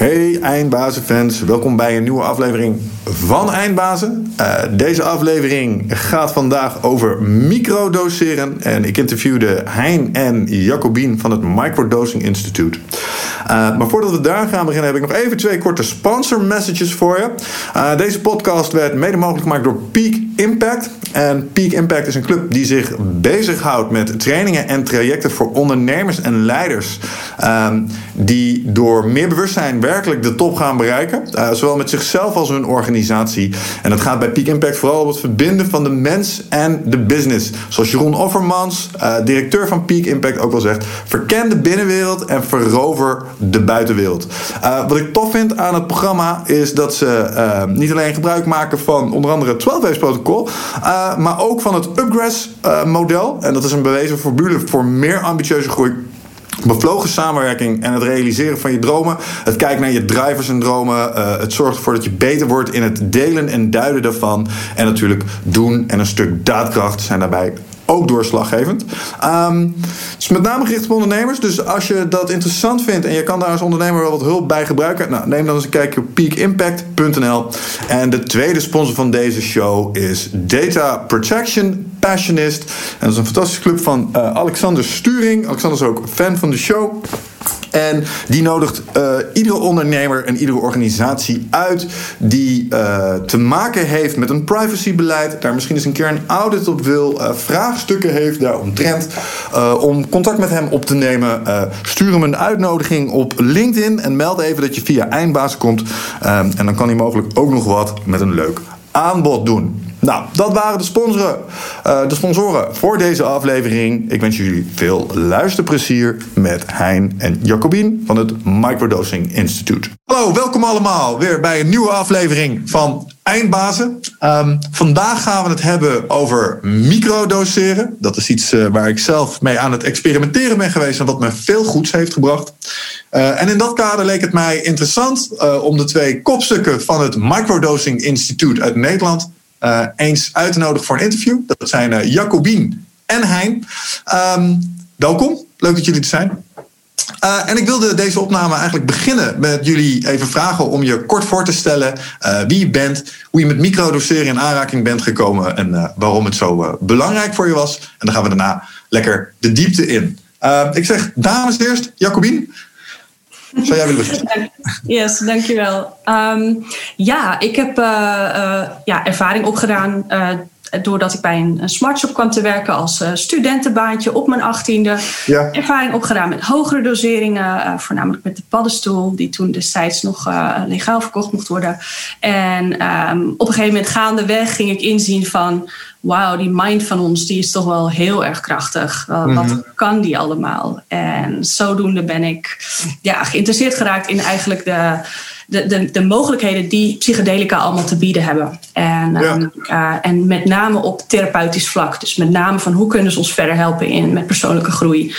Hey 0.00 0.38
Eindbazen-fans, 0.40 1.40
welkom 1.40 1.76
bij 1.76 1.96
een 1.96 2.02
nieuwe 2.02 2.22
aflevering 2.22 2.76
van 3.04 3.50
Eindbazen. 3.50 4.34
Uh, 4.40 4.62
deze 4.70 5.02
aflevering 5.02 5.84
gaat 5.88 6.32
vandaag 6.32 6.82
over 6.82 7.22
microdoseren. 7.22 8.62
En 8.62 8.84
ik 8.84 8.96
interviewde 8.98 9.62
Hein 9.68 10.08
en 10.12 10.46
Jacobien 10.46 11.18
van 11.18 11.30
het 11.30 11.42
Microdosing 11.42 12.22
Institute. 12.22 12.78
Uh, 13.50 13.76
maar 13.76 13.88
voordat 13.88 14.10
we 14.10 14.20
daar 14.20 14.48
gaan 14.48 14.66
beginnen, 14.66 14.92
heb 14.92 15.02
ik 15.02 15.08
nog 15.08 15.18
even 15.18 15.36
twee 15.36 15.58
korte 15.58 15.82
sponsor 15.82 16.40
messages 16.40 16.94
voor 16.94 17.18
je. 17.18 17.30
Uh, 17.76 17.96
deze 17.96 18.20
podcast 18.20 18.72
werd 18.72 18.94
mede 18.94 19.16
mogelijk 19.16 19.42
gemaakt 19.42 19.64
door 19.64 19.80
Peak 19.92 20.14
Impact. 20.36 20.90
En 21.12 21.50
Peak 21.52 21.72
Impact 21.72 22.06
is 22.06 22.14
een 22.14 22.22
club 22.22 22.52
die 22.52 22.64
zich 22.64 22.92
bezighoudt 22.98 23.90
met 23.90 24.20
trainingen 24.20 24.68
en 24.68 24.84
trajecten 24.84 25.30
voor 25.30 25.52
ondernemers 25.52 26.20
en 26.20 26.44
leiders. 26.44 26.98
Um, 27.44 27.86
die 28.12 28.72
door 28.72 29.08
meer 29.08 29.28
bewustzijn 29.28 29.80
werkelijk 29.80 30.22
de 30.22 30.34
top 30.34 30.56
gaan 30.56 30.76
bereiken. 30.76 31.22
Uh, 31.34 31.52
zowel 31.52 31.76
met 31.76 31.90
zichzelf 31.90 32.34
als 32.34 32.48
hun 32.48 32.66
organisatie. 32.66 33.54
En 33.82 33.90
dat 33.90 34.00
gaat 34.00 34.18
bij 34.18 34.30
Peak 34.30 34.46
Impact 34.46 34.76
vooral 34.76 35.00
om 35.00 35.08
het 35.08 35.20
verbinden 35.20 35.66
van 35.66 35.84
de 35.84 35.90
mens 35.90 36.42
en 36.48 36.82
de 36.84 36.98
business. 36.98 37.50
Zoals 37.68 37.90
Jeroen 37.90 38.14
Offermans, 38.14 38.90
directeur 39.24 39.68
van 39.68 39.84
Peak 39.84 40.04
Impact, 40.04 40.38
ook 40.38 40.52
wel 40.52 40.60
zegt: 40.60 40.84
verken 41.04 41.48
de 41.48 41.56
binnenwereld 41.56 42.24
en 42.24 42.44
verover 42.44 43.22
de 43.40 43.60
buitenwereld. 43.60 44.26
Uh, 44.64 44.88
wat 44.88 44.96
ik 44.96 45.12
tof 45.12 45.30
vind 45.30 45.56
aan 45.56 45.74
het 45.74 45.86
programma 45.86 46.42
is 46.46 46.74
dat 46.74 46.94
ze 46.94 47.66
niet 47.74 47.90
alleen 47.90 48.14
gebruik 48.14 48.46
maken 48.46 48.78
van 48.78 49.12
onder 49.12 49.30
andere 49.30 49.50
het 49.50 49.60
12 49.60 49.98
protocol, 49.98 50.48
maar 51.18 51.40
ook 51.40 51.60
van 51.60 51.74
het 51.74 51.86
Upgress 51.86 52.50
model. 52.86 53.36
En 53.40 53.54
dat 53.54 53.64
is 53.64 53.72
een 53.72 53.82
bewezen 53.82 54.18
formule 54.18 54.60
voor 54.66 54.84
meer 54.84 55.20
ambitieuze 55.20 55.68
groei 55.68 55.92
bevlogen 56.66 57.08
samenwerking 57.08 57.82
en 57.82 57.92
het 57.92 58.02
realiseren 58.02 58.58
van 58.58 58.72
je 58.72 58.78
dromen. 58.78 59.16
Het 59.44 59.56
kijken 59.56 59.80
naar 59.80 59.90
je 59.90 60.04
drivers 60.04 60.48
en 60.48 60.60
dromen. 60.60 61.12
Het 61.40 61.52
zorgt 61.52 61.76
ervoor 61.76 61.94
dat 61.94 62.04
je 62.04 62.10
beter 62.10 62.46
wordt 62.46 62.74
in 62.74 62.82
het 62.82 63.12
delen 63.12 63.48
en 63.48 63.70
duiden 63.70 64.02
daarvan. 64.02 64.48
En 64.76 64.84
natuurlijk 64.84 65.24
doen 65.42 65.84
en 65.86 65.98
een 65.98 66.06
stuk 66.06 66.46
daadkracht 66.46 67.00
zijn 67.00 67.18
daarbij 67.18 67.52
ook 67.90 68.08
doorslaggevend. 68.08 68.84
Um, 69.24 69.74
is 70.18 70.28
met 70.28 70.42
name 70.42 70.66
gericht 70.66 70.84
op 70.84 70.90
ondernemers. 70.90 71.40
Dus 71.40 71.64
als 71.64 71.88
je 71.88 72.08
dat 72.08 72.30
interessant 72.30 72.82
vindt 72.82 73.06
en 73.06 73.12
je 73.12 73.22
kan 73.22 73.38
daar 73.38 73.48
als 73.48 73.60
ondernemer 73.60 74.00
wel 74.00 74.10
wat 74.10 74.20
hulp 74.20 74.48
bij 74.48 74.66
gebruiken, 74.66 75.10
nou, 75.10 75.28
neem 75.28 75.46
dan 75.46 75.54
eens 75.54 75.64
een 75.64 75.70
kijkje 75.70 76.00
op 76.00 76.06
peakimpact.nl. 76.14 77.46
En 77.88 78.10
de 78.10 78.22
tweede 78.22 78.60
sponsor 78.60 78.94
van 78.94 79.10
deze 79.10 79.42
show 79.42 79.96
is 79.96 80.30
Data 80.32 80.96
Protection 80.96 81.92
Passionist. 81.98 82.62
En 82.62 82.70
dat 82.98 83.10
is 83.10 83.16
een 83.16 83.24
fantastische 83.24 83.62
club 83.62 83.80
van 83.80 84.10
uh, 84.16 84.32
Alexander 84.32 84.84
Sturing. 84.84 85.46
Alexander 85.46 85.80
is 85.80 85.86
ook 85.86 86.02
fan 86.08 86.36
van 86.36 86.50
de 86.50 86.58
show. 86.58 87.02
En 87.70 88.04
die 88.28 88.42
nodigt 88.42 88.82
uh, 88.96 89.12
iedere 89.32 89.58
ondernemer 89.58 90.24
en 90.24 90.36
iedere 90.36 90.58
organisatie 90.58 91.46
uit 91.50 91.86
die 92.18 92.66
uh, 92.70 93.14
te 93.14 93.38
maken 93.38 93.86
heeft 93.86 94.16
met 94.16 94.30
een 94.30 94.44
privacybeleid, 94.44 95.42
daar 95.42 95.54
misschien 95.54 95.76
eens 95.76 95.84
een 95.84 95.92
keer 95.92 96.08
een 96.08 96.22
audit 96.26 96.68
op 96.68 96.80
wil, 96.80 97.20
uh, 97.20 97.32
vraagstukken 97.34 98.12
heeft 98.12 98.40
daaromtrent, 98.40 99.06
om 99.80 100.08
contact 100.08 100.38
met 100.38 100.50
hem 100.50 100.68
op 100.70 100.84
te 100.84 100.94
nemen. 100.94 101.42
stuur 101.82 102.12
hem 102.12 102.22
een 102.22 102.36
uitnodiging 102.36 103.10
op 103.10 103.32
LinkedIn 103.36 104.00
en 104.00 104.16
meld 104.16 104.40
even 104.40 104.62
dat 104.62 104.74
je 104.74 104.82
via 104.84 105.08
Eindbaas 105.08 105.56
komt. 105.56 105.82
en 106.20 106.64
dan 106.64 106.74
kan 106.74 106.86
hij 106.86 106.96
mogelijk 106.96 107.28
ook 107.34 107.50
nog 107.50 107.64
wat 107.64 108.06
met 108.06 108.20
een 108.20 108.34
leuk 108.34 108.60
aanbod 108.90 109.46
doen. 109.46 109.89
Nou, 110.00 110.24
dat 110.32 110.52
waren 110.52 110.78
de 110.78 110.84
sponsoren, 110.84 111.38
uh, 111.86 112.08
de 112.08 112.14
sponsoren 112.14 112.76
voor 112.76 112.98
deze 112.98 113.22
aflevering. 113.22 114.12
Ik 114.12 114.20
wens 114.20 114.36
jullie 114.36 114.70
veel 114.74 115.10
luisterplezier 115.14 116.16
met 116.34 116.62
Hein 116.66 117.14
en 117.18 117.38
Jacobien 117.42 118.02
van 118.06 118.16
het 118.16 118.44
Microdosing 118.44 119.34
Institute. 119.34 119.88
Hallo, 120.04 120.32
welkom 120.32 120.64
allemaal 120.64 121.18
weer 121.18 121.40
bij 121.40 121.60
een 121.60 121.68
nieuwe 121.68 121.90
aflevering 121.90 122.70
van 122.70 123.10
Eindbazen. 123.22 124.00
Um, 124.24 124.58
vandaag 124.70 125.22
gaan 125.22 125.44
we 125.44 125.50
het 125.50 125.62
hebben 125.62 126.10
over 126.10 126.58
microdoseren. 126.62 127.96
Dat 127.98 128.16
is 128.16 128.28
iets 128.28 128.52
uh, 128.52 128.66
waar 128.66 128.88
ik 128.88 128.98
zelf 128.98 129.40
mee 129.40 129.58
aan 129.58 129.72
het 129.72 129.82
experimenteren 129.82 130.58
ben 130.58 130.70
geweest 130.70 131.00
en 131.00 131.06
wat 131.06 131.20
me 131.20 131.32
veel 131.32 131.64
goeds 131.64 131.92
heeft 131.92 132.12
gebracht. 132.12 132.52
Uh, 133.12 133.42
en 133.42 133.48
in 133.48 133.58
dat 133.58 133.72
kader 133.72 134.04
leek 134.04 134.20
het 134.20 134.32
mij 134.32 134.62
interessant 134.62 135.28
om 135.62 135.76
de 135.76 135.84
twee 135.84 136.22
kopstukken 136.22 136.82
van 136.82 137.00
het 137.00 137.16
Microdosing 137.16 138.00
Instituut 138.00 138.60
uit 138.60 138.76
Nederland 138.76 139.30
uh, 139.60 139.86
eens 139.96 140.30
uit 140.32 140.52
te 140.52 140.58
nodigen 140.58 140.86
voor 140.86 140.96
een 140.96 141.02
interview. 141.02 141.38
Dat 141.46 141.68
zijn 141.68 141.92
uh, 141.92 142.12
Jacobien 142.12 142.86
en 143.06 143.22
Hein. 143.22 143.66
Um, 144.36 144.76
welkom, 144.96 145.38
leuk 145.56 145.74
dat 145.74 145.84
jullie 145.84 146.00
er 146.00 146.06
zijn. 146.06 146.44
Uh, 147.24 147.48
en 147.48 147.56
ik 147.56 147.66
wilde 147.66 147.94
deze 147.94 148.20
opname 148.20 148.54
eigenlijk 148.54 148.86
beginnen 148.86 149.40
met 149.40 149.66
jullie 149.66 150.08
even 150.08 150.26
vragen 150.26 150.68
om 150.68 150.82
je 150.82 151.04
kort 151.04 151.24
voor 151.24 151.44
te 151.44 151.52
stellen 151.52 151.98
wie 152.46 152.58
je 152.58 152.70
bent, 152.70 153.04
hoe 153.30 153.40
je 153.40 153.46
met 153.46 153.58
microdoseren 153.58 154.26
in 154.26 154.40
aanraking 154.40 154.84
bent 154.84 155.02
gekomen 155.02 155.56
en 155.56 155.92
waarom 155.96 156.24
het 156.24 156.34
zo 156.34 156.78
belangrijk 156.80 157.34
voor 157.34 157.46
je 157.46 157.54
was. 157.54 157.78
En 157.78 158.06
dan 158.06 158.14
gaan 158.14 158.22
we 158.22 158.28
daarna 158.28 158.68
lekker 158.88 159.32
de 159.38 159.52
diepte 159.52 159.86
in. 159.86 160.18
ik 160.72 160.84
zeg 160.84 161.10
dames 161.14 161.58
eerst, 161.58 161.92
Jacobien. 161.94 162.52
Zou 163.54 163.78
jij 163.78 163.86
willen? 163.86 164.50
Yes, 164.86 165.18
dankjewel. 165.18 165.96
Um, 166.04 166.66
ja, 166.96 167.40
ik 167.40 167.56
heb 167.56 167.78
uh, 167.78 167.84
uh, 167.84 168.68
ja, 168.84 169.04
ervaring 169.04 169.44
opgedaan 169.44 170.04
uh, 170.08 170.28
doordat 170.82 171.14
ik 171.14 171.20
bij 171.20 171.36
een, 171.36 171.60
smartshop 171.68 172.14
kwam 172.14 172.30
te 172.30 172.40
werken 172.40 172.74
als 172.74 173.04
studentenbaantje 173.14 174.14
op 174.14 174.26
mijn 174.26 174.42
achttiende. 174.42 174.98
Ja. 175.26 175.52
Ervaring 175.52 175.94
opgedaan 175.94 176.28
met 176.28 176.40
hogere 176.40 176.82
doseringen, 176.82 177.80
voornamelijk 177.80 178.24
met 178.24 178.36
de 178.36 178.42
paddenstoel, 178.48 179.16
die 179.16 179.28
toen 179.28 179.50
destijds 179.50 180.02
nog 180.02 180.30
legaal 180.66 181.00
verkocht 181.00 181.32
mocht 181.32 181.48
worden. 181.48 181.78
En 182.20 182.86
um, 182.86 183.34
op 183.36 183.46
een 183.48 183.54
gegeven 183.54 183.74
moment 183.74 183.88
gaandeweg 183.88 184.56
ging 184.56 184.70
ik 184.70 184.80
inzien 184.80 185.26
van 185.26 185.68
wauw, 186.00 186.36
die 186.36 186.50
mind 186.52 186.82
van 186.82 187.00
ons 187.00 187.26
die 187.26 187.38
is 187.38 187.50
toch 187.50 187.64
wel 187.64 187.90
heel 187.90 188.24
erg 188.24 188.40
krachtig. 188.40 189.06
Uh. 189.10 189.34
Wat 189.34 189.64
kan 189.74 190.00
die 190.00 190.18
allemaal? 190.18 190.82
En 190.88 191.44
zodoende 191.44 192.02
ben 192.02 192.24
ik 192.24 192.56
ja, 193.02 193.24
geïnteresseerd 193.24 193.74
geraakt 193.74 194.08
in 194.08 194.20
eigenlijk 194.20 194.64
de, 194.64 194.98
de, 195.50 195.66
de, 195.66 195.90
de 195.90 196.04
mogelijkheden 196.04 196.68
die 196.68 196.96
psychedelica 196.96 197.56
allemaal 197.56 197.84
te 197.84 197.96
bieden 197.96 198.22
hebben. 198.22 198.58
En, 198.72 199.12
ja. 199.12 199.34
um, 199.34 199.52
uh, 199.70 199.94
en 200.02 200.26
met 200.26 200.44
name 200.44 200.82
op 200.82 201.02
therapeutisch 201.06 201.68
vlak. 201.68 202.00
Dus 202.00 202.16
met 202.16 202.30
name 202.30 202.58
van 202.58 202.72
hoe 202.72 202.88
kunnen 202.88 203.12
ze 203.12 203.18
ons 203.18 203.34
verder 203.34 203.54
helpen 203.54 203.86
in, 203.86 204.12
met 204.12 204.26
persoonlijke 204.26 204.70
groei. 204.70 205.14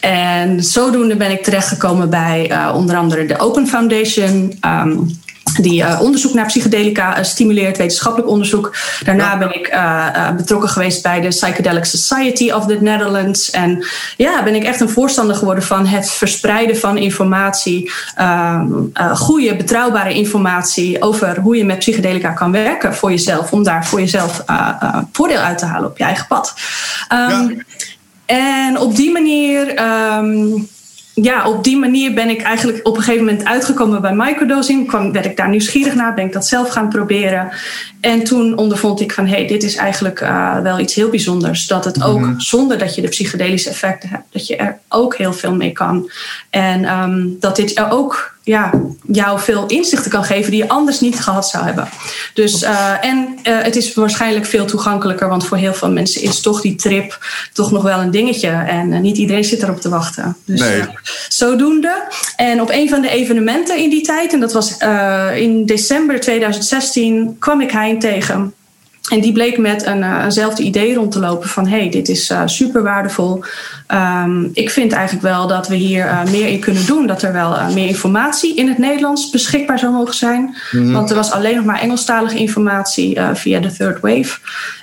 En 0.00 0.64
zodoende 0.64 1.16
ben 1.16 1.30
ik 1.30 1.42
terechtgekomen 1.42 2.10
bij 2.10 2.50
uh, 2.50 2.72
onder 2.74 2.96
andere 2.96 3.26
de 3.26 3.38
Open 3.38 3.66
Foundation. 3.66 4.58
Um, 4.66 5.20
die 5.60 5.82
uh, 5.82 6.00
onderzoek 6.02 6.34
naar 6.34 6.46
psychedelica 6.46 7.18
uh, 7.18 7.24
stimuleert, 7.24 7.76
wetenschappelijk 7.76 8.30
onderzoek. 8.30 8.76
Daarna 9.04 9.30
ja. 9.30 9.38
ben 9.38 9.54
ik 9.54 9.72
uh, 9.72 10.30
betrokken 10.36 10.68
geweest 10.68 11.02
bij 11.02 11.20
de 11.20 11.28
Psychedelic 11.28 11.84
Society 11.84 12.50
of 12.50 12.66
the 12.66 12.78
Netherlands. 12.80 13.50
En 13.50 13.86
ja, 14.16 14.42
ben 14.42 14.54
ik 14.54 14.64
echt 14.64 14.80
een 14.80 14.88
voorstander 14.88 15.36
geworden 15.36 15.64
van 15.64 15.86
het 15.86 16.10
verspreiden 16.10 16.76
van 16.76 16.98
informatie, 16.98 17.92
goede, 19.14 19.56
betrouwbare 19.56 20.14
informatie 20.14 21.02
over 21.02 21.38
hoe 21.38 21.56
je 21.56 21.64
met 21.64 21.78
psychedelica 21.78 22.30
kan 22.30 22.52
werken 22.52 22.94
voor 22.94 23.10
jezelf, 23.10 23.52
om 23.52 23.62
daar 23.62 23.86
voor 23.86 24.00
jezelf 24.00 24.44
voordeel 25.12 25.40
uit 25.40 25.58
te 25.58 25.64
halen 25.64 25.88
op 25.90 25.98
je 25.98 26.04
eigen 26.04 26.26
pad. 26.26 26.54
Um, 27.12 27.18
ja. 27.18 27.48
En 28.26 28.78
op 28.78 28.96
die 28.96 29.12
manier. 29.12 29.82
Um, 30.18 30.68
ja, 31.22 31.48
op 31.48 31.64
die 31.64 31.76
manier 31.76 32.14
ben 32.14 32.28
ik 32.28 32.42
eigenlijk 32.42 32.86
op 32.86 32.96
een 32.96 33.02
gegeven 33.02 33.24
moment 33.24 33.44
uitgekomen 33.44 34.00
bij 34.00 34.14
microdosing. 34.14 34.86
Kwam, 34.86 35.12
werd 35.12 35.24
ik 35.24 35.36
daar 35.36 35.48
nieuwsgierig 35.48 35.94
naar, 35.94 36.14
ben 36.14 36.24
ik 36.24 36.32
dat 36.32 36.46
zelf 36.46 36.68
gaan 36.68 36.88
proberen. 36.88 37.50
En 38.00 38.24
toen 38.24 38.56
ondervond 38.56 39.00
ik 39.00 39.12
van, 39.12 39.26
hé, 39.26 39.34
hey, 39.34 39.46
dit 39.46 39.62
is 39.62 39.76
eigenlijk 39.76 40.20
uh, 40.20 40.60
wel 40.60 40.78
iets 40.78 40.94
heel 40.94 41.08
bijzonders. 41.08 41.66
Dat 41.66 41.84
het 41.84 42.02
ook, 42.02 42.18
mm-hmm. 42.18 42.40
zonder 42.40 42.78
dat 42.78 42.94
je 42.94 43.02
de 43.02 43.08
psychedelische 43.08 43.70
effecten 43.70 44.08
hebt, 44.08 44.24
dat 44.30 44.46
je 44.46 44.56
er 44.56 44.78
ook 44.88 45.16
heel 45.16 45.32
veel 45.32 45.54
mee 45.54 45.72
kan. 45.72 46.10
En 46.50 46.98
um, 46.98 47.36
dat 47.40 47.56
dit 47.56 47.78
er 47.78 47.90
ook 47.90 48.35
ja, 48.46 48.70
jou 49.06 49.40
veel 49.40 49.66
inzichten 49.66 50.10
kan 50.10 50.24
geven 50.24 50.50
die 50.50 50.62
je 50.62 50.68
anders 50.68 51.00
niet 51.00 51.20
gehad 51.20 51.48
zou 51.48 51.64
hebben. 51.64 51.88
Dus, 52.34 52.62
uh, 52.62 53.04
en 53.04 53.38
uh, 53.42 53.62
het 53.62 53.76
is 53.76 53.94
waarschijnlijk 53.94 54.46
veel 54.46 54.64
toegankelijker, 54.64 55.28
want 55.28 55.46
voor 55.46 55.56
heel 55.56 55.74
veel 55.74 55.90
mensen 55.90 56.22
is 56.22 56.40
toch 56.40 56.60
die 56.60 56.74
trip 56.74 57.18
toch 57.52 57.70
nog 57.70 57.82
wel 57.82 58.00
een 58.00 58.10
dingetje. 58.10 58.48
En 58.48 58.92
uh, 58.92 59.00
niet 59.00 59.16
iedereen 59.16 59.44
zit 59.44 59.62
erop 59.62 59.80
te 59.80 59.88
wachten. 59.88 60.36
Dus 60.44 60.60
nee. 60.60 60.82
zodoende. 61.28 62.08
En 62.36 62.60
op 62.60 62.70
een 62.70 62.88
van 62.88 63.00
de 63.00 63.08
evenementen 63.08 63.78
in 63.78 63.90
die 63.90 64.02
tijd, 64.02 64.32
en 64.32 64.40
dat 64.40 64.52
was 64.52 64.76
in 65.34 65.64
december 65.64 66.20
2016, 66.20 67.36
kwam 67.38 67.60
ik 67.60 67.70
Hein 67.70 67.98
tegen. 67.98 68.54
En 69.08 69.20
die 69.20 69.32
bleek 69.32 69.58
met 69.58 69.86
een, 69.86 69.98
uh, 69.98 70.20
eenzelfde 70.24 70.62
idee 70.62 70.94
rond 70.94 71.12
te 71.12 71.20
lopen 71.20 71.48
van 71.48 71.66
hey, 71.66 71.90
dit 71.90 72.08
is 72.08 72.30
uh, 72.30 72.42
super 72.44 72.82
waardevol. 72.82 73.44
Um, 73.88 74.50
ik 74.52 74.70
vind 74.70 74.92
eigenlijk 74.92 75.24
wel 75.26 75.46
dat 75.46 75.68
we 75.68 75.74
hier 75.74 76.04
uh, 76.04 76.24
meer 76.24 76.46
in 76.46 76.60
kunnen 76.60 76.86
doen. 76.86 77.06
Dat 77.06 77.22
er 77.22 77.32
wel 77.32 77.56
meer 77.74 77.86
informatie 77.86 78.56
in 78.56 78.68
het 78.68 78.78
Nederlands 78.78 79.30
beschikbaar 79.30 79.78
zou 79.78 79.92
mogen 79.92 80.14
zijn. 80.14 80.56
Mm-hmm. 80.70 80.92
Want 80.92 81.10
er 81.10 81.16
was 81.16 81.30
alleen 81.30 81.56
nog 81.56 81.64
maar 81.64 81.80
Engelstalige 81.80 82.38
informatie 82.38 83.18
via 83.34 83.60
de 83.60 83.72
Third 83.72 84.00
Wave. 84.00 84.38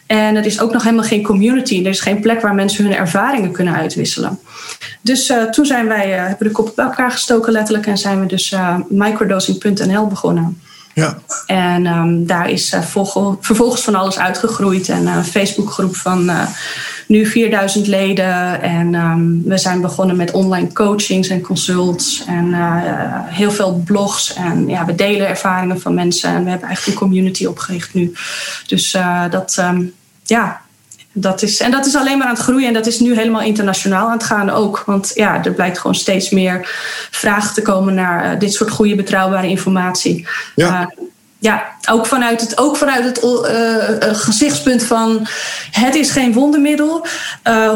En 0.06 0.36
er 0.36 0.46
is 0.46 0.60
ook 0.60 0.74
nog 0.74 0.84
helemaal 0.84 1.06
geen 1.06 1.24
community. 1.24 1.80
Er 1.84 1.90
is 1.90 2.02
geen 2.02 2.20
plek 2.20 2.42
waar 2.42 2.54
mensen 2.54 2.84
hun 2.86 2.96
ervaringen 2.96 3.52
kunnen 3.52 3.76
uitwisselen. 3.76 4.40
Dus 5.02 5.34
toen 5.52 5.66
zijn 5.66 5.88
wij, 5.88 6.10
hebben 6.10 6.48
de 6.48 6.54
koppen 6.54 6.76
bij 6.76 6.86
elkaar 6.86 7.12
gestoken 7.12 7.52
letterlijk 7.52 7.88
en 7.88 7.98
zijn 7.98 8.20
we 8.20 8.26
dus 8.26 8.56
microdosing.nl 8.90 10.08
begonnen. 10.08 10.62
Ja. 10.94 11.18
En 11.46 11.86
um, 11.86 12.26
daar 12.26 12.50
is 12.50 12.76
vervolgens 13.40 13.82
van 13.82 13.96
alles 13.96 14.20
uitgegroeid. 14.20 14.90
En 14.90 15.08
een 15.08 15.26
Facebookgroep 15.26 15.96
van 15.96 16.32
nu 17.08 17.26
4000 17.26 17.88
leden. 17.88 18.62
En 18.62 18.94
um, 18.94 19.44
we 19.46 19.58
zijn 19.58 19.82
begonnen 19.82 20.16
met 20.16 20.32
online 20.32 20.74
coachings 20.74 21.28
en 21.28 21.42
consults. 21.42 22.24
En 22.28 22.54
heel 23.26 23.52
veel 23.52 23.82
blogs. 23.86 24.34
En 24.34 24.68
ja, 24.68 24.86
we 24.86 24.96
delen 24.96 25.28
ervaringen 25.28 25.82
van 25.82 25.94
mensen. 25.94 26.30
En 26.30 26.44
we 26.44 26.50
hebben 26.50 26.68
eigenlijk 26.68 27.00
een 27.00 27.08
community 27.08 27.46
opgericht 27.46 27.94
nu. 27.94 28.14
Dus 28.68 28.98
dat, 29.30 29.58
um, 29.60 29.94
ja, 30.24 30.62
dat 31.14 31.42
is, 31.42 31.60
en 31.60 31.72
dat 31.72 31.86
is 31.86 31.96
alleen 31.96 32.18
maar 32.18 32.28
aan 32.28 32.34
het 32.34 32.44
groeien 32.44 32.68
en 32.68 32.74
dat 32.74 32.86
is 32.86 33.00
nu 33.00 33.16
helemaal 33.16 33.42
internationaal 33.42 34.06
aan 34.06 34.18
het 34.18 34.24
gaan 34.24 34.50
ook. 34.50 34.84
Want 34.86 35.12
ja, 35.14 35.44
er 35.44 35.54
blijkt 35.54 35.78
gewoon 35.78 35.96
steeds 35.96 36.30
meer 36.30 36.68
vragen 37.12 37.54
te 37.54 37.62
komen 37.62 37.94
naar 37.94 38.34
uh, 38.34 38.40
dit 38.40 38.54
soort 38.54 38.72
goede, 38.72 38.96
betrouwbare 38.96 39.48
informatie. 39.48 40.28
Ja. 40.56 40.82
Uh, 40.82 41.06
ja, 41.40 41.66
ook 41.90 42.06
vanuit 42.06 42.42
het, 42.42 42.58
ook 42.58 42.78
vanuit 42.78 43.04
het 43.04 43.24
uh, 43.24 44.14
gezichtspunt 44.14 44.84
van 44.84 45.28
het 45.72 45.96
is 45.96 46.12
geen 46.12 46.34
wondermiddel. 46.34 47.06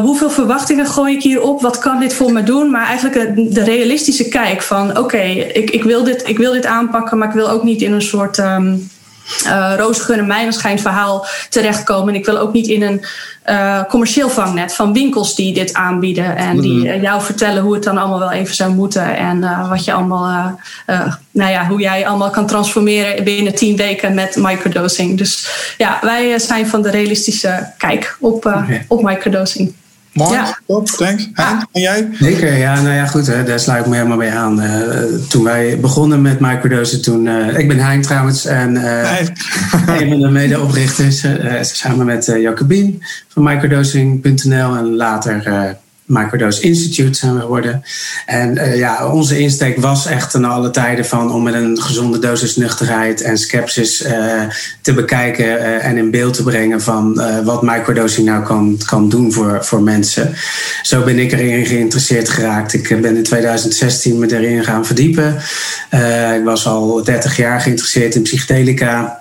hoeveel 0.01 0.29
verwachtingen 0.29 0.85
gooi 0.85 1.15
ik 1.15 1.23
hierop? 1.23 1.61
Wat 1.61 1.77
kan 1.77 1.99
dit 1.99 2.13
voor 2.13 2.31
me 2.31 2.43
doen? 2.43 2.71
Maar 2.71 2.85
eigenlijk 2.85 3.35
de 3.53 3.63
realistische 3.63 4.27
kijk 4.27 4.61
van 4.61 4.89
oké, 4.89 4.99
okay, 4.99 5.31
ik, 5.33 5.69
ik, 5.69 5.83
wil 5.83 6.03
dit, 6.03 6.27
ik 6.27 6.37
wil 6.37 6.51
dit 6.51 6.65
aanpakken, 6.65 7.17
maar 7.17 7.27
ik 7.27 7.33
wil 7.33 7.49
ook 7.49 7.63
niet 7.63 7.81
in 7.81 7.93
een 7.93 8.01
soort. 8.01 8.37
Um, 8.37 8.89
uh, 9.45 10.17
en 10.17 10.27
mijnenschijn 10.27 10.79
verhaal 10.79 11.25
terechtkomen. 11.49 12.13
En 12.13 12.19
ik 12.19 12.25
wil 12.25 12.37
ook 12.37 12.53
niet 12.53 12.67
in 12.67 12.81
een 12.81 13.05
uh, 13.45 13.83
commercieel 13.83 14.29
vangnet 14.29 14.73
van 14.73 14.93
winkels 14.93 15.35
die 15.35 15.53
dit 15.53 15.73
aanbieden. 15.73 16.35
En 16.35 16.59
die 16.59 16.85
uh, 16.85 17.01
jou 17.01 17.21
vertellen 17.21 17.63
hoe 17.63 17.73
het 17.73 17.83
dan 17.83 17.97
allemaal 17.97 18.19
wel 18.19 18.31
even 18.31 18.55
zou 18.55 18.73
moeten. 18.73 19.17
En 19.17 19.37
uh, 19.37 19.69
wat 19.69 19.85
je 19.85 19.93
allemaal, 19.93 20.59
nou 21.31 21.51
ja, 21.51 21.67
hoe 21.67 21.79
jij 21.79 22.07
allemaal 22.07 22.29
kan 22.29 22.47
transformeren 22.47 23.23
binnen 23.23 23.55
tien 23.55 23.75
weken 23.75 24.13
met 24.13 24.35
microdosing. 24.35 25.17
Dus 25.17 25.49
ja, 25.77 25.99
wij 26.01 26.39
zijn 26.39 26.67
van 26.67 26.81
de 26.81 26.89
realistische 26.89 27.73
kijk 27.77 28.17
op, 28.19 28.45
okay. 28.45 28.85
op 28.87 29.03
microdosing. 29.03 29.73
Mooi, 30.17 30.33
ja. 30.33 30.57
top, 30.67 30.87
thanks. 30.87 31.29
En 31.71 31.81
jij? 31.81 32.09
Zeker, 32.13 32.57
ja, 32.57 32.81
nou 32.81 32.95
ja, 32.95 33.05
goed, 33.05 33.27
hè, 33.27 33.43
daar 33.43 33.59
sluit 33.59 33.83
ik 33.83 33.89
me 33.89 33.95
helemaal 33.95 34.17
bij 34.17 34.35
aan. 34.35 34.63
Uh, 34.63 34.71
toen 35.29 35.43
wij 35.43 35.79
begonnen 35.79 36.21
met 36.21 36.39
microdosen, 36.39 37.01
toen... 37.01 37.25
Uh, 37.25 37.59
ik 37.59 37.67
ben 37.67 37.79
Hein 37.79 38.01
trouwens 38.01 38.45
en 38.45 38.75
uh, 38.75 39.19
een 39.99 40.09
van 40.09 40.19
de 40.19 40.29
medeoprichters, 40.29 41.25
samen 41.61 42.05
met 42.05 42.25
Jacobien 42.25 43.03
van 43.27 43.43
microdosing.nl 43.43 44.75
en 44.75 44.95
later 44.95 45.77
Microdose 46.07 46.61
Institute 46.61 47.17
zijn 47.17 47.33
we 47.35 47.39
geworden. 47.39 47.83
En 48.25 48.55
uh, 48.55 48.77
ja, 48.77 49.07
onze 49.11 49.39
insteek 49.39 49.79
was 49.79 50.05
echt 50.05 50.31
ten 50.31 50.45
alle 50.45 50.69
tijden 50.69 51.05
van 51.05 51.31
om 51.31 51.43
met 51.43 51.53
een 51.53 51.81
gezonde 51.81 52.19
dosis 52.19 52.55
nuchterheid 52.55 53.21
en 53.21 53.37
skepsis 53.37 54.05
uh, 54.05 54.41
te 54.81 54.93
bekijken 54.93 55.45
uh, 55.45 55.85
en 55.85 55.97
in 55.97 56.11
beeld 56.11 56.33
te 56.33 56.43
brengen 56.43 56.81
van 56.81 57.21
wat 57.43 57.61
microdosing 57.61 58.27
nou 58.27 58.43
kan, 58.43 58.79
kan 58.85 59.09
doen 59.09 59.31
voor, 59.31 59.65
voor 59.65 59.81
mensen. 59.81 60.33
Zo 60.81 61.03
ben 61.03 61.19
ik 61.19 61.31
erin 61.31 61.65
geïnteresseerd 61.65 62.29
geraakt. 62.29 62.73
Ik 62.73 63.01
ben 63.01 63.15
in 63.15 63.23
2016 63.23 64.19
me 64.19 64.35
erin 64.35 64.63
gaan 64.63 64.85
verdiepen. 64.85 65.35
ik 66.37 66.43
was 66.43 66.65
al 66.65 67.03
30 67.03 67.37
jaar 67.37 67.61
geïnteresseerd 67.61 68.15
in 68.15 68.21
psychedelica. 68.21 69.16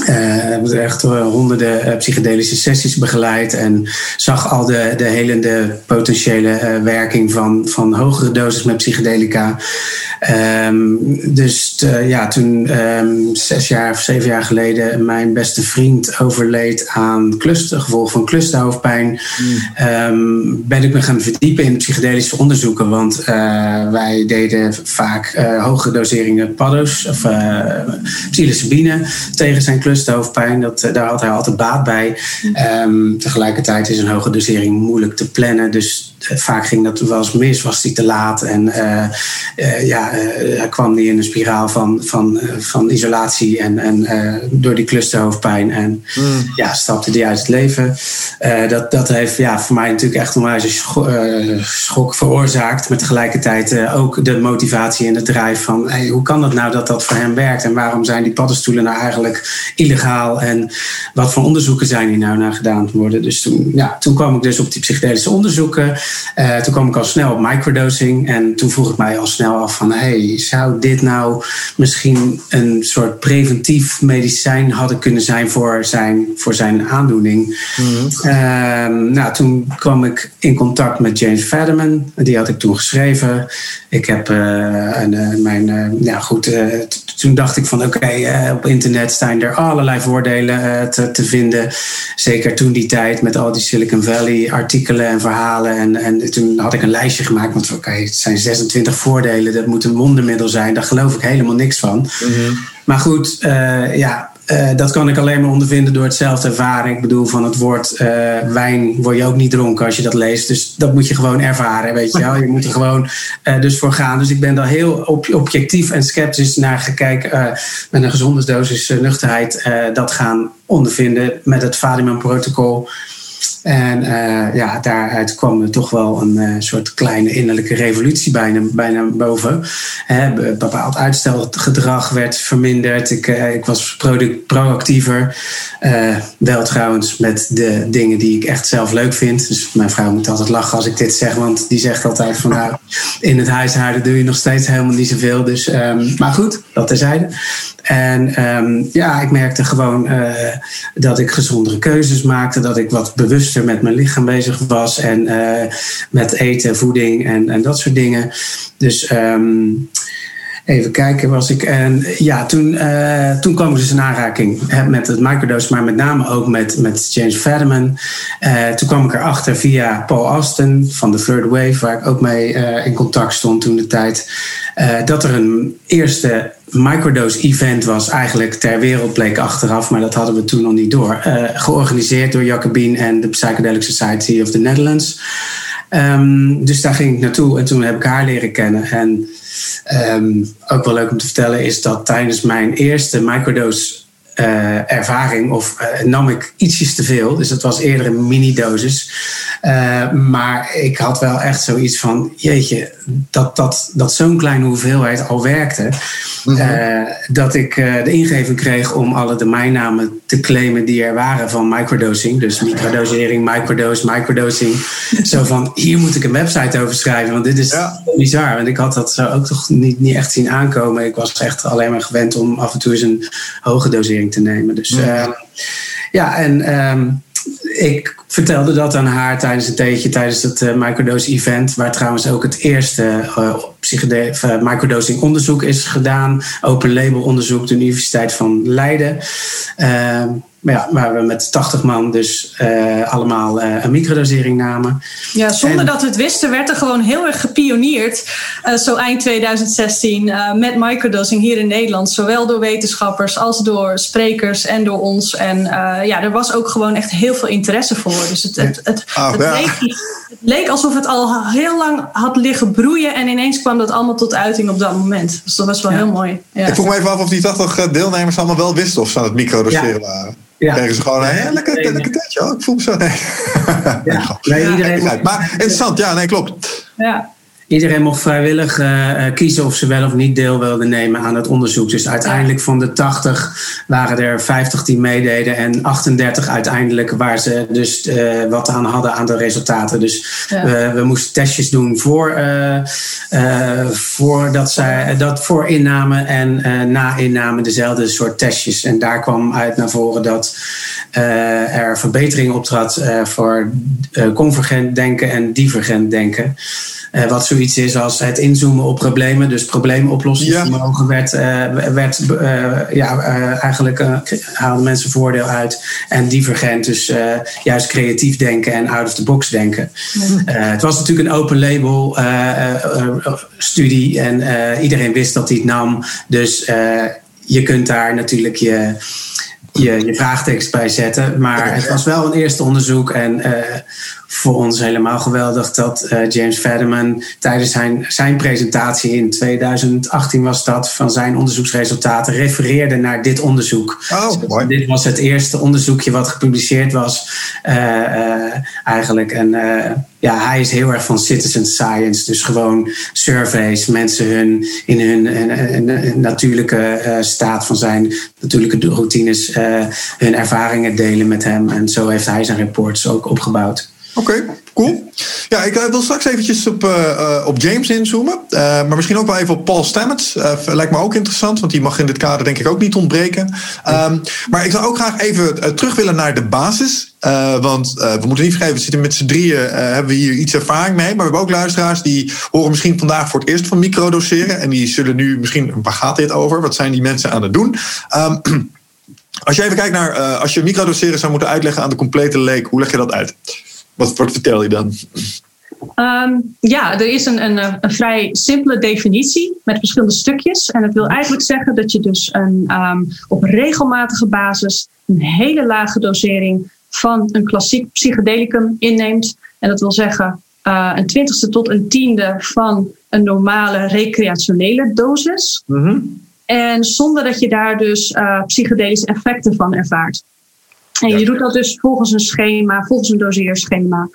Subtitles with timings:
[0.00, 6.48] Uh, hebben echt honderden uh, psychedelische sessies begeleid en zag al de, de helende potentiële
[6.48, 9.58] uh, werking van, van hogere doses met psychedelica.
[10.66, 10.98] Um,
[11.34, 17.34] dus ja, toen um, zes jaar of zeven jaar geleden mijn beste vriend overleed aan
[17.38, 19.86] cluster, gevolg van clusterhoofdpijn, mm.
[19.86, 22.88] um, ben ik me gaan verdiepen in psychedelische onderzoeken.
[22.88, 23.24] Want
[23.92, 27.26] wij deden vaak hogere doseringen paddo's of
[28.30, 30.60] psilocybine tegen zijn clusterhoofdpijn.
[30.60, 32.18] Dat, eh, daar had hij altijd baat bij.
[32.84, 35.70] Um, tegelijkertijd is een hoge dosering moeilijk te plannen.
[35.70, 38.42] Dus vaak ging dat wel eens mis, was hij te laat.
[38.42, 40.10] En uh, ja,
[40.56, 44.06] hij kwam niet in een spiraal van, van, van isolatie en, en
[44.50, 45.70] door die clusterhoofdpijn.
[45.70, 46.50] En mm.
[46.56, 47.96] ja, stapte hij uit het leven.
[48.68, 51.10] dat, dat heeft ja, voor mij natuurlijk echt een schok,
[51.62, 52.88] schok veroorzaakt.
[52.88, 56.86] Maar tegelijkertijd ook de motivatie en de drijf van hey, hoe kan dat nou dat
[56.86, 57.64] dat voor hem werkt?
[57.64, 60.72] En waarom zijn die paddenstoelen nou eigenlijk illegaal en
[61.14, 63.22] wat voor onderzoeken zijn hier nou naar gedaan worden.
[63.22, 65.96] Dus toen, ja, toen kwam ik dus op die psychedelische onderzoeken.
[66.38, 69.56] Uh, toen kwam ik al snel op microdosing en toen vroeg ik mij al snel
[69.56, 71.44] af van hey, zou dit nou
[71.76, 77.72] misschien een soort preventief medicijn hadden kunnen zijn voor zijn, voor zijn aandoening.
[77.76, 78.08] Mm-hmm.
[78.24, 82.12] Uh, nou, toen kwam ik in contact met James Fadiman.
[82.14, 83.46] Die had ik toen geschreven.
[83.88, 86.50] Ik heb uh, een, mijn, ja goed,
[87.16, 91.68] toen dacht ik van oké, okay, op internet staan er allerlei voordelen te, te, vinden.
[92.14, 95.76] Zeker toen die tijd met al die Silicon Valley artikelen en verhalen.
[95.76, 97.52] En, en toen had ik een lijstje gemaakt.
[97.52, 99.52] Want oké, okay, het zijn 26 voordelen.
[99.52, 100.74] Dat moet een wondermiddel zijn.
[100.74, 101.98] Daar geloof ik helemaal niks van.
[101.98, 102.58] Mm-hmm.
[102.84, 106.48] Maar goed, uh, ja, uh, dat kan ik alleen maar ondervinden door het zelf te
[106.48, 106.90] ervaren.
[106.90, 107.98] Ik bedoel, van het woord uh,
[108.52, 110.48] wijn word je ook niet dronken als je dat leest.
[110.48, 112.34] Dus dat moet je gewoon ervaren, weet je wel.
[112.34, 113.08] Je moet er gewoon
[113.44, 114.18] uh, dus voor gaan.
[114.18, 117.58] Dus ik ben daar heel objectief en sceptisch naar gekeken.
[117.90, 122.88] met een gezonde dosis nuchterheid dat gaan ondervinden met het Fadiman-protocol.
[123.64, 128.60] En uh, ja, daaruit kwam er toch wel een uh, soort kleine innerlijke revolutie bijna,
[128.72, 129.64] bijna boven.
[130.06, 133.10] Hè, bepaald uitstelgedrag werd verminderd.
[133.10, 135.36] Ik, uh, ik was product, proactiever.
[136.38, 139.48] wel trouwens met de dingen die ik echt zelf leuk vind.
[139.48, 141.34] Dus mijn vrouw moet altijd lachen als ik dit zeg.
[141.34, 142.74] Want die zegt altijd van nou,
[143.20, 145.44] in het huishouden doe je nog steeds helemaal niet zoveel.
[145.44, 147.28] Dus, um, maar goed, dat terzijde.
[147.82, 150.08] En um, ja, ik merkte gewoon
[150.94, 152.60] dat ik gezondere keuzes maakte.
[152.60, 155.62] Dat ik wat bewust met mijn lichaam bezig was en uh,
[156.10, 158.30] met eten, voeding en, en dat soort dingen.
[158.76, 159.88] Dus um,
[160.64, 161.62] Even kijken, was ik.
[161.62, 165.96] En ja, toen, uh, toen kwam ik dus in aanraking met het microdose, maar met
[165.96, 167.98] name ook met, met James Fadiman.
[168.40, 172.20] Uh, toen kwam ik erachter via Paul Austin van de Third Wave, waar ik ook
[172.20, 172.52] mee
[172.84, 174.30] in contact stond toen de tijd.
[175.04, 180.44] dat er een eerste microdose-event was, eigenlijk ter wereld bleek achteraf, maar dat hadden we
[180.44, 181.18] toen nog niet door.
[181.54, 185.20] georganiseerd door Jacobin en de Psychedelic Society of the Netherlands.
[185.90, 188.84] Um, dus daar ging ik naartoe en toen heb ik haar leren kennen.
[188.84, 189.28] En
[190.12, 194.03] um, ook wel leuk om te vertellen is dat tijdens mijn eerste microdose
[194.40, 197.36] uh, ervaring of uh, nam ik ietsjes te veel.
[197.36, 199.12] Dus het was eerder een mini-dosis.
[199.62, 202.92] Uh, maar ik had wel echt zoiets van: jeetje,
[203.30, 205.88] dat, dat, dat zo'n kleine hoeveelheid al werkte.
[206.44, 207.08] -hmm.
[207.28, 212.40] dat ik de ingeving kreeg om alle domeinnamen te claimen die er waren van microdosing.
[212.40, 214.74] Dus microdosering, microdose, microdosing.
[215.32, 218.02] zo van: hier moet ik een website over schrijven, want dit is ja.
[218.16, 218.54] bizar.
[218.54, 221.04] Want ik had dat zo ook toch niet, niet echt zien aankomen.
[221.04, 223.28] Ik was echt alleen maar gewend om af en toe eens een
[223.60, 224.74] hoge dosering te nemen.
[224.74, 225.32] Dus ja, uh,
[226.10, 227.22] ja en um,
[227.78, 232.28] ik vertelde dat aan haar tijdens een theetje, tijdens het uh, microdose event, waar trouwens
[232.28, 239.18] ook het eerste uh, microdosing onderzoek is gedaan, open label onderzoek, de Universiteit van Leiden.
[240.64, 245.02] Maar ja, waar we met 80 man dus uh, allemaal uh, een microdosering namen.
[245.32, 248.28] Ja, zonder en, dat we het wisten, werd er gewoon heel erg gepioneerd.
[248.64, 252.10] Uh, zo eind 2016 met microdosing hier in Nederland.
[252.10, 255.34] Zowel door wetenschappers als door sprekers en door ons.
[255.36, 255.62] En
[256.06, 258.24] ja, er was ook gewoon echt heel veel interesse voor.
[258.28, 259.52] Dus het, het, het, ah, het, ja.
[259.52, 259.78] leek,
[260.28, 263.14] het leek alsof het al heel lang had liggen broeien.
[263.14, 265.40] En ineens kwam dat allemaal tot uiting op dat moment.
[265.44, 265.96] Dus dat was wel ja.
[265.96, 266.42] heel mooi.
[266.52, 266.66] Ja.
[266.66, 269.24] Ik vroeg me even af of die 80 deelnemers allemaal wel wisten of ze aan
[269.24, 270.44] het microdoseren waren.
[270.58, 270.92] Ja.
[270.92, 272.42] Ze gewoon een hele lekker, lekker tijdje.
[272.44, 272.96] Oh, ik voel me zo.
[273.04, 273.10] Nee.
[274.04, 274.38] Ja.
[274.42, 276.86] nee iedereen maar interessant, ja, nee, klopt.
[276.96, 277.33] Ja.
[277.66, 281.46] Iedereen mocht vrijwillig uh, kiezen of ze wel of niet deel wilden nemen aan het
[281.46, 281.90] onderzoek.
[281.90, 287.66] Dus uiteindelijk van de 80 waren er 50 die meededen en 38 uiteindelijk waar ze
[287.70, 290.00] dus uh, wat aan hadden aan de resultaten.
[290.00, 290.64] Dus ja.
[290.64, 292.38] we, we, moesten testjes doen voor,
[293.90, 298.84] voor, dat zij, dat voor inname en na inname dezelfde soort testjes.
[298.84, 300.56] En daar kwam uit naar voren dat
[301.10, 303.70] er verbetering optrad voor
[304.34, 306.56] convergent denken en divergent denken.
[307.28, 311.08] Wat zoiets is als het inzoomen op problemen, dus probleemoplossingsvermogen, ja.
[311.08, 313.18] werd, uh, werd uh, ja,
[313.58, 314.06] eigenlijk
[314.52, 315.84] haalden mensen voordeel uit.
[316.08, 317.12] En divergent, dus
[317.62, 319.90] juist creatief denken en out of the box denken.
[320.12, 320.52] Ja.
[320.52, 322.18] het was natuurlijk een open label
[323.58, 324.42] studie en
[324.82, 326.04] iedereen wist dat hij het nam.
[326.28, 326.70] Dus
[327.46, 328.94] je kunt daar natuurlijk je
[329.82, 331.40] je, je vraagtekst bij zetten.
[331.40, 333.10] Maar het was wel een eerste onderzoek.
[333.10, 333.52] En uh,
[334.26, 340.64] voor ons helemaal geweldig dat uh, James Fadiman tijdens zijn, zijn presentatie in 2018 was
[340.64, 344.04] dat van zijn onderzoeksresultaten refereerde naar dit onderzoek.
[344.12, 344.68] Oh.
[344.68, 347.30] Dit was het eerste onderzoekje wat gepubliceerd was
[347.68, 347.74] uh,
[348.84, 349.32] eigenlijk.
[349.32, 349.50] En
[350.18, 352.24] ja, hij is heel erg van citizen science.
[352.24, 359.54] Dus gewoon surveys, mensen hun, in hun, hun, hun natuurlijke staat van zijn natuurlijke routines,
[360.18, 361.68] hun ervaringen delen met hem.
[361.68, 363.92] En zo heeft hij zijn reports ook opgebouwd.
[364.14, 364.44] Oké,
[364.74, 365.12] cool.
[365.48, 368.38] Ja, ik wil straks eventjes op, uh, op James inzoomen.
[368.50, 370.34] Maar misschien ook wel even op Paul Stamets.
[370.66, 373.54] Lijkt me ook interessant, want die mag in dit kader denk ik ook niet ontbreken.
[373.88, 377.14] Um, maar ik zou ook graag even terug willen naar de basis.
[377.60, 380.96] want we moeten niet vergeten, we zitten met z'n drieën, hebben we hier iets ervaring
[380.96, 381.06] mee.
[381.06, 384.60] Maar we hebben ook luisteraars die horen misschien vandaag voor het eerst van microdoseren.
[384.60, 386.60] En die zullen nu misschien, waar gaat dit over?
[386.60, 387.76] Wat zijn die mensen aan het doen?
[388.16, 388.40] Um,
[389.46, 392.66] als je even kijkt naar, als je microdoseren zou moeten uitleggen aan de complete leek,
[392.66, 393.34] hoe leg je dat uit?
[393.94, 394.92] Wat, wat vertel je dan?
[395.94, 400.70] Um, ja, er is een, een, een, vrij simpele definitie met verschillende stukjes.
[400.70, 405.66] En dat wil eigenlijk zeggen dat je dus een, um, op regelmatige basis een hele
[405.66, 409.36] lage dosering van een klassiek psychedelicum inneemt.
[409.58, 415.62] En dat wil zeggen uh, een twintigste tot een tiende van een normale recreationele dosis.
[415.66, 416.22] Mm -hmm.
[416.44, 420.22] En zonder dat je daar dus uh, psychedelische effecten van ervaart.
[421.02, 424.08] En je doet dat dus volgens een schema, volgens een doseerschema.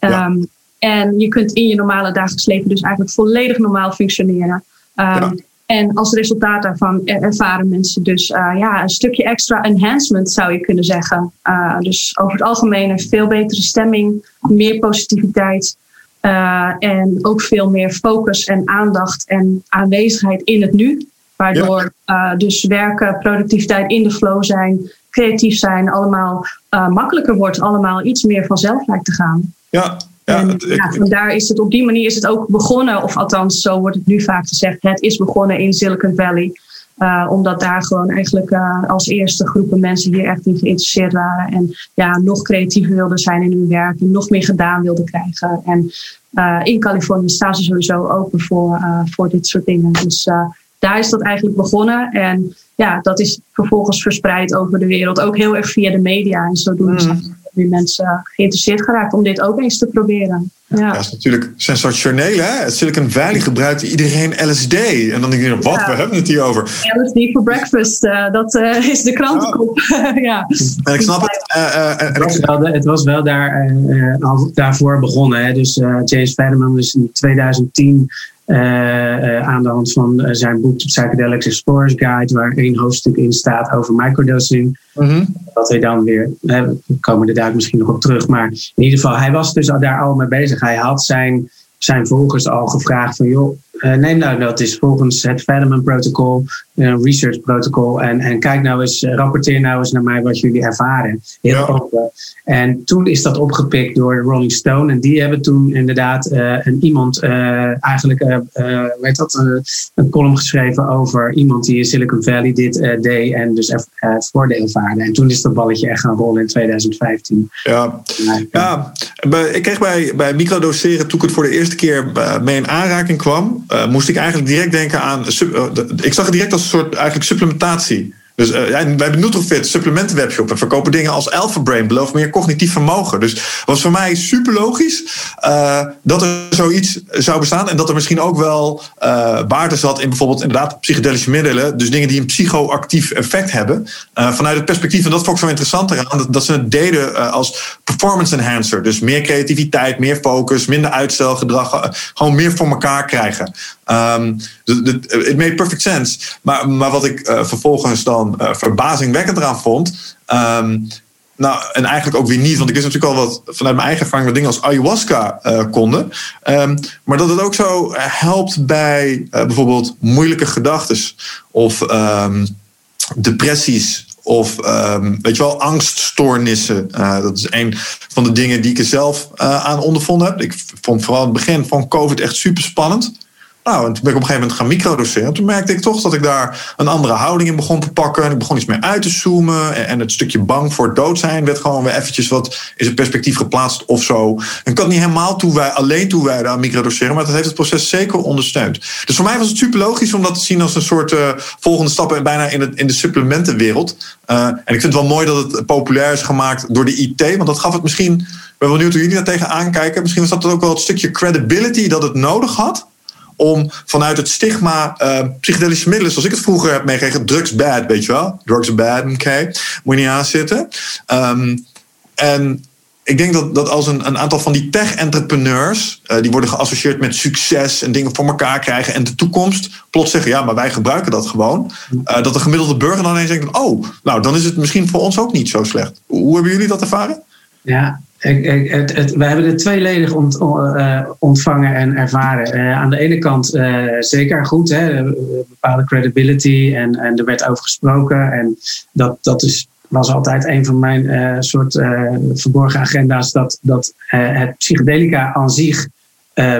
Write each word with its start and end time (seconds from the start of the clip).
Ja. 0.00 0.26
Um, 0.26 0.48
en 0.78 1.18
je 1.18 1.28
kunt 1.28 1.52
in 1.52 1.66
je 1.66 1.74
normale 1.74 2.12
dagelijks 2.12 2.46
leven 2.46 2.68
dus 2.68 2.80
eigenlijk 2.80 3.14
volledig 3.14 3.58
normaal 3.58 3.92
functioneren. 3.92 4.64
Um, 4.94 5.04
ja. 5.04 5.34
En 5.66 5.94
als 5.94 6.12
resultaat 6.12 6.62
daarvan 6.62 7.06
ervaren 7.06 7.68
mensen 7.68 8.02
dus 8.02 8.30
uh, 8.30 8.54
ja, 8.58 8.82
een 8.82 8.88
stukje 8.88 9.24
extra 9.24 9.62
enhancement, 9.62 10.30
zou 10.30 10.52
je 10.52 10.60
kunnen 10.60 10.84
zeggen. 10.84 11.32
Uh, 11.44 11.78
dus 11.78 12.18
over 12.18 12.32
het 12.32 12.42
algemeen 12.42 12.90
een 12.90 13.00
veel 13.00 13.26
betere 13.26 13.62
stemming, 13.62 14.26
meer 14.40 14.78
positiviteit. 14.78 15.76
Uh, 16.22 16.74
en 16.78 17.18
ook 17.22 17.42
veel 17.42 17.70
meer 17.70 17.90
focus 17.90 18.44
en 18.44 18.62
aandacht 18.68 19.28
en 19.28 19.64
aanwezigheid 19.68 20.42
in 20.42 20.62
het 20.62 20.72
nu. 20.72 21.08
Waardoor 21.36 21.92
ja. 22.04 22.34
dus 22.34 22.64
werken, 22.64 23.18
productiviteit 23.18 23.90
in 23.90 24.02
de 24.02 24.10
flow 24.10 24.44
zijn, 24.44 24.90
creatief 25.16 25.58
zijn 25.58 25.90
allemaal 25.90 26.46
uh, 26.70 26.88
makkelijker 26.88 27.36
wordt, 27.36 27.60
allemaal 27.60 28.04
iets 28.04 28.22
meer 28.22 28.46
vanzelf 28.46 28.86
lijkt 28.86 29.04
te 29.04 29.12
gaan. 29.12 29.54
Ja, 29.70 29.96
Ja, 30.24 30.40
en, 30.40 30.56
ja, 30.58 30.92
vandaar 30.92 31.34
is 31.34 31.48
het 31.48 31.58
op 31.58 31.70
die 31.70 31.84
manier 31.84 32.06
is 32.06 32.14
het 32.14 32.26
ook 32.26 32.48
begonnen, 32.48 33.02
of 33.02 33.16
althans, 33.16 33.60
zo 33.60 33.80
wordt 33.80 33.96
het 33.96 34.06
nu 34.06 34.20
vaak 34.20 34.48
gezegd, 34.48 34.76
het 34.80 35.02
is 35.02 35.16
begonnen 35.16 35.58
in 35.58 35.72
Silicon 35.72 36.14
Valley. 36.16 36.52
Uh, 36.98 37.26
omdat 37.30 37.60
daar 37.60 37.82
gewoon 37.84 38.10
eigenlijk 38.10 38.50
uh, 38.50 38.88
als 38.88 39.06
eerste 39.06 39.46
groepen 39.46 39.80
mensen 39.80 40.14
hier 40.14 40.24
echt 40.24 40.46
in 40.46 40.58
geïnteresseerd 40.58 41.12
waren. 41.12 41.52
En 41.52 41.74
ja, 41.94 42.18
nog 42.18 42.42
creatiever 42.42 42.94
wilden 42.94 43.18
zijn 43.18 43.42
in 43.42 43.52
hun 43.52 43.68
werk 43.68 44.00
en 44.00 44.10
nog 44.10 44.30
meer 44.30 44.44
gedaan 44.44 44.82
wilden 44.82 45.04
krijgen. 45.04 45.60
En 45.64 45.90
uh, 46.34 46.60
in 46.62 46.80
Californië 46.80 47.28
staan 47.28 47.54
ze 47.54 47.62
sowieso 47.62 48.08
open 48.08 48.40
voor, 48.40 48.80
voor 49.04 49.28
dit 49.28 49.46
soort 49.46 49.64
dingen. 49.64 49.92
Dus 49.92 50.28
daar 50.78 50.98
is 50.98 51.10
dat 51.10 51.22
eigenlijk 51.22 51.56
begonnen. 51.56 52.10
En 52.10 52.56
ja, 52.74 53.00
dat 53.00 53.20
is 53.20 53.40
vervolgens 53.52 54.02
verspreid 54.02 54.54
over 54.54 54.78
de 54.78 54.86
wereld. 54.86 55.20
Ook 55.20 55.36
heel 55.36 55.56
erg 55.56 55.70
via 55.70 55.90
de 55.90 55.98
media. 55.98 56.44
En 56.44 56.56
zodoende 56.56 57.00
zijn 57.00 57.16
mm. 57.16 57.36
nu 57.52 57.68
mensen 57.68 58.20
geïnteresseerd 58.24 58.82
geraakt 58.82 59.12
om 59.12 59.22
dit 59.22 59.40
ook 59.40 59.60
eens 59.60 59.78
te 59.78 59.86
proberen. 59.86 60.50
Ja. 60.68 60.92
dat 60.92 61.00
is 61.00 61.12
natuurlijk 61.12 61.50
sensationeel. 61.56 62.38
Hè? 62.38 62.70
Silicon 62.70 63.10
Valley 63.10 63.40
gebruikt 63.40 63.82
iedereen 63.82 64.50
LSD. 64.50 64.74
En 65.12 65.20
dan 65.20 65.30
denk 65.30 65.42
je, 65.42 65.56
wat, 65.56 65.86
we 65.86 65.92
hebben 65.92 66.16
het 66.16 66.28
hier 66.28 66.42
over? 66.42 66.62
LSD 66.62 67.30
for 67.32 67.42
breakfast, 67.42 68.04
uh, 68.04 68.30
dat 68.32 68.54
uh, 68.54 68.88
is 68.88 69.02
de 69.02 69.12
krantenkop. 69.12 69.80
ja. 70.22 70.46
En 70.82 70.94
ik 70.94 71.00
snap 71.00 71.20
het. 71.20 71.44
Uh, 71.56 71.96
het, 71.96 72.18
was 72.18 72.38
wel, 72.38 72.60
het 72.60 72.84
was 72.84 73.04
wel 73.04 73.24
daar, 73.24 73.74
al 74.20 74.50
daarvoor 74.54 74.98
begonnen. 74.98 75.46
Hè? 75.46 75.52
Dus 75.52 75.74
James 76.04 76.32
Fadiman 76.32 76.78
is 76.78 76.94
in 76.94 77.10
2010 77.12 77.96
uh, 77.96 78.04
aan 78.46 79.62
de 79.62 79.68
hand 79.68 79.92
van 79.92 80.20
uh, 80.20 80.28
zijn 80.30 80.60
boek 80.60 80.76
Psychedelics 80.76 81.46
Explorers 81.46 81.92
Guide, 81.96 82.34
waar 82.34 82.52
één 82.52 82.78
hoofdstuk 82.78 83.16
in 83.16 83.32
staat 83.32 83.72
over 83.72 83.94
microdosing. 83.94 84.78
Mm 84.94 85.26
Dat 85.54 85.68
hij 85.68 85.80
dan 85.80 86.04
weer, 86.04 86.30
we 86.40 86.76
komen 87.00 87.28
er 87.28 87.34
daar 87.34 87.54
misschien 87.54 87.78
nog 87.78 87.88
op 87.88 88.00
terug, 88.00 88.28
maar 88.28 88.46
in 88.74 88.82
ieder 88.82 88.98
geval, 88.98 89.18
hij 89.18 89.32
was 89.32 89.52
dus 89.52 89.66
daar 89.66 90.02
al 90.02 90.14
mee 90.14 90.28
bezig. 90.28 90.60
Hij 90.60 90.76
had 90.76 91.02
zijn, 91.02 91.50
zijn 91.78 92.06
volgers 92.06 92.48
al 92.48 92.66
gevraagd 92.66 93.16
van, 93.16 93.26
joh, 93.26 93.58
uh, 93.78 93.94
neem 93.94 94.18
nou 94.18 94.38
dat 94.38 94.60
is 94.60 94.78
volgens 94.78 95.22
het 95.22 95.42
Federman 95.42 95.82
Protocol, 95.82 96.44
een 96.74 97.02
research 97.02 97.40
protocol. 97.40 98.02
En, 98.02 98.20
en 98.20 98.40
kijk 98.40 98.62
nou 98.62 98.80
eens, 98.80 99.02
rapporteer 99.02 99.60
nou 99.60 99.78
eens 99.78 99.92
naar 99.92 100.02
mij 100.02 100.22
wat 100.22 100.40
jullie 100.40 100.62
ervaren. 100.62 101.22
Heel 101.40 101.54
ja. 101.54 101.66
open. 101.66 102.10
En 102.44 102.84
toen 102.84 103.06
is 103.06 103.22
dat 103.22 103.38
opgepikt 103.38 103.96
door 103.96 104.16
Rolling 104.16 104.52
Stone. 104.52 104.92
En 104.92 105.00
die 105.00 105.20
hebben 105.20 105.42
toen 105.42 105.74
inderdaad 105.74 106.32
uh, 106.32 106.66
een 106.66 106.84
iemand, 106.84 107.20
eigenlijk, 107.20 108.42
weet 109.00 109.16
dat, 109.16 109.34
een 109.94 110.10
column 110.10 110.36
geschreven 110.36 110.88
over 110.88 111.34
iemand 111.34 111.64
die 111.64 111.76
in 111.76 111.84
Silicon 111.84 112.22
Valley 112.22 112.52
dit 112.52 112.74
deed 113.00 113.32
en 113.32 113.54
dus 113.54 113.68
het 113.94 114.28
voordeel 114.32 114.62
ervaarde. 114.62 115.02
En 115.02 115.12
toen 115.12 115.30
is 115.30 115.42
dat 115.42 115.54
balletje 115.54 115.88
echt 115.88 116.00
gaan 116.00 116.16
rollen 116.16 116.40
in 116.40 116.46
2015. 116.46 117.50
Ja, 117.62 118.02
ja. 118.50 118.92
ik 119.52 119.62
kreeg 119.62 119.78
bij, 119.78 120.12
bij 120.16 120.34
microdoseren, 120.34 121.06
toen 121.06 121.18
ik 121.18 121.24
het 121.24 121.34
voor 121.34 121.44
de 121.44 121.50
eerste 121.50 121.76
keer 121.76 122.12
mee 122.42 122.56
in 122.56 122.68
aanraking 122.68 123.18
kwam, 123.18 123.64
moest 123.88 124.08
ik 124.08 124.16
eigenlijk 124.16 124.48
direct 124.48 124.70
denken 124.70 125.00
aan. 125.00 125.26
ik 126.02 126.12
zag 126.12 126.24
het 126.24 126.32
direct 126.32 126.52
als 126.52 126.62
een 126.62 126.68
soort 126.68 126.94
eigenlijk 126.94 127.26
supplementatie. 127.26 128.14
Dus 128.36 128.48
uh, 128.48 128.54
wij 128.54 128.84
hebben 128.96 129.20
Nutrofit, 129.20 129.66
supplementenwebshop. 129.66 130.50
En 130.50 130.58
verkopen 130.58 130.92
dingen 130.92 131.12
als 131.12 131.30
Alpha 131.30 131.60
Brain, 131.60 131.86
beloof 131.86 132.12
meer 132.12 132.30
cognitief 132.30 132.72
vermogen. 132.72 133.20
Dus 133.20 133.62
was 133.64 133.80
voor 133.82 133.90
mij 133.90 134.14
super 134.14 134.52
logisch 134.52 135.02
uh, 135.44 135.84
dat 136.02 136.22
er 136.22 136.28
zoiets 136.50 137.00
zou 137.10 137.38
bestaan. 137.38 137.68
En 137.68 137.76
dat 137.76 137.88
er 137.88 137.94
misschien 137.94 138.20
ook 138.20 138.36
wel 138.36 138.82
uh, 139.02 139.40
waarde 139.48 139.76
zat 139.76 140.00
in 140.00 140.08
bijvoorbeeld 140.08 140.42
inderdaad 140.42 140.80
psychedelische 140.80 141.30
middelen. 141.30 141.78
Dus 141.78 141.90
dingen 141.90 142.08
die 142.08 142.20
een 142.20 142.26
psychoactief 142.26 143.10
effect 143.10 143.52
hebben. 143.52 143.88
vanuit 144.14 144.56
het 144.56 144.64
perspectief, 144.64 145.04
en 145.04 145.10
dat 145.10 145.24
vond 145.24 145.36
ik 145.36 145.42
zo 145.42 145.48
interessant 145.48 145.90
eraan, 145.90 146.18
dat, 146.18 146.32
dat 146.32 146.44
ze 146.44 146.52
het 146.52 146.70
deden 146.70 147.32
als 147.32 147.78
performance 147.84 148.36
enhancer. 148.36 148.82
Dus 148.82 149.00
meer 149.00 149.20
creativiteit, 149.20 149.98
meer 149.98 150.16
focus, 150.16 150.66
minder 150.66 150.90
uitstelgedrag. 150.90 151.90
gewoon 152.14 152.34
meer 152.34 152.52
voor 152.52 152.68
elkaar 152.68 153.06
krijgen. 153.06 153.54
Um, 153.90 154.40
it 154.64 155.36
made 155.36 155.54
perfect 155.54 155.82
sense. 155.82 156.18
Maar, 156.42 156.68
maar 156.68 156.90
wat 156.90 157.04
ik 157.04 157.20
vervolgens 157.24 158.04
dan 158.04 158.38
uh, 158.40 158.54
verbazingwekkend 158.54 159.36
eraan 159.36 159.60
vond. 159.60 160.16
Um, 160.26 160.88
nou, 161.36 161.62
en 161.72 161.84
eigenlijk 161.84 162.16
ook 162.16 162.28
weer 162.28 162.38
niet, 162.38 162.56
want 162.56 162.68
ik 162.68 162.74
wist 162.74 162.86
natuurlijk 162.86 163.14
al 163.14 163.26
wat 163.26 163.42
vanuit 163.44 163.76
mijn 163.76 163.86
eigen 163.86 164.04
ervaring 164.04 164.28
wat 164.28 164.34
dingen 164.34 164.50
als 164.50 164.62
ayahuasca 164.62 165.38
uh, 165.42 165.64
konden. 165.70 166.12
Um, 166.44 166.78
maar 167.04 167.18
dat 167.18 167.28
het 167.28 167.40
ook 167.40 167.54
zo 167.54 167.92
helpt 167.96 168.66
bij 168.66 169.26
bijvoorbeeld 169.30 169.96
moeilijke 169.98 170.46
gedachten 170.46 170.98
of 171.50 171.82
depressies 173.16 174.06
of 174.22 174.56
weet 175.22 175.36
je 175.36 175.42
wel, 175.42 175.60
angststoornissen. 175.60 176.88
Dat 177.22 177.36
is 177.36 177.46
een 177.50 177.74
van 178.12 178.24
de 178.24 178.32
dingen 178.32 178.62
die 178.62 178.70
ik 178.70 178.78
er 178.78 178.84
zelf 178.84 179.28
aan 179.38 179.80
ondervonden 179.80 180.26
heb. 180.26 180.40
Ik 180.40 180.54
vond 180.80 181.04
vooral 181.04 181.22
het 181.22 181.32
begin 181.32 181.64
van 181.64 181.88
COVID 181.88 182.20
echt 182.20 182.36
super 182.36 182.62
spannend. 182.62 183.12
Nou, 183.66 183.86
en 183.86 183.92
toen 183.92 184.02
ben 184.02 184.12
ik 184.12 184.16
op 184.16 184.22
een 184.22 184.28
gegeven 184.28 184.40
moment 184.40 184.52
gaan 184.52 184.66
microdoseren. 184.66 185.32
Toen 185.32 185.44
merkte 185.44 185.72
ik 185.72 185.80
toch 185.80 186.02
dat 186.02 186.14
ik 186.14 186.22
daar 186.22 186.74
een 186.76 186.88
andere 186.88 187.12
houding 187.12 187.50
in 187.50 187.56
begon 187.56 187.80
te 187.80 187.90
pakken. 187.90 188.24
En 188.24 188.30
ik 188.30 188.38
begon 188.38 188.56
iets 188.56 188.64
meer 188.64 188.80
uit 188.80 189.02
te 189.02 189.08
zoomen. 189.08 189.86
En 189.86 190.00
het 190.00 190.12
stukje 190.12 190.38
bang 190.38 190.74
voor 190.74 190.94
dood 190.94 191.18
zijn 191.18 191.44
werd 191.44 191.58
gewoon 191.58 191.84
weer 191.84 191.94
eventjes 191.94 192.28
wat 192.28 192.72
in 192.76 192.86
het 192.86 192.94
perspectief 192.94 193.36
geplaatst 193.36 193.84
of 193.84 194.02
zo. 194.02 194.34
En 194.64 194.72
ik 194.72 194.78
had 194.78 194.88
niet 194.88 194.98
helemaal 194.98 195.40
alleen 195.74 196.08
toewijden 196.08 196.50
aan 196.50 196.60
microdoseren. 196.60 197.14
Maar 197.14 197.24
dat 197.24 197.32
heeft 197.32 197.44
het 197.44 197.54
proces 197.54 197.88
zeker 197.88 198.18
ondersteund. 198.18 198.80
Dus 199.04 199.16
voor 199.16 199.24
mij 199.24 199.38
was 199.38 199.48
het 199.48 199.56
super 199.56 199.78
logisch 199.78 200.14
om 200.14 200.22
dat 200.22 200.34
te 200.34 200.44
zien 200.44 200.62
als 200.62 200.74
een 200.74 200.82
soort 200.82 201.12
uh, 201.12 201.28
volgende 201.60 201.90
stap 201.90 202.20
bijna 202.22 202.48
in, 202.48 202.60
het, 202.60 202.74
in 202.74 202.86
de 202.86 202.92
supplementenwereld. 202.92 203.96
Uh, 204.30 204.46
en 204.46 204.74
ik 204.74 204.80
vind 204.80 204.82
het 204.82 204.94
wel 204.94 205.06
mooi 205.06 205.26
dat 205.26 205.52
het 205.52 205.66
populair 205.66 206.12
is 206.12 206.22
gemaakt 206.22 206.74
door 206.74 206.84
de 206.84 206.96
IT. 206.96 207.20
Want 207.20 207.46
dat 207.46 207.58
gaf 207.58 207.72
het 207.72 207.82
misschien. 207.82 208.12
Ik 208.20 208.56
ben 208.58 208.70
benieuwd 208.70 208.92
hoe 208.92 209.00
jullie 209.00 209.16
daar 209.16 209.24
tegen 209.24 209.48
aankijken. 209.48 210.02
Misschien 210.02 210.22
was 210.28 210.40
dat 210.40 210.52
ook 210.52 210.60
wel 210.60 210.70
het 210.70 210.80
stukje 210.80 211.10
credibility 211.10 211.88
dat 211.88 212.02
het 212.02 212.14
nodig 212.14 212.54
had 212.54 212.86
om 213.36 213.70
vanuit 213.84 214.16
het 214.16 214.28
stigma 214.28 214.96
uh, 215.02 215.20
psychedelische 215.40 215.88
middelen, 215.88 216.12
zoals 216.12 216.26
ik 216.26 216.34
het 216.34 216.42
vroeger 216.42 216.72
heb 216.72 216.84
meegekregen, 216.84 217.26
drugs 217.26 217.54
bad, 217.54 217.86
weet 217.86 218.04
je 218.04 218.12
wel? 218.12 218.40
Drugs 218.44 218.74
bad, 218.74 219.02
oké, 219.02 219.12
okay. 219.12 219.44
moet 219.84 219.96
je 219.96 220.00
niet 220.00 220.10
aanzitten. 220.10 220.68
Um, 221.12 221.66
en 222.14 222.64
ik 223.06 223.18
denk 223.18 223.32
dat, 223.32 223.54
dat 223.54 223.68
als 223.68 223.86
een, 223.86 224.06
een 224.06 224.18
aantal 224.18 224.38
van 224.38 224.52
die 224.52 224.68
tech-entrepreneurs, 224.68 226.02
uh, 226.06 226.20
die 226.20 226.30
worden 226.30 226.50
geassocieerd 226.50 227.00
met 227.00 227.14
succes 227.14 227.82
en 227.82 227.92
dingen 227.92 228.14
voor 228.14 228.26
elkaar 228.26 228.58
krijgen 228.58 228.94
en 228.94 229.04
de 229.04 229.14
toekomst, 229.14 229.70
plots 229.90 230.10
zeggen, 230.10 230.30
ja, 230.30 230.42
maar 230.42 230.54
wij 230.54 230.70
gebruiken 230.70 231.10
dat 231.10 231.26
gewoon. 231.26 231.70
Uh, 231.90 232.22
dat 232.22 232.32
de 232.32 232.40
gemiddelde 232.40 232.76
burger 232.76 233.02
dan 233.02 233.12
ineens 233.12 233.28
denkt, 233.28 233.56
oh, 233.56 233.84
nou, 234.02 234.22
dan 234.22 234.36
is 234.36 234.44
het 234.44 234.56
misschien 234.56 234.88
voor 234.88 235.00
ons 235.00 235.18
ook 235.18 235.32
niet 235.32 235.48
zo 235.48 235.64
slecht. 235.64 236.00
Hoe 236.06 236.34
hebben 236.34 236.52
jullie 236.52 236.68
dat 236.68 236.80
ervaren? 236.80 237.22
Ja, 237.62 238.00
we 238.18 239.24
hebben 239.24 239.46
het 239.46 239.58
tweeledig 239.58 240.14
uh, 240.14 241.00
ontvangen 241.18 241.74
en 241.74 241.96
ervaren. 241.96 242.56
Uh, 242.56 242.76
aan 242.76 242.90
de 242.90 242.98
ene 242.98 243.18
kant 243.18 243.54
uh, 243.54 243.84
zeker 243.98 244.46
goed, 244.46 244.70
hè, 244.70 245.02
bepaalde 245.48 245.84
credibility 245.84 246.72
en, 246.74 246.94
en 246.94 247.16
er 247.16 247.24
werd 247.24 247.48
over 247.48 247.62
gesproken. 247.62 248.32
En 248.32 248.58
dat, 248.92 249.18
dat 249.20 249.42
is, 249.42 249.68
was 249.88 250.12
altijd 250.12 250.44
een 250.44 250.64
van 250.64 250.78
mijn 250.78 251.42
soort 251.42 251.72
verborgen 252.34 252.80
agenda's, 252.80 253.32
dat, 253.32 253.58
dat 253.62 253.92
het 254.06 254.56
psychedelica 254.58 255.34
aan 255.34 255.50
zich 255.50 255.88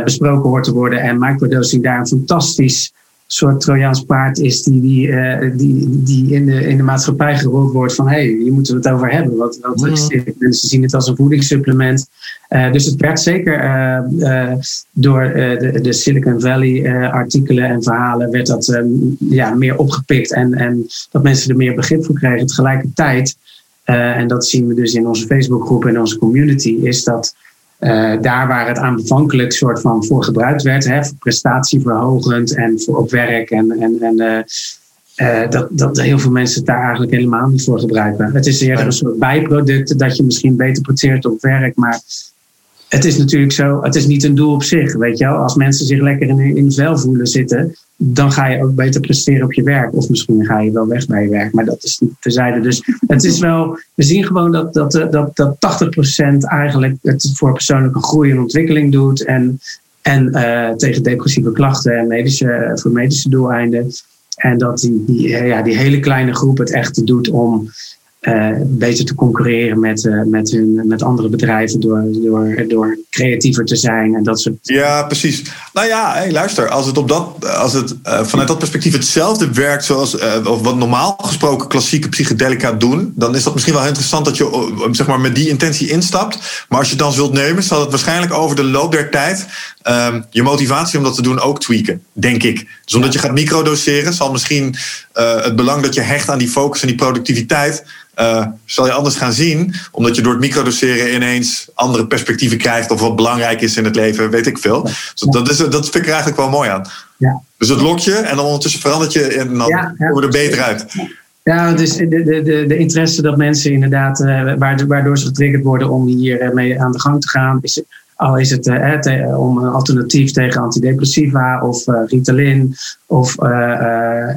besproken 0.04 0.48
hoort 0.50 0.64
te 0.64 0.72
worden 0.72 1.00
en 1.00 1.18
microdosing 1.18 1.82
daar 1.82 1.98
een 1.98 2.06
fantastisch 2.06 2.92
soort 3.26 3.60
Trojaans 3.60 4.04
paard 4.04 4.38
is 4.38 4.62
die, 4.62 4.80
die, 4.80 5.06
uh, 5.06 5.50
die, 5.56 6.02
die 6.02 6.32
in, 6.34 6.46
de, 6.46 6.68
in 6.68 6.76
de 6.76 6.82
maatschappij 6.82 7.38
gerold 7.38 7.72
wordt 7.72 7.94
van 7.94 8.08
hé, 8.08 8.14
hey, 8.14 8.26
hier 8.26 8.52
moeten 8.52 8.74
we 8.74 8.88
het 8.88 8.96
over 8.96 9.10
hebben. 9.10 9.36
Wat, 9.36 9.58
wat 9.62 9.80
mm. 9.80 9.92
is 9.92 10.06
dit? 10.06 10.34
Mensen 10.38 10.68
zien 10.68 10.82
het 10.82 10.94
als 10.94 11.08
een 11.08 11.16
voedingssupplement. 11.16 12.08
Uh, 12.48 12.72
dus 12.72 12.84
het 12.84 13.00
werd 13.00 13.20
zeker 13.20 13.64
uh, 13.64 14.52
door 14.92 15.22
de, 15.22 15.78
de, 15.82 15.92
Silicon 15.92 16.40
Valley 16.40 17.10
artikelen 17.10 17.64
en 17.64 17.82
verhalen 17.82 18.30
werd 18.30 18.46
dat 18.46 18.68
um, 18.68 19.16
ja, 19.18 19.54
meer 19.54 19.76
opgepikt 19.76 20.32
en, 20.32 20.54
en 20.54 20.86
dat 21.10 21.22
mensen 21.22 21.50
er 21.50 21.56
meer 21.56 21.74
begrip 21.74 22.04
voor 22.04 22.14
kregen. 22.14 22.46
Tegelijkertijd, 22.46 23.36
en 23.84 24.28
dat 24.28 24.46
zien 24.46 24.66
we 24.66 24.74
dus 24.74 24.94
in 24.94 25.06
onze 25.06 25.26
Facebookgroep 25.26 25.84
en 25.84 26.00
onze 26.00 26.18
community, 26.18 26.78
is 26.82 27.04
dat 27.04 27.34
uh, 27.80 28.20
daar 28.20 28.48
waar 28.48 28.68
het 28.68 28.78
aanvankelijk 28.78 29.52
soort 29.52 29.80
van 29.80 30.04
voor 30.04 30.24
gebruikt 30.24 30.62
werd, 30.62 30.84
hè, 30.84 31.04
voor 31.04 31.16
prestatieverhogend 31.18 32.54
en 32.54 32.80
voor 32.80 32.96
op 32.96 33.10
werk 33.10 33.50
en, 33.50 33.70
en, 33.80 33.96
en 34.00 34.20
uh, 34.20 34.38
uh, 35.28 35.50
dat, 35.50 35.68
dat 35.70 36.00
heel 36.00 36.18
veel 36.18 36.30
mensen 36.30 36.58
het 36.58 36.66
daar 36.66 36.82
eigenlijk 36.82 37.12
helemaal 37.12 37.48
niet 37.48 37.64
voor 37.64 37.80
gebruiken. 37.80 38.34
Het 38.34 38.46
is 38.46 38.60
eerder 38.60 38.86
een 38.86 38.92
soort 38.92 39.18
bijproduct 39.18 39.98
dat 39.98 40.16
je 40.16 40.22
misschien 40.22 40.56
beter 40.56 40.82
presteert 40.82 41.26
op 41.26 41.40
werk, 41.40 41.76
maar 41.76 42.00
het 42.96 43.04
is 43.04 43.18
natuurlijk 43.18 43.52
zo, 43.52 43.82
het 43.82 43.94
is 43.94 44.06
niet 44.06 44.24
een 44.24 44.34
doel 44.34 44.52
op 44.52 44.62
zich. 44.62 44.94
Weet 44.94 45.18
je 45.18 45.24
wel? 45.24 45.36
Als 45.36 45.54
mensen 45.54 45.86
zich 45.86 46.00
lekker 46.00 46.28
in, 46.28 46.56
in 46.56 46.72
vel 46.72 46.98
voelen 46.98 47.26
zitten, 47.26 47.76
dan 47.96 48.32
ga 48.32 48.46
je 48.46 48.62
ook 48.62 48.74
beter 48.74 49.00
presteren 49.00 49.44
op 49.44 49.52
je 49.52 49.62
werk. 49.62 49.94
Of 49.94 50.08
misschien 50.08 50.44
ga 50.44 50.60
je 50.60 50.70
wel 50.70 50.86
weg 50.86 51.06
bij 51.06 51.22
je 51.22 51.28
werk, 51.28 51.52
maar 51.52 51.64
dat 51.64 51.84
is 51.84 51.98
niet 51.98 52.12
terzijde. 52.20 52.60
Dus 52.60 52.82
het 53.06 53.24
is 53.24 53.38
wel, 53.38 53.78
we 53.94 54.02
zien 54.02 54.24
gewoon 54.24 54.52
dat, 54.52 54.74
dat, 54.74 54.92
dat, 54.92 55.36
dat 55.36 55.56
80% 56.34 56.38
eigenlijk 56.38 56.96
het 57.02 57.30
voor 57.34 57.52
persoonlijke 57.52 58.02
groei 58.02 58.30
en 58.30 58.40
ontwikkeling 58.40 58.92
doet. 58.92 59.24
En, 59.24 59.60
en 60.02 60.28
uh, 60.32 60.70
tegen 60.70 61.02
depressieve 61.02 61.52
klachten 61.52 61.98
en 61.98 62.06
medische, 62.06 62.70
voor 62.74 62.90
medische 62.90 63.28
doeleinden. 63.28 63.90
En 64.36 64.58
dat 64.58 64.78
die, 64.78 65.04
die, 65.06 65.28
ja, 65.28 65.62
die 65.62 65.76
hele 65.76 66.00
kleine 66.00 66.34
groep 66.34 66.58
het 66.58 66.72
echt 66.72 67.06
doet 67.06 67.30
om 67.30 67.70
uh, 68.26 68.50
beter 68.64 69.04
te 69.04 69.14
concurreren 69.14 69.80
met, 69.80 70.04
uh, 70.04 70.22
met, 70.22 70.50
hun, 70.50 70.82
met 70.86 71.02
andere 71.02 71.28
bedrijven 71.28 71.80
door, 71.80 72.04
door, 72.12 72.64
door 72.68 72.98
creatiever 73.10 73.64
te 73.64 73.76
zijn 73.76 74.14
en 74.14 74.22
dat 74.22 74.40
soort 74.40 74.56
Ja, 74.62 75.02
precies. 75.02 75.42
Nou 75.72 75.86
ja, 75.86 76.26
luister, 76.30 76.68
als 76.68 76.86
het, 76.86 76.98
op 76.98 77.08
dat, 77.08 77.56
als 77.56 77.72
het 77.72 77.94
uh, 78.04 78.24
vanuit 78.24 78.48
dat 78.48 78.58
perspectief 78.58 78.92
hetzelfde 78.92 79.52
werkt 79.52 79.84
zoals 79.84 80.16
of 80.44 80.60
wat 80.60 80.76
normaal 80.76 81.18
gesproken 81.22 81.68
klassieke 81.68 82.08
psychedelica 82.08 82.72
doen, 82.72 83.12
dan 83.16 83.34
is 83.34 83.42
dat 83.42 83.52
misschien 83.52 83.74
wel 83.74 83.86
interessant 83.86 84.24
dat 84.24 84.36
je 84.36 84.88
zeg 84.90 85.06
maar, 85.06 85.20
met 85.20 85.34
die 85.34 85.48
intentie 85.48 85.90
instapt. 85.90 86.64
Maar 86.68 86.78
als 86.78 86.90
je 86.90 86.96
dan 86.96 87.12
zult 87.12 87.32
nemen, 87.32 87.62
zal 87.62 87.80
het 87.80 87.90
waarschijnlijk 87.90 88.32
over 88.32 88.56
de 88.56 88.64
loop 88.64 88.92
der 88.92 89.10
tijd 89.10 89.46
um, 89.84 90.24
je 90.30 90.42
motivatie 90.42 90.98
om 90.98 91.04
dat 91.04 91.14
te 91.14 91.22
doen 91.22 91.40
ook 91.40 91.60
tweaken, 91.60 92.02
denk 92.12 92.42
ik. 92.42 92.66
Dus 92.84 92.94
omdat 92.94 93.12
je 93.12 93.18
gaat 93.18 93.32
microdoseren, 93.32 94.12
zal 94.12 94.32
misschien 94.32 94.76
het 95.12 95.56
belang 95.56 95.82
dat 95.82 95.94
je 95.94 96.00
hecht 96.00 96.28
aan 96.28 96.38
die 96.38 96.48
focus 96.48 96.80
en 96.80 96.86
die 96.86 96.96
productiviteit 96.96 97.84
uh, 98.20 98.46
zal 98.64 98.86
je 98.86 98.92
anders 98.92 99.16
gaan 99.16 99.32
zien. 99.32 99.74
Omdat 99.90 100.16
je 100.16 100.22
door 100.22 100.32
het 100.32 100.40
microdoseren 100.40 101.14
ineens 101.14 101.68
andere 101.74 102.06
perspectieven 102.06 102.58
krijgt. 102.58 102.90
Of 102.90 103.00
wat 103.00 103.16
belangrijk 103.16 103.60
is 103.60 103.76
in 103.76 103.84
het 103.84 103.96
leven, 103.96 104.30
weet 104.30 104.46
ik 104.46 104.58
veel. 104.58 104.82
Dus 104.82 105.26
dat, 105.30 105.50
is, 105.50 105.56
dat 105.56 105.82
vind 105.82 105.94
ik 105.94 106.04
er 106.04 106.08
eigenlijk 106.08 106.36
wel 106.36 106.50
mooi 106.50 106.70
aan. 106.70 106.84
Ja. 107.16 107.40
Dus 107.58 107.68
het 107.68 107.80
lok 107.80 107.98
je 107.98 108.14
en 108.14 108.36
dan 108.36 108.44
ondertussen 108.44 108.80
verandert 108.80 109.12
je 109.12 109.22
en 109.22 109.58
dan 109.58 109.68
ja, 109.68 109.94
ja. 109.98 110.06
er 110.06 110.28
beter 110.28 110.62
uit. 110.62 110.86
Ja, 111.42 111.72
dus 111.72 111.96
de, 111.96 112.08
de, 112.08 112.42
de, 112.42 112.64
de 112.66 112.76
interesse 112.76 113.22
dat 113.22 113.36
mensen 113.36 113.72
inderdaad, 113.72 114.20
uh, 114.20 114.54
waardoor 114.88 115.18
ze 115.18 115.26
getriggerd 115.26 115.64
worden 115.64 115.90
om 115.90 116.06
hier 116.06 116.42
uh, 116.42 116.52
mee 116.52 116.80
aan 116.80 116.92
de 116.92 117.00
gang 117.00 117.20
te 117.20 117.28
gaan, 117.28 117.58
is, 117.60 117.82
al 118.14 118.38
is 118.38 118.50
het 118.50 118.62
te, 118.62 119.34
om 119.36 119.58
een 119.58 119.72
alternatief 119.72 120.32
tegen 120.32 120.60
antidepressiva 120.60 121.60
of 121.60 121.84
Ritalin 122.06 122.76
of 123.06 123.42
uh, 123.42 124.28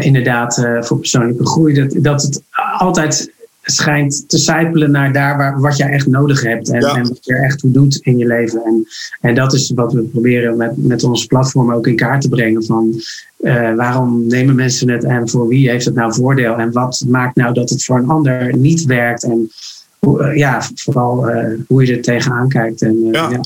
inderdaad 0.00 0.58
uh, 0.58 0.82
voor 0.82 0.98
persoonlijke 0.98 1.46
groei. 1.46 1.74
Dat, 1.74 1.96
dat 2.02 2.22
het 2.22 2.42
altijd 2.78 3.32
schijnt 3.62 4.28
te 4.28 4.38
sijpelen 4.38 4.90
naar 4.90 5.12
daar 5.12 5.36
waar, 5.36 5.60
wat 5.60 5.76
jij 5.76 5.90
echt 5.90 6.06
nodig 6.06 6.42
hebt. 6.42 6.70
En, 6.70 6.82
en 6.82 7.08
wat 7.08 7.18
je 7.20 7.34
er 7.34 7.44
echt 7.44 7.58
toe 7.58 7.70
doet 7.70 7.98
in 8.02 8.18
je 8.18 8.26
leven. 8.26 8.64
En, 8.64 8.86
en 9.20 9.34
dat 9.34 9.52
is 9.52 9.72
wat 9.74 9.92
we 9.92 10.02
proberen 10.02 10.56
met, 10.56 10.72
met 10.76 11.04
ons 11.04 11.26
platform 11.26 11.72
ook 11.72 11.86
in 11.86 11.96
kaart 11.96 12.20
te 12.20 12.28
brengen. 12.28 12.64
Van 12.64 13.00
uh, 13.40 13.74
waarom 13.74 14.26
nemen 14.26 14.54
mensen 14.54 14.90
het 14.90 15.04
en 15.04 15.28
voor 15.28 15.48
wie 15.48 15.70
heeft 15.70 15.84
het 15.84 15.94
nou 15.94 16.14
voordeel? 16.14 16.56
En 16.56 16.72
wat 16.72 17.04
maakt 17.08 17.36
nou 17.36 17.54
dat 17.54 17.70
het 17.70 17.84
voor 17.84 17.98
een 17.98 18.08
ander 18.08 18.56
niet 18.56 18.84
werkt? 18.84 19.22
En 19.24 19.50
ja, 20.34 20.62
vooral 20.74 21.26
hoe 21.66 21.86
je 21.86 21.96
er 21.96 22.02
tegenaan 22.02 22.48
kijkt. 22.48 22.82
En, 22.82 23.08
ja. 23.12 23.30
Ja, 23.30 23.40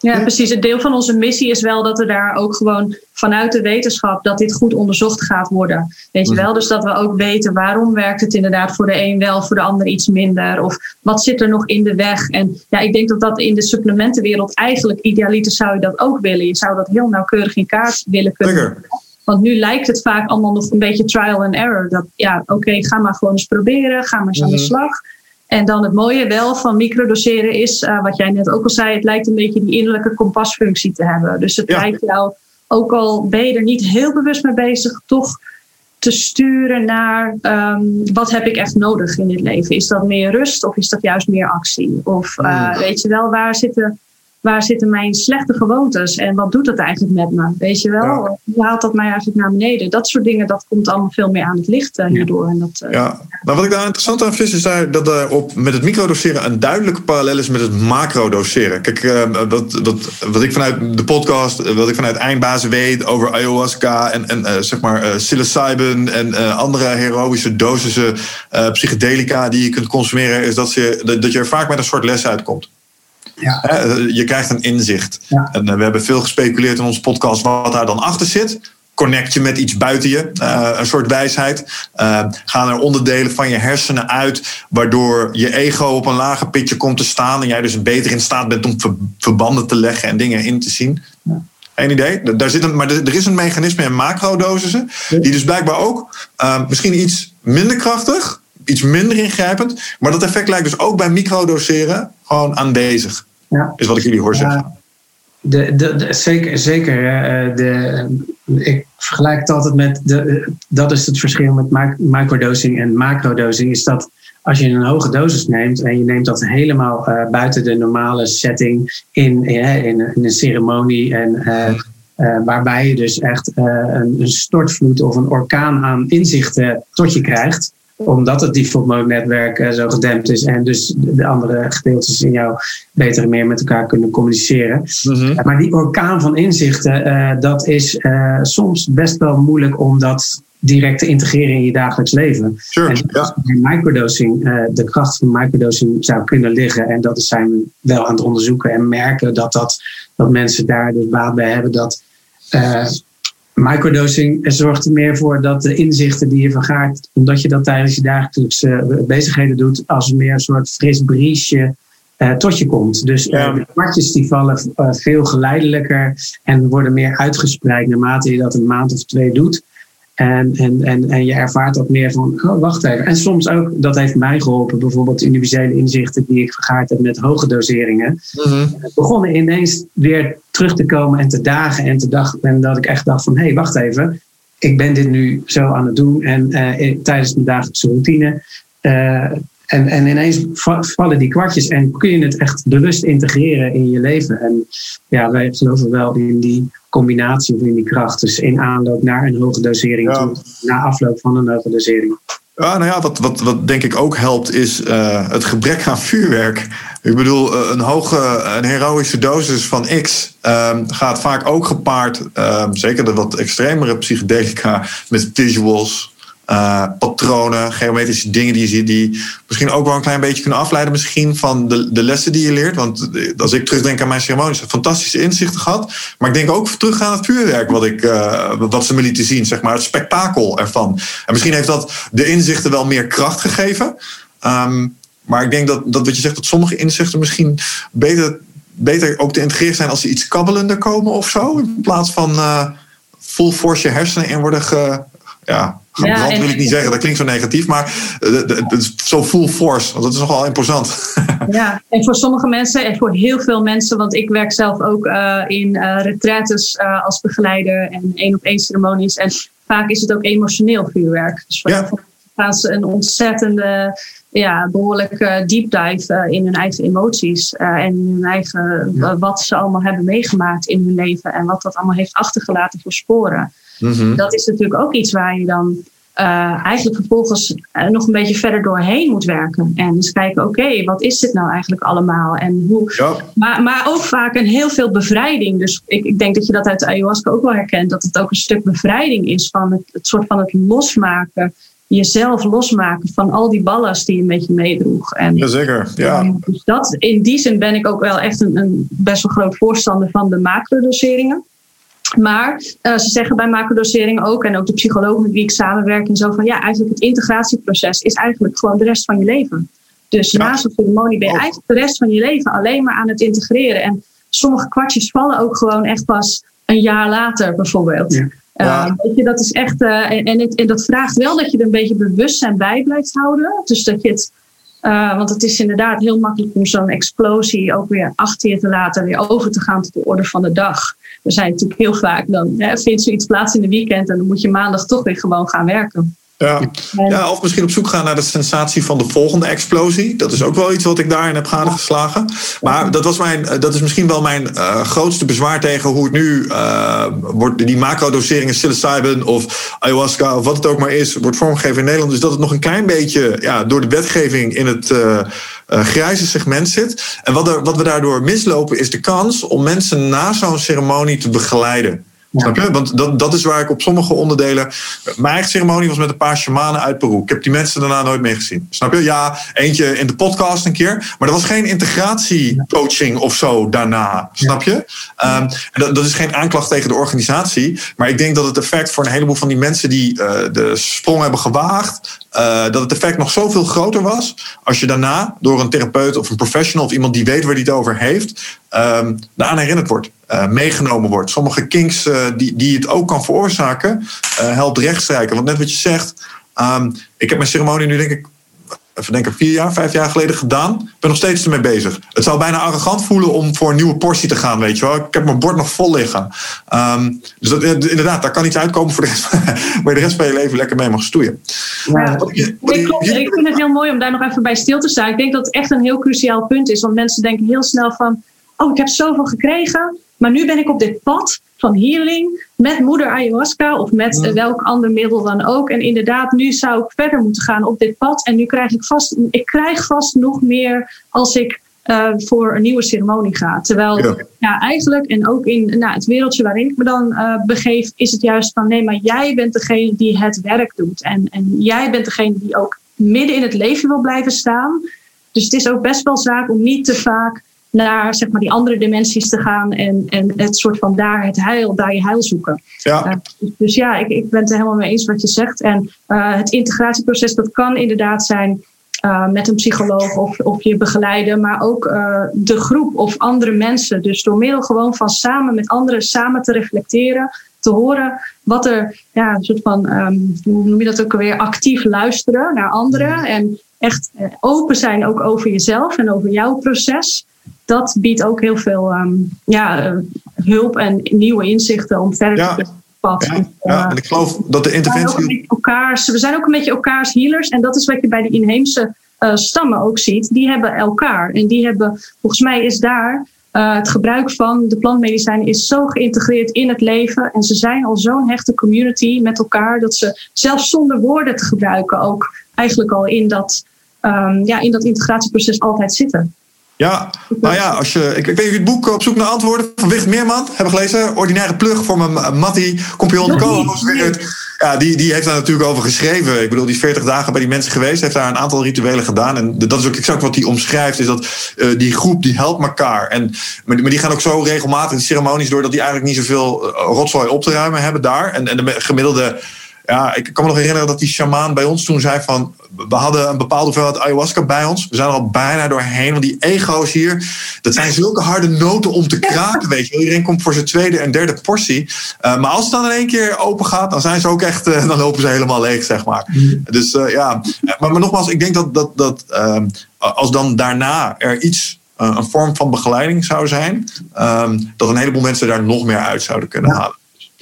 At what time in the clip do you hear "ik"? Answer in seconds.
12.78-12.92, 38.46-38.56, 53.64-53.70, 60.42-60.52, 61.88-61.94, 103.96-104.02, 108.44-108.86, 176.42-176.52, 182.76-182.86, 184.58-184.76, 203.82-203.96, 207.02-207.14, 223.52-223.66, 226.28-226.34, 227.84-228.02, 235.42-235.50, 246.48-246.56, 254.14-254.28, 285.86-286.04, 286.04-286.18, 297.74-297.86, 305.42-305.50, 340.98-341.10, 363.60-363.70, 367.22-367.28, 378.08-378.18, 397.16-397.28, 398.10-398.26, 400.72-401.00, 404.94-405.06, 412.26-412.56, 412.60-413.34, 415.10-415.16, 418.70-418.76, 420.58-420.68, 426.82-426.92, 428.70-428.84, 429.30-429.44, 431.34-431.60, 436.68-436.76, 453.96-454.08, 454.08-454.30, 483.96-484.06, 508.16-508.26, 508.26-508.36, 516.42-516.48, 530.14-530.30, 548.28-548.40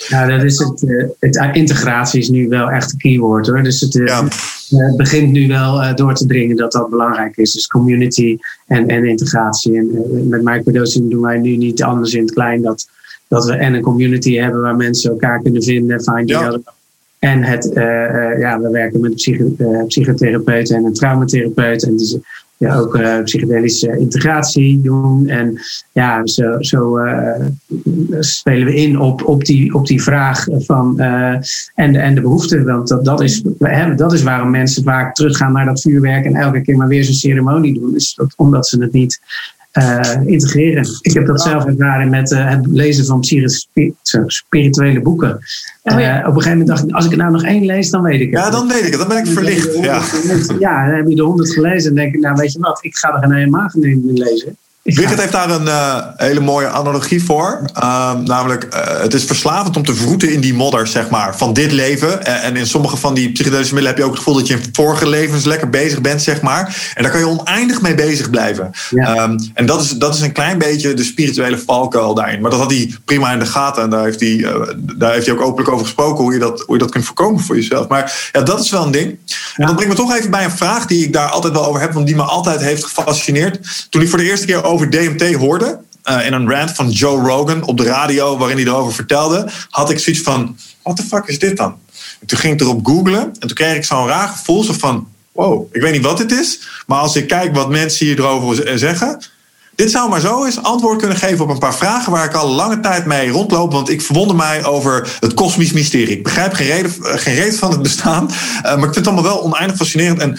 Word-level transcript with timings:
Ja, 0.06 0.26
dat 0.26 0.42
is 0.42 0.58
het, 0.58 0.84
eh, 0.88 1.04
het. 1.18 1.56
Integratie 1.56 2.20
is 2.20 2.28
nu 2.28 2.48
wel 2.48 2.70
echt 2.70 2.92
een 2.92 2.98
keyword 2.98 3.46
hoor. 3.46 3.62
Dus 3.62 3.80
het, 3.80 4.00
eh, 4.00 4.22
begint 4.96 5.32
nu 5.32 5.48
wel 5.48 5.94
door 5.94 6.14
te 6.14 6.26
dringen 6.26 6.56
dat 6.56 6.72
dat 6.72 6.90
belangrijk 6.90 7.36
is. 7.36 7.52
Dus 7.52 7.66
community 7.66 8.38
en, 8.66 8.88
en 8.88 9.04
integratie. 9.04 9.76
En 9.76 10.28
met 10.28 10.42
microdosing 10.42 11.10
doen 11.10 11.22
wij 11.22 11.38
nu 11.38 11.56
niet 11.56 11.82
anders 11.82 12.14
in 12.14 12.22
het 12.22 12.32
klein 12.32 12.62
dat, 12.62 12.88
dat 13.28 13.44
we 13.44 13.52
en 13.52 13.74
een 13.74 13.82
community 13.82 14.34
hebben 14.34 14.60
waar 14.60 14.76
mensen 14.76 15.10
elkaar 15.10 15.42
kunnen 15.42 15.62
vinden, 15.62 16.02
find 16.02 16.28
ja. 16.28 16.58
En 17.18 17.42
het, 17.42 17.70
ja, 18.38 18.60
we 18.60 18.70
werken 18.70 19.00
met 19.00 19.26
een 19.26 19.86
psychotherapeut 19.86 20.70
en 20.70 20.84
een 20.84 20.92
traumatherapeut. 20.92 21.82
En 21.82 21.96
dus 21.96 22.16
ja, 22.58 22.76
ook 22.76 22.96
uh, 22.96 23.22
psychedelische 23.22 23.98
integratie 23.98 24.80
doen. 24.80 25.28
En 25.28 25.60
ja, 25.92 26.26
zo, 26.26 26.56
zo 26.58 26.98
uh, 26.98 27.46
spelen 28.20 28.66
we 28.66 28.74
in 28.74 29.00
op, 29.00 29.26
op, 29.26 29.44
die, 29.44 29.74
op 29.74 29.86
die 29.86 30.02
vraag 30.02 30.46
van, 30.50 30.94
uh, 30.96 31.34
en, 31.74 31.96
en 31.96 32.14
de 32.14 32.20
behoefte. 32.20 32.64
Want 32.64 32.88
dat, 32.88 33.04
dat, 33.04 33.20
is, 33.20 33.42
hè, 33.58 33.94
dat 33.94 34.12
is 34.12 34.22
waarom 34.22 34.50
mensen 34.50 34.82
vaak 34.82 35.14
teruggaan 35.14 35.52
naar 35.52 35.64
dat 35.64 35.80
vuurwerk 35.80 36.24
en 36.24 36.34
elke 36.34 36.60
keer 36.60 36.76
maar 36.76 36.88
weer 36.88 37.04
zo'n 37.04 37.14
ceremonie 37.14 37.80
doen. 37.80 37.94
Is 37.94 38.14
dat 38.14 38.34
omdat 38.36 38.66
ze 38.66 38.80
het 38.80 38.92
niet 38.92 39.20
integreren. 40.24 40.86
Ik 41.00 41.12
heb 41.12 41.26
dat 41.26 41.40
zelf 41.40 41.64
ervaren 41.64 42.10
met 42.10 42.30
het 42.30 42.66
lezen 42.66 43.04
van 43.04 43.24
spirituele 44.26 45.00
boeken. 45.00 45.28
Oh, 45.82 45.94
op 45.94 45.98
een 45.98 46.02
gegeven 46.02 46.50
moment 46.50 46.66
dacht 46.66 46.84
ik, 46.84 46.94
als 46.94 47.04
ik 47.04 47.10
er 47.10 47.16
nou 47.16 47.32
nog 47.32 47.44
één 47.44 47.64
lees, 47.64 47.90
dan 47.90 48.02
weet 48.02 48.20
ik 48.20 48.30
het. 48.30 48.40
Ja, 48.40 48.50
dan 48.50 48.68
weet 48.68 48.84
ik 48.84 48.90
het. 48.90 48.98
Dan 48.98 49.08
ben 49.08 49.18
ik 49.18 49.26
verlicht. 49.26 49.74
Ja, 49.74 50.02
ja 50.58 50.86
dan 50.86 50.96
heb 50.96 51.08
je 51.08 51.14
de 51.14 51.22
honderd 51.22 51.52
gelezen 51.52 51.90
en 51.90 51.96
denk 51.96 52.14
ik, 52.14 52.20
nou 52.20 52.34
weet 52.34 52.52
je 52.52 52.58
wat, 52.58 52.78
ik 52.84 52.96
ga 52.96 53.14
er 53.14 53.20
geen 53.20 53.32
helemaal 53.32 53.70
in 53.72 54.10
lezen. 54.12 54.56
Birgit 54.82 55.20
heeft 55.20 55.32
daar 55.32 55.50
een 55.50 55.66
uh, 55.66 55.96
hele 56.16 56.40
mooie 56.40 56.68
analogie 56.68 57.24
voor. 57.24 57.60
Uh, 57.76 58.12
namelijk, 58.24 58.66
uh, 58.74 59.00
het 59.00 59.14
is 59.14 59.24
verslavend 59.24 59.76
om 59.76 59.84
te 59.84 59.94
vroeten 59.94 60.32
in 60.32 60.40
die 60.40 60.54
modder, 60.54 60.86
zeg 60.86 61.08
maar, 61.10 61.36
van 61.36 61.52
dit 61.52 61.72
leven. 61.72 62.24
En, 62.24 62.42
en 62.42 62.56
in 62.56 62.66
sommige 62.66 62.96
van 62.96 63.14
die 63.14 63.32
psychedelische 63.32 63.74
middelen 63.74 63.96
heb 63.96 63.98
je 63.98 64.04
ook 64.04 64.16
het 64.16 64.24
gevoel 64.24 64.38
dat 64.38 64.46
je 64.46 64.54
in 64.54 64.68
vorige 64.72 65.08
levens 65.08 65.44
lekker 65.44 65.70
bezig 65.70 66.00
bent, 66.00 66.22
zeg 66.22 66.40
maar. 66.40 66.92
En 66.94 67.02
daar 67.02 67.12
kan 67.12 67.20
je 67.20 67.26
oneindig 67.26 67.80
mee 67.80 67.94
bezig 67.94 68.30
blijven. 68.30 68.70
Ja. 68.90 69.22
Um, 69.22 69.50
en 69.54 69.66
dat 69.66 69.82
is, 69.82 69.90
dat 69.90 70.14
is 70.14 70.20
een 70.20 70.32
klein 70.32 70.58
beetje 70.58 70.94
de 70.94 71.04
spirituele 71.04 71.58
valkuil 71.58 72.14
daarin. 72.14 72.40
Maar 72.40 72.50
dat 72.50 72.60
had 72.60 72.70
hij 72.70 72.94
prima 73.04 73.32
in 73.32 73.38
de 73.38 73.46
gaten. 73.46 73.82
En 73.82 73.90
daar 73.90 74.04
heeft 74.04 74.20
hij, 74.20 74.46
daar 74.96 75.12
heeft 75.12 75.26
hij 75.26 75.34
ook 75.34 75.42
openlijk 75.42 75.70
over 75.70 75.84
gesproken, 75.84 76.24
hoe 76.24 76.32
je, 76.32 76.38
dat, 76.38 76.60
hoe 76.66 76.74
je 76.76 76.82
dat 76.82 76.90
kunt 76.90 77.04
voorkomen 77.04 77.40
voor 77.40 77.56
jezelf. 77.56 77.88
Maar 77.88 78.30
ja, 78.32 78.40
dat 78.40 78.60
is 78.60 78.70
wel 78.70 78.84
een 78.84 78.90
ding. 78.90 79.18
En 79.56 79.66
dat 79.66 79.76
brengt 79.76 79.92
me 79.92 80.00
toch 80.00 80.16
even 80.16 80.30
bij 80.30 80.44
een 80.44 80.50
vraag 80.50 80.86
die 80.86 81.04
ik 81.04 81.12
daar 81.12 81.28
altijd 81.28 81.52
wel 81.52 81.66
over 81.66 81.80
heb, 81.80 81.92
want 81.92 82.06
die 82.06 82.16
me 82.16 82.22
altijd 82.22 82.60
heeft 82.60 82.84
gefascineerd. 82.84 83.86
Toen 83.90 84.02
ik 84.02 84.08
voor 84.08 84.18
de 84.18 84.24
eerste 84.24 84.46
keer 84.46 84.64
over 84.64 84.77
over 84.78 84.90
DMT 84.90 85.34
hoorde, 85.34 85.80
uh, 86.04 86.26
in 86.26 86.32
een 86.32 86.50
rant 86.50 86.70
van 86.70 86.90
Joe 86.90 87.28
Rogan 87.28 87.62
op 87.62 87.76
de 87.76 87.84
radio, 87.84 88.36
waarin 88.36 88.56
hij 88.56 88.66
erover 88.66 88.94
vertelde, 88.94 89.48
had 89.70 89.90
ik 89.90 89.98
zoiets 89.98 90.22
van: 90.22 90.56
what 90.82 90.96
the 90.96 91.02
fuck 91.02 91.26
is 91.26 91.38
dit 91.38 91.56
dan? 91.56 91.76
En 92.20 92.26
toen 92.26 92.38
ging 92.38 92.54
ik 92.54 92.60
erop 92.60 92.86
googlen 92.86 93.20
en 93.20 93.48
toen 93.48 93.52
kreeg 93.54 93.76
ik 93.76 93.84
zo'n 93.84 94.06
raar 94.06 94.28
gevoel 94.28 94.62
zo 94.62 94.72
van: 94.72 95.08
wow, 95.32 95.66
ik 95.72 95.80
weet 95.80 95.92
niet 95.92 96.04
wat 96.04 96.18
dit 96.18 96.32
is, 96.32 96.60
maar 96.86 96.98
als 96.98 97.16
ik 97.16 97.28
kijk 97.28 97.54
wat 97.54 97.70
mensen 97.70 98.06
hier 98.06 98.18
erover 98.18 98.78
zeggen. 98.78 99.20
Dit 99.74 99.90
zou 99.90 100.08
maar 100.08 100.20
zo 100.20 100.44
eens 100.44 100.62
antwoord 100.62 100.98
kunnen 100.98 101.16
geven 101.16 101.44
op 101.44 101.50
een 101.50 101.58
paar 101.58 101.74
vragen 101.74 102.12
waar 102.12 102.24
ik 102.24 102.34
al 102.34 102.48
lange 102.48 102.80
tijd 102.80 103.06
mee 103.06 103.30
rondloop. 103.30 103.72
Want 103.72 103.88
ik 103.88 104.02
verwonder 104.02 104.36
mij 104.36 104.64
over 104.64 105.16
het 105.20 105.34
kosmisch 105.34 105.72
mysterie. 105.72 106.16
Ik 106.16 106.22
begrijp 106.22 106.52
geen 106.52 106.66
reden, 106.66 106.90
geen 107.02 107.34
reden 107.34 107.58
van 107.58 107.70
het 107.70 107.82
bestaan. 107.82 108.30
Maar 108.62 108.74
ik 108.74 108.80
vind 108.80 108.94
het 108.94 109.06
allemaal 109.06 109.32
wel 109.32 109.42
oneindig 109.42 109.76
fascinerend. 109.76 110.20
En 110.20 110.38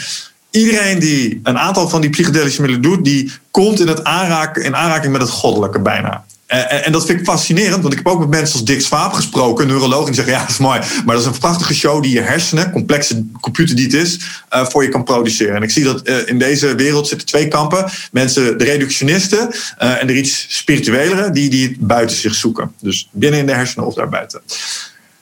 iedereen 0.51 0.99
die 0.99 1.39
een 1.43 1.57
aantal 1.57 1.89
van 1.89 2.01
die 2.01 2.09
psychedelische 2.09 2.61
middelen 2.61 2.83
doet, 2.83 3.05
die 3.05 3.31
komt 3.51 3.79
in, 3.79 4.05
aanraken, 4.05 4.63
in 4.63 4.75
aanraking 4.75 5.11
met 5.11 5.21
het 5.21 5.31
goddelijke 5.31 5.79
bijna. 5.79 6.25
En, 6.45 6.83
en, 6.83 6.91
dat 6.91 7.05
vind 7.05 7.19
ik 7.19 7.25
fascinerend, 7.25 7.81
want 7.81 7.93
ik 7.93 7.99
heb 8.03 8.07
ook 8.07 8.19
met 8.19 8.29
mensen 8.29 8.53
als 8.53 8.65
Dick 8.65 8.81
Swaap 8.81 9.13
gesproken, 9.13 9.67
neurologen, 9.67 10.05
die 10.05 10.15
zeggen: 10.15 10.33
ja, 10.33 10.39
dat 10.39 10.49
is 10.49 10.57
mooi, 10.57 10.79
maar 10.79 11.15
dat 11.15 11.23
is 11.25 11.31
een 11.31 11.39
prachtige 11.39 11.73
show 11.73 12.03
die 12.03 12.13
je 12.13 12.21
hersenen, 12.21 12.71
complexe 12.71 13.25
computer 13.39 13.75
die 13.75 13.85
het 13.85 13.93
is, 13.93 14.19
uh, 14.53 14.65
voor 14.65 14.83
je 14.83 14.89
kan 14.89 15.03
produceren. 15.03 15.55
En 15.55 15.63
ik 15.63 15.71
zie 15.71 15.83
dat 15.83 16.07
in 16.07 16.39
deze 16.39 16.75
wereld 16.75 17.07
zitten 17.07 17.27
twee 17.27 17.47
kampen: 17.47 17.91
mensen, 18.11 18.57
de 18.57 18.63
reductionisten 18.63 19.49
en 19.77 20.07
de 20.07 20.17
iets 20.17 20.45
spirituelere, 20.49 21.31
die, 21.31 21.49
die 21.49 21.67
het 21.67 21.79
buiten 21.79 22.15
zich 22.17 22.33
zoeken. 22.33 22.71
Dus 22.81 23.09
binnen 23.11 23.39
in 23.39 23.45
de 23.45 23.53
hersenen 23.53 23.85
of 23.85 23.93
daarbuiten. 23.93 24.41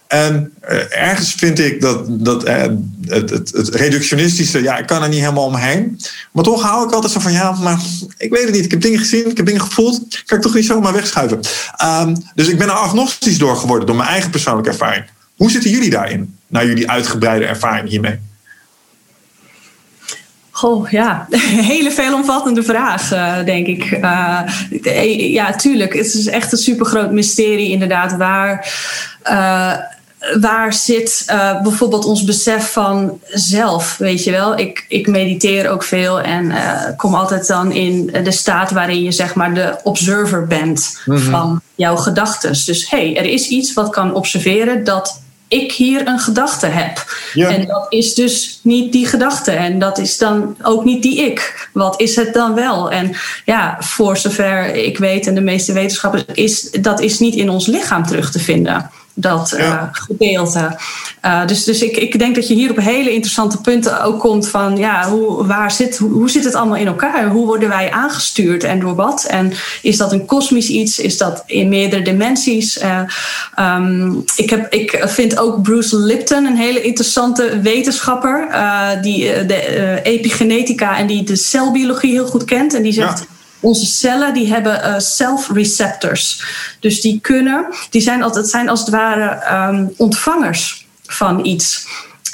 En 0.07 0.53
uh, 0.69 0.97
ergens 0.97 1.33
vind 1.33 1.59
ik 1.59 1.81
dat, 1.81 2.05
dat 2.25 2.47
uh, 2.47 2.63
het, 3.07 3.29
het, 3.29 3.51
het, 3.51 3.69
reductionistische, 3.75 4.61
ja, 4.61 4.77
ik 4.77 4.85
kan 4.85 5.03
er 5.03 5.09
niet 5.09 5.19
helemaal 5.19 5.45
omheen. 5.45 5.99
Maar 6.31 6.43
toch 6.43 6.61
hou 6.61 6.87
ik 6.87 6.93
altijd 6.93 7.13
zo 7.13 7.19
van, 7.19 7.31
ja, 7.31 7.51
maar 7.51 7.79
ik 8.17 8.31
weet 8.31 8.43
het 8.43 8.53
niet. 8.53 8.65
Ik 8.65 8.71
heb 8.71 8.81
dingen 8.81 8.99
gezien, 8.99 9.29
ik 9.29 9.37
heb 9.37 9.45
dingen 9.45 9.61
gevoeld. 9.61 10.23
Kan 10.25 10.37
ik 10.37 10.43
toch 10.43 10.53
niet 10.53 10.65
zomaar 10.65 10.93
wegschuiven. 10.93 11.39
Um, 11.83 12.15
dus 12.35 12.47
ik 12.47 12.57
ben 12.57 12.67
er 12.67 12.73
agnostisch 12.73 13.37
door 13.37 13.55
geworden, 13.55 13.87
door 13.87 13.95
mijn 13.95 14.09
eigen 14.09 14.29
persoonlijke 14.31 14.69
ervaring. 14.69 15.05
Hoe 15.35 15.51
zitten 15.51 15.71
jullie 15.71 15.89
daarin, 15.89 16.37
naar 16.47 16.65
jullie 16.65 16.89
uitgebreide 16.89 17.45
ervaring 17.45 17.89
hiermee? 17.89 18.19
Goh, 20.51 20.89
ja, 20.89 21.27
hele 21.73 21.91
veelomvattende 21.91 22.63
vraag, 22.63 23.13
uh, 23.13 23.43
denk 23.45 23.67
ik. 23.67 23.99
Ja, 25.31 25.51
tuurlijk. 25.55 25.93
Het 25.93 26.13
is 26.13 26.27
echt 26.27 26.51
een 26.51 26.57
supergroot 26.57 27.11
mysterie, 27.11 27.71
inderdaad, 27.71 28.17
waar 28.17 28.67
waar 30.39 30.73
zit 30.73 31.25
uh, 31.29 31.61
bijvoorbeeld 31.61 32.05
ons 32.05 32.23
besef 32.23 32.71
van 32.71 33.19
zelf? 33.29 33.97
Weet 33.97 34.23
je 34.23 34.31
wel, 34.31 34.57
ik, 34.57 34.85
ik 34.87 35.07
mediteer 35.07 35.69
ook 35.69 35.83
veel 35.83 36.21
en 36.21 36.45
uh, 36.45 36.81
kom 36.97 37.15
altijd 37.15 37.47
dan 37.47 37.71
in 37.71 38.05
de 38.23 38.31
staat 38.31 38.71
waarin 38.71 39.03
je 39.03 39.11
zeg 39.11 39.35
maar 39.35 39.53
de 39.53 39.75
observer 39.83 40.47
bent 40.47 40.99
mm 41.05 41.15
-hmm. 41.15 41.31
van 41.31 41.61
jouw 41.75 41.95
gedachten. 41.95 42.49
Dus 42.65 42.89
hé, 42.89 42.97
hey, 42.97 43.17
er 43.17 43.25
is 43.25 43.47
iets 43.47 43.73
wat 43.73 43.89
kan 43.89 44.13
observeren 44.13 44.83
dat 44.83 45.21
ik 45.47 45.71
hier 45.71 46.07
een 46.07 46.19
gedachte 46.19 46.65
heb. 46.65 47.05
Ja. 47.33 47.49
En 47.49 47.65
dat 47.65 47.85
is 47.89 48.13
dus 48.13 48.59
niet 48.63 48.91
die 48.91 49.07
gedachte. 49.07 49.51
En 49.51 49.79
dat 49.79 49.97
is 49.97 50.17
dan 50.17 50.55
ook 50.61 50.83
niet 50.83 51.01
die 51.01 51.25
ik. 51.25 51.69
Wat 51.73 52.01
is 52.01 52.15
het 52.15 52.33
dan 52.33 52.53
wel? 52.53 52.91
En 52.91 53.15
ja, 53.45 53.77
voor 53.79 54.17
zover 54.17 54.75
ik 54.75 54.97
weet 54.97 55.27
en 55.27 55.35
de 55.35 55.41
meeste 55.41 55.73
wetenschappers, 55.73 56.23
is 56.33 56.71
dat 56.71 56.99
is 56.99 57.19
niet 57.19 57.35
in 57.35 57.49
ons 57.49 57.65
lichaam 57.65 58.05
terug 58.05 58.31
te 58.31 58.39
vinden 58.39 58.89
dat 59.19 59.53
uh, 59.57 59.83
gedeelte. 59.91 60.77
Uh, 61.25 61.47
dus 61.47 61.63
dus 61.63 61.81
ik, 61.81 61.97
ik 61.97 62.19
denk 62.19 62.35
dat 62.35 62.47
je 62.47 62.53
hier 62.53 62.69
op 62.69 62.77
hele 62.77 63.11
interessante 63.11 63.61
punten 63.61 64.03
ook 64.03 64.19
komt 64.19 64.47
van 64.47 64.77
ja, 64.77 65.09
hoe, 65.09 65.45
waar 65.45 65.71
zit, 65.71 65.97
hoe, 65.97 66.11
hoe 66.11 66.29
zit 66.29 66.43
het 66.43 66.55
allemaal 66.55 66.75
in 66.75 66.87
elkaar? 66.87 67.27
Hoe 67.27 67.45
worden 67.45 67.69
wij 67.69 67.91
aangestuurd 67.91 68.63
en 68.63 68.79
door 68.79 68.95
wat? 68.95 69.23
En 69.23 69.53
is 69.81 69.97
dat 69.97 70.11
een 70.11 70.25
kosmisch 70.25 70.69
iets? 70.69 70.99
Is 70.99 71.17
dat 71.17 71.43
in 71.45 71.69
meerdere 71.69 72.01
dimensies? 72.01 72.77
Uh, 72.77 72.99
um, 73.59 74.23
ik, 74.35 74.49
heb, 74.49 74.73
ik 74.73 75.03
vind 75.05 75.37
ook 75.37 75.61
Bruce 75.61 75.97
Lipton 75.97 76.45
een 76.45 76.57
hele 76.57 76.81
interessante 76.81 77.59
wetenschapper 77.61 78.47
die 79.01 79.45
de 79.45 79.99
epigenetica 80.03 80.97
en 80.97 81.07
die 81.07 81.23
de 81.23 81.35
celbiologie 81.35 82.11
heel 82.11 82.27
goed 82.27 82.45
kent. 82.45 82.73
En 82.73 82.81
die 82.81 82.93
zegt. 82.93 83.19
Ja 83.19 83.35
onze 83.59 83.85
cellen 83.85 84.33
die 84.33 84.47
hebben 84.53 84.79
uh, 84.79 84.99
self-receptors. 84.99 86.43
Dus 86.79 87.01
die 87.01 87.19
kunnen, 87.21 87.65
die 87.89 88.01
zijn, 88.01 88.23
altijd, 88.23 88.49
zijn 88.49 88.69
als 88.69 88.79
het 88.79 88.89
ware 88.89 89.55
um, 89.69 89.93
ontvangers 89.97 90.87
van 91.05 91.45
iets. 91.45 91.87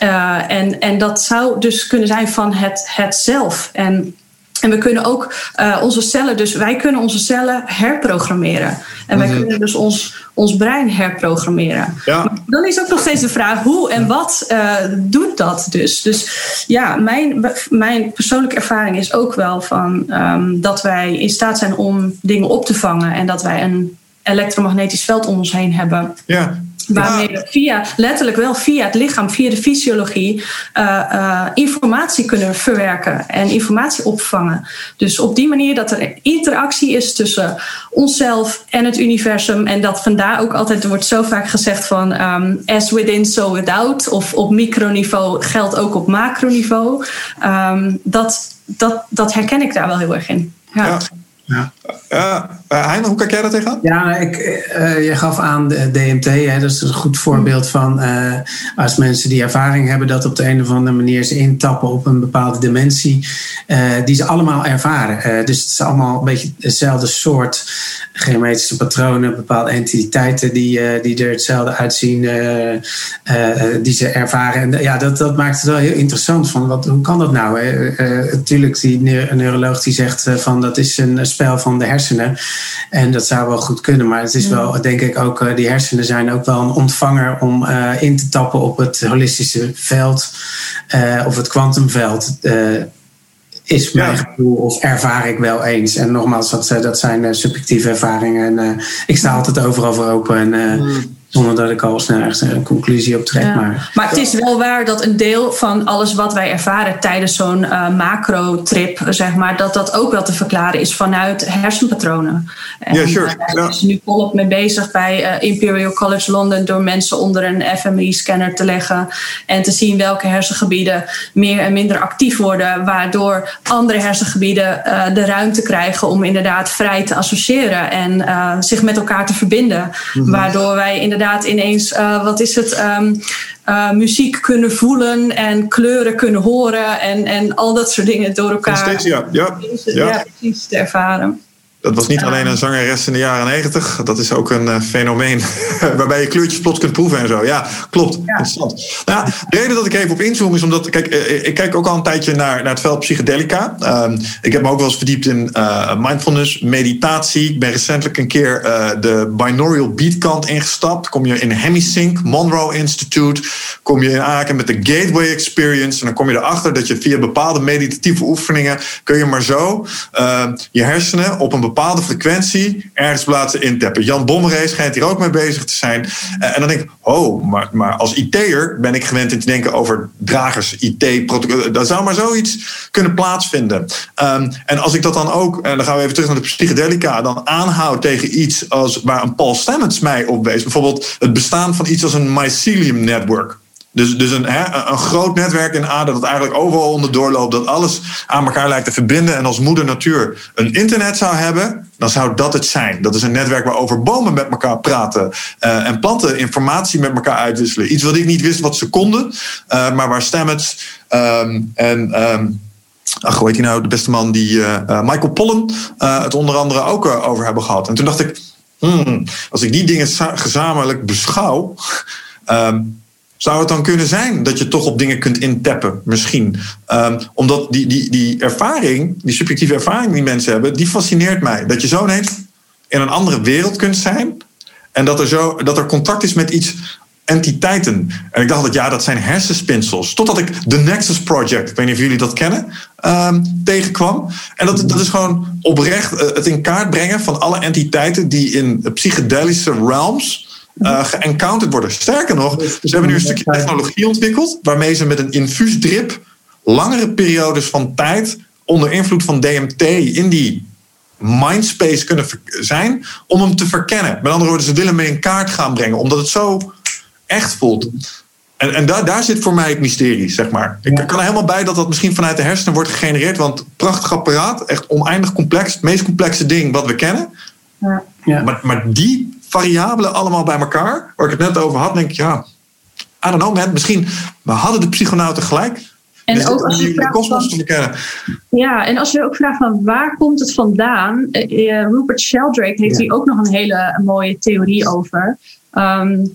Uh, 0.03 0.51
en, 0.51 0.79
en 0.79 0.97
dat 0.97 1.21
zou 1.21 1.59
dus 1.59 1.87
kunnen 1.87 2.07
zijn 2.07 2.27
van 2.27 2.53
het, 2.53 2.83
het 2.95 3.15
zelf. 3.15 3.69
En 3.73 4.15
En 4.63 4.69
we 4.69 4.77
kunnen 4.77 5.05
ook 5.05 5.33
uh, 5.59 5.79
onze 5.81 6.01
cellen, 6.01 6.37
dus 6.37 6.53
wij 6.53 6.75
kunnen 6.75 7.01
onze 7.01 7.19
cellen 7.19 7.63
herprogrammeren. 7.65 8.77
En 9.07 9.17
wij 9.17 9.27
mm 9.27 9.33
-hmm. 9.33 9.41
kunnen 9.41 9.59
dus 9.59 9.75
ons, 9.75 10.15
ons 10.33 10.55
brein 10.55 10.91
herprogrammeren. 10.91 11.93
Ja. 12.05 12.23
Maar 12.23 12.33
dan 12.45 12.65
is 12.65 12.79
ook 12.79 12.87
nog 12.87 12.99
steeds 12.99 13.21
de 13.21 13.29
vraag 13.29 13.63
hoe 13.63 13.91
en 13.91 14.07
wat 14.07 14.45
uh, 14.51 14.75
doet 14.97 15.37
dat 15.37 15.67
dus? 15.69 16.01
Dus 16.01 16.27
ja, 16.67 16.95
mijn, 16.95 17.51
mijn 17.69 18.11
persoonlijke 18.11 18.55
ervaring 18.55 18.97
is 18.97 19.13
ook 19.13 19.35
wel 19.35 19.61
van 19.61 20.05
um, 20.13 20.61
dat 20.61 20.81
wij 20.81 21.17
in 21.17 21.29
staat 21.29 21.57
zijn 21.57 21.75
om 21.75 22.13
dingen 22.21 22.49
op 22.49 22.65
te 22.65 22.73
vangen 22.73 23.13
en 23.13 23.25
dat 23.25 23.43
wij 23.43 23.63
een 23.63 23.97
elektromagnetisch 24.23 25.03
veld 25.03 25.25
om 25.25 25.37
ons 25.37 25.51
heen 25.51 25.73
hebben. 25.73 26.15
Ja. 26.25 26.61
Waarmee 26.87 27.27
we 27.27 27.45
via, 27.49 27.85
letterlijk 27.97 28.37
wel 28.37 28.55
via 28.55 28.85
het 28.85 28.95
lichaam, 28.95 29.29
via 29.29 29.49
de 29.49 29.57
fysiologie, 29.57 30.43
uh, 30.77 31.03
uh, 31.13 31.45
informatie 31.53 32.25
kunnen 32.25 32.55
verwerken 32.55 33.27
en 33.27 33.49
informatie 33.49 34.05
opvangen. 34.05 34.67
Dus 34.97 35.19
op 35.19 35.35
die 35.35 35.47
manier 35.47 35.75
dat 35.75 35.91
er 35.91 36.13
interactie 36.21 36.95
is 36.95 37.13
tussen 37.13 37.57
onszelf 37.89 38.63
en 38.69 38.85
het 38.85 38.99
universum. 38.99 39.67
En 39.67 39.81
dat 39.81 40.03
vandaar 40.03 40.39
ook 40.39 40.53
altijd, 40.53 40.83
er 40.83 40.89
wordt 40.89 41.05
zo 41.05 41.23
vaak 41.23 41.47
gezegd 41.47 41.87
van 41.87 42.21
um, 42.21 42.61
as 42.65 42.91
within, 42.91 43.25
so 43.25 43.51
without. 43.51 44.09
Of 44.09 44.33
op 44.33 44.51
microniveau 44.51 45.43
geldt 45.43 45.77
ook 45.77 45.95
op 45.95 46.07
macroniveau. 46.07 47.05
Um, 47.43 47.99
dat, 48.03 48.55
dat, 48.65 49.03
dat 49.09 49.33
herken 49.33 49.61
ik 49.61 49.73
daar 49.73 49.87
wel 49.87 49.99
heel 49.99 50.15
erg 50.15 50.29
in. 50.29 50.53
ja. 50.73 50.99
Ja. 51.45 51.71
Uh, 52.09 52.43
Hein, 52.81 53.03
hoe 53.03 53.15
kijk 53.15 53.31
jij 53.31 53.41
dat 53.41 53.51
tegenaan? 53.51 53.79
Ja, 53.81 54.15
ik, 54.15 54.37
uh, 54.77 55.05
je 55.05 55.15
gaf 55.15 55.39
aan 55.39 55.67
de 55.67 55.91
DMT. 55.91 56.25
Hè, 56.25 56.59
dat 56.59 56.71
is 56.71 56.81
een 56.81 56.93
goed 56.93 57.17
voorbeeld 57.17 57.67
van 57.67 58.01
als 58.75 58.97
mensen 58.97 59.29
die 59.29 59.41
ervaring 59.41 59.89
hebben 59.89 60.07
dat 60.07 60.25
op 60.25 60.35
de 60.35 60.47
een 60.47 60.61
of 60.61 60.69
andere 60.69 60.95
manier 60.95 61.23
ze 61.23 61.37
intappen 61.37 61.91
op 61.91 62.05
een 62.05 62.19
bepaalde 62.19 62.59
dimensie 62.59 63.27
die 64.05 64.15
ze 64.15 64.25
allemaal 64.25 64.65
ervaren. 64.65 65.45
dus 65.45 65.61
het 65.61 65.69
is 65.69 65.81
allemaal 65.81 66.19
een 66.19 66.25
beetje 66.25 66.51
hetzelfde 66.59 67.07
soort 67.07 67.71
geometrische 68.13 68.77
patronen, 68.77 69.35
bepaalde 69.35 69.71
entiteiten 69.71 70.53
die, 70.53 71.01
die 71.01 71.25
er 71.25 71.31
hetzelfde 71.31 71.75
uitzien, 71.75 72.21
die 73.81 73.93
ze 73.93 74.07
ervaren. 74.07 74.61
En 74.61 74.81
ja, 74.81 74.97
dat, 74.97 75.17
dat 75.17 75.37
maakt 75.37 75.55
het 75.55 75.69
wel 75.69 75.77
heel 75.77 75.93
interessant. 75.93 76.49
Van 76.49 76.67
wat, 76.67 76.85
hoe 76.85 77.01
kan 77.01 77.19
dat 77.19 77.31
nou? 77.31 77.59
Natuurlijk, 78.31 78.81
die 78.81 79.01
neuroloog 79.33 79.81
die 79.83 79.93
zegt 79.93 80.29
van 80.35 80.61
dat 80.61 80.77
is 80.77 80.97
een 80.97 81.25
spel 81.25 81.59
van 81.59 81.72
de 81.79 81.85
hersenen. 81.85 82.37
En 82.89 83.11
dat 83.11 83.25
zou 83.25 83.47
wel 83.47 83.57
goed 83.57 83.81
kunnen, 83.81 84.07
maar 84.07 84.21
het 84.21 84.33
is 84.33 84.47
wel, 84.47 84.81
denk 84.81 85.01
ik, 85.01 85.19
ook, 85.19 85.41
uh, 85.41 85.55
die 85.55 85.69
hersenen 85.69 86.05
zijn 86.05 86.31
ook 86.31 86.45
wel 86.45 86.61
een 86.61 86.71
ontvanger 86.71 87.37
om 87.39 87.63
uh, 87.63 88.01
in 88.01 88.17
te 88.17 88.29
tappen 88.29 88.59
op 88.59 88.77
het 88.77 89.01
holistische 89.01 89.71
veld 89.73 90.33
uh, 90.95 91.23
of 91.27 91.35
het 91.35 91.47
kwantumveld. 91.47 92.37
is 93.63 93.91
mijn 93.91 94.11
ja. 94.11 94.15
gevoel 94.15 94.55
of 94.55 94.79
ervaar 94.79 95.29
ik 95.29 95.39
wel 95.39 95.63
eens. 95.63 95.95
En 95.95 96.11
nogmaals, 96.11 96.49
dat, 96.49 96.67
dat 96.81 96.99
zijn 96.99 97.35
subjectieve 97.35 97.89
ervaringen. 97.89 98.59
En 98.59 98.81
ik 99.07 99.17
sta 99.17 99.35
altijd 99.35 99.65
overal 99.65 99.93
voor 99.93 100.09
open. 100.09 100.53
En, 100.53 100.79
mm 100.79 101.21
zonder 101.33 101.55
dat 101.55 101.69
ik 101.69 101.81
al 101.81 101.99
snel 101.99 102.17
ergens 102.17 102.41
een 102.41 102.63
conclusie 102.63 103.17
op 103.17 103.25
trek. 103.25 103.43
Ja. 103.43 103.55
Maar, 103.55 103.91
maar 103.93 104.09
het 104.09 104.17
is 104.17 104.33
wel 104.33 104.57
waar 104.57 104.85
dat 104.85 105.03
een 105.03 105.17
deel 105.17 105.51
van 105.51 105.85
alles 105.85 106.13
wat 106.13 106.33
wij 106.33 106.51
ervaren 106.51 106.99
tijdens 106.99 107.35
zo'n 107.35 107.63
uh, 107.63 107.89
macro-trip, 107.89 108.99
zeg 109.09 109.35
maar, 109.35 109.57
dat 109.57 109.73
dat 109.73 109.93
ook 109.93 110.11
wel 110.11 110.23
te 110.23 110.33
verklaren 110.33 110.79
is 110.79 110.95
vanuit 110.95 111.45
hersenpatronen. 111.47 112.49
En, 112.79 112.95
ja, 112.95 113.07
sure. 113.07 113.25
Uh, 113.25 113.55
daar 113.55 113.69
is 113.69 113.81
nu 113.81 114.01
volop 114.05 114.33
mee 114.33 114.45
bezig 114.45 114.91
bij 114.91 115.41
uh, 115.41 115.49
Imperial 115.49 115.93
College 115.93 116.31
London 116.31 116.65
door 116.65 116.81
mensen 116.81 117.19
onder 117.19 117.43
een 117.43 117.77
fMRI-scanner 117.77 118.55
te 118.55 118.65
leggen 118.65 119.07
en 119.45 119.61
te 119.61 119.71
zien 119.71 119.97
welke 119.97 120.27
hersengebieden 120.27 121.03
meer 121.33 121.59
en 121.59 121.73
minder 121.73 121.99
actief 121.99 122.37
worden, 122.37 122.85
waardoor 122.85 123.57
andere 123.63 123.99
hersengebieden 123.99 124.81
de 125.13 125.25
ruimte 125.25 125.61
krijgen 125.61 126.07
om 126.07 126.23
inderdaad 126.23 126.69
vrij 126.69 127.03
te 127.03 127.15
associëren 127.15 127.91
en 127.91 128.63
zich 128.63 128.81
met 128.81 128.97
elkaar 128.97 129.25
te 129.25 129.33
verbinden. 129.33 129.91
Mm 130.13 130.23
-hmm. 130.23 130.31
Waardoor 130.31 130.75
wij 130.75 130.99
inderdaad 130.99 131.21
inderdaad 131.23 131.43
ineens, 131.43 131.91
uh, 131.91 132.23
wat 132.23 132.39
is 132.39 132.55
het, 132.55 132.79
um, 132.99 133.21
uh, 133.69 133.91
muziek 133.91 134.41
kunnen 134.41 134.71
voelen 134.71 135.35
en 135.35 135.67
kleuren 135.67 136.15
kunnen 136.15 136.41
horen 136.41 136.99
en, 136.99 137.25
en 137.25 137.55
al 137.55 137.73
dat 137.73 137.91
soort 137.91 138.07
dingen 138.07 138.33
door 138.33 138.51
elkaar. 138.51 138.77
Steeds, 138.77 139.03
ja. 139.03 139.27
Ja. 139.31 139.57
Ja. 139.85 140.07
ja, 140.07 140.25
precies 140.39 140.65
te 140.65 140.77
ervaren. 140.77 141.41
Dat 141.83 141.95
was 141.95 142.07
niet 142.07 142.23
alleen 142.23 142.47
een 142.47 142.57
zangeres 142.57 143.07
in 143.07 143.13
de 143.13 143.19
jaren 143.19 143.45
negentig. 143.45 144.01
Dat 144.03 144.19
is 144.19 144.33
ook 144.33 144.51
een 144.51 144.65
uh, 144.65 144.81
fenomeen 144.81 145.41
waarbij 145.97 146.21
je 146.21 146.27
kleurtjes 146.27 146.59
plots 146.59 146.79
kunt 146.79 146.91
proeven 146.91 147.19
en 147.19 147.27
zo. 147.27 147.45
Ja, 147.45 147.67
klopt. 147.89 148.13
Ja. 148.13 148.21
Interessant. 148.25 149.03
Nou, 149.05 149.25
de 149.49 149.57
reden 149.57 149.75
dat 149.75 149.85
ik 149.85 149.93
even 149.93 150.11
op 150.11 150.21
inzoom 150.21 150.55
is 150.55 150.63
omdat... 150.63 150.89
Kijk, 150.89 151.07
ik 151.43 151.53
kijk 151.53 151.75
ook 151.75 151.87
al 151.87 151.95
een 151.95 152.03
tijdje 152.03 152.35
naar, 152.35 152.63
naar 152.63 152.71
het 152.71 152.79
veld 152.79 152.99
psychedelica. 152.99 153.75
Um, 153.81 154.19
ik 154.41 154.51
heb 154.51 154.61
me 154.61 154.69
ook 154.69 154.77
wel 154.77 154.87
eens 154.87 154.97
verdiept 154.97 155.25
in 155.25 155.49
uh, 155.53 155.99
mindfulness, 155.99 156.59
meditatie. 156.59 157.49
Ik 157.49 157.59
ben 157.59 157.71
recentelijk 157.71 158.17
een 158.17 158.27
keer 158.27 158.61
uh, 158.65 158.89
de 158.99 159.33
binaural 159.37 159.89
beat 159.89 160.17
kant 160.17 160.47
ingestapt. 160.47 161.09
Kom 161.09 161.25
je 161.25 161.39
in 161.39 161.51
Hemisync, 161.51 162.23
Monroe 162.23 162.75
Institute. 162.75 163.41
Kom 163.81 164.01
je 164.01 164.09
in 164.09 164.21
aanraking 164.21 164.57
met 164.57 164.67
de 164.67 164.79
Gateway 164.81 165.31
Experience. 165.31 165.99
En 165.99 166.05
dan 166.05 166.15
kom 166.15 166.29
je 166.29 166.35
erachter 166.35 166.73
dat 166.73 166.87
je 166.87 166.97
via 166.97 167.17
bepaalde 167.17 167.59
meditatieve 167.59 168.23
oefeningen... 168.23 168.79
kun 169.03 169.17
je 169.17 169.25
maar 169.25 169.43
zo 169.43 169.85
je 170.71 170.83
hersenen 170.83 171.39
op 171.39 171.53
een 171.53 171.59
bepaalde 171.59 171.71
frequentie 172.01 172.91
ergens 172.93 173.23
plaatsen 173.23 173.61
intappen. 173.61 174.03
Jan 174.03 174.25
Bommeré 174.25 174.67
schijnt 174.67 174.95
hier 174.95 175.03
ook 175.03 175.19
mee 175.19 175.29
bezig 175.29 175.65
te 175.65 175.73
zijn. 175.73 176.05
En 176.39 176.59
dan 176.59 176.67
denk 176.67 176.81
ik, 176.81 176.89
oh, 177.01 177.45
maar, 177.45 177.69
maar 177.71 177.93
als 177.95 178.13
IT'er 178.13 178.77
ben 178.79 178.95
ik 178.95 179.05
gewend 179.05 179.31
in 179.31 179.39
te 179.39 179.45
denken 179.45 179.73
over 179.73 180.09
dragers, 180.17 180.75
IT-protocollen. 180.75 181.73
Daar 181.73 181.85
zou 181.85 182.03
maar 182.03 182.13
zoiets 182.13 182.57
kunnen 182.91 183.13
plaatsvinden. 183.13 183.85
Um, 184.23 184.51
en 184.65 184.77
als 184.77 184.93
ik 184.93 185.01
dat 185.01 185.13
dan 185.13 185.31
ook, 185.31 185.61
en 185.61 185.77
dan 185.77 185.85
gaan 185.85 185.95
we 185.95 186.01
even 186.01 186.13
terug 186.13 186.29
naar 186.29 186.41
de 186.41 186.47
psychedelica, 186.47 187.21
dan 187.21 187.47
aanhoud 187.47 188.01
tegen 188.01 188.39
iets 188.39 188.69
als 188.69 189.01
waar 189.03 189.23
een 189.23 189.35
Paul 189.35 189.55
Stamets 189.55 189.99
mij 189.99 190.25
op 190.25 190.45
wees. 190.45 190.63
Bijvoorbeeld 190.63 191.15
het 191.19 191.33
bestaan 191.33 191.75
van 191.75 191.85
iets 191.85 192.03
als 192.03 192.13
een 192.13 192.33
mycelium 192.33 193.03
network. 193.03 193.57
Dus, 193.95 194.17
dus 194.17 194.31
een, 194.31 194.45
hè, 194.45 194.91
een 194.91 194.97
groot 194.97 195.35
netwerk 195.35 195.73
in 195.73 195.87
aarde 195.87 196.11
dat 196.11 196.23
eigenlijk 196.23 196.57
overal 196.57 196.91
onderdoor 196.91 197.31
loopt, 197.31 197.51
dat 197.51 197.65
alles 197.65 198.01
aan 198.27 198.45
elkaar 198.45 198.67
lijkt 198.67 198.85
te 198.85 198.91
verbinden. 198.91 199.37
En 199.37 199.45
als 199.45 199.59
moeder 199.59 199.85
natuur 199.85 200.51
een 200.55 200.73
internet 200.73 201.17
zou 201.17 201.35
hebben, 201.35 201.91
dan 201.97 202.09
zou 202.09 202.35
dat 202.35 202.53
het 202.53 202.65
zijn. 202.65 203.01
Dat 203.01 203.15
is 203.15 203.21
een 203.21 203.31
netwerk 203.31 203.65
waarover 203.65 204.03
bomen 204.03 204.33
met 204.33 204.47
elkaar 204.49 204.79
praten 204.79 205.31
uh, 205.59 205.87
en 205.87 205.99
planten 205.99 206.37
informatie 206.37 206.99
met 206.99 207.15
elkaar 207.15 207.37
uitwisselen. 207.37 207.93
Iets 207.93 208.03
wat 208.03 208.15
ik 208.15 208.25
niet 208.25 208.41
wist 208.41 208.59
wat 208.59 208.75
ze 208.75 208.89
konden, 208.89 209.33
uh, 209.73 209.93
maar 209.93 210.09
waar 210.09 210.21
Stamets 210.21 210.99
um, 211.09 211.71
en. 211.75 212.21
Um, 212.33 212.61
ach, 213.19 213.37
hoe 213.37 213.47
heet 213.47 213.57
hij 213.57 213.65
nou, 213.65 213.81
de 213.81 213.87
beste 213.87 214.09
man 214.09 214.31
die 214.31 214.51
uh, 214.51 215.01
Michael 215.01 215.29
Pollen 215.29 215.73
het 215.97 216.33
onder 216.33 216.55
andere 216.55 216.81
ook 216.81 217.05
over 217.05 217.45
hebben 217.45 217.63
gehad. 217.63 217.87
En 217.87 217.93
toen 217.93 218.05
dacht 218.05 218.19
ik, 218.19 218.39
hmm, 218.79 219.23
als 219.49 219.61
ik 219.61 219.71
die 219.71 219.83
dingen 219.83 220.07
gezamenlijk 220.35 221.05
beschouw. 221.05 221.75
Um, 222.51 223.01
zou 223.43 223.59
het 223.59 223.67
dan 223.67 223.83
kunnen 223.83 224.07
zijn 224.07 224.43
dat 224.43 224.57
je 224.57 224.67
toch 224.67 224.85
op 224.85 224.99
dingen 224.99 225.19
kunt 225.19 225.37
intappen, 225.37 226.01
misschien? 226.03 226.55
Um, 226.93 227.19
omdat 227.33 227.71
die, 227.71 227.87
die, 227.87 228.09
die 228.09 228.39
ervaring, 228.39 229.23
die 229.23 229.33
subjectieve 229.33 229.73
ervaring 229.73 230.13
die 230.13 230.23
mensen 230.23 230.51
hebben, 230.51 230.73
die 230.73 230.87
fascineert 230.87 231.41
mij. 231.41 231.65
Dat 231.65 231.81
je 231.81 231.87
zo 231.87 232.03
ineens 232.03 232.29
in 232.87 233.01
een 233.01 233.09
andere 233.09 233.41
wereld 233.41 233.75
kunt 233.75 233.97
zijn 233.97 234.37
en 234.91 235.05
dat 235.05 235.19
er, 235.19 235.27
zo, 235.27 235.55
dat 235.63 235.77
er 235.77 235.85
contact 235.85 236.23
is 236.23 236.33
met 236.33 236.49
iets 236.49 236.73
entiteiten. 237.25 238.09
En 238.31 238.41
ik 238.41 238.47
dacht 238.47 238.63
dat 238.63 238.73
ja, 238.73 238.89
dat 238.89 239.03
zijn 239.03 239.17
hersenspinsels. 239.17 240.13
Totdat 240.13 240.37
ik 240.37 240.47
The 240.67 240.77
Nexus 240.77 241.19
Project, 241.19 241.69
ik 241.69 241.75
weet 241.75 241.85
niet 241.85 241.95
of 241.95 242.01
jullie 242.01 242.17
dat 242.17 242.33
kennen, 242.33 242.73
um, 243.05 243.61
tegenkwam. 243.63 244.29
En 244.55 244.65
dat, 244.65 244.89
dat 244.89 244.99
is 244.99 245.09
gewoon 245.09 245.59
oprecht 245.61 246.13
uh, 246.13 246.19
het 246.19 246.47
in 246.47 246.61
kaart 246.61 246.89
brengen 246.89 247.19
van 247.19 247.39
alle 247.39 247.59
entiteiten 247.59 248.29
die 248.29 248.51
in 248.51 248.91
psychedelische 248.93 249.71
realms 249.71 250.51
uh, 250.75 251.05
geëncounterd 251.05 251.71
worden. 251.71 251.91
Sterker 251.91 252.35
nog, 252.35 252.61
ze 252.61 252.79
hebben 252.81 253.09
nu 253.09 253.15
een 253.15 253.21
stukje 253.21 253.43
technologie 253.43 254.07
ontwikkeld 254.07 254.59
waarmee 254.61 254.93
ze 254.93 255.05
met 255.05 255.19
een 255.19 255.31
infuusdrip 255.31 256.19
langere 256.63 257.09
periodes 257.09 257.65
van 257.65 257.95
tijd 257.95 258.37
onder 258.65 258.91
invloed 258.91 259.23
van 259.23 259.39
DMT 259.39 259.81
in 260.15 260.29
die 260.29 260.65
mindspace 261.17 262.05
kunnen 262.05 262.25
zijn 262.45 263.05
om 263.27 263.41
hem 263.41 263.55
te 263.55 263.67
verkennen. 263.67 264.19
Met 264.23 264.31
andere 264.31 264.49
woorden, 264.49 264.67
ze 264.67 264.73
willen 264.73 264.97
hem 264.97 265.07
in 265.07 265.19
kaart 265.19 265.49
gaan 265.49 265.73
brengen 265.73 265.97
omdat 265.97 266.17
het 266.17 266.27
zo 266.27 266.73
echt 267.25 267.55
voelt. 267.55 267.89
En, 268.57 268.73
en 268.73 268.85
daar, 268.85 269.05
daar 269.05 269.23
zit 269.23 269.39
voor 269.39 269.53
mij 269.53 269.69
het 269.69 269.79
mysterie, 269.79 270.29
zeg 270.29 270.49
maar. 270.49 270.79
Ik 270.81 270.95
kan 270.95 271.17
er 271.17 271.21
helemaal 271.21 271.45
bij 271.45 271.63
dat 271.63 271.75
dat 271.75 271.87
misschien 271.87 272.15
vanuit 272.15 272.37
de 272.37 272.43
hersenen 272.43 272.73
wordt 272.73 272.89
gegenereerd. 272.89 273.37
Want 273.37 273.65
prachtig 273.75 274.13
apparaat, 274.13 274.65
echt 274.65 274.87
oneindig 274.87 275.33
complex. 275.33 275.73
Het 275.73 275.81
meest 275.81 276.03
complexe 276.03 276.45
ding 276.45 276.73
wat 276.73 276.85
we 276.85 276.95
kennen. 276.95 277.29
Ja. 277.77 278.03
Ja. 278.25 278.41
Maar, 278.41 278.59
maar 278.61 278.93
die 278.93 279.32
variabelen 279.53 280.13
allemaal 280.13 280.43
bij 280.43 280.59
elkaar, 280.59 281.13
waar 281.15 281.31
ik 281.31 281.39
het 281.39 281.47
net 281.47 281.63
over 281.63 281.79
had, 281.79 281.93
denk 281.93 282.09
ik, 282.09 282.15
ja, 282.15 282.45
I 283.25 283.29
don't 283.29 283.41
know 283.41 283.55
man, 283.55 283.73
misschien 283.73 284.07
we 284.41 284.51
hadden 284.51 284.81
de 284.81 284.89
psychonauten 284.89 285.43
gelijk. 285.43 285.91
En 286.25 286.35
dus 286.35 286.47
ook 286.47 286.61
als 286.61 286.79
je 286.79 286.93
de 286.93 287.09
kosmos 287.09 287.49
te 287.49 287.63
kennen. 287.63 287.95
Ja, 288.49 288.85
en 288.85 288.97
als 288.97 289.11
je 289.11 289.23
ook 289.23 289.35
vraagt 289.35 289.57
van 289.57 289.83
waar 289.83 290.15
komt 290.17 290.39
het 290.39 290.53
vandaan? 290.53 291.27
Uh, 291.31 291.81
Rupert 291.81 292.21
Sheldrake 292.21 292.81
heeft 292.81 292.97
hier 292.97 293.13
ook 293.13 293.25
nog 293.25 293.37
een 293.37 293.53
hele 293.53 294.01
mooie 294.03 294.37
theorie 294.37 294.87
over. 294.87 295.37
Um, 295.75 296.33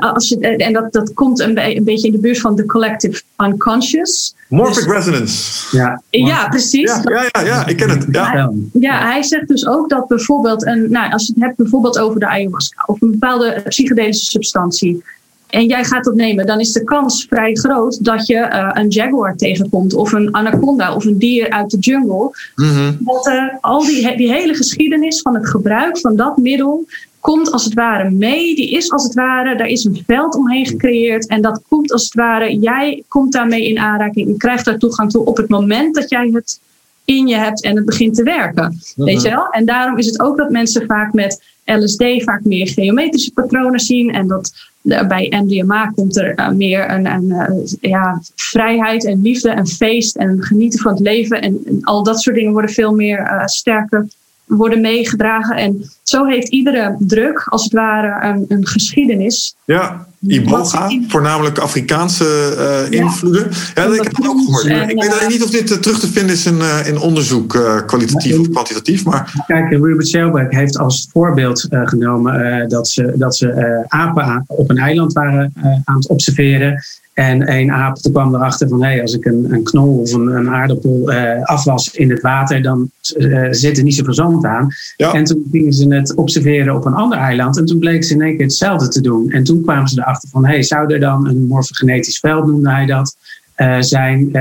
als 0.00 0.28
je, 0.28 0.38
en 0.38 0.72
dat, 0.72 0.92
dat 0.92 1.14
komt 1.14 1.40
een, 1.40 1.76
een, 1.76 1.84
beetje 1.84 2.06
in 2.06 2.12
de 2.12 2.18
buurt 2.18 2.40
van 2.40 2.54
de 2.54 2.66
collective 2.66 3.22
unconscious. 3.38 4.34
Morphic 4.48 4.84
dus, 4.84 4.92
resonance. 4.92 5.76
Ja, 5.76 6.02
ja 6.10 6.48
precies. 6.48 6.90
Ja, 6.90 7.02
ja, 7.04 7.28
ja, 7.32 7.46
ja, 7.46 7.66
ik 7.66 7.76
ken 7.76 7.90
het. 7.90 8.06
Ja. 8.10 8.52
ja, 8.72 9.06
hij 9.06 9.22
zegt 9.22 9.48
dus 9.48 9.66
ook 9.66 9.88
dat 9.88 10.08
bijvoorbeeld, 10.08 10.66
een, 10.66 10.90
nou, 10.90 11.12
als 11.12 11.26
je 11.26 11.32
het 11.32 11.42
hebt 11.42 11.56
bijvoorbeeld 11.56 11.98
over 11.98 12.20
de 12.20 12.26
ayahuasca 12.26 12.82
of 12.86 13.00
een 13.00 13.10
bepaalde 13.10 13.62
psychedelische 13.68 14.24
substantie 14.24 15.02
en 15.50 15.66
jij 15.66 15.84
gaat 15.84 16.04
dat 16.04 16.14
nemen, 16.14 16.46
dan 16.46 16.60
is 16.60 16.72
de 16.72 16.84
kans 16.84 17.26
vrij 17.28 17.54
groot 17.54 18.04
dat 18.04 18.26
je 18.26 18.34
uh, 18.34 18.70
een 18.72 18.88
jaguar 18.88 19.36
tegenkomt 19.36 19.94
of 19.94 20.12
een 20.12 20.34
anaconda 20.34 20.94
of 20.94 21.04
een 21.04 21.18
dier 21.18 21.50
uit 21.50 21.70
de 21.70 21.78
jungle. 21.78 22.30
Mm 22.54 22.96
Dat 22.98 23.26
uh, 23.26 23.44
al 23.60 23.84
die, 23.84 24.16
die 24.16 24.32
hele 24.32 24.54
geschiedenis 24.54 25.20
van 25.20 25.34
het 25.34 25.48
gebruik 25.48 25.98
van 25.98 26.16
dat 26.16 26.36
middel 26.36 26.86
komt 27.20 27.52
als 27.52 27.64
het 27.64 27.74
ware 27.74 28.10
mee. 28.10 28.54
Die 28.54 28.70
is 28.70 28.90
als 28.90 29.04
het 29.04 29.14
ware, 29.14 29.56
daar 29.56 29.66
is 29.66 29.84
een 29.84 30.02
veld 30.06 30.34
omheen 30.34 30.66
gecreëerd. 30.66 31.26
En 31.26 31.42
dat 31.42 31.62
komt 31.68 31.92
als 31.92 32.04
het 32.04 32.14
ware, 32.14 32.58
jij 32.58 33.02
komt 33.08 33.32
daarmee 33.32 33.68
in 33.68 33.78
aanraking. 33.78 34.28
Je 34.28 34.36
krijgt 34.36 34.64
daar 34.64 34.78
toegang 34.78 35.10
toe 35.10 35.24
op 35.24 35.36
het 35.36 35.48
moment 35.48 35.94
dat 35.94 36.10
jij 36.10 36.30
het 36.32 36.60
in 37.04 37.26
je 37.26 37.36
hebt 37.36 37.62
en 37.62 37.76
het 37.76 37.84
begint 37.84 38.14
te 38.14 38.22
werken. 38.22 38.80
Weet 38.96 39.16
mhm. 39.16 39.24
je 39.24 39.30
wel? 39.30 39.48
En 39.50 39.64
daarom 39.64 39.98
is 39.98 40.06
het 40.06 40.20
ook 40.20 40.36
dat 40.36 40.50
mensen 40.50 40.86
vaak 40.86 41.12
met 41.12 41.42
LSD 41.64 42.04
vaak 42.16 42.44
meer 42.44 42.68
geometrische 42.68 43.32
patronen 43.32 43.80
zien. 43.80 44.10
En 44.12 44.26
dat 44.26 44.52
bij 44.82 45.42
MDMA 45.44 45.86
komt 45.86 46.16
er 46.16 46.38
uh, 46.38 46.48
meer 46.48 46.90
een, 46.90 47.06
een 47.06 47.24
uh, 47.24 47.90
ja, 47.90 48.20
vrijheid 48.34 49.04
en 49.04 49.22
liefde 49.22 49.50
en 49.50 49.66
feest 49.66 50.16
en 50.16 50.42
genieten 50.42 50.80
van 50.80 50.92
het 50.92 51.00
leven. 51.00 51.42
En, 51.42 51.60
en 51.66 51.78
al 51.82 52.02
dat 52.02 52.20
soort 52.20 52.36
dingen 52.36 52.52
worden 52.52 52.70
veel 52.70 52.94
meer 52.94 53.42
sterker 53.44 54.08
worden 54.56 54.80
meegedragen. 54.80 55.56
En 55.56 55.90
zo 56.02 56.24
heeft 56.24 56.48
iedere 56.48 56.96
druk, 56.98 57.44
als 57.48 57.64
het 57.64 57.72
ware, 57.72 58.26
een, 58.26 58.44
een 58.48 58.66
geschiedenis. 58.66 59.54
Ja, 59.64 60.06
Iboga, 60.26 60.90
voornamelijk 61.08 61.58
Afrikaanse 61.58 62.54
uh, 62.90 62.98
invloeden. 63.00 63.50
Ja, 63.74 63.86
dat 63.86 63.94
ik 63.94 64.02
heb 64.02 64.16
het 64.16 64.28
ook 64.28 64.40
gehoord. 64.44 64.64
ik 64.90 65.02
weet 65.02 65.20
uh, 65.22 65.28
niet 65.28 65.42
of 65.42 65.50
dit 65.50 65.70
uh, 65.70 65.76
terug 65.76 65.98
te 65.98 66.08
vinden 66.08 66.34
is 66.34 66.46
in, 66.46 66.60
in 66.86 66.98
onderzoek, 66.98 67.58
kwalitatief 67.86 68.38
of 68.38 68.50
kwantitatief. 68.50 69.04
Maar... 69.04 69.44
Kijk, 69.46 69.70
Ruben 69.70 70.06
Selberg 70.06 70.50
heeft 70.50 70.78
als 70.78 71.08
voorbeeld 71.12 71.66
genomen 71.70 72.68
dat 72.68 72.88
ze, 72.88 73.12
dat 73.16 73.36
ze 73.36 73.84
apen 73.88 74.44
op 74.46 74.70
een 74.70 74.78
eiland 74.78 75.12
waren 75.12 75.52
aan 75.84 75.96
het 75.96 76.08
observeren. 76.08 76.82
En 77.12 77.52
een 77.52 77.72
aap 77.72 77.98
kwam 78.12 78.34
erachter 78.34 78.68
van, 78.68 78.82
hé, 78.82 78.90
hey, 78.90 79.02
als 79.02 79.14
ik 79.14 79.24
een, 79.24 79.46
een 79.52 79.62
knol 79.62 79.98
of 79.98 80.12
een, 80.12 80.26
een 80.26 80.48
aardappel 80.48 81.12
uh, 81.12 81.42
afwas 81.42 81.94
in 81.94 82.10
het 82.10 82.20
water, 82.20 82.62
dan 82.62 82.90
uh, 83.16 83.48
zit 83.50 83.76
er 83.76 83.82
niet 83.82 83.94
zoveel 83.94 84.14
zand 84.14 84.44
aan. 84.44 84.68
En 84.96 85.24
toen 85.24 85.48
gingen 85.52 85.72
ze 85.72 85.94
het 85.94 86.14
observeren 86.14 86.74
op 86.74 86.84
een 86.84 86.94
ander 86.94 87.18
eiland 87.18 87.58
en 87.58 87.64
toen 87.64 87.78
bleek 87.78 88.04
ze 88.04 88.14
in 88.14 88.22
één 88.22 88.36
keer 88.36 88.46
hetzelfde 88.46 88.88
te 88.88 89.00
doen. 89.00 89.30
En 89.30 89.44
toen 89.44 89.62
kwamen 89.62 89.88
ze 89.88 90.00
erachter 90.00 90.28
van, 90.28 90.46
hé, 90.46 90.52
hey, 90.52 90.62
zou 90.62 90.92
er 90.92 91.00
dan 91.00 91.28
een 91.28 91.46
morfogenetisch 91.46 92.18
veld, 92.18 92.46
noemde 92.46 92.70
hij 92.70 92.86
dat, 92.86 93.16
uh, 93.56 93.76
zijn, 93.80 94.32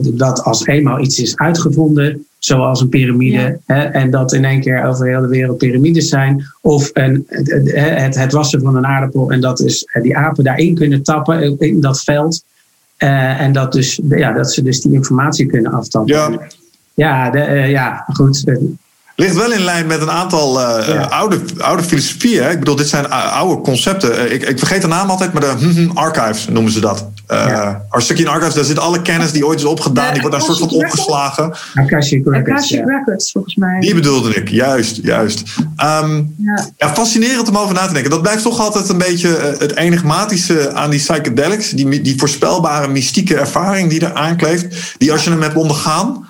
dat 0.00 0.42
als 0.42 0.66
eenmaal 0.66 1.00
iets 1.00 1.20
is 1.20 1.36
uitgevonden, 1.36 2.26
zoals 2.38 2.80
een 2.80 2.88
piramide. 2.88 3.58
Hè, 3.66 3.82
en 3.82 4.10
dat 4.10 4.32
in 4.32 4.44
één 4.44 4.60
keer 4.60 4.84
over 4.84 5.06
heel 5.06 5.20
de 5.20 5.28
wereld 5.28 5.58
piramides 5.58 6.08
zijn. 6.08 6.44
Of 6.60 6.90
een, 6.92 7.26
het, 7.28 8.14
het, 8.14 8.32
wassen 8.32 8.60
van 8.60 8.76
een 8.76 8.86
aardappel 8.86 9.30
en 9.30 9.40
dat 9.40 9.60
is 9.60 9.88
die 10.02 10.16
apen 10.16 10.44
daarin 10.44 10.74
kunnen 10.74 11.02
tappen 11.02 11.58
in 11.58 11.80
dat 11.80 12.00
veld. 12.00 12.44
Uh, 12.98 13.40
en 13.40 13.52
dat, 13.52 13.72
dus, 13.72 14.00
ja, 14.08 14.32
dat 14.32 14.52
ze 14.52 14.62
dus 14.62 14.80
die 14.80 14.92
informatie 14.92 15.46
kunnen 15.46 15.72
aftappen. 15.72 16.14
Ja, 16.14 16.48
ja, 16.94 17.30
de, 17.30 17.38
uh, 17.38 17.70
ja 17.70 18.04
goed. 18.12 18.44
Ligt 19.20 19.34
wel 19.34 19.52
in 19.52 19.60
lijn 19.60 19.86
met 19.86 20.00
een 20.00 20.10
aantal 20.10 20.60
uh, 20.60 21.08
oude, 21.08 21.40
oude 21.58 21.82
filosofieën. 21.82 22.42
Hè? 22.42 22.50
Ik 22.50 22.58
bedoel, 22.58 22.76
dit 22.76 22.88
zijn 22.88 23.10
oude 23.10 23.62
concepten. 23.62 24.32
Ik, 24.32 24.48
ik 24.48 24.58
vergeet 24.58 24.82
de 24.82 24.86
naam 24.86 25.10
altijd, 25.10 25.32
maar 25.32 25.42
de 25.42 25.54
hm, 25.58 25.70
hm, 25.70 25.90
archives 25.96 26.48
noemen 26.48 26.72
ze 26.72 26.80
dat. 26.80 27.08
Uh, 27.30 27.44
ja. 27.46 27.84
Archives, 27.88 28.54
daar 28.54 28.64
zit 28.64 28.78
alle 28.78 29.02
kennis 29.02 29.32
die 29.32 29.46
ooit 29.46 29.58
is 29.58 29.64
opgedaan, 29.64 30.12
die 30.12 30.20
wordt 30.20 30.36
daar 30.36 30.44
soort 30.44 30.58
van 30.58 30.70
opgeslagen. 30.70 31.54
Akashic 31.74 32.24
Records, 32.24 32.50
Akashic 32.50 32.84
Records 32.84 33.32
volgens 33.32 33.54
mij. 33.54 33.80
Die 33.80 33.94
bedoelde 33.94 34.34
ik, 34.34 34.48
juist, 34.48 34.98
juist. 35.02 35.42
Um, 36.02 36.34
ja. 36.76 36.94
fascinerend 36.94 37.48
om 37.48 37.56
over 37.56 37.74
na 37.74 37.86
te 37.86 37.92
denken. 37.92 38.10
Dat 38.10 38.22
blijft 38.22 38.42
toch 38.42 38.60
altijd 38.60 38.88
een 38.88 38.98
beetje 38.98 39.56
het 39.58 39.76
enigmatische 39.76 40.72
aan 40.72 40.90
die 40.90 41.00
psychedelics. 41.00 41.70
Die, 41.70 42.00
die 42.00 42.18
voorspelbare 42.18 42.88
mystieke 42.88 43.36
ervaring 43.36 43.90
die 43.90 44.00
er 44.00 44.14
aankleeft. 44.14 44.94
Die 44.98 45.12
als 45.12 45.24
je 45.24 45.30
hem 45.30 45.42
hebt 45.42 45.56
ondergaan 45.56 46.26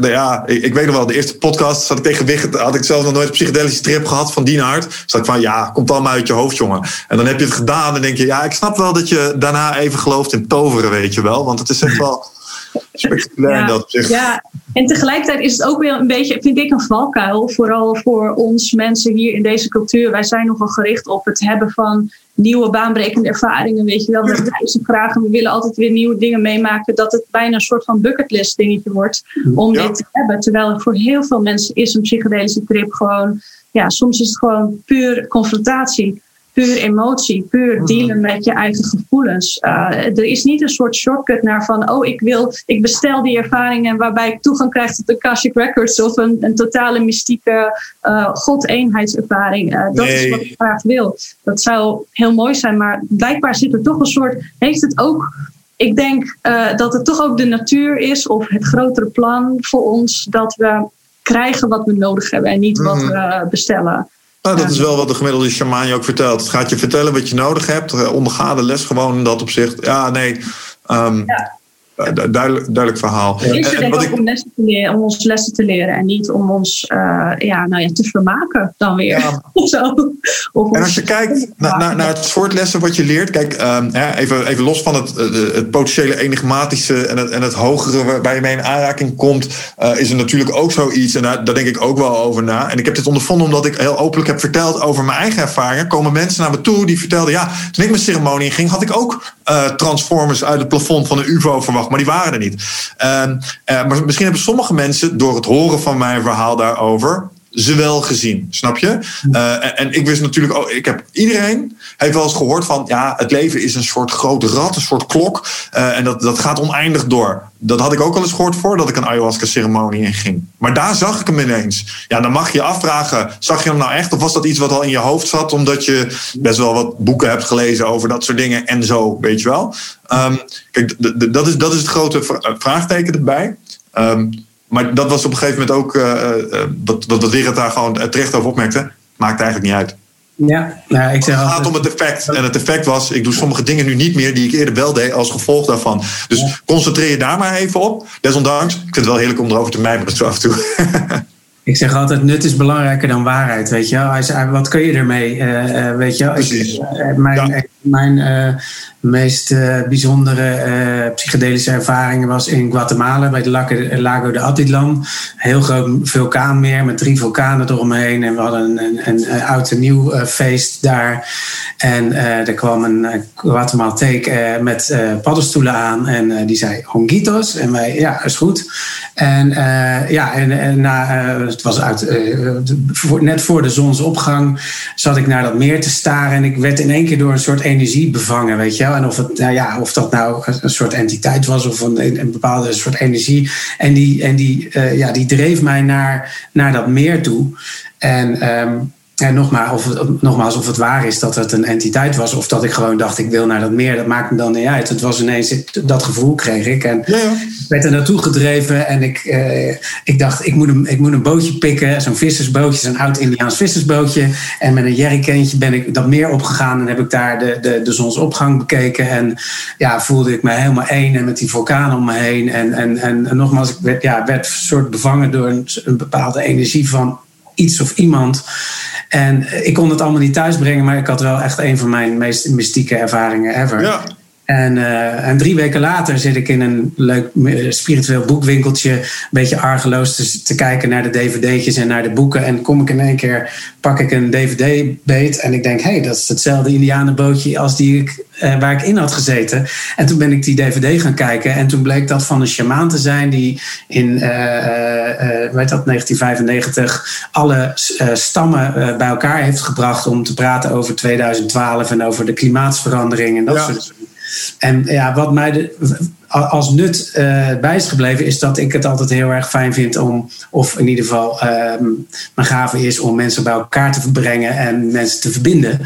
ja, 0.00 0.46
ik, 0.46 0.74
weet 0.74 0.86
nog 0.86 0.94
wel, 0.94 1.06
de 1.06 1.14
eerste 1.14 1.38
podcast 1.38 1.86
zat 1.86 2.06
ik 2.06 2.16
tegen 2.16 2.58
had 2.58 2.74
ik 2.74 2.84
zelf 2.84 3.04
nog 3.04 3.12
nooit 3.12 3.26
een 3.26 3.32
psychedelische 3.32 3.82
trip 3.82 4.06
gehad 4.06 4.32
van 4.32 4.44
die 4.44 4.62
aard. 4.62 5.02
Zat 5.06 5.20
ik 5.20 5.26
van, 5.26 5.40
ja, 5.40 5.70
komt 5.72 5.90
allemaal 5.90 6.12
uit 6.12 6.26
je 6.26 6.32
hoofd, 6.32 6.56
jongen. 6.56 6.86
En 7.08 7.16
dan 7.16 7.26
heb 7.26 7.38
je 7.38 7.44
het 7.44 7.54
gedaan 7.54 7.94
en 7.94 8.02
denk 8.02 8.16
je, 8.16 8.26
ja, 8.26 8.42
ik 8.42 8.52
snap 8.52 8.76
wel 8.76 8.92
dat 8.92 9.08
je 9.08 9.34
daarna 9.38 9.78
even 9.78 9.98
gelooft 9.98 10.32
in 10.32 10.46
toveren, 10.46 10.90
weet 10.90 11.14
je 11.14 11.22
wel. 11.22 11.44
Want 11.44 11.58
het 11.58 11.68
is 11.68 11.82
echt 11.82 11.96
wel 11.96 12.24
spectaculair 12.92 13.56
ja, 13.56 13.66
dat 13.66 13.90
Ja, 13.90 14.44
en 14.72 14.86
tegelijkertijd 14.86 15.40
is 15.40 15.52
het 15.52 15.62
ook 15.66 15.80
weer 15.80 15.92
een 15.92 16.06
beetje, 16.06 16.38
vind 16.40 16.58
ik, 16.58 16.72
een 16.72 16.80
valkuil. 16.80 17.48
Vooral 17.48 17.96
voor 17.96 18.34
ons 18.34 18.72
mensen 18.72 19.16
hier 19.16 19.34
in 19.34 19.42
deze 19.42 19.68
cultuur. 19.68 20.10
Wij 20.10 20.22
zijn 20.22 20.46
nogal 20.46 20.66
gericht 20.66 21.06
op 21.06 21.24
het 21.24 21.40
hebben 21.40 21.70
van 21.70 22.10
nieuwe 22.34 22.70
baanbrekende 22.70 23.28
ervaringen. 23.28 23.84
Weet 23.84 24.04
je 24.04 24.12
wel, 24.12 24.22
we 24.22 24.80
graag 24.82 25.14
en 25.14 25.22
we 25.22 25.30
willen 25.30 25.50
altijd 25.50 25.76
weer 25.76 25.90
nieuwe 25.90 26.16
dingen 26.16 26.42
meemaken. 26.42 26.94
Dat 26.94 27.12
het 27.12 27.24
bijna 27.30 27.54
een 27.54 27.60
soort 27.60 27.84
van 27.84 28.00
bucketlist 28.00 28.56
dingetje 28.56 28.92
wordt 28.92 29.22
om 29.54 29.72
dit 29.72 29.94
te 29.94 30.04
hebben. 30.12 30.40
Terwijl 30.40 30.80
voor 30.80 30.94
heel 30.94 31.24
veel 31.24 31.40
mensen 31.40 31.74
is 31.74 31.94
een 31.94 32.02
psychedelische 32.02 32.64
trip 32.64 32.92
gewoon, 32.92 33.40
ja, 33.70 33.88
soms 33.88 34.20
is 34.20 34.28
het 34.28 34.38
gewoon 34.38 34.82
puur 34.84 35.26
confrontatie 35.26 36.22
puur 36.54 36.76
emotie, 36.76 37.46
puur 37.50 37.76
mhm. 37.76 37.86
dealen 37.86 38.20
met 38.20 38.44
je 38.44 38.52
eigen 38.52 38.84
gevoelens. 38.84 39.58
Uh, 39.62 40.06
er 40.06 40.24
is 40.24 40.44
niet 40.44 40.62
een 40.62 40.68
soort 40.68 40.96
shortcut 40.96 41.42
naar 41.42 41.64
van, 41.64 41.90
oh, 41.90 42.06
ik 42.06 42.20
wil, 42.20 42.52
ik 42.66 42.82
bestel 42.82 43.22
die 43.22 43.38
ervaringen 43.38 43.96
waarbij 43.96 44.30
ik 44.32 44.42
toegang 44.42 44.70
krijg 44.70 44.94
tot 44.94 45.06
de 45.06 45.14
Akashic 45.14 45.54
Records 45.54 46.02
of 46.02 46.16
een, 46.16 46.36
een 46.40 46.54
totale 46.54 47.00
mystieke 47.00 47.80
uh, 48.02 48.34
god-eenheidservaring. 48.34 49.74
Uh, 49.74 49.92
dat 49.92 50.06
is 50.06 50.28
wat 50.30 50.40
ik 50.40 50.54
graag 50.56 50.82
wil. 50.82 51.16
Dat 51.42 51.60
zou 51.60 52.04
heel 52.10 52.34
mooi 52.34 52.54
zijn, 52.54 52.76
maar 52.76 53.02
blijkbaar 53.08 53.54
zit 53.54 53.72
er 53.72 53.82
toch 53.82 53.98
een 53.98 54.06
soort, 54.06 54.52
heeft 54.58 54.80
het 54.80 54.98
ook 54.98 55.52
ik 55.76 55.96
denk 55.96 56.36
uh, 56.42 56.76
dat 56.76 56.92
het 56.92 57.04
toch 57.04 57.20
ook 57.20 57.36
de 57.36 57.44
natuur 57.44 57.96
is 57.96 58.26
of 58.26 58.48
het 58.48 58.64
grotere 58.64 59.06
plan 59.06 59.56
voor 59.60 59.82
ons 59.82 60.26
dat 60.30 60.54
we 60.54 60.86
krijgen 61.22 61.68
wat 61.68 61.84
we 61.84 61.92
nodig 61.92 62.30
hebben 62.30 62.50
en 62.50 62.60
niet 62.60 62.78
wat 62.78 62.96
mhm. 62.96 63.06
we 63.06 63.46
bestellen. 63.50 64.08
Nou, 64.44 64.56
dat 64.56 64.70
is 64.70 64.78
wel 64.78 64.96
wat 64.96 65.08
de 65.08 65.14
gemiddelde 65.14 65.50
shaman 65.50 65.86
je 65.86 65.94
ook 65.94 66.04
vertelt. 66.04 66.40
Het 66.40 66.50
gaat 66.50 66.70
je 66.70 66.76
vertellen 66.76 67.12
wat 67.12 67.28
je 67.28 67.34
nodig 67.34 67.66
hebt. 67.66 67.92
Eh, 67.92 68.12
onderga 68.12 68.54
de 68.54 68.62
les 68.62 68.84
gewoon 68.84 69.16
in 69.16 69.24
dat 69.24 69.42
opzicht. 69.42 69.84
Ja, 69.84 70.10
nee. 70.10 70.40
Um, 70.90 71.24
ja. 71.26 71.58
Eh, 71.96 72.12
duidelijk, 72.30 72.64
duidelijk 72.64 72.98
verhaal. 72.98 73.38
Het 73.40 73.52
is 73.52 73.74
en, 73.74 73.92
ik... 73.92 74.12
om, 74.12 74.24
lessen 74.24 74.52
te 74.56 74.62
leren, 74.62 74.94
om 74.94 75.02
ons 75.02 75.24
lessen 75.24 75.52
te 75.52 75.64
leren 75.64 75.94
en 75.94 76.04
niet 76.04 76.30
om 76.30 76.50
ons 76.50 76.90
uh, 76.92 77.32
ja, 77.38 77.66
nou 77.66 77.82
ja, 77.82 77.88
te 77.92 78.04
vermaken 78.04 78.74
dan 78.76 78.96
weer. 78.96 79.18
Ja. 79.18 79.42
Zo. 79.64 79.94
Of 80.52 80.72
en 80.72 80.82
als 80.82 80.94
je 80.94 81.02
kijkt 81.02 81.48
naar, 81.56 81.78
naar, 81.78 81.96
naar, 81.96 82.08
het 82.08 82.24
soort 82.24 82.52
lessen 82.52 82.80
wat 82.80 82.96
je 82.96 83.04
leert, 83.04 83.30
kijk, 83.30 83.62
um, 83.62 83.90
even, 83.94 84.46
even 84.46 84.64
los 84.64 84.82
van 84.82 84.94
het, 84.94 85.16
het 85.54 85.70
potentiële 85.70 86.18
enigmatische 86.18 87.06
en 87.06 87.16
het, 87.16 87.30
en 87.30 87.42
het 87.42 87.52
hogere 87.52 88.04
waarbij 88.04 88.34
je 88.34 88.40
mee 88.40 88.56
in 88.56 88.64
aanraking 88.64 89.16
komt, 89.16 89.48
uh, 89.82 89.98
is 89.98 90.10
er 90.10 90.16
natuurlijk 90.16 90.56
ook 90.56 90.72
zoiets, 90.72 91.14
en 91.14 91.22
daar, 91.22 91.44
daar 91.44 91.54
denk 91.54 91.66
ik 91.66 91.80
ook 91.80 91.98
wel 91.98 92.18
over 92.18 92.42
na. 92.42 92.70
En 92.70 92.78
ik 92.78 92.84
heb 92.84 92.94
dit 92.94 93.06
ondervonden 93.06 93.46
omdat 93.46 93.66
ik 93.66 93.76
heel 93.76 93.98
openlijk 93.98 94.28
heb 94.28 94.40
verteld 94.40 94.80
over 94.80 95.04
mijn 95.04 95.18
eigen 95.18 95.42
ervaringen. 95.42 95.88
Komen 95.88 96.12
mensen 96.12 96.42
naar 96.42 96.50
me 96.50 96.60
toe 96.60 96.86
die 96.86 96.98
vertelden, 96.98 97.32
ja, 97.32 97.50
toen 97.70 97.84
ik 97.84 97.90
mijn 97.90 98.02
ceremonie 98.02 98.50
ging, 98.50 98.70
had 98.70 98.82
ik 98.82 98.96
ook 98.96 99.32
uh, 99.50 99.64
transformers 99.64 100.44
uit 100.44 100.58
het 100.58 100.68
plafond 100.68 101.06
van 101.06 101.18
een 101.18 101.30
UVO 101.30 101.60
verwacht 101.60 101.83
maar 101.88 101.98
die 101.98 102.06
waren 102.06 102.32
er 102.32 102.38
niet. 102.38 102.62
Uh, 103.04 103.24
maar 103.66 104.04
misschien 104.04 104.24
hebben 104.24 104.42
sommige 104.42 104.74
mensen 104.74 105.18
door 105.18 105.34
het 105.34 105.44
horen 105.44 105.80
van 105.80 105.98
mijn 105.98 106.22
verhaal 106.22 106.56
daarover 106.56 107.30
ze 107.54 107.74
wel 107.74 108.00
gezien, 108.00 108.46
snap 108.50 108.78
je? 108.78 108.98
Uh, 109.30 109.80
en, 109.80 109.92
ik 109.92 110.06
wist 110.06 110.22
natuurlijk 110.22 110.54
ook, 110.54 110.70
ik 110.70 110.84
heb 110.84 111.04
iedereen 111.12 111.78
heeft 111.96 112.14
wel 112.14 112.22
eens 112.22 112.34
gehoord 112.34 112.64
van, 112.64 112.84
ja, 112.86 113.14
het 113.16 113.30
leven 113.30 113.62
is 113.62 113.74
een 113.74 113.84
soort 113.84 114.10
grote 114.10 114.46
rat, 114.46 114.76
een 114.76 114.82
soort 114.82 115.06
klok, 115.06 115.46
uh, 115.76 115.98
en 115.98 116.04
dat, 116.04 116.20
dat 116.20 116.38
gaat 116.38 116.60
oneindig 116.60 117.06
door. 117.06 117.42
Dat 117.58 117.80
had 117.80 117.92
ik 117.92 118.00
ook 118.00 118.16
al 118.16 118.22
eens 118.22 118.32
gehoord 118.32 118.56
voordat 118.56 118.88
ik 118.88 118.96
een 118.96 119.06
ayahuasca-ceremonie 119.06 120.02
inging. 120.02 120.44
Maar 120.58 120.74
daar 120.74 120.94
zag 120.94 121.20
ik 121.20 121.26
hem 121.26 121.38
ineens. 121.38 122.04
Ja, 122.08 122.20
dan 122.20 122.32
mag 122.32 122.52
je 122.52 122.58
je 122.58 122.64
afvragen, 122.64 123.30
zag 123.38 123.62
je 123.62 123.68
hem 123.68 123.78
nou 123.78 123.92
echt, 123.92 124.12
of 124.12 124.20
was 124.20 124.32
dat 124.32 124.46
iets 124.46 124.58
wat 124.58 124.72
al 124.72 124.82
in 124.82 124.90
je 124.90 124.98
hoofd 124.98 125.28
zat, 125.28 125.52
omdat 125.52 125.84
je 125.84 126.16
best 126.38 126.58
wel 126.58 126.74
wat 126.74 126.98
boeken 126.98 127.28
hebt 127.28 127.44
gelezen 127.44 127.88
over 127.88 128.08
dat 128.08 128.24
soort 128.24 128.38
dingen 128.38 128.66
en 128.66 128.84
zo, 128.84 129.18
weet 129.20 129.40
je 129.40 129.48
wel? 129.48 129.74
Um, 130.12 130.40
kijk, 130.70 130.94
dat 131.32 131.46
is, 131.46 131.56
dat 131.56 131.72
is 131.72 131.78
het 131.78 131.88
grote 131.88 132.40
vraagteken 132.58 133.14
erbij. 133.14 133.56
Um, 133.98 134.46
maar 134.74 134.94
dat 134.94 135.10
was 135.10 135.24
op 135.24 135.30
een 135.30 135.36
gegeven 135.36 135.60
moment 135.60 135.78
ook, 135.78 135.94
uh, 135.94 136.22
dat, 136.70 137.04
dat, 137.08 137.20
dat 137.20 137.54
daar 137.54 137.70
gewoon 137.70 137.92
terecht 138.10 138.34
over 138.34 138.48
opmerkte. 138.48 138.90
Maakt 139.16 139.40
eigenlijk 139.40 139.70
niet 139.70 139.80
uit. 139.80 139.96
Ja, 140.34 140.82
nou, 140.88 141.14
ik 141.14 141.24
zeg 141.24 141.40
het 141.40 141.48
gaat 141.48 141.66
om 141.66 141.74
het 141.74 141.86
effect. 141.86 142.28
En 142.28 142.44
het 142.44 142.56
effect 142.56 142.86
was, 142.86 143.10
ik 143.10 143.24
doe 143.24 143.32
sommige 143.32 143.62
dingen 143.62 143.86
nu 143.86 143.94
niet 143.94 144.14
meer 144.14 144.34
die 144.34 144.48
ik 144.48 144.54
eerder 144.54 144.74
wel 144.74 144.92
deed 144.92 145.12
als 145.12 145.30
gevolg 145.30 145.66
daarvan. 145.66 146.02
Dus 146.28 146.62
concentreer 146.64 147.10
je 147.10 147.16
daar 147.16 147.38
maar 147.38 147.54
even 147.54 147.80
op. 147.80 148.06
Desondanks, 148.20 148.74
ik 148.74 148.80
vind 148.80 148.96
het 148.96 149.04
wel 149.04 149.16
heerlijk 149.16 149.40
om 149.40 149.50
erover 149.50 149.72
te 149.72 149.80
mijmeren 149.80 150.16
zo 150.16 150.24
af 150.24 150.34
en 150.34 150.40
toe. 150.40 150.54
Ik 151.62 151.76
zeg 151.76 151.94
altijd, 151.94 152.22
nut 152.22 152.44
is 152.44 152.56
belangrijker 152.56 153.08
dan 153.08 153.22
waarheid, 153.22 153.70
weet 153.70 153.88
je 153.88 153.96
wel. 153.96 154.50
Wat 154.50 154.68
kun 154.68 154.80
je 154.80 154.92
ermee, 154.92 155.36
uh, 155.36 155.96
weet 155.96 156.18
je 156.18 156.24
wel. 156.24 156.36
Ik, 156.36 157.16
mijn, 157.16 157.68
mijn 157.80 158.18
meest 159.04 159.54
bijzondere 159.88 161.12
psychedelische 161.14 161.70
ervaringen 161.70 162.28
was 162.28 162.48
in 162.48 162.70
Guatemala... 162.70 163.30
bij 163.30 163.42
de 163.42 163.50
Lago 164.00 164.30
de 164.30 164.40
Atitlan. 164.40 165.06
Heel 165.36 165.60
groot 165.60 165.88
vulkaanmeer 166.02 166.84
met 166.84 166.98
drie 166.98 167.18
vulkanen 167.18 167.70
eromheen. 167.70 168.22
En 168.22 168.34
we 168.34 168.40
hadden 168.40 168.60
een, 168.60 169.00
een, 169.04 169.32
een 169.34 169.42
oud 169.42 169.70
en 169.70 169.78
nieuw 169.78 170.24
feest 170.26 170.82
daar. 170.82 171.28
En 171.78 172.12
er 172.12 172.54
kwam 172.54 172.84
een 172.84 173.24
Guatemalteek 173.34 174.32
met 174.60 174.96
paddenstoelen 175.22 175.74
aan. 175.74 176.08
En 176.08 176.46
die 176.46 176.56
zei, 176.56 176.82
honguitos. 176.84 177.56
En 177.56 177.72
wij, 177.72 177.94
ja, 177.94 178.24
is 178.24 178.36
goed. 178.36 178.70
En 179.14 179.48
ja, 180.08 180.34
en, 180.34 180.80
na 180.80 181.06
het 181.46 181.62
was 181.62 181.80
uit, 181.80 182.02
uh, 182.02 183.20
net 183.20 183.42
voor 183.42 183.62
de 183.62 183.70
zonsopgang 183.70 184.60
zat 184.94 185.16
ik 185.16 185.26
naar 185.26 185.42
dat 185.42 185.58
meer 185.58 185.80
te 185.80 185.90
staren. 185.90 186.36
En 186.36 186.44
ik 186.44 186.56
werd 186.56 186.80
in 186.80 186.90
één 186.90 187.06
keer 187.06 187.18
door 187.18 187.32
een 187.32 187.38
soort 187.38 187.60
energie 187.60 188.10
bevangen, 188.10 188.56
weet 188.56 188.76
je 188.76 188.84
wel. 188.84 188.93
Of, 189.02 189.16
het, 189.16 189.38
nou 189.38 189.52
ja, 189.52 189.80
of 189.80 189.92
dat 189.92 190.10
nou 190.10 190.42
een 190.60 190.70
soort 190.70 190.92
entiteit 190.92 191.46
was 191.46 191.66
of 191.66 191.80
een, 191.80 192.20
een 192.20 192.32
bepaalde 192.32 192.72
soort 192.72 193.00
energie. 193.00 193.50
En 193.78 193.94
die, 193.94 194.22
en 194.22 194.36
die, 194.36 194.68
uh, 194.72 194.98
ja, 194.98 195.12
die 195.12 195.26
dreef 195.26 195.62
mij 195.62 195.82
naar, 195.82 196.48
naar 196.52 196.72
dat 196.72 196.86
meer 196.86 197.22
toe. 197.22 197.46
En 197.98 198.58
um, 198.58 198.92
en 199.14 199.34
nogmaals 199.34 199.72
of, 199.72 199.98
het, 199.98 200.22
nogmaals, 200.22 200.56
of 200.56 200.66
het 200.66 200.76
waar 200.76 201.06
is 201.06 201.18
dat 201.18 201.34
het 201.34 201.52
een 201.52 201.64
entiteit 201.64 202.16
was, 202.16 202.34
of 202.34 202.48
dat 202.48 202.64
ik 202.64 202.70
gewoon 202.70 202.96
dacht: 202.96 203.18
ik 203.18 203.30
wil 203.30 203.46
naar 203.46 203.60
dat 203.60 203.70
meer, 203.70 203.96
dat 203.96 204.06
maakt 204.06 204.30
me 204.30 204.36
dan 204.36 204.52
niet 204.52 204.66
uit. 204.66 204.88
Het 204.88 205.00
was 205.00 205.20
ineens, 205.20 205.54
dat 205.84 206.02
gevoel 206.02 206.34
kreeg 206.34 206.66
ik. 206.66 206.84
En 206.84 207.02
ja, 207.06 207.16
ja. 207.16 207.30
ik 207.32 207.64
werd 207.68 207.84
er 207.84 207.90
naartoe 207.90 208.18
gedreven 208.18 208.86
en 208.86 209.02
ik, 209.02 209.18
eh, 209.18 209.76
ik 210.04 210.18
dacht: 210.18 210.46
ik 210.46 210.54
moet, 210.54 210.68
een, 210.68 210.86
ik 210.90 210.98
moet 210.98 211.12
een 211.12 211.22
bootje 211.22 211.58
pikken, 211.58 212.02
zo'n 212.02 212.16
vissersbootje, 212.16 212.78
zo'n 212.78 212.98
oud-Indiaans 212.98 213.56
vissersbootje. 213.56 214.28
En 214.58 214.74
met 214.74 214.84
een 214.84 214.94
jerrycantje 214.94 215.56
ben 215.56 215.74
ik 215.74 215.94
dat 215.94 216.06
meer 216.06 216.30
opgegaan 216.30 216.80
en 216.80 216.86
heb 216.86 216.98
ik 216.98 217.10
daar 217.10 217.38
de, 217.38 217.58
de, 217.60 217.80
de 217.82 217.92
zonsopgang 217.92 218.58
bekeken. 218.58 219.10
En 219.10 219.34
ja, 219.78 220.00
voelde 220.00 220.32
ik 220.32 220.42
me 220.42 220.52
helemaal 220.52 220.86
één 220.86 221.16
en 221.16 221.24
met 221.24 221.36
die 221.36 221.50
vulkaan 221.50 221.96
om 221.96 222.04
me 222.04 222.12
heen. 222.12 222.48
En, 222.48 222.72
en, 222.72 222.98
en, 222.98 223.26
en 223.26 223.36
nogmaals, 223.36 223.70
ik 223.70 223.76
werd, 223.80 224.02
ja, 224.02 224.24
werd 224.26 224.46
soort 224.46 224.90
bevangen 224.90 225.30
door 225.30 225.48
een, 225.48 225.68
een 225.84 225.96
bepaalde 225.96 226.42
energie 226.42 226.88
van 226.88 227.18
iets 227.54 227.80
of 227.80 227.96
iemand. 227.96 228.44
En 229.08 229.66
ik 229.66 229.74
kon 229.74 229.90
het 229.90 230.00
allemaal 230.00 230.20
niet 230.20 230.34
thuisbrengen, 230.34 230.84
maar 230.84 230.96
ik 230.96 231.06
had 231.06 231.20
wel 231.20 231.40
echt 231.40 231.58
een 231.58 231.78
van 231.78 231.88
mijn 231.88 232.18
meest 232.18 232.50
mystieke 232.50 232.96
ervaringen 232.96 233.62
ever. 233.62 233.80
Ja. 233.80 234.04
En, 234.44 234.76
uh, 234.76 235.28
en, 235.28 235.38
drie 235.38 235.54
weken 235.54 235.80
later 235.80 236.18
zit 236.18 236.36
ik 236.36 236.48
in 236.48 236.60
een 236.60 236.92
leuk 236.96 237.30
spiritueel 237.68 238.24
boekwinkeltje, 238.24 238.90
een 238.92 239.04
beetje 239.30 239.58
argeloos 239.58 240.16
te, 240.16 240.42
te, 240.42 240.54
kijken 240.54 240.88
naar 240.88 241.02
de 241.02 241.10
dvd'tjes 241.10 241.76
en 241.76 241.86
naar 241.86 242.02
de 242.02 242.10
boeken. 242.10 242.44
En 242.44 242.62
kom 242.62 242.80
ik 242.80 242.90
in 242.90 243.00
één 243.00 243.16
keer, 243.16 243.50
pak 243.80 244.00
ik 244.00 244.10
een 244.10 244.30
dvd-beet 244.30 245.40
en 245.40 245.52
ik 245.52 245.62
denk, 245.62 245.80
hé, 245.80 245.90
hey, 245.90 246.02
dat 246.02 246.16
is 246.16 246.28
hetzelfde 246.28 246.72
indianenbootje 246.72 247.58
als 247.58 247.76
die 247.76 248.00
ik, 248.00 248.24
uh, 248.42 248.58
waar 248.58 248.72
ik 248.72 248.82
in 248.82 248.96
had 248.96 249.12
gezeten. 249.12 249.66
En 249.96 250.06
toen 250.06 250.18
ben 250.18 250.32
ik 250.32 250.42
die 250.42 250.56
dvd 250.56 251.02
gaan 251.02 251.14
kijken 251.14 251.54
en 251.54 251.66
toen 251.66 251.82
bleek 251.82 252.08
dat 252.08 252.26
van 252.26 252.40
een 252.40 252.46
shamaan 252.46 252.88
te 252.88 252.98
zijn 252.98 253.30
die 253.30 253.60
in, 253.88 254.08
uh, 254.08 254.20
weet 255.52 255.68
dat, 255.68 255.86
1995 255.86 257.28
alle 257.30 257.72
stammen 258.12 258.94
bij 258.98 259.08
elkaar 259.08 259.42
heeft 259.42 259.60
gebracht 259.60 260.06
om 260.06 260.24
te 260.24 260.34
praten 260.34 260.70
over 260.70 260.94
2012 260.94 261.90
en 261.90 262.02
over 262.02 262.26
de 262.26 262.32
klimaatsverandering 262.32 263.38
en 263.38 263.44
dat 263.44 263.58
soort 263.58 263.92
dingen. 263.96 264.12
En 264.58 264.84
ja, 264.84 265.14
wat 265.14 265.32
mij 265.32 265.50
de, 265.50 265.76
als 266.28 266.70
nut 266.70 267.12
uh, 267.18 267.48
bij 267.60 267.76
is 267.76 267.88
gebleven, 267.88 268.26
is 268.26 268.38
dat 268.38 268.58
ik 268.58 268.72
het 268.72 268.84
altijd 268.84 269.10
heel 269.10 269.30
erg 269.30 269.50
fijn 269.50 269.74
vind 269.74 269.96
om, 269.96 270.30
of 270.50 270.78
in 270.78 270.88
ieder 270.88 271.04
geval 271.04 271.34
uh, 271.34 271.40
mijn 272.34 272.48
gave 272.48 272.86
is 272.86 272.98
om 272.98 273.14
mensen 273.14 273.44
bij 273.44 273.52
elkaar 273.52 273.92
te 273.92 274.12
brengen 274.12 274.56
en 274.56 274.92
mensen 274.92 275.20
te 275.20 275.30
verbinden. 275.30 275.80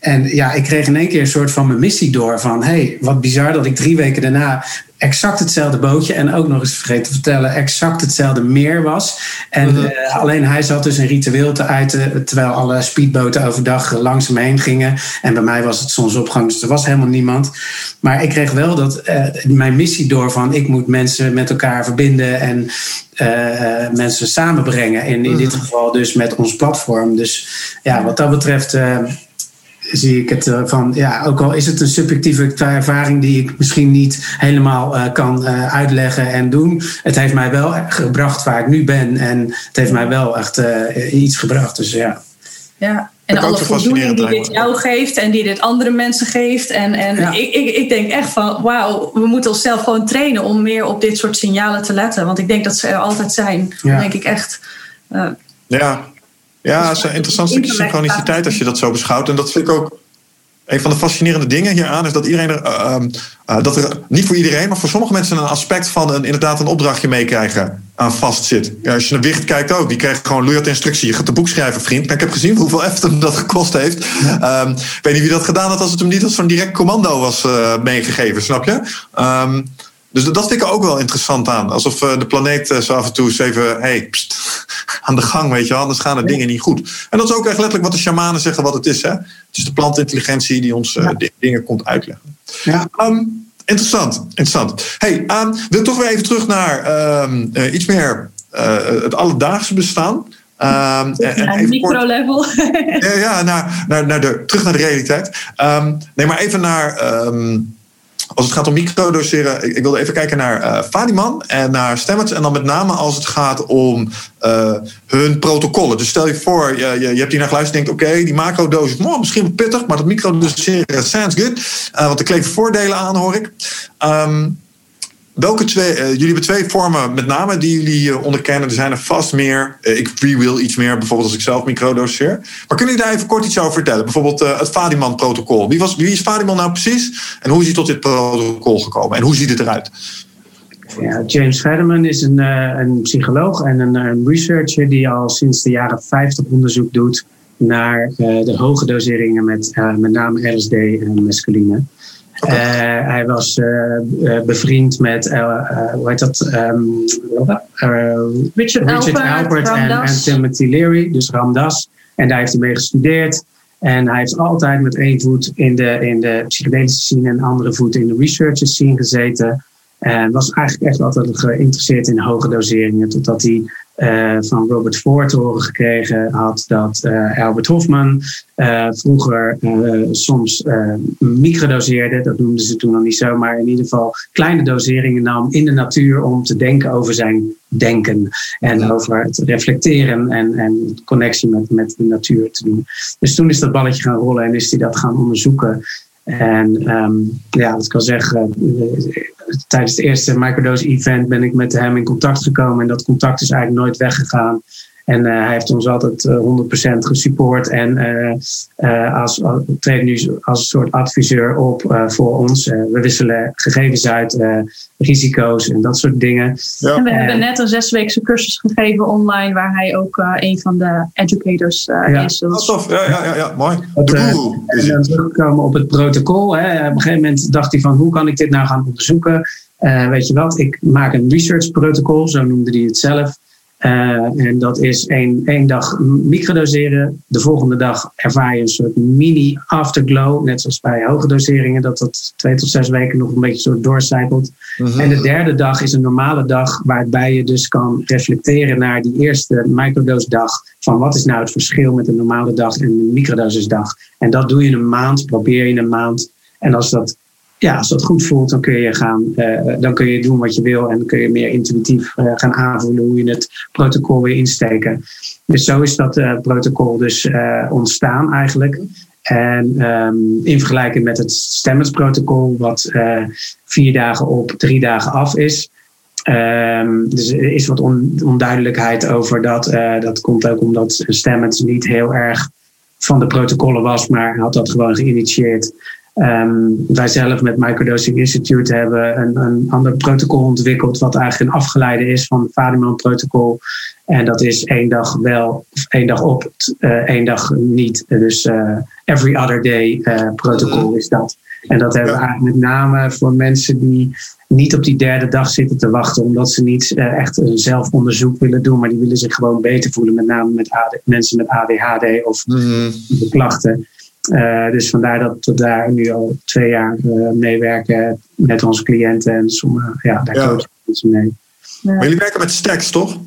En 0.00 0.34
ja, 0.34 0.52
ik 0.52 0.64
kreeg 0.64 0.86
in 0.86 0.96
één 0.96 1.08
keer 1.08 1.20
een 1.20 1.26
soort 1.26 1.50
van 1.50 1.66
mijn 1.66 1.78
missie 1.78 2.10
door 2.10 2.40
van, 2.40 2.64
hey, 2.64 2.96
wat 3.00 3.20
bizar 3.20 3.52
dat 3.52 3.66
ik 3.66 3.76
drie 3.76 3.96
weken 3.96 4.22
daarna 4.22 4.64
exact 5.04 5.38
hetzelfde 5.38 5.78
bootje 5.78 6.14
en 6.14 6.34
ook 6.34 6.48
nog 6.48 6.60
eens 6.60 6.74
vergeten 6.74 7.02
te 7.02 7.12
vertellen, 7.12 7.54
exact 7.54 8.00
hetzelfde 8.00 8.42
meer 8.42 8.82
was. 8.82 9.18
En 9.50 9.72
mhm. 9.72 9.84
eh, 9.84 10.16
alleen 10.16 10.44
hij 10.44 10.62
zat 10.62 10.82
dus 10.82 10.98
een 10.98 11.06
ritueel 11.06 11.52
te 11.52 11.64
uiten, 11.64 12.24
terwijl 12.24 12.48
alle 12.48 12.82
speedboten 12.82 13.44
overdag 13.44 13.92
langs 13.92 14.26
hem 14.26 14.36
heen 14.36 14.58
gingen. 14.58 14.94
En 15.22 15.34
bij 15.34 15.42
mij 15.42 15.62
was 15.62 15.80
het 15.80 15.90
zonsopgang, 15.90 16.48
dus 16.48 16.62
er 16.62 16.68
was 16.68 16.86
helemaal 16.86 17.06
niemand. 17.06 17.50
Maar 18.00 18.22
ik 18.22 18.28
kreeg 18.28 18.52
wel 18.52 18.74
dat, 18.74 19.02
uh, 19.08 19.26
mijn 19.44 19.76
missie 19.76 20.08
door 20.08 20.30
van 20.30 20.54
ik 20.54 20.68
moet 20.68 20.86
mensen 20.86 21.34
met 21.34 21.50
elkaar 21.50 21.84
verbinden 21.84 22.40
en 22.40 22.70
uh, 23.14 23.90
mensen 23.92 24.26
samenbrengen. 24.26 25.04
In, 25.04 25.24
in 25.24 25.36
dit 25.36 25.52
mhm. 25.52 25.60
geval 25.60 25.92
dus 25.92 26.14
met 26.14 26.34
ons 26.34 26.56
platform. 26.56 27.16
Dus 27.16 27.48
ja, 27.82 28.04
wat 28.04 28.16
dat 28.16 28.30
betreft 28.30 28.78
zie 29.90 30.22
ik 30.22 30.28
het 30.28 30.46
eh, 30.46 30.62
van, 30.64 30.92
ja, 30.94 31.24
ook 31.24 31.40
al 31.40 31.52
is 31.52 31.66
het 31.66 31.80
een 31.80 31.88
subjectieve 31.88 32.52
ervaring 32.54 33.20
die 33.20 33.42
ik 33.42 33.58
misschien 33.58 33.90
niet 33.90 34.36
helemaal 34.38 34.96
uh, 34.96 35.12
kan 35.12 35.42
uh, 35.42 35.74
uitleggen 35.74 36.32
en 36.32 36.50
doen. 36.50 36.82
Het 37.02 37.16
heeft 37.18 37.34
mij 37.34 37.50
wel 37.50 37.74
gebracht 37.88 38.44
waar 38.44 38.60
ik 38.60 38.66
nu 38.66 38.84
ben 38.84 39.16
en 39.16 39.40
het 39.40 39.76
heeft 39.76 39.92
mij 39.92 40.08
wel 40.08 40.38
echt 40.38 40.62
iets 41.12 41.36
gebracht. 41.36 41.76
Dus 41.76 41.92
ja. 41.92 42.22
Ja, 42.76 43.10
en 43.24 43.38
alle 43.38 43.58
voldoening 43.58 44.16
die 44.16 44.26
dit 44.26 44.48
jou 44.52 44.74
geeft 44.76 45.16
en 45.16 45.30
die 45.30 45.42
dit 45.44 45.60
andere 45.60 45.90
mensen 45.90 46.26
geeft. 46.26 46.70
En, 46.70 46.94
en 46.94 47.32
ik, 47.32 47.54
ik, 47.54 47.76
ik 47.76 47.88
denk 47.88 48.10
echt 48.10 48.28
van, 48.28 48.62
wauw, 48.62 49.10
we 49.14 49.26
moeten 49.26 49.50
onszelf 49.50 49.82
gewoon 49.82 50.06
trainen 50.06 50.42
om 50.42 50.62
meer 50.62 50.84
op 50.84 51.00
dit 51.00 51.18
soort 51.18 51.36
signalen 51.36 51.82
te 51.82 51.92
letten. 51.92 52.26
Want 52.26 52.38
ik 52.38 52.48
denk 52.48 52.64
dat 52.64 52.76
ze 52.76 52.88
er 52.88 52.96
altijd 52.96 53.32
zijn. 53.32 53.74
Ja. 53.82 53.90
Dan 53.90 54.00
denk 54.00 54.12
ik 54.12 54.24
echt. 54.24 54.60
ja, 55.66 56.12
ja, 56.72 56.88
het 56.88 56.96
is 56.96 57.02
een 57.02 57.14
interessant 57.14 57.48
stukje 57.48 57.72
synchroniciteit 57.72 58.46
als 58.46 58.58
je 58.58 58.64
dat 58.64 58.78
zo 58.78 58.90
beschouwt. 58.90 59.28
En 59.28 59.36
dat 59.36 59.52
vind 59.52 59.68
ik 59.68 59.74
ook 59.74 59.98
een 60.66 60.80
van 60.80 60.90
de 60.90 60.96
fascinerende 60.96 61.46
dingen 61.46 61.72
hieraan 61.72 62.06
is 62.06 62.12
dat 62.12 62.26
iedereen 62.26 62.50
er, 62.50 62.62
uh, 62.64 62.96
uh, 63.50 63.62
dat 63.62 63.76
er 63.76 63.98
niet 64.08 64.26
voor 64.26 64.36
iedereen, 64.36 64.68
maar 64.68 64.76
voor 64.76 64.88
sommige 64.88 65.12
mensen 65.12 65.36
een 65.36 65.44
aspect 65.44 65.88
van 65.88 66.14
een, 66.14 66.24
inderdaad 66.24 66.60
een 66.60 66.66
opdrachtje 66.66 67.08
meekrijgen 67.08 67.84
aan 67.94 68.12
vast 68.12 68.44
zit. 68.44 68.72
Ja, 68.82 68.94
als 68.94 69.08
je 69.08 69.14
naar 69.14 69.22
Wicht 69.22 69.44
kijkt 69.44 69.72
ook, 69.72 69.88
die 69.88 69.98
krijgt 69.98 70.26
gewoon 70.26 70.42
loeihard 70.42 70.66
instructie. 70.66 71.08
Je 71.08 71.14
gaat 71.14 71.28
een 71.28 71.34
boek 71.34 71.48
schrijven, 71.48 71.80
vriend. 71.80 72.06
Maar 72.06 72.14
ik 72.14 72.20
heb 72.20 72.32
gezien 72.32 72.56
hoeveel 72.56 72.84
effort 72.84 73.20
dat 73.20 73.36
gekost 73.36 73.72
heeft. 73.72 74.04
Ja. 74.22 74.60
Um, 74.60 74.70
ik 74.70 74.98
weet 75.02 75.12
niet 75.12 75.22
wie 75.22 75.30
dat 75.30 75.44
gedaan 75.44 75.70
had 75.70 75.80
als 75.80 75.90
het 75.90 76.00
hem 76.00 76.08
niet 76.08 76.24
als 76.24 76.34
van 76.34 76.46
direct 76.46 76.72
commando 76.72 77.20
was 77.20 77.44
uh, 77.44 77.82
meegegeven, 77.82 78.42
snap 78.42 78.64
je? 78.64 78.80
Um, 79.18 79.73
dus 80.14 80.24
dat 80.24 80.48
vind 80.48 80.62
ik 80.62 80.68
ook 80.68 80.82
wel 80.82 80.98
interessant 80.98 81.48
aan. 81.48 81.70
Alsof 81.70 81.98
de 81.98 82.26
planeet 82.26 82.66
zo 82.82 82.94
af 82.94 83.06
en 83.06 83.12
toe 83.12 83.26
eens 83.26 83.38
even, 83.38 83.80
hey, 83.80 84.08
pst, 84.10 84.36
aan 85.06 85.16
de 85.16 85.22
gang, 85.22 85.50
weet 85.50 85.66
je 85.66 85.72
wel. 85.72 85.82
Anders 85.82 85.98
gaan 85.98 86.16
de 86.16 86.24
dingen 86.24 86.46
niet 86.46 86.60
goed. 86.60 87.06
En 87.10 87.18
dat 87.18 87.28
is 87.28 87.34
ook 87.34 87.46
echt 87.46 87.56
letterlijk 87.56 87.84
wat 87.84 87.92
de 87.92 87.98
shamanen 87.98 88.40
zeggen 88.40 88.62
wat 88.62 88.74
het 88.74 88.86
is. 88.86 89.02
Hè? 89.02 89.10
Het 89.10 89.48
is 89.52 89.64
de 89.64 89.72
plantintelligentie 89.72 90.60
die 90.60 90.74
ons 90.74 90.96
uh, 90.96 91.08
dingen 91.38 91.64
komt 91.64 91.84
uitleggen. 91.84 92.36
Ja. 92.62 92.88
Um, 92.96 93.46
interessant, 93.64 94.24
interessant. 94.28 94.96
Hey, 94.98 95.24
um, 95.26 95.54
wil 95.70 95.82
toch 95.82 95.98
weer 95.98 96.08
even 96.08 96.22
terug 96.22 96.46
naar 96.46 96.86
um, 97.22 97.50
uh, 97.52 97.74
iets 97.74 97.86
meer 97.86 98.30
uh, 98.52 98.76
het 99.02 99.14
alledaagse 99.14 99.74
bestaan. 99.74 100.14
Um, 100.14 101.12
en, 101.12 101.68
micro-level. 101.68 102.44
ja, 103.00 103.12
ja 103.12 103.42
naar, 103.42 103.84
naar, 103.88 104.06
naar 104.06 104.20
de, 104.20 104.42
terug 104.46 104.64
naar 104.64 104.72
de 104.72 104.78
realiteit. 104.78 105.36
Um, 105.62 105.98
nee, 106.14 106.26
maar 106.26 106.38
even 106.38 106.60
naar 106.60 107.16
um, 107.26 107.73
als 108.34 108.46
het 108.46 108.54
gaat 108.54 108.66
om 108.66 108.72
microdoseren, 108.72 109.64
ik, 109.64 109.76
ik 109.76 109.82
wilde 109.82 109.98
even 109.98 110.14
kijken 110.14 110.36
naar 110.36 110.62
uh, 110.62 110.82
Fadiman 110.90 111.42
en 111.46 111.70
naar 111.70 111.98
Stamets. 111.98 112.32
En 112.32 112.42
dan 112.42 112.52
met 112.52 112.64
name 112.64 112.92
als 112.92 113.14
het 113.14 113.26
gaat 113.26 113.66
om 113.66 114.08
uh, 114.42 114.72
hun 115.06 115.38
protocollen. 115.38 115.96
Dus 115.96 116.08
stel 116.08 116.26
je 116.26 116.34
voor, 116.34 116.78
je, 116.78 116.98
je, 117.00 117.20
hebt 117.20 117.30
hier 117.30 117.40
naar 117.40 117.48
geluisterd 117.48 117.78
en 117.78 117.84
denkt... 117.84 118.02
oké, 118.02 118.24
die 118.24 118.34
macrodosis, 118.34 118.96
oh, 118.96 119.18
misschien 119.18 119.54
pittig... 119.54 119.86
maar 119.86 119.96
dat 119.96 120.06
microdoseren 120.06 121.04
sounds 121.04 121.34
good. 121.34 121.58
Uh, 121.94 122.06
want 122.06 122.18
er 122.18 122.24
kleven 122.24 122.52
voordelen 122.52 122.96
aan, 122.96 123.16
hoor 123.16 123.34
ik. 123.34 123.50
Um, 124.04 124.62
Welke 125.34 125.64
twee, 125.64 125.92
uh, 125.92 126.08
jullie 126.10 126.24
hebben 126.24 126.42
twee 126.42 126.64
vormen 126.64 127.14
met 127.14 127.26
name 127.26 127.56
die 127.56 127.82
jullie 127.82 128.08
uh, 128.08 128.24
onderkennen. 128.24 128.68
Er 128.68 128.74
zijn 128.74 128.90
er 128.90 128.98
vast 128.98 129.32
meer. 129.32 129.78
Uh, 129.82 129.98
ik 129.98 130.08
freewheel 130.14 130.60
iets 130.60 130.76
meer, 130.76 130.98
bijvoorbeeld 130.98 131.28
als 131.28 131.38
ik 131.38 131.44
zelf 131.44 131.64
microdoseer. 131.64 132.38
Maar 132.68 132.76
kunnen 132.76 132.94
jullie 132.94 133.02
daar 133.02 133.14
even 133.14 133.26
kort 133.26 133.44
iets 133.44 133.58
over 133.58 133.72
vertellen? 133.72 134.04
Bijvoorbeeld 134.04 134.40
het 134.40 134.68
Fadiman-protocol. 134.68 135.68
Wie, 135.68 135.78
was, 135.78 135.96
wie 135.96 136.10
is 136.10 136.20
Fadiman 136.20 136.56
nou 136.56 136.70
precies? 136.70 137.36
En 137.40 137.50
hoe 137.50 137.60
is 137.60 137.66
hij 137.66 137.74
tot 137.74 137.86
dit 137.86 138.00
protocol 138.00 138.80
gekomen? 138.80 139.16
En 139.16 139.22
hoe 139.22 139.34
ziet 139.34 139.50
het 139.50 139.60
eruit? 139.60 139.90
Ja, 141.00 141.22
James 141.26 141.60
Fadiman 141.60 142.04
is 142.04 142.22
een, 142.22 142.38
een 142.38 143.02
psycholoog 143.02 143.62
en 143.62 143.80
een, 143.80 143.94
een, 143.94 144.28
researcher 144.28 144.88
die 144.88 145.08
al 145.08 145.28
sinds 145.28 145.62
de 145.62 145.70
jaren 145.70 146.02
50 146.02 146.44
onderzoek 146.44 146.92
doet 146.92 147.24
naar 147.56 148.12
de 148.16 148.54
hoge 148.56 148.86
doseringen 148.86 149.44
met 149.44 149.72
met 149.98 150.10
name 150.10 150.52
LSD 150.54 150.72
en 150.72 151.24
mescaline. 151.24 151.82
Uh, 152.48 152.54
hij 153.06 153.24
was 153.26 153.56
uh, 153.56 154.40
bevriend 154.46 154.98
met, 154.98 155.26
uh, 155.26 155.92
hoe 155.92 156.08
heet 156.08 156.18
dat? 156.18 156.50
Um, 156.54 157.04
Richard, 158.54 158.90
Richard 158.90 159.20
Albert, 159.20 159.68
en, 159.68 159.90
en, 159.90 160.22
Timothy 160.22 160.66
Leary, 160.66 161.10
dus 161.12 161.30
Ramdas. 161.30 161.88
En 162.14 162.28
daar 162.28 162.38
heeft 162.38 162.52
hij 162.52 162.60
mee 162.60 162.74
gestudeerd. 162.74 163.44
En 163.78 164.08
hij 164.08 164.18
heeft 164.18 164.38
altijd 164.38 164.80
met 164.80 164.96
één 164.96 165.20
voet 165.20 165.52
in 165.54 165.74
de, 165.74 165.98
in 166.00 166.20
de 166.20 166.44
psychedelische 166.48 167.00
scene 167.00 167.28
en 167.28 167.40
andere 167.40 167.72
voet 167.72 167.96
in 167.96 168.06
de 168.06 168.16
research 168.18 168.58
scene 168.58 168.96
gezeten. 168.96 169.64
En 169.98 170.32
was 170.32 170.50
eigenlijk 170.50 170.90
echt 170.90 171.00
altijd 171.00 171.38
geïnteresseerd 171.38 172.08
in 172.08 172.18
hoge 172.18 172.48
doseringen. 172.48 173.08
Totdat 173.08 173.42
hij 173.42 173.62
uh, 173.96 174.36
van 174.40 174.68
Robert 174.68 174.96
Ford 174.96 175.28
te 175.28 175.36
horen 175.36 175.62
gekregen 175.62 176.32
had 176.32 176.64
dat 176.66 177.00
uh, 177.04 177.38
Albert 177.38 177.66
Hofman 177.66 178.22
uh, 178.56 178.88
vroeger 178.90 179.58
soms 180.10 180.64
microdoseerde. 181.18 182.20
Dat 182.20 182.38
noemden 182.38 182.64
ze 182.64 182.76
toen 182.76 182.92
nog 182.92 183.02
niet 183.02 183.16
zo, 183.16 183.36
maar 183.36 183.58
in 183.58 183.68
ieder 183.68 183.84
geval 183.84 184.14
kleine 184.32 184.62
doseringen 184.62 185.22
nam 185.22 185.46
in 185.50 185.64
de 185.64 185.72
natuur 185.72 186.22
om 186.22 186.42
te 186.42 186.56
denken 186.56 186.90
over 186.90 187.14
zijn 187.14 187.54
denken. 187.68 188.28
En 188.60 188.90
over 188.90 189.22
het 189.22 189.38
reflecteren 189.38 190.30
en, 190.30 190.54
en 190.54 190.98
connectie 191.04 191.48
met, 191.48 191.70
met 191.70 191.94
de 191.96 192.04
natuur 192.04 192.50
te 192.50 192.64
doen. 192.64 192.86
Dus 193.18 193.34
toen 193.34 193.48
is 193.48 193.60
dat 193.60 193.72
balletje 193.72 194.02
gaan 194.02 194.18
rollen 194.18 194.44
en 194.44 194.54
is 194.54 194.70
hij 194.70 194.80
dat 194.80 194.98
gaan 194.98 195.16
onderzoeken. 195.16 195.84
En 196.24 196.90
um, 196.96 197.40
ja, 197.50 197.76
ik 197.76 197.88
kan 197.88 198.00
zeggen, 198.00 198.54
tijdens 199.68 199.96
het 199.96 200.04
eerste 200.04 200.38
microdose 200.38 200.88
event 200.88 201.28
ben 201.28 201.42
ik 201.42 201.54
met 201.54 201.72
hem 201.72 201.96
in 201.96 202.04
contact 202.04 202.42
gekomen. 202.42 202.80
En 202.80 202.88
dat 202.88 203.02
contact 203.02 203.40
is 203.40 203.50
eigenlijk 203.50 203.82
nooit 203.82 203.96
weggegaan. 203.96 204.62
En 205.04 205.20
uh, 205.20 205.44
hij 205.44 205.52
heeft 205.52 205.70
ons 205.70 205.88
altijd 205.88 206.24
uh, 206.24 206.36
100% 206.36 206.98
gesupport 206.98 207.68
en 207.68 207.98
uh, 208.76 209.20
als, 209.20 209.42
treedt 209.80 210.04
nu 210.04 210.38
als 210.40 210.58
een 210.58 210.64
soort 210.64 210.92
adviseur 210.92 211.56
op 211.56 212.06
voor 212.06 212.38
ons. 212.38 212.66
we 212.66 213.00
wisselen 213.00 213.52
gegevens 213.54 214.08
uit, 214.08 214.38
risico's 214.98 215.68
en 215.68 215.80
dat 215.80 215.98
soort 215.98 216.20
dingen. 216.20 216.58
Ja. 216.78 216.96
En 216.96 217.04
we 217.04 217.12
hebben 217.12 217.38
net 217.38 217.58
een 217.58 217.68
zesweekse 217.68 218.20
cursus 218.20 218.58
gegeven 218.58 219.06
online, 219.06 219.54
waar 219.54 219.74
hij 219.74 219.96
ook 219.96 220.22
een 220.34 220.58
van 220.58 220.78
de 220.78 221.06
educators 221.12 221.84
ja. 221.84 222.24
is. 222.24 222.42
Oh, 222.42 222.56
tof, 222.56 222.90
ja, 222.90 223.08
ja, 223.08 223.24
ja, 223.24 223.36
ja. 223.36 223.54
mooi. 223.56 223.78
en 223.94 224.86
dan 224.86 225.02
terugkomen 225.02 225.64
op 225.64 225.74
het 225.74 225.86
protocol. 225.86 226.56
Hè. 226.56 226.78
Op 226.78 226.94
een 226.94 227.00
gegeven 227.00 227.22
moment 227.22 227.52
dacht 227.52 227.72
hij 227.72 227.80
van 227.80 227.96
hoe 227.96 228.10
kan 228.10 228.28
ik 228.28 228.36
dit 228.36 228.50
nou 228.50 228.66
gaan 228.66 228.84
onderzoeken? 228.86 229.42
weet 230.10 230.26
je 230.26 230.34
wat, 230.34 230.58
ik 230.58 230.78
maak 230.80 231.14
een 231.14 231.30
research 231.30 231.70
protocol, 231.70 232.28
zo 232.28 232.42
noemde 232.42 232.70
hij 232.70 232.80
het 232.80 232.98
zelf. 232.98 233.38
Uh, 233.86 234.46
en 234.46 234.58
dat 234.58 234.78
is 234.78 235.06
één, 235.06 235.42
één 235.44 235.66
dag 235.66 235.98
microdoseren. 236.00 237.22
De 237.26 237.40
volgende 237.40 237.76
dag 237.76 238.12
ervaar 238.16 238.54
je 238.54 238.60
een 238.60 238.68
soort 238.68 238.96
mini 238.96 239.58
afterglow. 239.66 240.44
Net 240.44 240.60
zoals 240.60 240.80
bij 240.80 241.04
hoge 241.06 241.26
doseringen, 241.26 241.82
dat 241.82 241.98
dat 241.98 242.32
twee 242.36 242.54
tot 242.54 242.68
zes 242.68 242.88
weken 242.88 243.18
nog 243.18 243.34
een 243.34 243.40
beetje 243.40 243.60
zo 243.60 243.80
doorcijpelt. 243.80 244.50
Mhm. 244.78 245.00
En 245.00 245.08
de 245.08 245.20
derde 245.20 245.54
dag 245.54 245.80
is 245.82 245.92
een 245.92 246.00
normale 246.00 246.44
dag 246.44 246.82
waarbij 246.84 247.34
je 247.34 247.44
dus 247.44 247.68
kan 247.68 248.02
reflecteren 248.04 248.78
naar 248.78 249.02
die 249.02 249.18
eerste 249.18 249.64
microdosdag. 249.66 250.50
Van 250.80 250.98
wat 250.98 251.14
is 251.14 251.24
nou 251.24 251.40
het 251.40 251.50
verschil 251.50 251.92
met 251.92 252.08
een 252.08 252.16
normale 252.16 252.52
dag 252.52 252.76
en 252.76 252.86
een 252.86 253.12
microdosisdag. 253.12 253.94
En 254.18 254.30
dat 254.30 254.48
doe 254.48 254.64
je 254.64 254.76
een 254.76 254.88
maand, 254.88 255.26
probeer 255.26 255.66
je 255.66 255.78
een 255.78 255.88
maand. 255.88 256.30
En 256.58 256.74
als 256.74 256.90
dat 256.90 257.16
ja, 257.64 257.76
als 257.76 257.88
dat 257.88 258.04
goed 258.04 258.26
voelt, 258.26 258.50
dan 258.50 258.60
kun 258.60 258.80
je 258.80 258.94
gaan, 258.94 259.24
uh, 259.36 259.74
dan 259.80 259.94
kun 259.94 260.06
je 260.06 260.22
doen 260.22 260.38
wat 260.38 260.54
je 260.54 260.62
wil 260.62 260.90
en 260.90 261.06
kun 261.06 261.18
je 261.18 261.30
meer 261.30 261.48
intuïtief 261.48 262.16
uh, 262.16 262.32
gaan 262.34 262.52
aanvoelen 262.52 263.04
hoe 263.04 263.24
je 263.24 263.30
het 263.30 263.48
protocol 263.72 264.22
weer 264.22 264.36
insteken. 264.36 265.04
Dus 265.46 265.64
zo 265.64 265.80
is 265.80 265.96
dat 265.96 266.16
uh, 266.16 266.40
protocol 266.40 266.98
dus 266.98 267.28
ontstaan 267.68 268.32
eigenlijk. 268.32 268.80
En 269.22 269.90
um, 269.90 270.40
in 270.42 270.58
vergelijking 270.58 271.04
met 271.04 271.18
het 271.18 271.32
stemmersprotocol, 271.32 272.56
wat 272.58 272.92
vier 273.64 273.92
dagen 273.92 274.26
op, 274.26 274.50
drie 274.50 274.80
dagen 274.80 275.12
af 275.12 275.36
is. 275.36 275.70
Um, 276.28 277.08
dus 277.08 277.32
er 277.32 277.52
is 277.52 277.66
wat 277.66 277.80
on, 277.80 278.20
onduidelijkheid 278.24 279.06
over 279.06 279.42
dat. 279.42 279.64
dat 280.00 280.20
komt 280.20 280.48
ook 280.48 280.60
omdat 280.60 281.04
Stemmens 281.06 281.60
niet 281.60 281.86
heel 281.86 282.14
erg 282.14 282.50
van 282.98 283.18
de 283.18 283.26
protocollen 283.26 283.82
was, 283.82 284.08
maar 284.08 284.38
had 284.38 284.52
dat 284.52 284.70
gewoon 284.70 284.96
geïnitieerd. 284.96 285.72
Um, 286.14 286.84
wij 286.88 287.08
zelf 287.08 287.42
met 287.42 287.58
Microdosing 287.58 288.18
Institute 288.18 288.74
hebben 288.74 289.18
een, 289.18 289.36
een 289.36 289.66
ander 289.70 289.96
protocol 289.96 290.44
ontwikkeld, 290.44 290.98
wat 290.98 291.16
eigenlijk 291.16 291.50
een 291.50 291.56
afgeleide 291.56 292.06
is 292.06 292.26
van 292.26 292.42
het 292.42 292.52
Fadiman-protocol. 292.52 293.58
En 294.04 294.24
dat 294.24 294.42
is 294.42 294.64
één 294.64 294.88
dag 294.88 295.16
wel, 295.16 295.66
één 295.88 296.06
dag 296.06 296.22
op, 296.22 296.50
uh, 296.78 296.90
één 296.90 297.24
dag 297.24 297.50
niet. 297.54 298.04
Dus 298.08 298.44
uh, 298.44 298.78
every 299.04 299.36
other 299.36 299.62
day 299.62 300.00
uh, 300.02 300.34
protocol 300.34 300.94
is 300.94 301.08
dat. 301.08 301.36
En 301.66 301.78
dat 301.78 301.94
hebben 301.94 302.12
we 302.12 302.18
eigenlijk 302.18 302.54
met 302.54 302.64
name 302.64 303.10
voor 303.10 303.32
mensen 303.32 303.78
die 303.78 304.16
niet 304.48 304.74
op 304.74 304.82
die 304.82 304.96
derde 304.96 305.28
dag 305.28 305.48
zitten 305.48 305.76
te 305.76 305.90
wachten, 305.90 306.22
omdat 306.22 306.50
ze 306.50 306.62
niet 306.62 306.94
echt 306.94 307.36
een 307.36 307.58
zelfonderzoek 307.58 308.38
willen 308.38 308.62
doen, 308.62 308.78
maar 308.78 308.88
die 308.88 308.98
willen 308.98 309.16
zich 309.16 309.34
gewoon 309.34 309.60
beter 309.60 309.90
voelen, 309.90 310.14
met 310.14 310.26
name 310.26 310.50
met 310.50 310.70
AD, 310.70 311.00
mensen 311.04 311.36
met 311.36 311.48
ADHD 311.48 312.24
of 312.24 312.46
mm 312.46 312.92
klachten. 313.30 313.86
Uh, 314.32 314.70
dus 314.70 314.90
vandaar 314.90 315.18
dat 315.18 315.44
we 315.44 315.54
daar 315.54 315.92
nu 315.92 316.10
al 316.10 316.36
twee 316.44 316.68
jaar 316.68 316.96
uh, 317.04 317.30
meewerken 317.30 318.22
met 318.34 318.62
onze 318.62 318.82
cliënten 318.82 319.34
en 319.34 319.50
sommige, 319.50 319.94
ja, 320.02 320.22
daar 320.22 320.34
ja. 320.34 320.66
mensen 320.84 321.10
mee. 321.10 321.34
Maar 321.82 322.02
jullie 322.02 322.18
werken 322.18 322.40
met 322.40 322.50
stacks, 322.50 322.90
toch? 322.90 323.18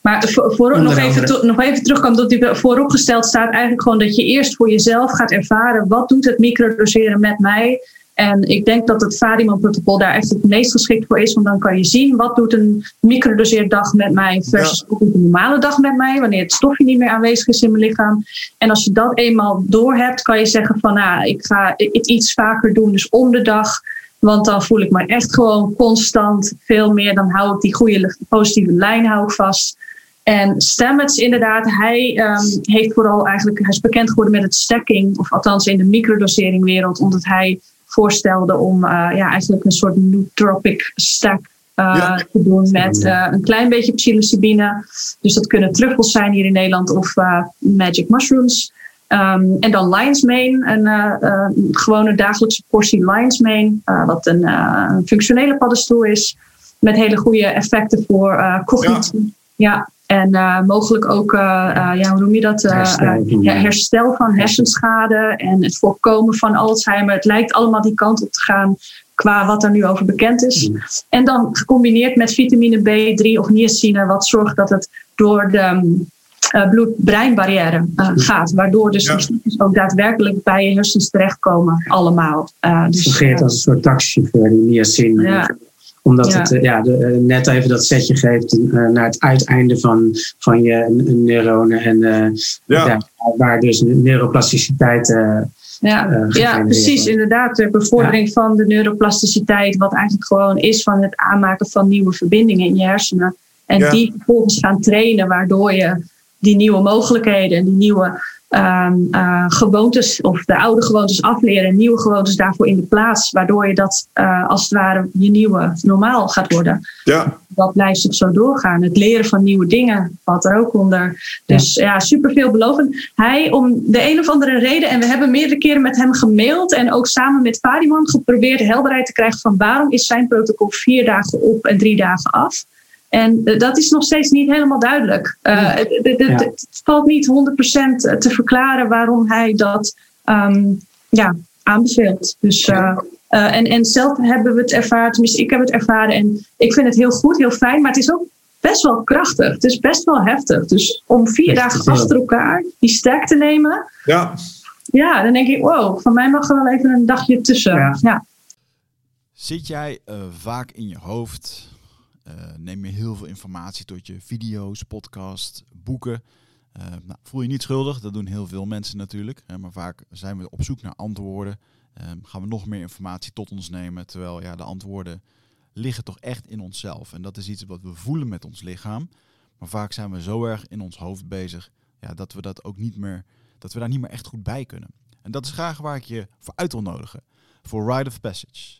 Maar 0.00 0.28
voor, 0.28 0.54
voor 0.54 0.82
nog, 0.82 0.96
even, 0.96 1.46
nog 1.46 1.60
even 1.60 1.82
terugkomen, 1.82 2.16
dat 2.16 2.30
die 2.30 2.54
vooropgesteld 2.54 3.26
staat 3.26 3.50
eigenlijk 3.50 3.82
gewoon 3.82 3.98
dat 3.98 4.16
je 4.16 4.24
eerst 4.24 4.56
voor 4.56 4.70
jezelf 4.70 5.12
gaat 5.12 5.30
ervaren 5.30 5.88
wat 5.88 6.08
doet 6.08 6.24
het 6.24 6.38
microdoseren 6.38 7.20
met 7.20 7.38
mij 7.38 7.80
en 8.20 8.42
ik 8.42 8.64
denk 8.64 8.86
dat 8.86 9.00
het 9.00 9.16
Fadiman-protocol 9.16 9.98
daar 9.98 10.14
echt 10.14 10.30
het 10.30 10.44
meest 10.44 10.72
geschikt 10.72 11.06
voor 11.06 11.20
is. 11.20 11.34
Want 11.34 11.46
dan 11.46 11.58
kan 11.58 11.76
je 11.76 11.84
zien 11.84 12.16
wat 12.16 12.36
doet 12.36 12.52
een 12.52 12.84
microdoseerdag 13.00 13.92
met 13.92 14.12
mij 14.12 14.42
versus 14.48 14.84
ja. 14.88 14.96
een 15.00 15.10
normale 15.14 15.58
dag 15.58 15.78
met 15.78 15.96
mij. 15.96 16.20
Wanneer 16.20 16.42
het 16.42 16.52
stofje 16.52 16.84
niet 16.84 16.98
meer 16.98 17.08
aanwezig 17.08 17.46
is 17.46 17.60
in 17.60 17.70
mijn 17.70 17.84
lichaam. 17.84 18.24
En 18.58 18.70
als 18.70 18.84
je 18.84 18.92
dat 18.92 19.18
eenmaal 19.18 19.62
door 19.66 19.94
hebt, 19.94 20.22
kan 20.22 20.38
je 20.38 20.46
zeggen 20.46 20.78
van 20.80 20.94
nou, 20.94 21.26
ik 21.26 21.44
ga 21.44 21.74
het 21.76 22.06
iets 22.06 22.32
vaker 22.32 22.74
doen. 22.74 22.92
Dus 22.92 23.08
om 23.08 23.30
de 23.30 23.42
dag. 23.42 23.80
Want 24.18 24.44
dan 24.44 24.62
voel 24.62 24.80
ik 24.80 24.90
me 24.90 25.06
echt 25.06 25.34
gewoon 25.34 25.74
constant 25.76 26.52
veel 26.64 26.92
meer. 26.92 27.14
Dan 27.14 27.30
hou 27.30 27.54
ik 27.54 27.60
die 27.60 27.74
goede 27.74 28.16
positieve 28.28 28.72
lijn 28.72 29.06
hou 29.06 29.24
ik 29.24 29.30
vast. 29.30 29.76
En 30.22 30.60
Stamets, 30.60 31.16
inderdaad, 31.16 31.70
hij 31.70 32.18
um, 32.18 32.60
heeft 32.62 32.94
vooral 32.94 33.26
eigenlijk, 33.26 33.58
hij 33.58 33.68
is 33.68 33.80
bekend 33.80 34.08
geworden 34.08 34.32
met 34.32 34.42
het 34.42 34.54
stacking, 34.54 35.18
of 35.18 35.32
althans 35.32 35.66
in 35.66 35.76
de 35.76 35.84
microdoseringwereld, 35.84 37.00
omdat 37.00 37.24
hij 37.24 37.60
voorstelde 37.90 38.56
om 38.56 38.84
uh, 38.84 38.90
ja, 38.90 39.30
eigenlijk 39.30 39.64
een 39.64 39.70
soort 39.70 39.96
nootropic 39.96 40.92
stack 40.94 41.40
uh, 41.76 42.16
te 42.16 42.42
doen 42.42 42.70
met 42.70 43.04
uh, 43.04 43.28
een 43.30 43.42
klein 43.42 43.68
beetje 43.68 43.92
psilocybine. 43.92 44.84
Dus 45.20 45.34
dat 45.34 45.46
kunnen 45.46 45.72
truffels 45.72 46.10
zijn 46.10 46.32
hier 46.32 46.44
in 46.44 46.52
Nederland 46.52 46.90
of 46.90 47.14
magic 47.58 48.08
mushrooms. 48.08 48.72
Um, 49.08 49.56
en 49.60 49.70
dan 49.70 49.94
lion's 49.94 50.22
mane, 50.22 50.72
een 51.20 51.68
gewone 51.70 52.14
dagelijkse 52.14 52.62
portie 52.68 53.04
lion's 53.10 53.38
mane, 53.38 53.74
wat 54.06 54.26
een, 54.26 54.46
een, 54.46 55.06
functionele 55.06 55.56
paddenstoel 55.56 56.04
is, 56.04 56.36
met 56.78 56.96
hele 56.96 57.16
goede 57.16 57.46
effecten 57.46 58.04
voor 58.08 58.62
cognitie. 58.64 59.34
Ja. 59.56 59.88
En 60.10 60.28
uh, 60.32 60.60
mogelijk 60.60 61.10
ook, 61.10 61.32
uh, 61.32 61.40
uh, 61.40 61.92
ja, 61.94 62.10
hoe 62.10 62.20
noem 62.20 62.34
je 62.34 62.40
dat? 62.40 62.62
Herstel, 62.62 63.24
herstel 63.42 64.14
van 64.14 64.34
hersenschade 64.34 65.34
en 65.36 65.64
het 65.64 65.78
voorkomen 65.78 66.34
van 66.34 66.54
Alzheimer. 66.54 67.14
Het 67.14 67.24
lijkt 67.24 67.52
allemaal 67.52 67.82
die 67.82 67.94
kant 67.94 68.22
op 68.22 68.32
te 68.32 68.40
gaan 68.40 68.76
qua 69.14 69.46
wat 69.46 69.64
er 69.64 69.70
nu 69.70 69.86
over 69.86 70.04
bekend 70.04 70.42
is. 70.44 70.68
Mm. 70.68 70.82
En 71.08 71.24
dan 71.24 71.48
gecombineerd 71.52 72.16
met 72.16 72.32
vitamine 72.32 72.78
B3 72.78 73.40
of 73.40 73.48
niacine, 73.48 74.06
wat 74.06 74.26
zorgt 74.26 74.56
dat 74.56 74.68
het 74.68 74.88
door 75.14 75.48
de 75.50 75.98
bloed-breinbarrière 76.70 77.78
mm. 77.78 78.18
gaat. 78.18 78.52
Waardoor 78.52 78.90
dus 78.90 79.06
ja. 79.06 79.18
ook 79.56 79.74
daadwerkelijk 79.74 80.42
bij 80.42 80.68
je 80.68 80.74
hersens 80.74 81.10
terechtkomen, 81.10 81.84
allemaal. 81.88 82.48
dus, 82.90 83.02
Fungeert 83.02 83.42
als 83.42 83.52
een 83.52 83.58
soort 83.58 83.82
taxichauffeur, 83.82 84.50
die 84.50 84.60
niacine. 84.60 85.22
Ja 85.22 85.56
omdat 86.10 86.34
het 86.34 86.50
uh, 86.50 86.62
ja, 86.62 86.82
de, 86.82 86.98
uh, 86.98 87.26
net 87.26 87.46
even 87.46 87.68
dat 87.68 87.84
setje 87.84 88.16
geeft 88.16 88.58
uh, 88.58 88.88
naar 88.88 89.04
het 89.04 89.20
uiteinde 89.20 89.78
van, 89.78 90.10
van 90.38 90.62
je 90.62 91.02
neuronen. 91.24 91.80
En 91.80 91.98
ja. 91.98 92.86
ja. 92.86 93.00
waar 93.36 93.60
dus 93.60 93.82
neuroplasticiteit. 93.86 95.08
ja, 95.80 96.26
ja, 96.28 96.64
precies, 96.64 97.06
inderdaad. 97.06 97.56
De 97.56 97.70
bevordering 97.70 98.26
ja. 98.26 98.32
van 98.32 98.56
de 98.56 98.66
neuroplasticiteit, 98.66 99.76
wat 99.76 99.92
eigenlijk 99.92 100.26
gewoon 100.26 100.56
is 100.58 100.82
van 100.82 101.02
het 101.02 101.16
aanmaken 101.16 101.66
van 101.66 101.88
nieuwe 101.88 102.12
verbindingen 102.12 102.66
in 102.66 102.76
je 102.76 102.84
hersenen. 102.84 103.36
En 103.66 103.90
die 103.90 104.12
vervolgens 104.16 104.58
gaan 104.58 104.80
trainen, 104.80 105.28
waardoor 105.28 105.72
je 105.72 106.04
die 106.38 106.56
nieuwe 106.56 106.82
mogelijkheden 106.82 107.58
en 107.58 107.64
die 107.64 107.74
nieuwe 107.74 108.20
um, 108.56 109.08
uh, 109.10 109.44
gewoontes 109.48 110.20
of 110.20 110.44
de 110.44 110.58
oude 110.58 110.82
gewoontes 110.82 111.22
afleren 111.22 111.68
en 111.68 111.76
nieuwe 111.76 112.00
gewoontes 112.00 112.36
daarvoor 112.36 112.66
in 112.66 112.76
de 112.76 112.82
plaats, 112.82 113.30
waardoor 113.30 113.68
je 113.68 113.74
dat 113.74 114.08
uh, 114.14 114.48
als 114.48 114.62
het 114.62 114.72
ware 114.72 115.08
je 115.12 115.30
nieuwe 115.30 115.72
normaal 115.82 116.28
gaat 116.28 116.52
worden. 116.52 116.80
Ja. 117.04 117.38
Dat 117.48 117.72
blijft 117.72 118.02
het 118.02 118.16
zo 118.16 118.30
doorgaan. 118.30 118.82
Het 118.82 118.96
leren 118.96 119.24
van 119.24 119.42
nieuwe 119.42 119.66
dingen 119.66 120.18
valt 120.24 120.44
er 120.44 120.56
ook 120.56 120.74
onder. 120.74 121.22
Dus 121.46 121.74
ja, 121.74 121.84
ja 121.84 121.98
super 122.00 122.32
veelbelovend. 122.32 123.10
Hij 123.14 123.50
om 123.50 123.80
de 123.86 124.10
een 124.10 124.18
of 124.18 124.28
andere 124.28 124.58
reden, 124.58 124.88
en 124.88 125.00
we 125.00 125.06
hebben 125.06 125.30
meerdere 125.30 125.58
keren 125.58 125.82
met 125.82 125.96
hem 125.96 126.14
gemaild 126.14 126.74
en 126.74 126.92
ook 126.92 127.06
samen 127.06 127.42
met 127.42 127.58
Fadiman 127.58 128.08
geprobeerd 128.08 128.60
helderheid 128.60 129.06
te 129.06 129.12
krijgen 129.12 129.40
van 129.40 129.56
waarom 129.56 129.90
is 129.90 130.06
zijn 130.06 130.28
protocol 130.28 130.70
vier 130.70 131.04
dagen 131.04 131.40
op 131.40 131.64
en 131.64 131.78
drie 131.78 131.96
dagen 131.96 132.30
af. 132.30 132.64
En 133.10 133.40
uh, 133.44 133.58
dat 133.58 133.78
is 133.78 133.90
nog 133.90 134.02
steeds 134.02 134.30
niet 134.30 134.50
helemaal 134.50 134.78
duidelijk. 134.78 135.36
Uh, 135.42 135.74
het, 135.74 135.88
het, 136.02 136.18
het, 136.18 136.40
het, 136.40 136.80
valt 136.84 137.06
niet 137.06 137.26
100% 137.26 138.18
te 138.18 138.30
verklaren 138.30 138.88
waarom 138.88 139.30
hij 139.30 139.54
dat 139.54 139.94
um, 140.24 140.80
ja, 141.08 141.34
aanbeveelt. 141.62 142.36
Dus, 142.40 142.68
uh, 142.68 142.98
en, 143.28 143.64
en 143.64 143.84
zelf 143.84 144.18
hebben 144.18 144.54
we 144.54 144.60
het 144.60 144.72
ervaren, 144.72 145.12
tenminste 145.12 145.42
ik 145.42 145.50
heb 145.50 145.60
het 145.60 145.70
ervaren 145.70 146.14
en 146.14 146.46
ik 146.56 146.72
vind 146.72 146.86
het 146.86 146.96
heel 146.96 147.10
goed, 147.10 147.38
heel 147.38 147.50
fijn, 147.50 147.80
maar 147.80 147.90
het 147.90 148.00
is 148.00 148.12
ook 148.12 148.26
best 148.60 148.82
wel 148.82 149.02
krachtig. 149.02 149.52
Het 149.52 149.64
is 149.64 149.78
best 149.78 150.04
wel 150.04 150.22
heftig. 150.22 150.66
Dus 150.66 151.02
om 151.06 151.28
vier 151.28 151.54
dagen 151.54 151.92
achter 151.92 152.16
elkaar 152.16 152.64
die 152.78 152.90
sterk 152.90 153.26
te 153.26 153.36
nemen. 153.36 153.90
Ja. 154.04 154.34
Ja, 154.84 155.22
dan 155.22 155.32
denk 155.32 155.48
ik, 155.48 155.62
wow, 155.62 156.00
van 156.00 156.12
mij 156.12 156.30
mag 156.30 156.48
er 156.48 156.62
wel 156.62 156.72
even 156.72 156.90
een 156.90 157.06
dagje 157.06 157.40
tussen. 157.40 157.98
Ja. 158.00 158.24
Zit 159.32 159.66
jij 159.66 159.98
uh, 160.08 160.14
vaak 160.38 160.70
in 160.70 160.88
je 160.88 160.98
hoofd? 160.98 161.69
Uh, 162.24 162.34
neem 162.56 162.84
je 162.84 162.90
heel 162.90 163.16
veel 163.16 163.26
informatie 163.26 163.84
tot 163.84 164.06
je 164.06 164.20
video's, 164.20 164.82
podcasts, 164.82 165.64
boeken? 165.72 166.22
Uh, 166.78 166.84
nou, 166.86 167.18
voel 167.22 167.42
je 167.42 167.48
niet 167.48 167.62
schuldig, 167.62 168.00
dat 168.00 168.12
doen 168.12 168.26
heel 168.26 168.46
veel 168.46 168.66
mensen 168.66 168.96
natuurlijk. 168.96 169.42
maar 169.58 169.72
vaak 169.72 170.04
zijn 170.10 170.38
we 170.38 170.50
op 170.50 170.62
zoek 170.62 170.82
naar 170.82 170.94
antwoorden. 170.94 171.58
gaan 172.22 172.40
we 172.40 172.46
nog 172.46 172.66
meer 172.66 172.80
informatie 172.80 173.32
tot 173.32 173.50
ons 173.50 173.70
nemen, 173.70 174.06
terwijl 174.06 174.42
ja, 174.42 174.56
de 174.56 174.62
antwoorden 174.62 175.22
liggen 175.72 176.04
toch 176.04 176.18
echt 176.18 176.46
in 176.46 176.60
onszelf. 176.60 177.12
En 177.12 177.22
dat 177.22 177.36
is 177.36 177.48
iets 177.48 177.62
wat 177.62 177.82
we 177.82 177.94
voelen 177.94 178.28
met 178.28 178.44
ons 178.44 178.62
lichaam. 178.62 179.08
Maar 179.58 179.68
vaak 179.68 179.92
zijn 179.92 180.10
we 180.10 180.22
zo 180.22 180.44
erg 180.44 180.66
in 180.66 180.80
ons 180.80 180.96
hoofd 180.96 181.28
bezig 181.28 181.70
ja, 182.00 182.14
dat 182.14 182.32
we 182.32 182.42
dat 182.42 182.64
ook 182.64 182.76
niet 182.76 182.96
meer, 182.96 183.24
dat 183.58 183.72
we 183.72 183.78
daar 183.78 183.88
niet 183.88 184.00
meer 184.00 184.10
echt 184.10 184.26
goed 184.26 184.42
bij 184.42 184.64
kunnen. 184.64 184.88
En 185.22 185.30
dat 185.30 185.44
is 185.44 185.50
graag 185.50 185.78
waar 185.78 185.96
ik 185.96 186.04
je 186.04 186.28
voor 186.38 186.54
uit 186.56 186.72
wil 186.72 186.82
nodigen. 186.82 187.22
Voor 187.62 187.92
Ride 187.92 188.08
of 188.08 188.20
Passage. 188.20 188.79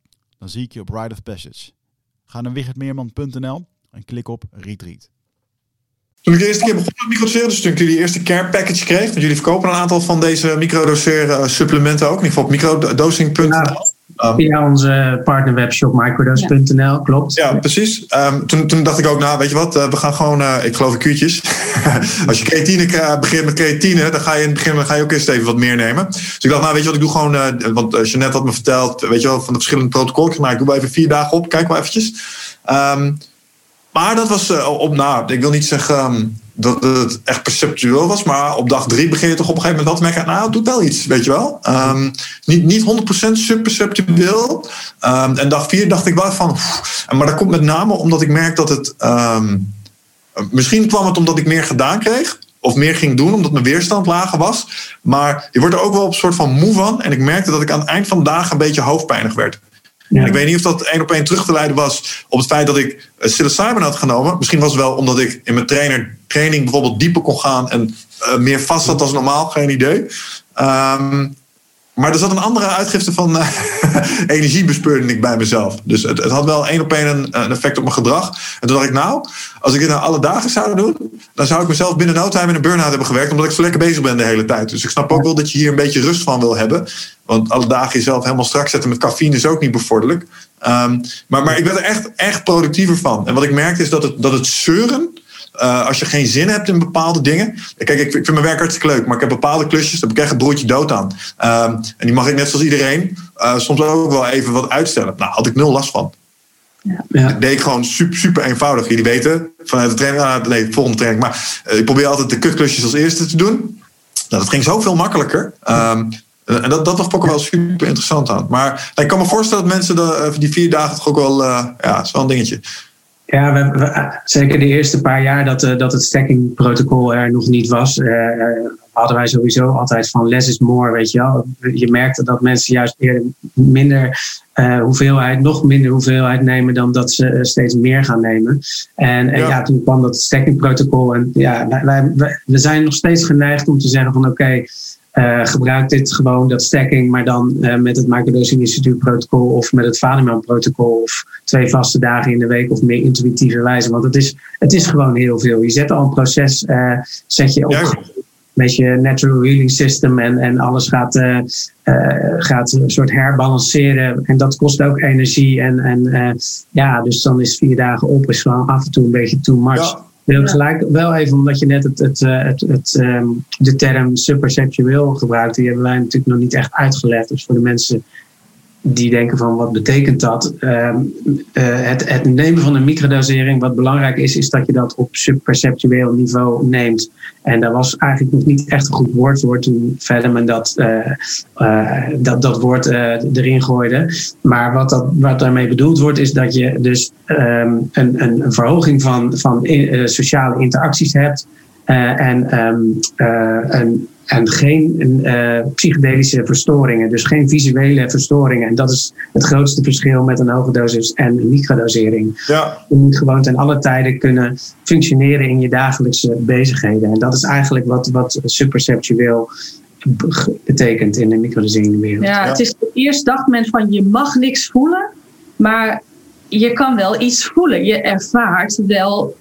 Dan 0.41 0.49
zie 0.49 0.63
ik 0.63 0.73
je 0.73 0.79
op 0.79 0.89
Ride 0.89 1.13
of 1.13 1.23
Passage. 1.23 1.71
Ga 2.25 2.41
naar 2.41 2.53
wichertmeerman.nl 2.53 3.67
en 3.91 4.05
klik 4.05 4.27
op 4.27 4.43
Retreat. 4.51 5.09
Toen 6.21 6.33
ik 6.33 6.39
de 6.39 6.47
eerste 6.47 6.63
keer 6.63 6.73
begon 6.73 6.93
met 6.95 7.07
microdoseren, 7.07 7.49
dus 7.49 7.61
toen 7.61 7.71
ik 7.71 7.77
die 7.77 7.97
eerste 7.97 8.23
care 8.23 8.49
package 8.49 8.85
kreeg, 8.85 9.09
want 9.09 9.21
jullie 9.21 9.35
verkopen 9.35 9.69
een 9.69 9.75
aantal 9.75 10.01
van 10.01 10.19
deze 10.19 10.55
microdoseren 10.57 11.41
eh, 11.41 11.47
supplementen 11.47 12.09
ook, 12.09 12.19
in 12.19 12.23
ieder 12.23 12.31
geval 12.31 12.43
op 12.43 12.49
microdosing.nl. 12.49 13.93
Um, 14.17 14.35
via 14.35 14.69
onze 14.69 15.21
partnerwebshop 15.23 15.93
microdose.nl, 15.93 17.01
klopt. 17.01 17.33
Ja, 17.33 17.53
precies. 17.53 18.05
Um, 18.15 18.47
toen, 18.47 18.67
toen 18.67 18.83
dacht 18.83 18.99
ik 18.99 19.07
ook, 19.07 19.19
nou, 19.19 19.37
weet 19.37 19.49
je 19.49 19.55
wat, 19.55 19.75
uh, 19.75 19.89
we 19.89 19.97
gaan 19.97 20.13
gewoon, 20.13 20.41
uh, 20.41 20.55
ik 20.63 20.75
geloof 20.75 20.93
in 20.93 20.99
kuurtjes. 20.99 21.41
Als 22.27 22.39
je 22.39 22.45
creatine 22.45 23.17
begint 23.19 23.45
met 23.45 23.53
creatine, 23.53 24.09
dan 24.09 24.21
ga 24.21 24.33
je 24.33 24.41
in 24.41 24.49
het 24.49 24.63
begin 24.63 24.85
ga 24.85 24.95
je 24.95 25.03
ook 25.03 25.11
eerst 25.11 25.29
even 25.29 25.45
wat 25.45 25.57
meer 25.57 25.75
nemen. 25.75 26.05
Dus 26.05 26.37
ik 26.39 26.49
dacht, 26.49 26.61
nou, 26.61 26.73
weet 26.73 26.83
je 26.83 26.87
wat, 26.87 26.97
ik 26.97 27.03
doe 27.03 27.11
gewoon, 27.11 27.35
uh, 27.35 27.47
want 27.73 28.07
Jeanette 28.07 28.37
had 28.37 28.45
me 28.45 28.53
verteld, 28.53 29.01
weet 29.01 29.21
je 29.21 29.27
wel, 29.27 29.41
van 29.41 29.53
de 29.53 29.59
verschillende 29.59 29.89
protocollen. 29.89 30.41
Nou, 30.41 30.51
ik 30.51 30.57
doe 30.57 30.67
wel 30.67 30.75
even 30.75 30.89
vier 30.89 31.07
dagen 31.07 31.37
op, 31.37 31.49
kijk 31.49 31.67
maar 31.67 31.77
eventjes. 31.77 32.13
Um, 32.71 33.17
maar 33.91 34.15
dat 34.15 34.29
was 34.29 34.65
op, 34.65 34.95
nou, 34.95 35.33
ik 35.33 35.41
wil 35.41 35.51
niet 35.51 35.65
zeggen 35.65 36.40
dat 36.53 36.83
het 36.83 37.19
echt 37.23 37.43
perceptueel 37.43 38.07
was, 38.07 38.23
maar 38.23 38.55
op 38.55 38.69
dag 38.69 38.87
drie 38.87 39.09
begin 39.09 39.29
je 39.29 39.35
toch 39.35 39.49
op 39.49 39.55
een 39.55 39.61
gegeven 39.61 39.83
moment 39.83 40.01
wel 40.01 40.09
te 40.09 40.15
merken, 40.15 40.33
nou, 40.33 40.43
het 40.43 40.53
doet 40.53 40.67
wel 40.67 40.83
iets, 40.83 41.05
weet 41.05 41.23
je 41.23 41.31
wel. 41.31 41.59
Um, 41.69 42.11
niet, 42.45 42.63
niet 42.63 42.83
100% 43.27 43.31
subperceptueel. 43.31 44.69
Um, 45.05 45.37
en 45.37 45.49
dag 45.49 45.67
vier 45.67 45.89
dacht 45.89 46.05
ik 46.05 46.15
wel 46.15 46.31
van, 46.31 46.53
pff, 46.53 47.05
maar 47.09 47.27
dat 47.27 47.35
komt 47.35 47.49
met 47.49 47.61
name 47.61 47.93
omdat 47.93 48.21
ik 48.21 48.29
merk 48.29 48.55
dat 48.55 48.69
het, 48.69 48.95
misschien 50.51 50.87
kwam 50.87 51.05
het 51.05 51.17
omdat 51.17 51.37
ik 51.37 51.45
meer 51.45 51.63
gedaan 51.63 51.99
kreeg, 51.99 52.37
of 52.59 52.75
meer 52.75 52.95
ging 52.95 53.17
doen, 53.17 53.33
omdat 53.33 53.51
mijn 53.51 53.63
weerstand 53.63 54.05
lager 54.05 54.37
was. 54.37 54.67
Maar 55.01 55.49
je 55.51 55.59
wordt 55.59 55.75
er 55.75 55.81
ook 55.81 55.93
wel 55.93 56.03
op 56.03 56.07
een 56.07 56.13
soort 56.13 56.35
van 56.35 56.51
moe 56.51 56.73
van. 56.73 57.01
En 57.01 57.11
ik 57.11 57.19
merkte 57.19 57.51
dat 57.51 57.61
ik 57.61 57.71
aan 57.71 57.79
het 57.79 57.87
eind 57.87 58.07
van 58.07 58.17
de 58.17 58.23
dag 58.23 58.51
een 58.51 58.57
beetje 58.57 58.81
hoofdpijnig 58.81 59.33
werd. 59.33 59.59
Ja. 60.09 60.25
Ik 60.25 60.33
weet 60.33 60.45
niet 60.45 60.55
of 60.55 60.61
dat 60.61 60.81
één 60.81 61.01
op 61.01 61.11
één 61.11 61.23
terug 61.23 61.45
te 61.45 61.51
leiden 61.51 61.75
was 61.75 62.25
op 62.29 62.39
het 62.39 62.47
feit 62.47 62.67
dat 62.67 62.77
ik 62.77 63.09
psilocybin 63.17 63.81
had 63.81 63.95
genomen. 63.95 64.37
Misschien 64.37 64.59
was 64.59 64.71
het 64.71 64.81
wel 64.81 64.93
omdat 64.93 65.19
ik 65.19 65.41
in 65.43 65.53
mijn 65.53 65.65
trainer, 65.65 66.17
training 66.31 66.63
bijvoorbeeld 66.63 66.99
dieper 66.99 67.21
kon 67.21 67.39
gaan 67.39 67.69
en 67.69 67.95
uh, 68.21 68.37
meer 68.37 68.61
vast 68.61 68.85
zat 68.85 69.01
als 69.01 69.11
normaal. 69.11 69.45
Geen 69.45 69.69
idee. 69.69 70.05
Um, 70.59 71.35
maar 71.93 72.11
er 72.11 72.19
zat 72.19 72.31
een 72.31 72.37
andere 72.37 72.67
uitgifte 72.67 73.13
van 73.13 73.37
uh, 74.27 74.65
bespeurde 74.65 75.13
ik 75.13 75.21
bij 75.21 75.37
mezelf. 75.37 75.75
Dus 75.83 76.03
het, 76.03 76.23
het 76.23 76.31
had 76.31 76.45
wel 76.45 76.67
één 76.67 76.81
op 76.81 76.93
één 76.93 77.07
een, 77.07 77.27
een, 77.31 77.51
effect 77.51 77.77
op 77.77 77.83
mijn 77.83 77.95
gedrag. 77.95 78.27
En 78.59 78.67
toen 78.67 78.75
dacht 78.75 78.87
ik, 78.87 78.93
nou, 78.93 79.25
als 79.59 79.73
ik 79.73 79.79
dit 79.79 79.89
nou 79.89 80.01
alle 80.01 80.19
dagen 80.19 80.49
zou 80.49 80.75
doen, 80.75 81.19
dan 81.33 81.47
zou 81.47 81.61
ik 81.61 81.67
mezelf 81.67 81.95
binnen 81.95 82.15
no 82.15 82.29
time 82.29 82.47
in 82.47 82.55
een 82.55 82.61
burn-out 82.61 82.89
hebben 82.89 83.07
gewerkt, 83.07 83.31
omdat 83.31 83.45
ik 83.45 83.51
zo 83.51 83.61
lekker 83.61 83.79
bezig 83.79 84.01
ben 84.01 84.17
de 84.17 84.23
hele 84.23 84.45
tijd. 84.45 84.69
Dus 84.69 84.83
ik 84.83 84.89
snap 84.89 85.11
ook 85.11 85.23
wel 85.23 85.35
dat 85.35 85.51
je 85.51 85.57
hier 85.57 85.69
een 85.69 85.75
beetje 85.75 86.01
rust 86.01 86.23
van 86.23 86.39
wil 86.39 86.57
hebben. 86.57 86.87
Want 87.25 87.49
alle 87.49 87.67
dagen 87.67 87.93
jezelf 87.93 88.23
helemaal 88.23 88.45
strak 88.45 88.67
zetten 88.67 88.89
met 88.89 88.99
cafeïne 88.99 89.35
is 89.35 89.45
ook 89.45 89.61
niet 89.61 89.71
bevorderlijk. 89.71 90.25
Um, 90.67 91.01
maar, 91.27 91.43
maar 91.43 91.57
ik 91.57 91.63
werd 91.63 91.77
er 91.77 91.83
echt, 91.83 92.11
echt 92.15 92.43
productiever 92.43 92.97
van. 92.97 93.27
En 93.27 93.33
wat 93.33 93.43
ik 93.43 93.53
merkte 93.53 93.83
is 93.83 93.89
dat 93.89 94.03
het, 94.03 94.21
dat 94.21 94.31
het 94.31 94.47
zeuren 94.47 95.09
uh, 95.55 95.87
als 95.87 95.99
je 95.99 96.05
geen 96.05 96.27
zin 96.27 96.49
hebt 96.49 96.67
in 96.67 96.79
bepaalde 96.79 97.21
dingen. 97.21 97.55
Kijk, 97.77 97.99
ik, 97.99 98.05
ik, 98.05 98.11
vind 98.11 98.31
mijn 98.31 98.41
werk 98.41 98.59
hartstikke 98.59 98.87
leuk, 98.87 99.05
maar 99.05 99.15
ik 99.15 99.21
heb 99.21 99.29
bepaalde 99.29 99.67
klusjes, 99.67 99.99
daar 99.99 100.09
heb 100.09 100.17
ik 100.17 100.23
echt 100.23 100.29
het 100.29 100.43
broodje 100.43 100.65
dood 100.65 100.91
aan. 100.91 101.03
Um, 101.05 101.81
en 101.97 102.05
die 102.05 102.13
mag 102.13 102.27
ik 102.27 102.35
net 102.35 102.49
zoals 102.49 102.63
iedereen 102.63 103.17
uh, 103.37 103.57
soms 103.57 103.81
ook 103.81 104.11
wel 104.11 104.27
even 104.27 104.53
wat 104.53 104.69
uitstellen. 104.69 105.13
Nou, 105.17 105.31
had 105.31 105.47
ik 105.47 105.55
nul 105.55 105.71
last 105.71 105.91
van. 105.91 106.13
Ja. 106.81 107.05
ja. 107.09 107.27
Dat 107.27 107.41
deed 107.41 107.51
ik 107.51 107.61
gewoon 107.61 107.85
super, 107.85 108.17
super 108.17 108.43
eenvoudig. 108.43 108.87
Jullie 108.87 109.03
weten, 109.03 109.49
vanuit 109.63 109.89
de 109.89 109.95
training, 109.95 110.47
nee, 110.47 110.65
de 110.65 110.73
volgende 110.73 110.97
training. 110.97 111.23
Maar 111.23 111.61
uh, 111.71 111.77
ik 111.77 111.85
probeer 111.85 112.07
altijd 112.07 112.29
de 112.29 112.39
kutklusjes 112.39 112.83
als 112.83 112.93
eerste 112.93 113.25
te 113.25 113.37
doen. 113.37 113.81
Nou, 114.29 114.43
dat 114.43 114.49
ging 114.49 114.63
zoveel 114.63 114.95
makkelijker. 114.95 115.53
Um, 115.69 116.09
en 116.45 116.69
dat, 116.69 116.85
dat 116.85 116.95
vond 116.95 117.13
ik 117.13 117.29
wel 117.29 117.39
super 117.39 117.87
interessant 117.87 118.29
aan. 118.29 118.45
Maar 118.49 118.91
ik 118.95 119.07
kan 119.07 119.19
me 119.19 119.25
voorstellen 119.25 119.63
dat 119.63 119.73
mensen 119.73 119.95
de, 119.95 120.33
die 120.39 120.51
vier 120.51 120.69
dagen 120.69 120.95
toch 120.95 121.07
ook 121.07 121.15
wel, 121.15 121.43
ja, 121.43 122.01
is 122.03 122.11
wel 122.11 122.21
een 122.21 122.27
dingetje. 122.27 122.59
Ja, 123.31 123.53
we, 123.53 123.79
we, 123.79 124.19
zeker 124.23 124.59
de 124.59 124.65
eerste 124.65 125.01
paar 125.01 125.23
jaar 125.23 125.45
dat, 125.45 125.63
uh, 125.63 125.77
dat 125.77 125.91
het 125.91 126.03
stacking-protocol 126.03 127.13
er 127.13 127.31
nog 127.31 127.47
niet 127.47 127.67
was, 127.67 127.97
uh, 127.97 128.09
hadden 128.91 129.15
wij 129.15 129.27
sowieso 129.27 129.67
altijd 129.67 130.09
van 130.09 130.27
less 130.27 130.47
is 130.47 130.59
more, 130.59 130.91
weet 130.91 131.11
je 131.11 131.19
wel. 131.19 131.45
Je 131.73 131.91
merkte 131.91 132.23
dat 132.23 132.41
mensen 132.41 132.73
juist 132.73 132.95
eerder 132.97 133.23
minder 133.53 134.19
uh, 134.55 134.81
hoeveelheid, 134.81 135.39
nog 135.39 135.63
minder 135.63 135.91
hoeveelheid 135.91 136.41
nemen 136.41 136.73
dan 136.73 136.91
dat 136.91 137.11
ze 137.11 137.39
steeds 137.41 137.75
meer 137.75 138.05
gaan 138.05 138.21
nemen. 138.21 138.59
En 138.95 139.27
ja, 139.27 139.47
ja 139.47 139.61
toen 139.61 139.83
kwam 139.83 140.01
dat 140.01 140.17
stacking-protocol 140.17 141.15
en 141.15 141.29
ja, 141.33 141.67
wij, 141.67 142.11
wij, 142.15 142.41
we 142.45 142.57
zijn 142.57 142.83
nog 142.83 142.93
steeds 142.93 143.25
geneigd 143.25 143.67
om 143.67 143.79
te 143.79 143.87
zeggen 143.87 144.13
van 144.13 144.21
oké, 144.21 144.31
okay, 144.31 144.67
uh, 145.13 145.45
gebruik 145.45 145.89
dit 145.89 146.13
gewoon, 146.13 146.47
dat 146.47 146.63
stacking, 146.63 147.09
maar 147.09 147.25
dan 147.25 147.57
uh, 147.59 147.75
met 147.75 147.97
het 147.97 148.07
Microdosing 148.07 148.61
Instituut 148.61 148.97
protocol 148.97 149.49
of 149.49 149.73
met 149.73 149.85
het 149.85 149.97
Vaderman 149.97 150.39
protocol 150.39 151.01
of 151.01 151.23
twee 151.43 151.69
vaste 151.69 151.99
dagen 151.99 152.31
in 152.31 152.39
de 152.39 152.47
week 152.47 152.71
of 152.71 152.81
meer 152.81 153.01
intuïtieve 153.01 153.61
wijze. 153.61 153.89
Want 153.89 154.03
het 154.03 154.15
is, 154.15 154.35
het 154.59 154.73
is 154.73 154.87
gewoon 154.87 155.15
heel 155.15 155.39
veel. 155.39 155.61
Je 155.61 155.69
zet 155.69 155.91
al 155.91 156.03
een 156.03 156.09
proces, 156.09 156.63
uh, 156.63 156.99
zet 157.27 157.53
je 157.53 157.65
op 157.65 157.71
ja. 157.71 157.97
met 158.53 158.75
je 158.75 158.89
natural 158.89 159.41
healing 159.41 159.71
system 159.71 160.19
en, 160.19 160.37
en 160.37 160.59
alles 160.59 160.87
gaat, 160.87 161.19
gaat 162.37 162.71
een 162.71 162.89
soort 162.89 163.11
herbalanceren. 163.11 164.23
En 164.23 164.37
dat 164.37 164.55
kost 164.55 164.81
ook 164.81 165.01
energie. 165.01 165.61
En, 165.61 165.79
en 165.79 166.37
ja, 166.69 167.01
dus 167.01 167.21
dan 167.21 167.41
is 167.41 167.57
vier 167.57 167.75
dagen 167.75 168.07
op 168.07 168.29
is 168.29 168.41
gewoon 168.41 168.67
af 168.67 168.85
en 168.85 168.91
toe 168.91 169.05
een 169.05 169.11
beetje 169.11 169.39
too 169.39 169.55
much. 169.55 169.91
Ja 169.91 170.09
wil 170.23 170.47
gelijk. 170.47 170.85
Wel 170.89 171.15
even, 171.15 171.37
omdat 171.37 171.59
je 171.59 171.65
net 171.65 171.83
het, 171.83 171.99
het, 171.99 172.21
eh, 172.21 172.43
het, 172.43 172.61
het, 172.61 172.97
um, 172.99 173.45
de 173.57 173.75
term 173.75 174.15
superseksueel 174.15 175.13
gebruikt, 175.13 175.55
die 175.55 175.65
hebben 175.65 175.83
wij 175.83 175.97
natuurlijk 175.97 176.25
nog 176.25 176.37
niet 176.37 176.53
echt 176.53 176.73
uitgelegd. 176.73 177.29
Dus 177.29 177.45
voor 177.45 177.55
de 177.55 177.61
mensen 177.61 178.03
die 178.81 179.09
denken 179.09 179.37
van 179.37 179.55
wat 179.55 179.71
betekent 179.71 180.19
dat? 180.19 180.53
Uh, 180.59 180.95
het, 181.53 182.09
het, 182.09 182.25
nemen 182.25 182.61
van 182.61 182.75
een 182.75 182.83
microdosering, 182.83 183.61
wat 183.61 183.75
belangrijk 183.75 184.17
is, 184.17 184.35
is 184.35 184.49
dat 184.49 184.65
je 184.65 184.73
dat 184.73 184.95
op 184.95 185.15
subperceptueel 185.15 186.13
niveau 186.13 186.65
neemt. 186.65 187.11
En 187.41 187.59
daar 187.59 187.71
was 187.71 187.95
eigenlijk 187.97 188.33
nog 188.33 188.45
niet 188.45 188.69
echt 188.69 188.87
een 188.87 188.93
goed 188.93 189.13
woord 189.13 189.39
voor 189.39 189.59
toen 189.59 189.95
Verderman 189.99 190.45
dat, 190.45 190.73
uh, 190.77 191.11
uh, 191.57 192.07
dat, 192.15 192.41
dat 192.41 192.61
woord 192.61 192.85
erin 192.85 193.63
gooide. 193.63 194.13
Maar 194.41 194.73
wat, 194.73 194.89
dat, 194.89 195.05
wat 195.13 195.39
daarmee 195.39 195.67
bedoeld 195.67 195.99
wordt, 195.99 196.17
is 196.17 196.33
dat 196.33 196.53
je 196.53 196.77
dus 196.79 197.11
um, 197.25 197.89
een, 197.91 198.23
een 198.23 198.53
verhoging 198.53 199.01
van, 199.01 199.37
van 199.37 199.67
sociale 200.05 200.61
interacties 200.61 201.13
hebt 201.13 201.47
en, 201.85 202.59
um, 202.59 202.99
en, 203.67 204.07
en 204.31 204.49
geen 204.49 205.19
uh, 205.23 205.59
psychedelische 205.75 206.45
verstoringen, 206.45 207.09
dus 207.09 207.23
geen 207.23 207.49
visuele 207.49 208.09
verstoringen. 208.09 208.67
En 208.67 208.75
dat 208.75 208.91
is 208.91 209.13
het 209.33 209.43
grootste 209.43 209.83
verschil 209.83 210.23
met 210.23 210.39
een 210.39 210.49
hoge 210.49 210.71
dosis 210.71 211.13
en 211.13 211.37
een 211.37 211.49
microdosering. 211.49 212.43
Ja. 212.47 212.85
Je 212.89 212.95
moet 212.95 213.17
gewoon 213.17 213.41
ten 213.41 213.55
alle 213.55 213.79
tijden 213.79 214.19
kunnen 214.19 214.57
functioneren 214.83 215.49
in 215.49 215.59
je 215.59 215.69
dagelijkse 215.69 216.35
bezigheden. 216.39 217.11
En 217.11 217.19
dat 217.19 217.33
is 217.33 217.43
eigenlijk 217.43 217.85
wat, 217.85 218.09
wat 218.09 218.39
superceptueel 218.43 219.49
betekent 220.65 221.17
in 221.17 221.29
de 221.29 221.37
microdoseringswereld. 221.37 222.25
Ja, 222.25 222.47
het 222.47 222.59
is 222.59 222.75
eerst 222.93 223.25
dacht 223.25 223.47
men 223.47 223.65
van 223.65 223.91
je 223.91 224.03
mag 224.03 224.35
niks 224.35 224.67
voelen, 224.67 225.09
maar 225.55 226.03
je 226.47 226.73
kan 226.73 226.95
wel 226.95 227.21
iets 227.21 227.45
voelen. 227.45 227.83
Je 227.83 228.01
ervaart 228.01 228.81
wel 228.87 229.35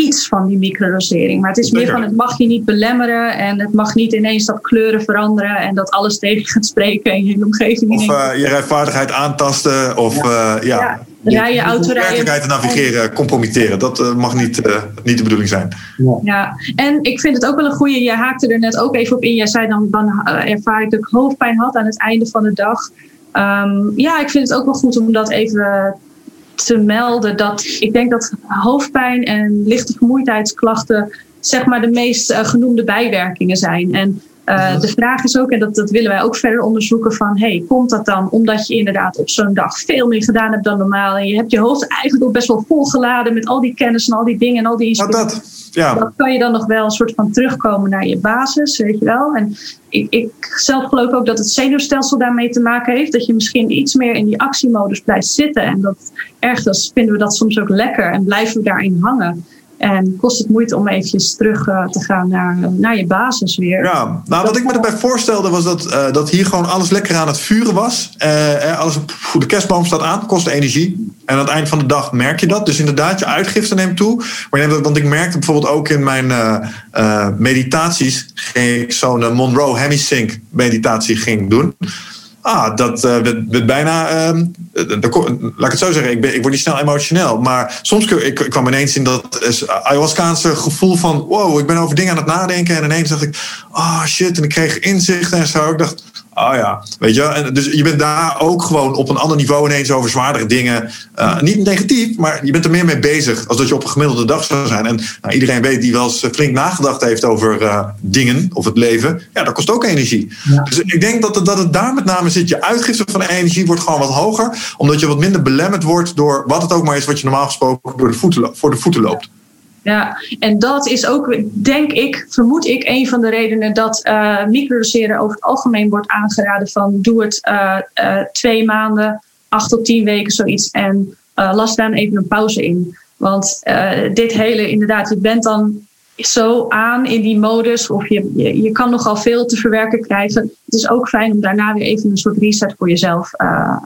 iets 0.00 0.28
van 0.28 0.46
die 0.46 0.58
microdosering. 0.58 1.40
Maar 1.40 1.50
het 1.50 1.58
is 1.58 1.70
meer 1.70 1.86
van 1.86 2.02
het 2.02 2.16
mag 2.16 2.38
je 2.38 2.46
niet 2.46 2.64
belemmeren 2.64 3.38
en 3.38 3.60
het 3.60 3.72
mag 3.72 3.94
niet 3.94 4.12
ineens 4.12 4.44
dat 4.44 4.60
kleuren 4.60 5.02
veranderen 5.02 5.56
en 5.56 5.74
dat 5.74 5.90
alles 5.90 6.18
tegen 6.18 6.46
gaat 6.46 6.66
spreken 6.66 7.12
in 7.12 7.24
je 7.24 7.44
omgeving. 7.44 7.90
Of 7.90 8.08
uh, 8.08 8.30
je 8.36 8.46
rijvaardigheid 8.46 9.12
aantasten 9.12 9.96
of 9.96 10.16
ja, 10.16 10.56
uh, 10.56 10.62
ja. 10.62 11.00
ja. 11.22 11.40
rijden, 11.40 11.62
autorijden. 11.62 12.40
te 12.40 12.46
navigeren, 12.46 13.12
compromitteren. 13.12 13.78
Dat 13.78 14.00
uh, 14.00 14.14
mag 14.14 14.34
niet, 14.34 14.62
niet 15.04 15.16
de 15.16 15.22
bedoeling 15.22 15.48
zijn. 15.48 15.68
Ja. 15.96 16.18
ja, 16.22 16.54
en 16.76 17.02
ik 17.02 17.20
vind 17.20 17.34
het 17.34 17.46
ook 17.46 17.56
wel 17.56 17.64
een 17.64 17.76
goede. 17.76 18.02
Je 18.02 18.12
haakte 18.12 18.46
er 18.46 18.58
net 18.58 18.78
ook 18.78 18.94
even 18.94 19.16
op 19.16 19.22
in. 19.22 19.34
Jij 19.34 19.46
zei 19.46 19.68
dan, 19.68 19.86
dan 19.90 20.26
ervaar 20.26 20.82
ik 20.82 20.90
dat 20.90 21.00
ik 21.00 21.06
hoofdpijn 21.10 21.58
had 21.58 21.76
aan 21.76 21.86
het 21.86 21.98
einde 21.98 22.26
van 22.26 22.42
de 22.42 22.52
dag. 22.52 22.78
Um, 23.32 23.92
ja, 23.96 24.20
ik 24.20 24.30
vind 24.30 24.48
het 24.48 24.58
ook 24.58 24.64
wel 24.64 24.74
goed 24.74 24.98
om 24.98 25.12
dat 25.12 25.30
even 25.30 25.94
te 26.64 26.76
melden 26.76 27.36
dat 27.36 27.64
ik 27.78 27.92
denk 27.92 28.10
dat 28.10 28.32
hoofdpijn 28.46 29.24
en 29.24 29.62
lichte 29.66 29.92
vermoeidheidsklachten 29.92 31.12
zeg 31.40 31.66
maar 31.66 31.80
de 31.80 31.90
meest 31.90 32.30
uh, 32.30 32.44
genoemde 32.44 32.84
bijwerkingen 32.84 33.56
zijn. 33.56 33.94
En 33.94 34.22
uh, 34.46 34.80
de 34.80 34.88
vraag 34.88 35.24
is 35.24 35.38
ook, 35.38 35.50
en 35.50 35.58
dat, 35.58 35.74
dat 35.74 35.90
willen 35.90 36.10
wij 36.10 36.22
ook 36.22 36.36
verder 36.36 36.60
onderzoeken, 36.60 37.12
van 37.12 37.38
hey, 37.38 37.64
komt 37.68 37.90
dat 37.90 38.04
dan 38.04 38.30
omdat 38.30 38.66
je 38.66 38.76
inderdaad 38.76 39.18
op 39.18 39.30
zo'n 39.30 39.54
dag 39.54 39.78
veel 39.78 40.06
meer 40.06 40.24
gedaan 40.24 40.52
hebt 40.52 40.64
dan 40.64 40.78
normaal 40.78 41.16
en 41.16 41.26
je 41.26 41.36
hebt 41.36 41.50
je 41.50 41.58
hoofd 41.58 41.88
eigenlijk 41.88 42.24
ook 42.24 42.32
best 42.32 42.48
wel 42.48 42.64
volgeladen 42.68 43.34
met 43.34 43.46
al 43.46 43.60
die 43.60 43.74
kennis 43.74 44.08
en 44.08 44.16
al 44.16 44.24
die 44.24 44.38
dingen 44.38 44.64
en 44.64 44.70
al 44.70 44.76
die 44.76 44.88
inspiratie. 44.88 45.38
Dat, 45.38 45.59
ja. 45.70 45.94
dat 45.94 46.12
kan 46.16 46.32
je 46.32 46.38
dan 46.38 46.52
nog 46.52 46.66
wel 46.66 46.84
een 46.84 46.90
soort 46.90 47.12
van 47.14 47.32
terugkomen 47.32 47.90
naar 47.90 48.06
je 48.06 48.18
basis, 48.18 48.78
weet 48.78 48.98
je 48.98 49.04
wel. 49.04 49.34
En 49.34 49.56
ik, 49.88 50.06
ik 50.10 50.54
zelf 50.56 50.84
geloof 50.84 51.12
ook 51.12 51.26
dat 51.26 51.38
het 51.38 51.48
zenuwstelsel 51.48 52.18
daarmee 52.18 52.50
te 52.50 52.60
maken 52.60 52.96
heeft. 52.96 53.12
Dat 53.12 53.26
je 53.26 53.34
misschien 53.34 53.70
iets 53.70 53.94
meer 53.94 54.14
in 54.14 54.26
die 54.26 54.40
actiemodus 54.40 55.00
blijft 55.00 55.26
zitten. 55.26 55.62
En 55.62 55.80
dat 55.80 56.12
ergens 56.38 56.90
vinden 56.94 57.12
we 57.12 57.18
dat 57.18 57.36
soms 57.36 57.58
ook 57.58 57.68
lekker 57.68 58.12
en 58.12 58.24
blijven 58.24 58.56
we 58.56 58.62
daarin 58.62 58.98
hangen. 59.00 59.44
En 59.80 60.16
kost 60.16 60.38
het 60.38 60.48
moeite 60.48 60.76
om 60.76 60.88
eventjes 60.88 61.36
terug 61.36 61.66
uh, 61.66 61.86
te 61.86 62.04
gaan 62.04 62.28
naar, 62.28 62.56
naar 62.72 62.96
je 62.96 63.06
basis 63.06 63.56
weer. 63.56 63.84
Ja, 63.84 64.22
nou 64.24 64.46
wat 64.46 64.56
ik 64.56 64.64
me 64.64 64.72
erbij 64.72 64.92
voorstelde 64.92 65.48
was 65.48 65.64
dat, 65.64 65.86
uh, 65.86 66.12
dat 66.12 66.30
hier 66.30 66.46
gewoon 66.46 66.70
alles 66.70 66.90
lekker 66.90 67.16
aan 67.16 67.26
het 67.26 67.38
vuren 67.38 67.74
was. 67.74 68.10
Uh, 68.24 68.78
alles 68.78 68.96
op 69.34 69.40
de 69.40 69.46
kerstboom 69.46 69.84
staat 69.84 70.00
aan, 70.00 70.26
kost 70.26 70.46
energie. 70.46 71.14
En 71.24 71.34
aan 71.34 71.40
het 71.40 71.48
eind 71.48 71.68
van 71.68 71.78
de 71.78 71.86
dag 71.86 72.12
merk 72.12 72.40
je 72.40 72.46
dat. 72.46 72.66
Dus 72.66 72.78
inderdaad, 72.78 73.18
je 73.18 73.26
uitgifte 73.26 73.74
neemt 73.74 73.96
toe. 73.96 74.24
Maar 74.50 74.60
neemt, 74.60 74.84
want 74.84 74.96
ik 74.96 75.04
merkte 75.04 75.38
bijvoorbeeld 75.38 75.72
ook 75.72 75.88
in 75.88 76.02
mijn 76.02 76.32
meditaties... 77.38 78.30
ging 78.34 78.82
ik 78.82 78.92
zo'n 78.92 79.32
Monroe 79.32 79.78
Hemisync 79.78 80.38
meditatie 80.50 81.16
ging 81.16 81.50
doen... 81.50 81.74
Ah, 82.42 82.76
dat 82.76 83.04
uh, 83.04 83.18
werd, 83.18 83.66
bijna. 83.66 84.10
Uh, 84.10 84.42
laat 84.72 85.64
ik 85.64 85.70
het 85.70 85.78
zo 85.78 85.92
zeggen, 85.92 86.12
ik, 86.12 86.24
ik 86.24 86.40
word 86.40 86.52
niet 86.52 86.62
snel 86.62 86.78
emotioneel. 86.78 87.40
Maar 87.40 87.78
soms 87.82 88.04
ik, 88.06 88.40
ik 88.40 88.50
kwam 88.50 88.66
ineens 88.66 88.96
in 88.96 89.04
dat 89.04 89.60
ayahuascaanse 89.82 90.56
gevoel 90.56 90.96
van: 90.96 91.18
wow, 91.18 91.58
ik 91.58 91.66
ben 91.66 91.76
over 91.76 91.94
dingen 91.94 92.10
aan 92.10 92.16
het 92.16 92.26
nadenken. 92.26 92.76
En 92.76 92.84
ineens 92.84 93.08
dacht 93.08 93.22
ik: 93.22 93.36
oh 93.72 94.04
shit. 94.04 94.36
En 94.36 94.42
ik 94.42 94.48
kreeg 94.48 94.78
inzichten 94.78 95.38
en 95.38 95.46
zo. 95.46 95.70
Ik 95.70 95.78
dacht: 95.78 96.04
Oh 96.34 96.54
ja, 96.54 96.82
weet 96.98 97.14
je. 97.14 97.22
En 97.22 97.54
dus 97.54 97.66
je 97.66 97.82
bent 97.82 97.98
daar 97.98 98.40
ook 98.40 98.62
gewoon 98.62 98.94
op 98.94 99.08
een 99.08 99.16
ander 99.16 99.36
niveau 99.36 99.68
ineens 99.68 99.90
over 99.90 100.10
zwaardere 100.10 100.46
dingen. 100.46 100.90
Uh, 101.18 101.40
niet 101.40 101.64
negatief, 101.64 102.16
maar 102.16 102.46
je 102.46 102.52
bent 102.52 102.64
er 102.64 102.70
meer 102.70 102.84
mee 102.84 102.98
bezig 102.98 103.48
als 103.48 103.56
dat 103.56 103.68
je 103.68 103.74
op 103.74 103.82
een 103.82 103.90
gemiddelde 103.90 104.24
dag 104.24 104.44
zou 104.44 104.66
zijn. 104.66 104.86
En 104.86 105.00
nou, 105.20 105.34
iedereen 105.34 105.62
weet 105.62 105.80
die 105.80 105.92
wel 105.92 106.04
eens 106.04 106.26
flink 106.32 106.52
nagedacht 106.52 107.00
heeft 107.00 107.24
over 107.24 107.62
uh, 107.62 107.84
dingen 108.00 108.50
of 108.52 108.64
het 108.64 108.76
leven. 108.76 109.22
Ja, 109.34 109.42
dat 109.42 109.54
kost 109.54 109.70
ook 109.70 109.84
energie. 109.84 110.32
Ja. 110.44 110.62
Dus 110.62 110.78
ik 110.78 111.00
denk 111.00 111.22
dat 111.22 111.34
het, 111.34 111.44
dat 111.44 111.58
het 111.58 111.72
daar 111.72 111.94
met 111.94 112.04
name 112.04 112.30
zit. 112.30 112.48
Je 112.48 112.62
uitgifte 112.62 113.04
van 113.10 113.22
energie 113.22 113.66
wordt 113.66 113.82
gewoon 113.82 114.00
wat 114.00 114.08
hoger. 114.08 114.74
Omdat 114.76 115.00
je 115.00 115.06
wat 115.06 115.18
minder 115.18 115.42
belemmerd 115.42 115.82
wordt 115.82 116.16
door 116.16 116.44
wat 116.46 116.62
het 116.62 116.72
ook 116.72 116.84
maar 116.84 116.96
is 116.96 117.04
wat 117.04 117.18
je 117.18 117.24
normaal 117.24 117.46
gesproken 117.46 117.96
door 117.96 118.10
de 118.10 118.18
voeten, 118.18 118.50
voor 118.56 118.70
de 118.70 118.76
voeten 118.76 119.00
loopt. 119.00 119.28
Ja, 119.82 120.16
en 120.38 120.58
dat 120.58 120.86
is 120.86 121.06
ook, 121.06 121.36
denk 121.52 121.92
ik, 121.92 122.26
vermoed 122.28 122.66
ik, 122.66 122.88
een 122.88 123.08
van 123.08 123.20
de 123.20 123.30
redenen 123.30 123.74
dat 123.74 124.06
uh, 124.06 124.46
microdoseren 124.46 125.18
over 125.18 125.34
het 125.34 125.44
algemeen 125.44 125.90
wordt 125.90 126.08
aangeraden 126.08 126.68
van 126.68 126.98
doe 127.00 127.22
het 127.22 127.40
uh, 127.48 127.78
uh, 127.94 128.24
twee 128.32 128.64
maanden, 128.64 129.22
acht 129.48 129.68
tot 129.68 129.84
tien 129.84 130.04
weken 130.04 130.32
zoiets 130.32 130.70
en 130.70 131.16
las 131.34 131.76
daar 131.76 131.92
even 131.92 132.16
een 132.16 132.28
pauze 132.28 132.64
in. 132.64 132.96
Want 133.16 133.60
dit 134.14 134.32
hele, 134.32 134.70
inderdaad, 134.70 135.08
je 135.08 135.16
bent 135.16 135.42
dan 135.42 135.86
zo 136.16 136.68
aan 136.68 137.06
in 137.06 137.22
die 137.22 137.38
modus 137.38 137.90
of 137.90 138.08
je, 138.08 138.32
je, 138.36 138.62
je, 138.62 138.72
kan 138.72 138.90
nogal 138.90 139.16
veel 139.16 139.46
te 139.46 139.56
verwerken 139.56 140.00
krijgen. 140.00 140.42
Het 140.42 140.74
is 140.74 140.88
ook 140.88 141.08
fijn 141.08 141.32
om 141.32 141.40
daarna 141.40 141.72
weer 141.72 141.82
even 141.82 142.10
een 142.10 142.16
soort 142.16 142.38
reset 142.38 142.74
voor 142.78 142.88
jezelf 142.88 143.30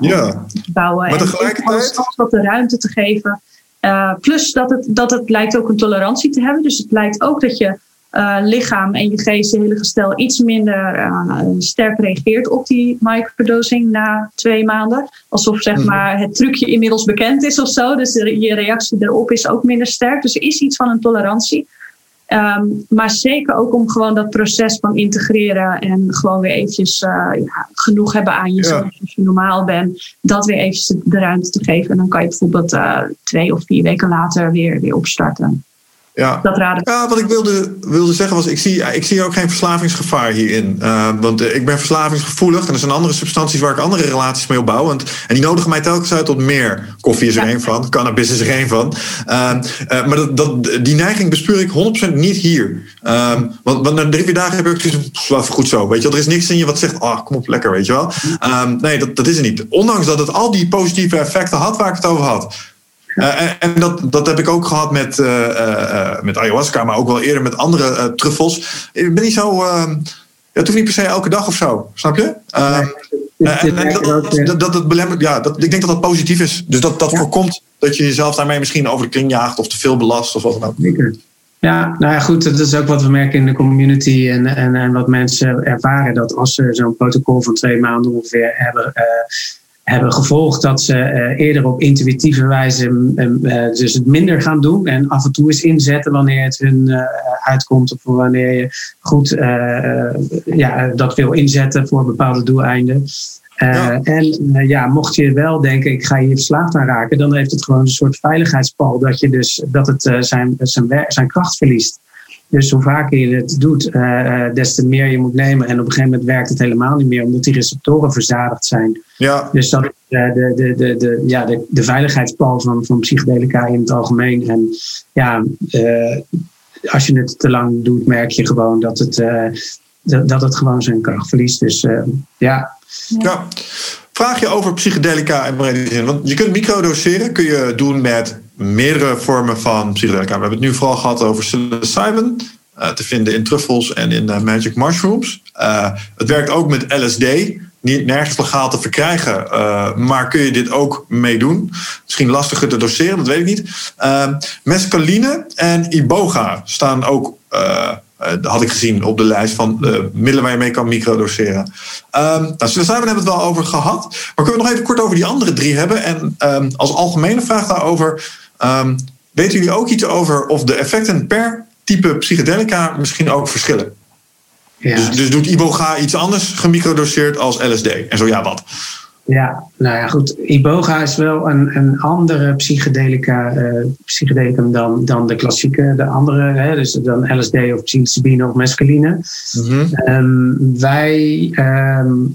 ja. 0.00 0.44
te 0.62 0.72
bouwen. 0.72 1.08
Maar 1.08 1.18
tegelijkertijd... 1.18 1.96
En 1.96 2.04
wat 2.16 2.30
de 2.30 2.42
ruimte 2.42 2.76
te 2.76 2.88
geven. 2.88 3.40
Uh, 3.84 4.14
plus 4.20 4.52
dat 4.52 4.70
het, 4.70 4.86
dat 4.88 5.10
het 5.10 5.30
lijkt 5.30 5.56
ook 5.56 5.68
een 5.68 5.76
tolerantie 5.76 6.30
te 6.30 6.40
hebben. 6.40 6.62
Dus 6.62 6.78
het 6.78 6.92
lijkt 6.92 7.20
ook 7.20 7.40
dat 7.40 7.56
je 7.56 7.78
uh, 8.12 8.36
lichaam 8.42 8.94
en 8.94 9.10
je 9.10 9.20
geest, 9.20 9.52
je 9.52 9.60
hele 9.60 9.76
gestel, 9.76 10.18
iets 10.18 10.38
minder 10.38 10.94
uh, 10.94 11.40
sterk 11.58 11.98
reageert 11.98 12.48
op 12.48 12.66
die 12.66 12.96
microdosing 13.00 13.90
na 13.90 14.30
twee 14.34 14.64
maanden. 14.64 15.08
Alsof 15.28 15.62
zeg 15.62 15.76
mhm. 15.76 15.86
maar, 15.86 16.18
het 16.18 16.34
trucje 16.34 16.66
inmiddels 16.66 17.04
bekend 17.04 17.42
is 17.42 17.58
of 17.60 17.68
zo. 17.68 17.96
Dus 17.96 18.12
je 18.14 18.54
reactie 18.54 18.96
erop 19.00 19.30
is 19.30 19.48
ook 19.48 19.62
minder 19.62 19.86
sterk. 19.86 20.22
Dus 20.22 20.34
er 20.34 20.42
is 20.42 20.60
iets 20.60 20.76
van 20.76 20.88
een 20.88 21.00
tolerantie. 21.00 21.68
Um, 22.28 22.84
maar 22.88 23.10
zeker 23.10 23.54
ook 23.54 23.74
om 23.74 23.88
gewoon 23.88 24.14
dat 24.14 24.30
proces 24.30 24.78
van 24.78 24.96
integreren 24.96 25.78
en 25.78 26.14
gewoon 26.14 26.40
weer 26.40 26.50
eventjes 26.50 27.02
uh, 27.02 27.30
ja, 27.44 27.68
genoeg 27.72 28.12
hebben 28.12 28.32
aan 28.32 28.54
jezelf 28.54 28.82
ja. 28.82 28.98
als 29.00 29.14
je 29.14 29.22
normaal 29.22 29.64
bent. 29.64 30.16
Dat 30.20 30.46
weer 30.46 30.56
eventjes 30.56 30.94
de 31.04 31.18
ruimte 31.18 31.50
te 31.50 31.64
geven. 31.64 31.90
En 31.90 31.96
dan 31.96 32.08
kan 32.08 32.22
je 32.22 32.28
bijvoorbeeld 32.28 32.72
uh, 32.72 33.02
twee 33.22 33.52
of 33.52 33.64
vier 33.64 33.82
weken 33.82 34.08
later 34.08 34.52
weer, 34.52 34.80
weer 34.80 34.94
opstarten. 34.94 35.64
Ja. 36.14 36.40
Dat 36.42 36.56
raad 36.56 36.78
ik. 36.78 36.88
Ja, 36.88 37.08
wat 37.08 37.18
ik 37.18 37.26
wilde, 37.26 37.74
wilde 37.80 38.12
zeggen 38.12 38.36
was, 38.36 38.46
ik 38.46 38.58
zie, 38.58 38.82
ik 38.92 39.04
zie 39.04 39.22
ook 39.22 39.32
geen 39.32 39.48
verslavingsgevaar 39.48 40.30
hierin. 40.30 40.78
Uh, 40.82 41.08
want 41.20 41.42
uh, 41.42 41.54
ik 41.54 41.64
ben 41.64 41.76
verslavingsgevoelig 41.76 42.66
en 42.66 42.72
er 42.72 42.78
zijn 42.78 42.90
andere 42.90 43.14
substanties 43.14 43.60
waar 43.60 43.70
ik 43.70 43.78
andere 43.78 44.02
relaties 44.02 44.46
mee 44.46 44.58
opbouw. 44.58 44.90
En, 44.90 44.98
en 45.26 45.34
die 45.34 45.44
nodigen 45.44 45.70
mij 45.70 45.80
telkens 45.80 46.12
uit 46.12 46.26
tot 46.26 46.38
meer. 46.38 46.94
Koffie 47.00 47.28
is 47.28 47.36
er 47.36 47.42
ja. 47.42 47.48
één 47.48 47.60
van, 47.60 47.88
cannabis 47.88 48.30
is 48.30 48.40
er 48.40 48.50
één 48.50 48.68
van. 48.68 48.94
Uh, 49.26 49.52
maar 49.88 50.16
dat, 50.16 50.36
dat, 50.36 50.64
die 50.82 50.94
neiging 50.94 51.30
bespeur 51.30 51.60
ik 51.60 51.70
100% 52.10 52.14
niet 52.14 52.36
hier. 52.36 52.82
Ehm, 53.02 53.46
want, 53.62 53.84
want 53.86 53.96
na 53.96 54.08
drie, 54.08 54.24
vier 54.24 54.34
dagen 54.34 54.56
heb 54.56 54.66
ik 54.66 55.10
zoiets 55.12 55.48
goed 55.48 55.68
zo. 55.68 55.88
Weet 55.88 56.02
je, 56.02 56.08
er 56.08 56.18
is 56.18 56.26
niks 56.26 56.50
in 56.50 56.56
je 56.56 56.66
wat 56.66 56.78
zegt, 56.78 57.00
ah, 57.00 57.24
kom 57.24 57.36
op, 57.36 57.48
lekker, 57.48 57.70
weet 57.70 57.86
je 57.86 57.92
wel. 57.92 58.12
Ehm, 58.38 58.76
nee, 58.80 58.98
dat, 58.98 59.16
dat 59.16 59.26
is 59.26 59.36
er 59.36 59.42
niet. 59.42 59.64
Ondanks 59.68 60.06
dat 60.06 60.18
het 60.18 60.32
al 60.32 60.50
die 60.50 60.68
positieve 60.68 61.18
effecten 61.18 61.58
had 61.58 61.76
waar 61.76 61.88
ik 61.88 61.94
het 61.94 62.06
over 62.06 62.24
had. 62.24 62.54
Uh, 63.14 63.42
en, 63.42 63.56
en 63.60 63.74
dat, 63.80 64.00
dat 64.04 64.26
heb 64.26 64.38
ik 64.38 64.48
ook 64.48 64.66
gehad 64.66 64.92
met, 64.92 65.18
uh, 65.18 65.48
uh, 65.48 66.20
met 66.22 66.38
ayahuasca, 66.38 66.84
maar 66.84 66.96
ook 66.96 67.06
wel 67.06 67.20
eerder 67.20 67.42
met 67.42 67.56
andere 67.56 68.14
truffels. 68.14 68.88
Ik 68.92 69.14
ben 69.14 69.24
niet 69.24 69.32
zo. 69.32 69.62
Ehm, 69.62 69.90
ja, 69.90 70.60
het 70.60 70.66
hoeft 70.66 70.74
niet 70.74 70.84
per 70.84 70.92
se 70.92 71.02
elke 71.02 71.28
dag 71.28 71.46
of 71.46 71.54
zo, 71.54 71.90
snap 71.94 72.16
je? 72.16 72.34
Nee, 73.36 73.54
en, 73.54 73.76
en 73.76 73.92
dat, 74.02 74.60
dat, 74.60 74.72
dat, 74.72 74.88
belemmert, 74.88 75.20
ja, 75.20 75.40
dat, 75.40 75.62
ik 75.62 75.70
denk 75.70 75.82
dat 75.82 75.90
dat 75.90 76.00
positief 76.00 76.40
is. 76.40 76.64
Dus 76.66 76.80
dat 76.80 76.98
dat 76.98 77.10
ja. 77.10 77.18
voorkomt 77.18 77.62
dat 77.78 77.96
je 77.96 78.04
jezelf 78.04 78.34
daarmee 78.34 78.58
misschien 78.58 78.88
over 78.88 79.04
de 79.04 79.10
kling 79.10 79.30
jaagt 79.30 79.58
of 79.58 79.68
te 79.68 79.78
veel 79.78 79.96
belast 79.96 80.36
of 80.36 80.42
wat 80.42 80.60
dan 80.60 80.68
ook. 80.68 80.74
Ja, 81.58 81.96
nou 81.98 82.12
ja, 82.12 82.20
goed, 82.20 82.44
dat 82.44 82.58
is 82.58 82.74
ook 82.74 82.86
wat 82.86 83.02
we 83.02 83.08
merken 83.08 83.38
in 83.38 83.46
de 83.46 83.52
community 83.52 84.28
en, 84.30 84.46
en, 84.46 84.74
en 84.74 84.92
wat 84.92 85.08
mensen 85.08 85.62
ervaren. 85.62 86.14
Dat 86.14 86.34
als 86.36 86.54
ze 86.54 86.68
zo'n 86.70 86.96
protocol 86.96 87.42
van 87.42 87.54
twee 87.54 87.80
maanden 87.80 88.12
ongeveer 88.12 88.52
hebben, 88.54 88.92
hebben 89.84 90.12
gevolgd 90.12 90.62
dat 90.62 90.82
ze 90.82 90.94
uh, 90.94 91.46
eerder 91.46 91.66
op 91.66 91.80
intuïtieve 91.80 92.46
wijze 92.46 92.88
uh, 92.88 93.72
dus 93.72 93.94
het 93.94 94.06
minder 94.06 94.42
gaan 94.42 94.60
doen 94.60 94.86
en 94.86 95.08
af 95.08 95.24
en 95.24 95.32
toe 95.32 95.46
eens 95.46 95.62
inzetten 95.62 96.12
wanneer 96.12 96.44
het 96.44 96.58
hun 96.58 96.82
uh, 96.86 97.02
uitkomt 97.42 97.92
of 97.92 97.98
wanneer 98.02 98.52
je 98.52 98.68
goed 99.00 99.28
ja, 100.44 100.88
dat 100.94 101.14
wil 101.14 101.32
inzetten 101.32 101.88
voor 101.88 102.04
bepaalde 102.04 102.42
doeleinden. 102.42 103.04
Ja. 103.56 104.00
En 104.02 104.52
ja, 104.66 104.86
mocht 104.86 105.14
je 105.14 105.32
wel 105.32 105.60
denken, 105.60 105.92
ik 105.92 106.06
ga 106.06 106.18
hier 106.18 106.34
verslaafd 106.34 106.74
aan 106.74 106.86
raken, 106.86 107.18
dan 107.18 107.34
heeft 107.34 107.50
het 107.50 107.64
gewoon 107.64 107.80
een 107.80 107.88
soort 107.88 108.18
veiligheidspal 108.18 108.98
dat, 108.98 109.20
je 109.20 109.30
dus, 109.30 109.64
dat 109.66 109.86
het 109.86 110.02
zijn, 110.02 110.56
zijn, 110.58 111.04
zijn 111.08 111.28
kracht 111.28 111.56
verliest. 111.56 112.00
Dus 112.48 112.70
hoe 112.70 112.82
vaker 112.82 113.18
je 113.18 113.36
het 113.36 113.56
doet, 113.58 113.88
uh, 113.92 114.52
des 114.54 114.74
te 114.74 114.86
meer 114.86 115.06
je 115.06 115.18
moet 115.18 115.34
nemen. 115.34 115.66
En 115.66 115.80
op 115.80 115.86
een 115.86 115.92
gegeven 115.92 116.10
moment 116.10 116.28
werkt 116.28 116.48
het 116.48 116.58
helemaal 116.58 116.96
niet 116.96 117.06
meer, 117.06 117.24
omdat 117.24 117.42
die 117.42 117.54
receptoren 117.54 118.12
verzadigd 118.12 118.64
zijn. 118.64 119.02
Ja. 119.16 119.48
Dus 119.52 119.70
dat 119.70 119.84
is 119.84 119.90
uh, 120.08 120.34
de, 120.34 120.52
de, 120.56 120.74
de, 120.74 120.96
de, 120.96 121.22
ja, 121.26 121.44
de, 121.44 121.66
de 121.68 121.82
veiligheidspal 121.82 122.60
van, 122.60 122.84
van 122.84 123.00
psychedelica 123.00 123.66
in 123.66 123.80
het 123.80 123.90
algemeen. 123.90 124.48
En 124.48 124.68
ja, 125.12 125.44
als 126.84 127.06
je 127.06 127.18
het 127.18 127.38
te 127.38 127.50
lang 127.50 127.84
doet, 127.84 128.06
merk 128.06 128.30
je 128.30 128.46
gewoon 128.46 128.80
dat 128.80 128.98
het, 128.98 129.24
dat 130.02 130.40
het 130.40 130.56
gewoon 130.56 130.82
zijn 130.82 131.00
kracht 131.00 131.28
verliest. 131.28 131.60
Dus 131.60 131.86
ja. 132.38 132.70
ja. 133.18 133.46
Vraag 134.12 134.40
je 134.40 134.48
over 134.48 134.74
psychedelica 134.74 135.46
en 135.46 135.56
brede 135.56 136.04
Want 136.04 136.28
je 136.28 136.34
kunt 136.34 136.52
microdoseren, 136.52 137.32
kun 137.32 137.44
je 137.44 137.72
doen 137.76 138.00
met 138.00 138.40
meerdere 138.54 139.16
vormen 139.16 139.60
van 139.60 139.92
psychedelica. 139.92 140.34
We 140.34 140.40
hebben 140.40 140.50
het 140.50 140.60
nu 140.60 140.74
vooral 140.74 140.96
gehad 140.96 141.22
over 141.22 141.44
psilocybin, 141.44 142.40
uh, 142.78 142.88
te 142.88 143.04
vinden 143.04 143.34
in 143.34 143.44
truffels 143.44 143.92
en 143.92 144.12
in 144.12 144.24
uh, 144.30 144.40
magic 144.40 144.76
mushrooms. 144.76 145.42
Uh, 145.60 145.90
het 146.16 146.28
werkt 146.28 146.50
ook 146.50 146.70
met 146.70 146.84
LSD, 146.88 147.24
niet 147.80 148.06
nergens 148.06 148.38
legaal 148.38 148.70
te 148.70 148.80
verkrijgen, 148.80 149.44
maar 150.06 150.28
kun 150.28 150.40
je 150.40 150.50
dit 150.50 150.70
ook 150.70 151.04
meedoen? 151.08 151.72
Misschien 152.04 152.30
lastiger 152.30 152.68
te 152.68 152.76
doseren, 152.76 153.16
dat 153.16 153.26
weet 153.26 153.38
ik 153.38 153.44
niet. 153.44 153.70
mescaline 154.62 155.46
en 155.54 155.92
iboga 155.92 156.62
staan 156.64 157.04
ook 157.04 157.36
had 158.42 158.62
ik 158.62 158.70
gezien 158.70 159.04
op 159.04 159.16
de 159.16 159.24
lijst 159.24 159.54
van 159.54 159.78
middelen 160.12 160.42
waar 160.42 160.52
je 160.52 160.58
mee 160.58 160.70
kan 160.70 160.88
microdoseren. 160.88 161.60
Um, 161.60 162.54
nou, 162.56 162.72
hebben 162.74 163.02
we 163.02 163.14
het 163.14 163.24
wel 163.24 163.42
over 163.42 163.64
gehad. 163.64 164.06
Maar 164.10 164.44
kunnen 164.44 164.54
we 164.54 164.62
nog 164.62 164.70
even 164.70 164.84
kort 164.84 165.00
over 165.00 165.14
die 165.14 165.26
andere 165.26 165.52
drie 165.52 165.76
hebben? 165.76 166.02
En 166.02 166.36
um, 166.38 166.70
als 166.76 166.94
algemene 166.94 167.40
vraag 167.40 167.66
daarover. 167.66 168.22
Um, 168.64 168.96
weten 169.32 169.52
jullie 169.52 169.70
ook 169.70 169.88
iets 169.88 170.04
over 170.04 170.46
of 170.46 170.64
de 170.64 170.74
effecten 170.74 171.26
per 171.26 171.64
type 171.84 172.16
psychedelica 172.16 172.96
misschien 172.98 173.30
ook 173.30 173.48
verschillen? 173.48 173.92
Ja. 174.76 174.96
Dus, 174.96 175.10
dus 175.10 175.30
doet 175.30 175.46
iboga 175.46 175.98
iets 175.98 176.14
anders 176.14 176.52
gemicrodoseerd 176.52 177.38
als 177.38 177.62
LSD? 177.62 178.08
En 178.08 178.18
zo 178.18 178.26
ja, 178.26 178.42
wat? 178.42 178.62
Ja, 179.26 179.64
nou 179.76 179.96
ja, 179.96 180.08
goed. 180.08 180.30
Iboga 180.30 181.02
is 181.02 181.16
wel 181.16 181.50
een, 181.50 181.76
een 181.76 182.00
andere 182.00 182.54
psychedelica, 182.54 183.56
uh, 183.56 183.86
psychedelicum 184.04 184.72
dan, 184.72 185.04
dan 185.04 185.26
de 185.26 185.34
klassieke, 185.34 185.94
de 185.96 186.04
andere, 186.04 186.52
hè, 186.52 186.74
dus 186.74 186.92
dan 186.92 187.38
LSD 187.38 187.54
of 187.54 187.82
psilocybine 187.82 188.48
of 188.48 188.54
mescaline. 188.54 189.20
Mm 189.52 189.88
-hmm. 190.04 190.78
wij 190.78 191.50
um, 191.52 192.20
uh, 192.20 192.26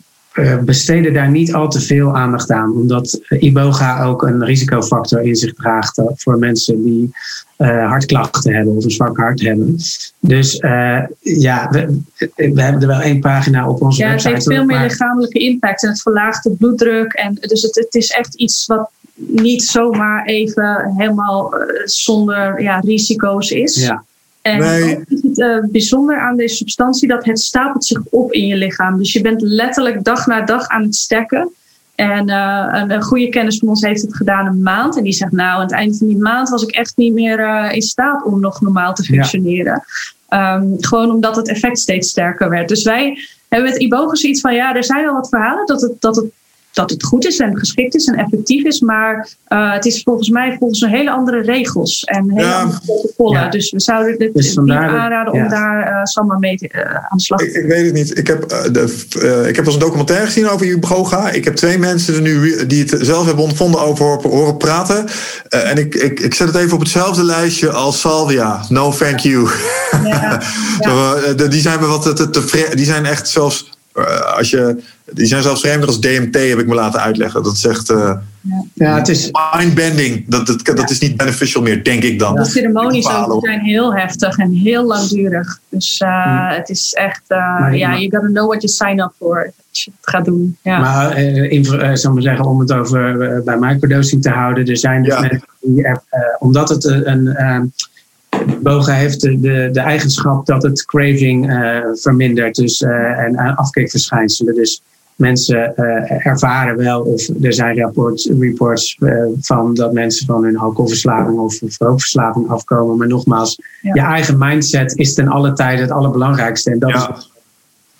besteden 0.65 1.13
daar 1.13 1.29
niet 1.29 1.53
al 1.53 1.69
te 1.69 1.79
veel 1.79 2.15
aandacht 2.15 2.51
aan, 2.51 2.71
omdat 2.71 3.19
iboga 3.39 4.03
ook 4.03 4.23
een 4.23 4.45
risicofactor 4.45 5.21
in 5.21 5.35
zich 5.35 5.53
draagt 5.53 5.97
eh, 5.97 6.05
voor 6.15 6.39
mensen 6.39 6.83
die 6.83 7.11
uh, 7.57 7.87
hartklachten 7.87 8.53
hebben 8.53 8.75
of 8.75 8.83
een 8.83 8.91
zwak 8.91 9.17
hart 9.17 9.41
hebben. 9.41 9.75
Dus 10.19 10.59
uh, 10.59 11.01
ja, 11.19 11.69
we, 11.69 12.01
we, 12.35 12.61
hebben 12.61 12.81
er 12.81 12.87
wel 12.87 13.01
één 13.01 13.19
pagina 13.19 13.69
op 13.69 13.81
onze 13.81 14.01
ja, 14.01 14.09
website. 14.09 14.29
Ja, 14.29 14.35
het 14.35 14.45
heeft 14.45 14.57
veel 14.57 14.65
meer 14.65 14.87
lichamelijke 14.87 15.39
impact 15.39 15.83
en 15.83 15.89
het 15.89 16.01
verlaagt 16.01 16.43
de 16.43 16.51
bloeddruk. 16.51 17.13
En 17.13 17.33
dus 17.33 17.61
het, 17.61 17.75
het 17.75 17.95
is 17.95 18.09
echt 18.09 18.35
iets 18.35 18.65
wat 18.65 18.89
niet 19.15 19.63
zomaar 19.63 20.25
even 20.25 20.93
helemaal 20.97 21.55
uh, 21.55 21.61
zonder 21.85 22.61
ja, 22.61 22.79
risico's 22.79 23.51
is. 23.51 23.75
Ja. 23.75 24.03
En 24.41 24.59
nee. 24.59 25.03
is 25.07 25.21
het 25.21 25.37
uh, 25.37 25.63
bijzonder 25.71 26.19
aan 26.19 26.37
deze 26.37 26.55
substantie 26.55 27.07
dat 27.07 27.25
het 27.25 27.39
stapelt 27.39 27.85
zich 27.85 28.01
op 28.09 28.31
in 28.31 28.47
je 28.47 28.55
lichaam. 28.55 28.97
Dus 28.97 29.13
je 29.13 29.21
bent 29.21 29.41
letterlijk 29.41 30.03
dag 30.03 30.27
na 30.27 30.41
dag 30.41 30.67
aan 30.67 30.83
het 30.83 30.95
stekken. 30.95 31.51
En 31.95 32.29
uh, 32.29 32.83
een, 32.87 33.01
goede 33.01 33.29
kennis 33.29 33.57
van 33.57 33.67
ons 33.67 33.81
heeft 33.81 34.01
het 34.01 34.15
gedaan 34.15 34.45
een 34.45 34.61
maand. 34.61 34.97
En 34.97 35.03
die 35.03 35.13
zegt, 35.13 35.31
nou, 35.31 35.55
aan 35.55 35.61
het 35.61 35.71
eind 35.71 35.97
van 35.97 36.07
die 36.07 36.17
maand 36.17 36.49
was 36.49 36.63
ik 36.63 36.71
echt 36.71 36.97
niet 36.97 37.13
meer 37.13 37.39
uh, 37.39 37.71
in 37.71 37.81
staat 37.81 38.23
om 38.23 38.39
nog 38.39 38.61
normaal 38.61 38.93
te 38.93 39.03
functioneren. 39.03 39.83
Ja. 40.29 40.55
Um, 40.55 40.75
gewoon 40.79 41.11
omdat 41.11 41.35
het 41.35 41.47
effect 41.47 41.79
steeds 41.79 42.09
sterker 42.09 42.49
werd. 42.49 42.69
Dus 42.69 42.83
wij 42.83 43.17
hebben 43.47 43.69
met 43.69 43.81
Iboga 43.81 44.15
zoiets 44.15 44.41
van, 44.41 44.55
ja, 44.55 44.75
er 44.75 44.83
zijn 44.83 45.03
wel 45.03 45.13
wat 45.13 45.29
verhalen 45.29 45.65
dat 45.65 45.81
het, 45.81 45.93
dat 45.99 46.15
het 46.15 46.25
dat 46.73 46.89
het 46.89 47.03
goed 47.03 47.25
is 47.25 47.39
en 47.39 47.57
geschikt 47.57 47.95
is 47.95 48.05
en 48.05 48.15
effectief 48.15 48.63
is. 48.63 48.79
Maar 48.79 49.29
uh, 49.49 49.73
het 49.73 49.85
is 49.85 50.01
volgens 50.03 50.29
mij 50.29 50.55
volgens 50.59 50.81
een 50.81 50.89
hele 50.89 51.11
andere 51.11 51.41
regels 51.41 52.03
en 52.03 52.31
hele 52.31 52.47
ja. 52.47 52.61
andere 52.61 52.79
protocollen. 52.85 53.41
Ja. 53.41 53.49
Dus 53.49 53.71
we 53.71 53.79
zouden 53.81 54.15
het 54.17 54.33
dus 54.33 54.55
niet 54.55 54.69
aanraden 54.69 55.33
ja. 55.33 55.43
om 55.43 55.49
daar 55.49 55.91
uh, 55.91 55.99
zomaar 56.03 56.39
mee 56.39 56.57
te, 56.57 56.69
uh, 56.75 56.81
aan 56.81 57.17
de 57.17 57.21
slag 57.21 57.39
te 57.39 57.45
gaan. 57.45 57.55
Ik, 57.55 57.63
ik, 57.63 57.69
weet 57.69 57.85
het 57.85 57.93
niet. 57.93 58.17
Ik 58.17 58.27
heb, 58.27 58.49
de, 58.49 59.45
ik 59.47 59.55
heb 59.55 59.65
als 59.65 59.73
een 59.73 59.79
documentaire 59.79 60.25
gezien 60.25 60.49
over 60.49 60.65
Iboga. 60.65 61.29
Ik 61.29 61.43
heb 61.43 61.55
twee 61.55 61.77
mensen 61.77 62.23
nu 62.23 62.65
die 62.65 62.83
het 62.83 62.95
zelf 63.05 63.25
hebben 63.25 63.43
ondervonden 63.43 63.81
over 63.81 64.05
horen 64.05 64.57
praten. 64.57 65.05
en 65.49 65.77
ik, 65.77 65.95
ik, 65.95 66.19
ik 66.19 66.33
zet 66.33 66.47
het 66.47 66.55
even 66.55 66.73
op 66.73 66.79
hetzelfde 66.79 67.23
lijstje 67.23 67.71
als 67.71 67.99
Salvia. 67.99 68.65
No 68.69 68.91
thank 68.91 69.19
you. 69.19 69.47
Die 71.49 71.61
zijn 71.61 71.79
wat 71.79 72.15
te, 72.15 72.29
te, 72.29 72.71
die 72.75 72.85
zijn 72.85 73.05
echt 73.05 73.29
zelfs 73.29 73.69
als 74.35 74.49
je 74.49 74.81
die 75.13 75.25
zijn 75.25 75.43
zelfs 75.43 75.61
vreemder 75.61 75.87
als 75.87 75.99
DMT, 75.99 76.33
heb 76.33 76.59
ik 76.59 76.67
me 76.67 76.73
laten 76.73 77.01
uitleggen. 77.01 77.43
Dat 77.43 77.57
zegt. 77.57 77.89
Uh, 77.89 78.13
ja, 78.73 78.95
het 78.95 79.07
is. 79.07 79.31
Mindbending. 79.57 80.25
Dat, 80.27 80.47
dat, 80.47 80.65
dat 80.65 80.77
ja. 80.77 80.87
is 80.87 80.99
niet 80.99 81.17
beneficial 81.17 81.63
meer, 81.63 81.83
denk 81.83 82.03
ik 82.03 82.19
dan. 82.19 82.35
De 82.35 82.45
ceremonies 82.45 83.09
ook 83.09 83.45
zijn 83.45 83.59
heel 83.59 83.95
heftig 83.95 84.37
en 84.37 84.51
heel 84.51 84.83
langdurig. 84.83 85.59
Dus 85.69 85.99
uh, 86.03 86.23
hmm. 86.23 86.57
het 86.57 86.69
is 86.69 86.93
echt. 86.93 87.21
Uh, 87.27 87.37
ja, 87.37 87.69
yeah, 87.69 87.99
you 87.99 88.09
gotta 88.09 88.27
know 88.27 88.47
what 88.47 88.61
you 88.61 88.67
sign 88.67 88.99
up 88.99 89.13
for. 89.17 89.51
Als 89.69 89.83
je 89.83 89.91
het 90.01 90.09
gaat 90.09 90.25
doen. 90.25 90.57
Ja. 90.61 90.79
Maar 90.79 91.17
in, 91.17 91.65
zal 91.97 92.13
maar 92.13 92.21
zeggen, 92.21 92.45
om 92.45 92.59
het 92.59 92.71
over 92.71 93.43
bij 93.43 93.57
microdosing 93.57 94.21
te 94.21 94.29
houden. 94.29 94.65
Er 94.65 94.77
zijn 94.77 95.03
dus 95.03 95.19
mensen 95.19 95.41
die. 95.59 95.85
omdat 96.39 96.69
het 96.69 96.83
een. 96.85 97.37
Boga 98.61 98.93
heeft 98.93 99.21
de, 99.21 99.39
de, 99.39 99.69
de, 99.71 99.79
eigenschap 99.79 100.45
dat 100.45 100.63
het 100.63 100.85
craving 100.85 101.51
vermindert 101.93 102.55
dus, 102.55 102.81
en 102.81 103.55
afkeekverschijnselen. 103.55 104.55
Dus 104.55 104.81
mensen 105.19 105.73
uh, 105.75 106.25
ervaren 106.25 106.77
wel, 106.77 107.01
of 107.01 107.29
er 107.41 107.53
zijn 107.53 107.75
reports, 107.75 108.29
reports 108.39 108.97
van 109.41 109.73
dat 109.73 109.93
mensen 109.93 110.25
van 110.25 110.43
hun 110.43 110.57
alcoholverslaving 110.57 111.37
of 111.37 111.59
rookverslaving 111.77 112.49
afkomen. 112.49 112.97
Maar 112.97 113.07
nogmaals, 113.07 113.61
ja. 113.81 113.93
je 113.93 114.01
eigen 114.01 114.37
mindset 114.37 114.97
is 114.97 115.13
ten 115.13 115.27
alle 115.27 115.53
tijde 115.53 115.81
het 115.81 115.91
allerbelangrijkste. 115.91 116.71
En 116.71 116.79
dat 116.79 116.89
ja. 116.89 117.15
is 117.17 117.31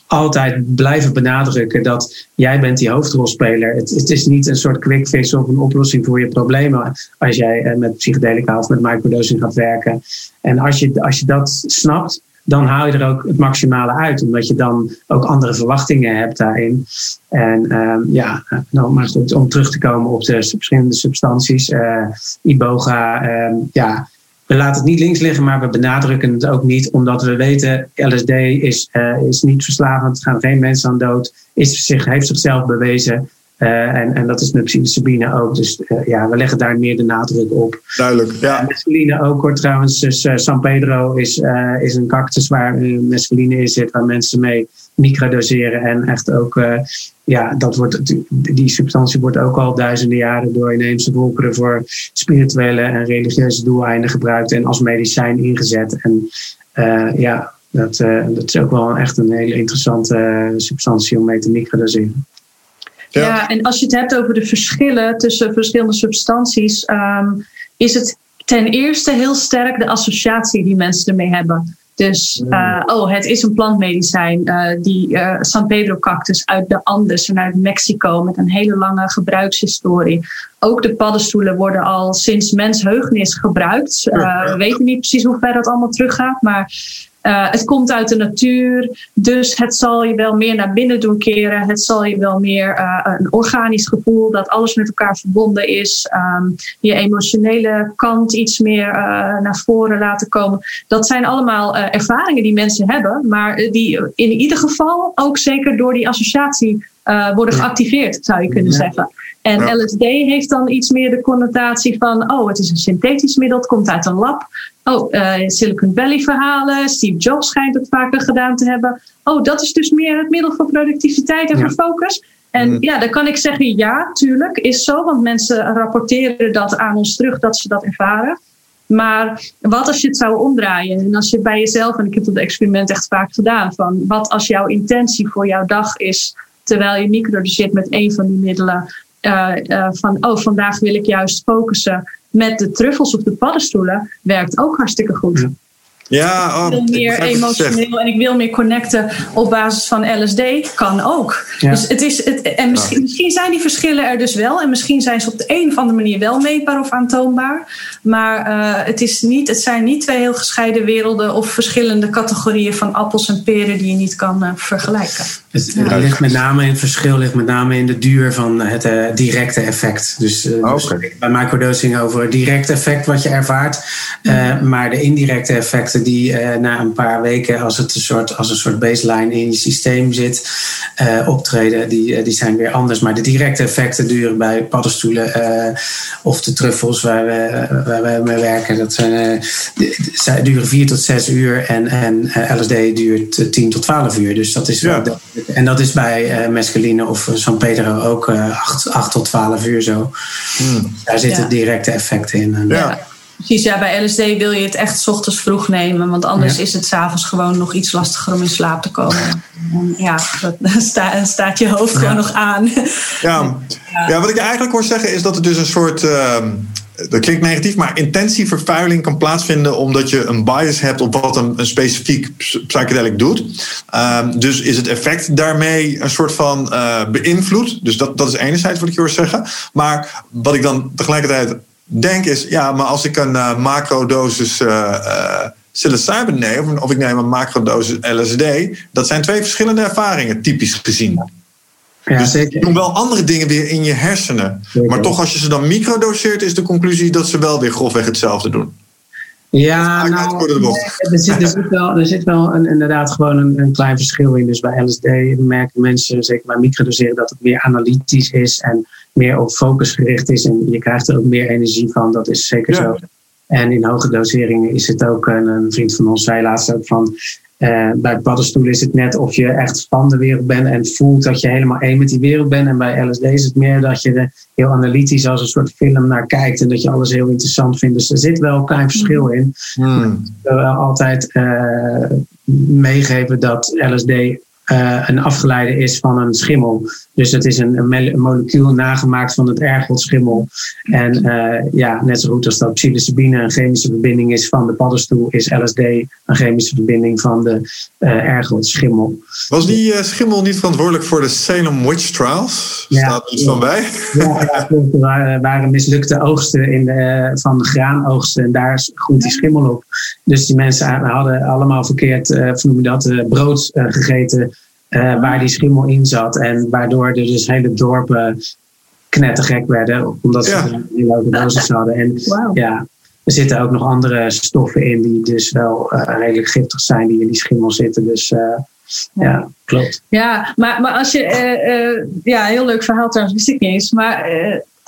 altijd 0.09 0.75
blijven 0.75 1.13
benadrukken 1.13 1.83
dat 1.83 2.27
jij 2.35 2.59
bent 2.59 2.77
die 2.77 2.89
hoofdrolspeler. 2.89 3.75
Het, 3.75 3.89
het, 3.89 4.09
is 4.09 4.25
niet 4.25 4.47
een 4.47 4.55
soort 4.55 4.79
quick 4.79 5.07
fix 5.07 5.33
of 5.33 5.47
een 5.47 5.57
oplossing 5.57 6.05
voor 6.05 6.19
je 6.19 6.27
problemen 6.27 6.91
als 7.17 7.35
jij 7.35 7.63
uh, 7.63 7.75
met 7.75 7.97
psychedelica 7.97 8.57
of 8.57 8.69
met 8.69 8.81
microdosing 8.81 9.41
gaat 9.41 9.53
werken. 9.53 10.03
En 10.41 10.59
als 10.59 10.79
je, 10.79 11.01
als 11.01 11.19
je 11.19 11.25
dat 11.25 11.63
snapt, 11.65 12.21
dan 12.43 12.65
haal 12.65 12.87
je 12.87 12.91
er 12.91 13.07
ook 13.07 13.23
het 13.23 13.37
maximale 13.37 13.91
uit. 13.91 14.21
Omdat 14.21 14.47
je 14.47 14.55
dan 14.55 14.91
ook 15.07 15.25
andere 15.25 15.53
verwachtingen 15.53 16.17
hebt 16.17 16.37
daarin. 16.37 16.85
En 17.27 17.75
um, 17.75 18.05
ja, 18.11 18.43
nou, 18.69 18.93
maar 18.93 19.09
om 19.35 19.49
terug 19.49 19.71
te 19.71 19.79
komen 19.79 20.11
op 20.11 20.23
de 20.23 20.33
verschillende 20.33 20.93
substanties. 20.93 21.69
Uh, 21.69 22.07
Iboga, 22.41 23.29
um, 23.49 23.69
ja, 23.71 24.09
we 24.49 24.55
laten 24.55 24.81
het 24.81 24.89
niet 24.89 24.99
links 24.99 25.19
liggen, 25.19 25.43
maar 25.43 25.59
we 25.59 25.69
benadrukken 25.69 26.33
het 26.33 26.45
ook 26.45 26.63
niet. 26.63 26.91
Omdat 26.91 27.23
we 27.23 27.35
weten, 27.35 27.89
LSD 27.95 28.29
is, 28.29 28.89
uh, 28.93 29.21
is 29.27 29.41
niet 29.41 29.63
verslavend. 29.63 30.17
Er 30.17 30.23
gaan 30.23 30.39
geen 30.39 30.59
mensen 30.59 30.89
aan 30.89 30.97
dood. 30.97 31.33
Is 31.53 31.85
zich, 31.85 32.05
heeft 32.05 32.27
zichzelf 32.27 32.65
bewezen. 32.65 33.29
Uh, 33.59 33.95
en, 33.95 34.13
en 34.13 34.27
dat 34.27 34.41
is 34.41 34.51
met 34.51 34.63
psilocybine 34.63 35.33
ook. 35.41 35.55
Dus 35.55 35.81
uh, 35.87 36.05
ja, 36.05 36.29
we 36.29 36.37
leggen 36.37 36.57
daar 36.57 36.79
meer 36.79 36.97
de 36.97 37.03
nadruk 37.03 37.51
op. 37.51 37.81
Duidelijk, 37.97 38.31
ja. 38.31 38.61
Uh, 38.61 38.67
mescaline 38.67 39.21
ook 39.21 39.41
hoor 39.41 39.55
trouwens. 39.55 39.99
Dus 39.99 40.29
San 40.35 40.59
Pedro 40.59 41.13
is, 41.13 41.41
is 41.81 41.95
een 41.95 42.07
cactus 42.07 42.47
waar 42.47 42.77
mescaline 42.77 43.55
in 43.55 43.67
zit. 43.67 43.91
Waar 43.91 44.05
mensen 44.05 44.39
mee 44.39 44.67
microdoseren. 44.95 45.81
En 45.81 46.03
echt 46.03 46.31
ook, 46.31 46.61
ja, 47.23 47.55
dat 47.55 47.75
wordt, 47.75 48.13
die 48.29 48.69
substantie 48.69 49.19
wordt 49.19 49.37
ook 49.37 49.57
al 49.57 49.75
duizenden 49.75 50.17
jaren 50.17 50.53
door 50.53 50.73
inheemse 50.73 51.11
volkeren 51.11 51.55
voor 51.55 51.83
spirituele 52.13 52.81
en 52.81 53.05
religieuze 53.05 53.63
doeleinden 53.63 54.09
gebruikt. 54.09 54.51
En 54.51 54.65
als 54.65 54.79
medicijn 54.79 55.43
ingezet. 55.43 55.97
En 56.01 56.29
ja, 57.17 57.53
dat, 57.69 57.97
dat 58.29 58.43
is 58.43 58.57
ook 58.57 58.71
wel 58.71 58.97
echt 58.97 59.17
een 59.17 59.31
hele 59.31 59.55
interessante 59.55 60.53
substantie 60.57 61.17
om 61.17 61.25
mee 61.25 61.39
te 61.39 61.51
microdoseren. 61.51 62.25
Ja. 63.09 63.21
ja. 63.21 63.47
en 63.47 63.61
als 63.61 63.79
je 63.79 63.85
het 63.85 63.95
hebt 63.95 64.15
over 64.15 64.33
de 64.33 64.45
verschillen 64.45 65.17
tussen 65.17 65.53
verschillende 65.53 65.93
substanties, 65.93 66.87
um, 66.89 67.45
is 67.77 67.93
het 67.93 68.17
ten 68.45 68.65
eerste 68.65 69.11
heel 69.11 69.35
sterk 69.35 69.79
de 69.79 69.87
associatie 69.87 70.63
die 70.63 70.75
mensen 70.75 71.07
ermee 71.07 71.29
hebben. 71.29 71.77
Dus, 71.95 72.43
uh, 72.49 72.81
oh, 72.85 73.11
het 73.11 73.25
is 73.25 73.43
een 73.43 73.53
plantmedicijn. 73.53 74.41
Uh, 74.45 74.81
die 74.81 75.09
uh, 75.09 75.37
San 75.41 75.67
Pedro 75.67 75.97
cactus 75.97 76.45
uit 76.45 76.69
de 76.69 76.83
Andes 76.83 77.29
en 77.29 77.39
uit 77.39 77.55
Mexico 77.55 78.23
met 78.23 78.37
een 78.37 78.49
hele 78.49 78.75
lange 78.75 79.09
gebruikshistorie. 79.09 80.27
Ook 80.59 80.81
de 80.81 80.95
paddenstoelen 80.95 81.55
worden 81.55 81.81
al 81.81 82.13
sinds 82.13 82.51
mensheugenis 82.51 83.33
gebruikt. 83.33 84.03
we 84.03 84.55
weten 84.57 84.85
niet 84.85 84.99
precies 84.99 85.23
hoe 85.23 85.37
ver 85.39 85.53
dat 85.53 85.67
allemaal 85.67 85.89
teruggaat, 85.89 86.41
maar 86.41 86.71
uh, 87.23 87.51
het 87.51 87.63
komt 87.63 87.91
uit 87.91 88.07
de 88.07 88.15
natuur, 88.15 89.09
dus 89.13 89.57
het 89.57 89.75
zal 89.75 90.03
je 90.03 90.15
wel 90.15 90.33
meer 90.33 90.55
naar 90.55 90.73
binnen 90.73 90.99
doen 90.99 91.17
keren. 91.17 91.67
Het 91.67 91.81
zal 91.81 92.03
je 92.03 92.17
wel 92.17 92.39
meer 92.39 92.77
uh, 92.77 93.15
een 93.17 93.33
organisch 93.33 93.87
gevoel 93.87 94.31
dat 94.31 94.49
alles 94.49 94.75
met 94.75 94.87
elkaar 94.87 95.17
verbonden 95.17 95.67
is. 95.67 96.09
Um, 96.39 96.55
je 96.79 96.93
emotionele 96.93 97.91
kant 97.95 98.33
iets 98.33 98.59
meer 98.59 98.87
uh, 98.87 98.93
naar 99.39 99.61
voren 99.65 99.99
laten 99.99 100.29
komen. 100.29 100.59
Dat 100.87 101.07
zijn 101.07 101.25
allemaal 101.25 101.75
ervaringen 101.75 102.43
die 102.43 102.53
mensen 102.53 102.91
hebben, 102.91 103.25
maar 103.27 103.55
die 103.55 104.11
in 104.15 104.31
ieder 104.31 104.57
geval 104.57 105.11
ook 105.15 105.37
zeker 105.37 105.77
door 105.77 105.93
die 105.93 106.07
associatie 106.07 106.85
worden 107.35 107.53
geactiveerd, 107.53 108.17
zou 108.21 108.41
je 108.41 108.49
kunnen 108.49 108.71
ja. 108.71 108.77
zeggen. 108.77 109.09
En 109.41 109.59
ja. 109.59 109.75
LSD 109.75 110.01
heeft 110.01 110.49
dan 110.49 110.69
iets 110.69 110.89
meer 110.89 111.09
de 111.09 111.21
connotatie 111.21 111.95
van, 111.97 112.31
oh, 112.31 112.47
het 112.47 112.59
is 112.59 112.69
een 112.69 112.77
synthetisch 112.77 113.35
middel, 113.35 113.57
het 113.57 113.67
komt 113.67 113.89
uit 113.89 114.05
een 114.05 114.13
lab. 114.13 114.47
Oh, 114.93 115.47
Silicon 115.47 115.91
Valley 115.95 116.19
verhalen, 116.19 116.89
Steve 116.89 117.17
Jobs 117.17 117.47
schijnt 117.47 117.75
het 117.75 117.87
vaker 117.89 118.21
gedaan 118.21 118.55
te 118.55 118.65
hebben. 118.65 119.01
Oh, 119.23 119.43
dat 119.43 119.61
is 119.61 119.73
dus 119.73 119.89
meer 119.89 120.17
het 120.17 120.29
middel 120.29 120.51
voor 120.51 120.65
productiviteit 120.65 121.51
en 121.51 121.59
voor 121.59 121.71
focus. 121.71 122.23
En 122.51 122.69
mm. 122.69 122.83
ja, 122.83 122.99
dan 122.99 123.09
kan 123.09 123.27
ik 123.27 123.37
zeggen, 123.37 123.77
ja, 123.77 124.11
tuurlijk, 124.13 124.57
is 124.57 124.83
zo. 124.83 125.03
Want 125.03 125.21
mensen 125.21 125.73
rapporteren 125.73 126.53
dat 126.53 126.77
aan 126.77 126.95
ons 126.95 127.15
terug 127.15 127.39
dat 127.39 127.57
ze 127.57 127.67
dat 127.67 127.83
ervaren. 127.83 128.39
Maar 128.85 129.51
wat 129.59 129.87
als 129.87 130.01
je 130.01 130.07
het 130.07 130.17
zou 130.17 130.39
omdraaien? 130.39 130.99
En 130.99 131.15
als 131.15 131.29
je 131.29 131.39
bij 131.39 131.59
jezelf, 131.59 131.97
en 131.97 132.05
ik 132.05 132.13
heb 132.13 132.25
dat 132.25 132.35
experiment 132.35 132.89
echt 132.89 133.07
vaak 133.07 133.33
gedaan, 133.33 133.73
van 133.73 134.03
wat 134.07 134.29
als 134.29 134.47
jouw 134.47 134.65
intentie 134.65 135.27
voor 135.27 135.47
jouw 135.47 135.65
dag 135.65 135.97
is, 135.97 136.35
terwijl 136.63 137.01
je 137.01 137.09
microdoseert 137.09 137.73
met 137.73 137.87
een 137.89 138.13
van 138.13 138.27
die 138.27 138.37
middelen, 138.37 138.85
uh, 139.21 139.51
uh, 139.63 139.87
van 139.91 140.17
oh, 140.25 140.37
vandaag 140.37 140.79
wil 140.79 140.95
ik 140.95 141.05
juist 141.05 141.43
focussen 141.43 142.18
met 142.29 142.57
de 142.57 142.71
truffels 142.71 143.15
of 143.15 143.23
de 143.23 143.31
paddenstoelen, 143.31 144.11
werkt 144.21 144.57
ook 144.57 144.77
hartstikke 144.77 145.15
goed. 145.15 145.47
Ja, 146.09 146.57
oh, 146.57 146.65
ik 146.65 146.71
wil 146.71 146.99
meer 146.99 147.21
emotioneel 147.21 147.99
en 147.99 148.07
ik 148.07 148.17
wil 148.17 148.35
meer 148.35 148.49
connecten 148.49 149.09
op 149.33 149.49
basis 149.49 149.87
van 149.87 150.23
LSD. 150.23 150.41
Kan 150.75 151.01
ook. 151.01 151.45
Dus 151.59 151.87
het 151.87 152.01
is, 152.01 152.25
het, 152.25 152.41
en 152.41 152.71
misschien, 152.71 153.01
misschien, 153.01 153.31
zijn 153.31 153.51
die 153.51 153.59
verschillen 153.59 154.09
er 154.09 154.17
dus 154.17 154.35
wel. 154.35 154.61
En 154.61 154.69
misschien 154.69 155.01
zijn 155.01 155.21
ze 155.21 155.31
op 155.31 155.37
de 155.37 155.43
een 155.47 155.69
of 155.69 155.77
andere 155.77 155.97
manier 155.97 156.19
wel 156.19 156.39
meetbaar 156.39 156.79
of 156.79 156.89
aantoonbaar. 156.89 157.67
Maar 158.01 158.47
uh, 158.47 158.85
het, 158.85 159.01
is 159.01 159.21
niet, 159.21 159.47
het 159.47 159.61
zijn 159.61 159.83
niet 159.83 160.01
twee 160.01 160.17
heel 160.17 160.33
gescheiden 160.33 160.85
werelden 160.85 161.33
of 161.33 161.49
verschillende 161.49 162.09
categorieën 162.09 162.73
van 162.73 162.93
appels 162.93 163.29
en 163.29 163.43
peren 163.43 163.77
die 163.77 163.91
je 163.91 163.97
niet 163.97 164.15
kan 164.15 164.43
uh, 164.43 164.51
vergelijken. 164.55 165.25
Het, 165.51 165.75
ligt 165.75 166.19
met 166.19 166.31
name 166.31 166.63
in 166.63 166.69
het 166.69 166.79
verschil 166.79 167.17
ligt 167.17 167.33
met 167.33 167.45
name 167.45 167.77
in 167.77 167.85
de 167.85 167.97
duur 167.97 168.33
van 168.33 168.61
het 168.61 168.85
uh, 168.85 169.05
directe 169.15 169.61
effect. 169.61 170.15
Dus, 170.19 170.45
uh, 170.45 170.73
dus 170.73 170.93
bij 171.19 171.29
microdosing 171.29 171.99
over 171.99 172.21
het 172.21 172.31
directe 172.31 172.73
effect 172.73 173.05
wat 173.05 173.23
je 173.23 173.29
ervaart. 173.29 173.83
Uh, 174.23 174.61
maar 174.61 174.89
de 174.89 175.01
indirecte 175.01 175.53
effecten 175.53 176.03
die 176.03 176.33
na 176.37 176.79
een 176.79 176.93
paar 176.93 177.21
weken 177.21 177.61
als 177.61 177.77
het 177.77 177.95
een 177.95 178.01
soort, 178.01 178.37
als 178.37 178.49
een 178.49 178.55
soort 178.55 178.79
baseline 178.79 179.33
in 179.33 179.51
je 179.51 179.57
systeem 179.57 180.13
zit 180.13 180.49
optreden, 181.25 181.89
die, 181.89 182.21
die 182.21 182.33
zijn 182.33 182.57
weer 182.57 182.71
anders. 182.71 182.99
Maar 182.99 183.13
de 183.13 183.21
directe 183.21 183.63
effecten 183.63 184.07
duren 184.07 184.37
bij 184.37 184.63
paddenstoelen 184.63 185.31
of 186.23 186.41
de 186.41 186.53
truffels 186.53 187.01
waar 187.01 187.25
we, 187.25 187.67
waar 187.85 188.01
we 188.03 188.21
mee 188.23 188.41
werken, 188.41 188.77
dat 188.77 188.93
zijn, 188.93 189.41
duren 190.43 190.67
4 190.67 190.87
tot 190.87 190.99
6 190.99 191.29
uur 191.29 191.65
en, 191.65 191.87
en 191.87 192.31
LSD 192.59 192.69
duurt 192.69 193.51
10 193.51 193.69
tot 193.69 193.81
12 193.81 194.17
uur. 194.17 194.35
Dus 194.35 194.53
dat 194.53 194.69
is 194.69 194.81
ja. 194.81 195.03
En 195.47 195.65
dat 195.65 195.79
is 195.79 195.91
bij 195.91 196.43
uh, 196.43 196.47
mescaline 196.47 197.05
of 197.05 197.29
San 197.33 197.57
Pedro 197.57 198.01
ook 198.01 198.29
uh, 198.29 198.49
8, 198.49 198.91
8, 198.91 199.11
tot 199.11 199.25
12 199.25 199.65
uur 199.65 199.81
zo. 199.81 200.11
Hmm. 200.57 200.95
Daar 201.03 201.19
zitten 201.19 201.43
ja. 201.43 201.49
directe 201.49 201.91
effecten 201.91 202.41
in. 202.41 202.65
Ja. 202.67 202.99
Precies, 203.35 203.63
ja, 203.63 203.79
bij 203.79 204.03
LSD 204.03 204.17
wil 204.17 204.51
je 204.51 204.65
het 204.65 204.75
echt 204.75 204.99
s 204.99 205.07
ochtends 205.07 205.41
vroeg 205.41 205.67
nemen, 205.67 206.09
want 206.09 206.25
anders 206.25 206.55
ja. 206.55 206.61
is 206.61 206.73
het 206.73 206.85
s'avonds 206.85 207.25
gewoon 207.25 207.57
nog 207.57 207.73
iets 207.73 207.91
lastiger 207.91 208.33
om 208.33 208.41
in 208.41 208.49
slaap 208.49 208.81
te 208.81 208.91
komen. 208.91 209.43
En 209.73 209.95
ja, 209.97 210.19
dan 210.59 210.81
sta, 210.91 211.25
staat 211.25 211.59
je 211.59 211.69
hoofd 211.69 211.97
gewoon 211.97 212.15
nog 212.15 212.31
aan. 212.33 212.71
Ja. 213.21 213.57
ja. 214.07 214.19
wat 214.19 214.29
ik 214.29 214.37
eigenlijk 214.37 214.71
hoor 214.71 214.83
zeggen 214.83 215.13
is 215.13 215.21
dat 215.21 215.35
het 215.35 215.43
dus 215.43 215.57
een 215.57 215.65
soort. 215.65 216.03
Uh, 216.03 216.35
dat 217.09 217.19
klinkt 217.19 217.41
negatief, 217.41 217.75
maar 217.75 217.97
intentievervuiling 217.97 219.01
kan 219.01 219.17
plaatsvinden 219.17 219.77
omdat 219.77 220.09
je 220.09 220.25
een 220.25 220.43
bias 220.43 220.79
hebt 220.79 221.01
op 221.01 221.13
wat 221.13 221.35
een, 221.35 221.65
specifiek 221.65 222.37
psychedelic 222.67 223.19
doet. 223.19 223.43
Um, 223.95 224.39
dus 224.39 224.61
is 224.61 224.77
het 224.77 224.87
effect 224.87 225.35
daarmee 225.35 226.01
een 226.01 226.09
soort 226.09 226.31
van 226.31 226.69
uh, 226.73 227.09
beïnvloed. 227.09 227.85
Dus 227.85 227.97
dat, 227.97 228.17
dat 228.17 228.27
is 228.27 228.33
enerzijds 228.33 228.79
wat 228.79 228.89
ik 228.89 228.95
je 228.95 229.01
hoor 229.01 229.09
zeggen. 229.09 229.45
Maar 229.73 230.23
wat 230.29 230.53
ik 230.53 230.61
dan 230.61 230.91
tegelijkertijd 230.95 231.55
denk 231.83 232.25
is, 232.25 232.45
ja, 232.49 232.71
maar 232.71 232.85
als 232.85 233.05
ik 233.05 233.17
een 233.17 233.33
uh, 233.33 233.57
macrodosis 233.57 234.61
uh, 234.61 234.95
psilocybin 235.71 236.39
neem, 236.39 236.71
of, 236.71 236.79
of 236.79 236.91
ik 236.91 236.97
neem 236.97 237.17
een 237.17 237.29
macrodosis 237.29 237.97
LSD, 238.01 238.43
dat 238.91 239.07
zijn 239.07 239.21
twee 239.21 239.41
verschillende 239.41 239.81
ervaringen, 239.81 240.41
typisch 240.41 240.79
gezien. 240.83 241.31
Ja, 242.09 242.17
dus 242.17 242.31
zeker. 242.31 242.61
doen 242.61 242.73
wel 242.73 242.93
andere 242.93 243.23
dingen 243.23 243.47
weer 243.47 243.69
in 243.69 243.83
je 243.83 243.93
hersenen. 243.93 244.61
Zeker. 244.67 244.89
Maar 244.89 245.01
toch, 245.01 245.19
als 245.19 245.33
je 245.33 245.39
ze 245.39 245.49
dan 245.49 245.67
microdoseert, 245.67 246.41
is 246.41 246.53
de 246.53 246.61
conclusie 246.61 247.11
dat 247.11 247.27
ze 247.27 247.37
wel 247.37 247.59
weer 247.59 247.71
grofweg 247.71 248.05
hetzelfde 248.05 248.49
doen. 248.49 248.73
Ja, 249.51 250.07
nou, 250.07 250.51
er, 250.51 251.19
zit, 251.19 251.41
er, 251.41 251.47
zit 251.47 251.69
wel, 251.69 251.97
er 251.97 252.05
zit 252.05 252.23
wel 252.23 252.53
een, 252.53 252.65
inderdaad 252.65 253.11
gewoon 253.11 253.37
een, 253.37 253.59
een, 253.59 253.73
klein 253.73 253.97
verschil 253.97 254.35
in. 254.35 254.45
Dus 254.45 254.59
bij 254.59 254.83
LSD 254.83 255.03
merken 255.37 255.81
mensen, 255.81 256.23
zeker 256.23 256.45
bij 256.45 256.57
microdoseren, 256.57 257.15
dat 257.15 257.29
het 257.29 257.41
meer 257.41 257.61
analytisch 257.61 258.31
is 258.31 258.59
en 258.59 258.87
meer 259.13 259.39
op 259.39 259.51
focus 259.51 259.91
gericht 259.91 260.29
is. 260.29 260.45
En 260.45 260.71
je 260.71 260.79
krijgt 260.79 261.09
er 261.09 261.17
ook 261.17 261.25
meer 261.25 261.49
energie 261.49 261.91
van, 261.91 262.11
dat 262.11 262.27
is 262.27 262.47
zeker 262.47 262.73
ja. 262.73 262.81
zo. 262.81 262.95
En 263.47 263.71
in 263.71 263.85
hoge 263.85 264.09
doseringen 264.09 264.73
is 264.73 264.87
het 264.87 265.05
ook, 265.05 265.27
een, 265.27 265.47
een 265.47 265.71
vriend 265.71 265.95
van 265.95 266.07
ons 266.07 266.23
zei 266.23 266.41
laatst 266.41 266.73
ook 266.73 266.87
van, 266.87 267.15
uh, 267.59 267.91
bij 267.95 268.19
paddenstoelen 268.19 268.71
is 268.71 268.81
het 268.81 268.93
net 268.93 269.15
of 269.15 269.35
je 269.35 269.47
echt 269.47 269.85
van 269.89 270.09
de 270.09 270.17
wereld 270.17 270.47
bent 270.47 270.67
en 270.67 270.87
voelt 270.87 271.23
dat 271.23 271.39
je 271.39 271.49
helemaal 271.49 271.79
één 271.79 271.97
met 271.97 272.07
die 272.07 272.19
wereld 272.19 272.49
bent. 272.49 272.67
En 272.67 272.77
bij 272.77 273.05
LSD 273.05 273.23
is 273.23 273.43
het 273.43 273.55
meer 273.55 273.81
dat 273.81 274.01
je 274.01 274.13
er 274.13 274.33
heel 274.55 274.69
analytisch 274.69 275.27
als 275.27 275.41
een 275.41 275.47
soort 275.47 275.71
film 275.75 276.07
naar 276.07 276.25
kijkt 276.25 276.61
en 276.61 276.69
dat 276.69 276.81
je 276.81 276.89
alles 276.89 277.11
heel 277.11 277.27
interessant 277.27 277.79
vindt. 277.79 277.95
Dus 277.95 278.11
er 278.11 278.17
zit 278.17 278.39
wel 278.39 278.55
een 278.55 278.65
klein 278.65 278.89
verschil 278.89 279.27
in. 279.27 279.53
Hmm. 279.73 280.21
Ik 280.43 280.49
wil 280.49 280.59
altijd 280.59 281.29
uh, 281.33 282.05
meegeven 282.67 283.39
dat 283.39 283.71
LSD 283.89 284.09
uh, 284.09 285.03
een 285.07 285.19
afgeleide 285.19 285.77
is 285.77 285.99
van 285.99 286.17
een 286.17 286.33
schimmel. 286.33 286.89
Dus 287.19 287.31
het 287.31 287.45
is 287.45 287.57
een, 287.57 287.77
een 287.77 288.19
molecuul 288.19 288.73
nagemaakt 288.73 289.33
van 289.33 289.47
het 289.47 289.59
ergotschimmel. 289.59 290.47
En 290.83 291.25
uh, 291.25 291.71
ja, 291.71 292.03
net 292.03 292.21
zo 292.21 292.31
goed 292.31 292.45
als 292.45 292.57
dat 292.57 292.73
psilocybine 292.73 293.41
een 293.41 293.51
chemische 293.51 293.87
verbinding 293.87 294.33
is 294.33 294.49
van 294.49 294.67
de 294.67 294.73
paddenstoel, 294.73 295.27
is 295.29 295.51
LSD 295.51 295.77
een 295.77 296.07
chemische 296.25 296.75
verbinding 296.75 297.21
van 297.21 297.43
de 297.43 297.61
uh, 297.99 298.09
ergotschimmel. 298.09 299.19
Was 299.47 299.67
die 299.67 300.03
schimmel 300.03 300.41
niet 300.41 300.55
verantwoordelijk 300.55 301.03
voor 301.03 301.21
de 301.21 301.27
Salem 301.27 301.87
Witch 301.87 302.09
Trials? 302.09 302.85
Ja, 302.89 303.07
Staat 303.07 303.31
iets 303.31 303.43
van 303.43 303.59
bij? 303.59 303.83
Ja, 304.13 304.69
er 304.69 305.41
waren, 305.41 305.69
mislukte 305.69 306.21
oogsten 306.21 306.71
in 306.71 306.85
de, 306.85 307.31
van 307.33 307.65
graanoogsten 307.65 308.43
en 308.43 308.51
daar 308.51 308.81
groeit 308.93 309.21
die 309.21 309.31
schimmel 309.31 309.69
op. 309.69 309.83
Dus 310.23 310.45
die 310.45 310.55
mensen 310.55 310.87
hadden 310.87 311.41
allemaal 311.41 311.85
verkeerd, 311.85 312.29
uh, 312.29 312.53
dat, 312.63 313.27
brood 313.29 313.69
gegeten 313.73 314.53
uh, 314.89 315.19
waar 315.19 315.39
die 315.39 315.47
schimmel 315.47 315.87
in 315.87 316.05
zat. 316.05 316.37
En 316.37 316.69
waardoor 316.69 317.07
er 317.07 317.13
dus 317.13 317.47
hele 317.47 317.73
dorpen 317.73 318.41
knettergek 319.09 319.67
werden, 319.67 320.19
omdat 320.21 320.45
ze 320.45 320.51
ja. 320.51 320.65
een 320.65 320.89
hele 320.95 321.15
hoge 321.15 321.29
dosis 321.29 321.67
hadden. 321.67 321.93
En 321.93 322.21
wow. 322.25 322.57
ja, 322.57 322.87
er 323.23 323.31
zitten 323.31 323.59
ook 323.61 323.71
nog 323.71 323.83
andere 323.83 324.31
stoffen 324.31 324.83
in 324.83 325.01
die 325.01 325.23
dus 325.23 325.51
wel 325.51 325.93
uh, 325.93 326.17
redelijk 326.17 326.47
giftig 326.47 326.79
zijn, 326.79 327.07
die 327.07 327.21
in 327.21 327.27
die 327.27 327.35
schimmel 327.35 327.71
zitten. 327.71 328.05
Dus 328.05 328.31
uh, 328.31 328.39
ja, 329.13 329.49
klopt. 329.65 330.01
Ja, 330.07 330.53
maar, 330.55 330.81
maar 330.81 330.93
als 330.93 331.11
je, 331.11 332.19
ja, 332.23 332.45
heel 332.45 332.65
leuk 332.65 332.83
verhaal 332.83 333.09
trouwens, 333.09 333.37
wist 333.37 333.49
ik 333.49 333.59
niet 333.59 333.71
eens. 333.71 333.91
Maar 333.91 334.29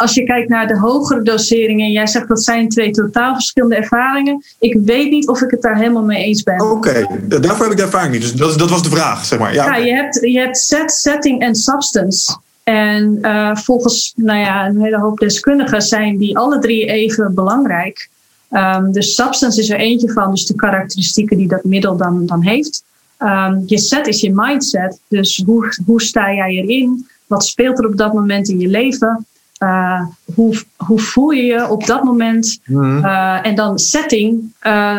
als 0.02 0.14
je 0.14 0.24
kijkt 0.24 0.50
naar 0.50 0.68
de 0.68 0.78
hogere 0.78 1.22
doseringen, 1.22 1.92
jij 1.92 2.08
zegt 2.08 2.28
dat 2.28 2.44
zijn 2.44 2.70
twee 2.70 2.92
totaal 2.92 3.34
verschillende 3.34 3.76
ervaringen. 3.76 4.44
Ik 4.60 4.80
weet 4.86 5.12
niet 5.12 5.28
of 5.28 5.42
ik 5.42 5.52
het 5.52 5.62
daar 5.62 5.78
helemaal 5.78 6.04
mee 6.04 6.24
eens 6.24 6.44
ben. 6.44 6.62
Oké, 6.62 6.74
okay. 6.74 7.08
daarvoor 7.28 7.64
heb 7.64 7.72
ik 7.72 7.78
de 7.78 7.84
ervaring 7.84 8.14
niet. 8.14 8.22
Dus 8.22 8.34
dat, 8.34 8.60
dat 8.60 8.70
was 8.70 8.84
de 8.84 8.90
vraag, 8.90 9.26
zeg 9.26 9.40
maar. 9.40 9.54
Ja, 9.54 9.66
ja 9.66 9.76
je, 9.76 9.94
hebt, 9.94 10.20
je 10.22 10.40
hebt 10.40 10.58
set, 10.58 10.92
setting 10.92 11.42
en 11.42 11.56
substance. 11.56 12.38
En 12.64 13.18
uh, 13.22 13.56
volgens 13.56 14.14
nou 14.16 14.40
ja, 14.40 14.66
een 14.66 14.82
hele 14.82 15.00
hoop 15.00 15.20
deskundigen 15.20 15.82
zijn 15.82 16.18
die 16.18 16.38
alle 16.38 16.60
drie 16.60 16.86
even 16.86 17.34
belangrijk. 17.34 18.10
Um, 18.52 18.92
dus 18.92 19.16
substance 19.16 19.62
is 19.62 19.70
er 19.70 19.80
eentje 19.80 20.12
van, 20.12 20.32
dus 20.32 20.46
de 20.46 20.56
karakteristieken 20.56 21.38
die 21.38 21.48
dat 21.48 21.64
middel 21.64 21.98
dan, 21.98 22.26
dan 22.26 22.44
heeft. 22.44 22.84
Um, 23.20 23.64
je 23.66 23.78
set 23.78 24.08
is 24.08 24.22
je 24.22 24.32
mindset, 24.34 25.00
dus 25.08 25.44
hoe, 25.46 25.74
hoe 25.86 26.02
sta 26.02 26.34
jij 26.34 26.50
erin? 26.50 27.08
Wat 27.28 27.46
speelt 27.46 27.80
er 27.80 27.88
op 27.88 27.98
dat 27.98 28.14
moment 28.14 28.50
in 28.50 28.60
je 28.60 28.68
leven? 28.68 29.26
Uh, 29.64 30.02
hoe, 30.36 30.62
hoe 30.76 31.00
voel 31.00 31.30
je 31.30 31.44
je 31.44 31.70
op 31.70 31.86
dat 31.86 32.04
moment? 32.04 32.60
Mm. 32.66 32.98
Uh, 32.98 33.46
en 33.46 33.56
dan 33.56 33.80
setting. 33.80 34.54
Uh, 34.64 34.98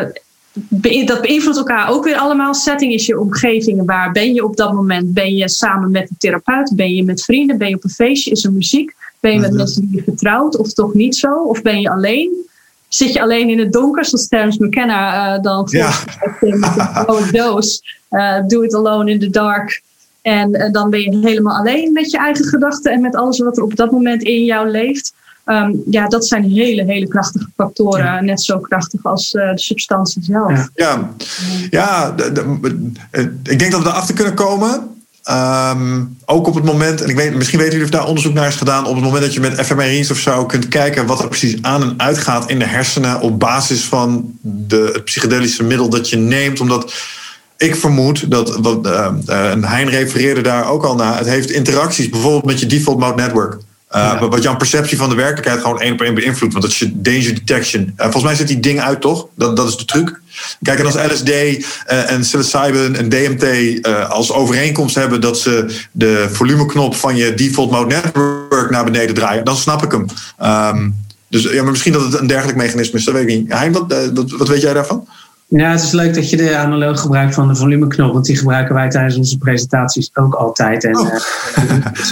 be 0.53 1.03
dat 1.05 1.21
beïnvloedt 1.21 1.57
elkaar 1.57 1.89
ook 1.89 2.03
weer 2.03 2.17
allemaal. 2.17 2.53
Setting 2.53 2.93
is 2.93 3.05
je 3.05 3.19
omgeving. 3.19 3.85
Waar 3.85 4.11
ben 4.11 4.33
je 4.33 4.43
op 4.43 4.57
dat 4.57 4.73
moment? 4.73 5.13
Ben 5.13 5.35
je 5.35 5.49
samen 5.49 5.91
met 5.91 6.09
een 6.09 6.15
therapeut? 6.17 6.71
Ben 6.75 6.95
je 6.95 7.03
met 7.03 7.23
vrienden? 7.23 7.57
Ben 7.57 7.69
je 7.69 7.75
op 7.75 7.83
een 7.83 7.89
feestje? 7.89 8.31
Is 8.31 8.43
er 8.43 8.51
muziek? 8.51 8.95
Ben 9.19 9.31
je 9.31 9.39
met 9.39 9.49
mm 9.49 9.55
-hmm. 9.55 9.63
mensen 9.63 9.81
die 9.81 9.95
je 9.95 10.03
vertrouwt? 10.03 10.57
Of 10.57 10.73
toch 10.73 10.93
niet 10.93 11.15
zo? 11.15 11.43
Of 11.43 11.61
ben 11.61 11.81
je 11.81 11.89
alleen? 11.89 12.49
Zit 12.87 13.13
je 13.13 13.21
alleen 13.21 13.49
in 13.49 13.59
het 13.59 13.73
donker, 13.73 14.05
zoals 14.05 14.27
Terence 14.27 14.65
McKenna 14.65 15.39
dan 15.39 15.67
ja. 15.71 15.91
een 16.41 17.31
doos. 17.31 17.83
do 18.47 18.61
it 18.61 18.73
alone 18.73 19.11
in 19.11 19.19
the 19.19 19.29
dark. 19.29 19.81
En 20.23 20.55
uh, 20.55 20.71
dan 20.71 20.89
ben 20.89 20.99
je 20.99 21.17
helemaal 21.17 21.57
alleen 21.57 21.91
met 21.91 22.11
je 22.11 22.17
eigen 22.17 22.45
gedachten 22.45 22.91
en 22.91 23.01
met 23.01 23.15
alles 23.15 23.39
wat 23.39 23.57
er 23.57 23.63
op 23.63 23.75
dat 23.75 23.91
moment 23.91 24.23
in 24.23 24.43
jou 24.43 24.69
leeft. 24.69 25.13
Um, 25.45 25.83
ja, 25.89 26.07
dat 26.07 26.27
zijn 26.27 26.43
hele, 26.43 26.83
hele 26.83 27.07
krachtige 27.07 27.47
factoren. 27.55 28.05
Ja. 28.05 28.21
Net 28.21 28.43
zo 28.43 28.59
krachtig 28.59 29.03
als 29.03 29.33
uh, 29.33 29.51
de 29.51 29.59
substantie 29.59 30.23
zelf. 30.23 30.51
Ja, 30.51 30.69
ja. 30.73 31.13
ja 31.69 32.11
de, 32.11 32.31
de, 32.31 33.31
ik 33.43 33.59
denk 33.59 33.71
dat 33.71 33.83
we 33.83 33.89
erachter 33.89 34.15
kunnen 34.15 34.33
komen 34.33 34.93
Ehm, 35.23 36.03
ook 36.25 36.47
op 36.47 36.55
het 36.55 36.63
moment, 36.63 37.01
en 37.01 37.09
ik 37.09 37.15
weet, 37.15 37.33
misschien 37.35 37.59
weten 37.59 37.73
jullie 37.73 37.91
of 37.91 37.99
daar 37.99 38.07
onderzoek 38.07 38.33
naar 38.33 38.47
is 38.47 38.55
gedaan, 38.55 38.85
op 38.85 38.95
het 38.95 39.03
moment 39.03 39.23
dat 39.23 39.33
je 39.33 39.39
met 39.39 39.65
fMRI's 39.65 40.11
of 40.11 40.17
zo 40.17 40.45
kunt 40.45 40.67
kijken 40.67 41.05
wat 41.05 41.21
er 41.21 41.27
precies 41.27 41.61
aan 41.61 41.81
en 41.81 41.93
uitgaat 41.97 42.49
in 42.49 42.59
de 42.59 42.65
hersenen 42.65 43.21
op 43.21 43.39
basis 43.39 43.83
van 43.83 44.37
de, 44.41 44.89
het 44.93 45.03
psychedelische 45.03 45.63
middel 45.63 45.89
dat 45.89 46.09
je 46.09 46.17
neemt. 46.17 46.59
Omdat 46.59 46.93
ik 47.57 47.75
vermoed 47.75 48.31
dat, 48.31 48.57
wat, 48.57 48.87
uh, 48.87 49.53
Hein 49.61 49.89
refereerde 49.89 50.41
daar 50.41 50.69
ook 50.69 50.83
al 50.83 50.95
naar, 50.95 51.17
het 51.17 51.27
heeft 51.27 51.51
interacties 51.51 52.09
bijvoorbeeld 52.09 52.45
met 52.45 52.59
je 52.59 52.65
default 52.65 52.99
mode 52.99 53.21
network. 53.21 53.57
Uh, 53.95 54.21
Wat 54.21 54.43
jouw 54.43 54.55
perceptie 54.55 54.97
van 54.97 55.09
de 55.09 55.15
werkelijkheid 55.15 55.61
gewoon 55.61 55.81
één 55.81 55.93
op 55.93 56.01
één 56.01 56.13
beïnvloedt. 56.13 56.53
Want 56.53 56.65
dat 56.65 56.73
is 56.73 56.79
je 56.79 57.01
danger 57.01 57.33
detection. 57.33 57.81
Uh, 57.81 58.03
volgens 58.03 58.23
mij 58.23 58.35
zit 58.35 58.47
die 58.47 58.59
ding 58.59 58.81
uit, 58.81 59.01
toch? 59.01 59.27
Dat, 59.35 59.55
dat 59.55 59.67
is 59.67 59.77
de 59.77 59.85
truc. 59.85 60.21
Kijk, 60.61 60.79
en 60.79 60.85
als 60.85 60.95
LSD 60.95 61.29
uh, 61.29 62.11
en 62.11 62.19
psilocybin 62.19 62.95
en 62.95 63.09
DMT 63.09 63.87
als 64.09 64.31
overeenkomst 64.31 64.95
hebben 64.95 65.21
dat 65.21 65.39
ze 65.39 65.81
de 65.91 66.27
volumeknop 66.31 66.95
van 66.95 67.15
je 67.15 67.33
default 67.33 67.71
mode 67.71 67.95
network 67.95 68.69
naar 68.69 68.83
beneden 68.83 69.15
draaien, 69.15 69.45
dan 69.45 69.55
snap 69.55 69.83
ik 69.83 69.91
hem. 69.91 70.05
Um, 70.43 70.95
dus 71.29 71.43
ja, 71.43 71.61
maar 71.61 71.71
misschien 71.71 71.93
dat 71.93 72.03
het 72.03 72.19
een 72.19 72.27
dergelijk 72.27 72.57
mechanisme 72.57 72.99
is, 72.99 73.05
dat 73.05 73.13
weet 73.13 73.29
ik 73.29 73.37
niet. 73.37 73.53
Hein, 73.53 73.71
wat, 73.71 74.09
wat, 74.13 74.31
wat 74.31 74.47
weet 74.47 74.61
jij 74.61 74.73
daarvan? 74.73 75.07
Ja, 75.47 75.71
het 75.71 75.81
is 75.81 75.91
leuk 75.91 76.13
dat 76.13 76.29
je 76.29 76.37
de 76.37 76.55
analoog 76.55 76.99
gebruikt 76.99 77.33
van 77.33 77.47
de 77.47 77.55
volumeknop, 77.55 78.13
want 78.13 78.25
die 78.25 78.35
gebruiken 78.35 78.75
wij 78.75 78.89
tijdens 78.89 79.15
onze 79.15 79.37
presentaties 79.37 80.09
ook 80.13 80.33
altijd. 80.33 80.83
En, 80.83 80.97
oh. 80.97 81.13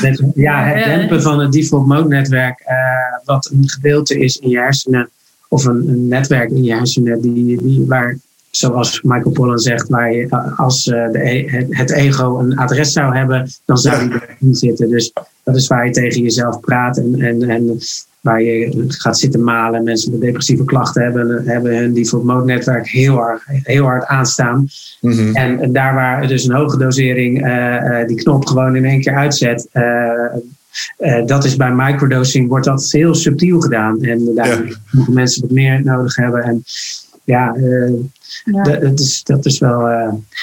uh, 0.03 0.14
ja, 0.36 0.64
het 0.64 0.86
dempen 0.86 1.22
van 1.22 1.40
het 1.40 1.52
default 1.52 1.88
mode 1.88 2.08
netwerk, 2.08 2.60
uh, 2.60 3.26
wat 3.26 3.49
een 3.53 3.70
gedeelte 3.70 4.20
is 4.20 4.38
in 4.38 4.49
je 4.49 4.58
hersenen, 4.58 5.10
of 5.48 5.66
een, 5.66 5.88
een 5.88 6.08
netwerk 6.08 6.49
in 6.49 6.64
je 6.64 6.74
hersenen, 6.74 7.22
die, 7.22 7.62
die, 7.64 7.86
waar, 7.88 8.18
zoals 8.52 9.02
Michael 9.02 9.32
Pollan 9.32 9.60
zegt, 9.60 9.90
waar 9.90 10.14
je 10.14 10.53
als 10.56 10.88
uh, 10.88 11.12
de, 11.12 11.30
e, 11.30 11.49
het, 11.49 11.68
het, 11.70 11.91
ego 11.91 12.40
een 12.40 12.58
adres 12.58 12.91
zou 12.91 13.16
hebben, 13.16 13.49
dan 13.66 13.78
zou 13.78 14.10
die 14.10 14.22
erin 14.22 14.56
zitten. 14.56 14.90
Dus 14.90 15.14
dat 15.44 15.56
is 15.56 15.68
waar 15.68 15.86
je 15.86 15.91
tegen 15.91 16.22
jezelf 16.22 16.60
praat 16.60 16.98
en, 16.98 17.22
en, 17.22 17.49
en 17.49 17.80
waar 18.22 18.41
je 18.41 18.85
gaat 18.88 19.19
zitten 19.19 19.43
malen. 19.43 19.84
Mensen 19.84 20.11
met 20.11 20.22
depressieve 20.22 20.65
klachten 20.65 21.03
hebben, 21.03 21.43
hebben 21.45 21.77
hun 21.77 21.93
default 21.93 22.23
mode 22.23 22.45
netwerk 22.45 22.88
heel 22.88 23.15
hard, 23.15 23.41
heel 23.45 23.84
hard 23.84 24.06
aanstaan. 24.06 24.68
Mm 24.99 25.35
En 25.35 25.73
daar 25.73 25.93
waar 25.93 26.27
dus 26.27 26.43
een 26.43 26.56
hoge 26.56 26.77
dosering 26.77 27.48
uh, 27.48 28.06
die 28.07 28.15
knop 28.15 28.45
gewoon 28.45 28.76
in 28.76 28.85
één 28.85 29.02
keer 29.02 29.15
uitzet. 29.15 29.68
Uh, 29.73 31.26
dat 31.26 31.45
is 31.45 31.56
bij 31.56 31.72
microdosing 31.72 32.49
wordt 32.49 32.65
dat 32.65 32.88
heel 32.91 33.15
subtiel 33.15 33.60
gedaan. 33.60 34.02
En 34.02 34.31
daar 34.35 34.64
ja. 34.65 34.76
moeten 34.91 35.14
mensen 35.14 35.41
wat 35.41 35.52
meer 35.52 35.84
nodig 35.84 36.15
hebben. 36.15 36.43
En 36.43 36.64
ja, 37.23 37.56
ja. 38.45 38.64
Dat, 38.64 38.99
is, 38.99 39.23
dat 39.23 39.45
is 39.45 39.60
wel. 39.60 39.80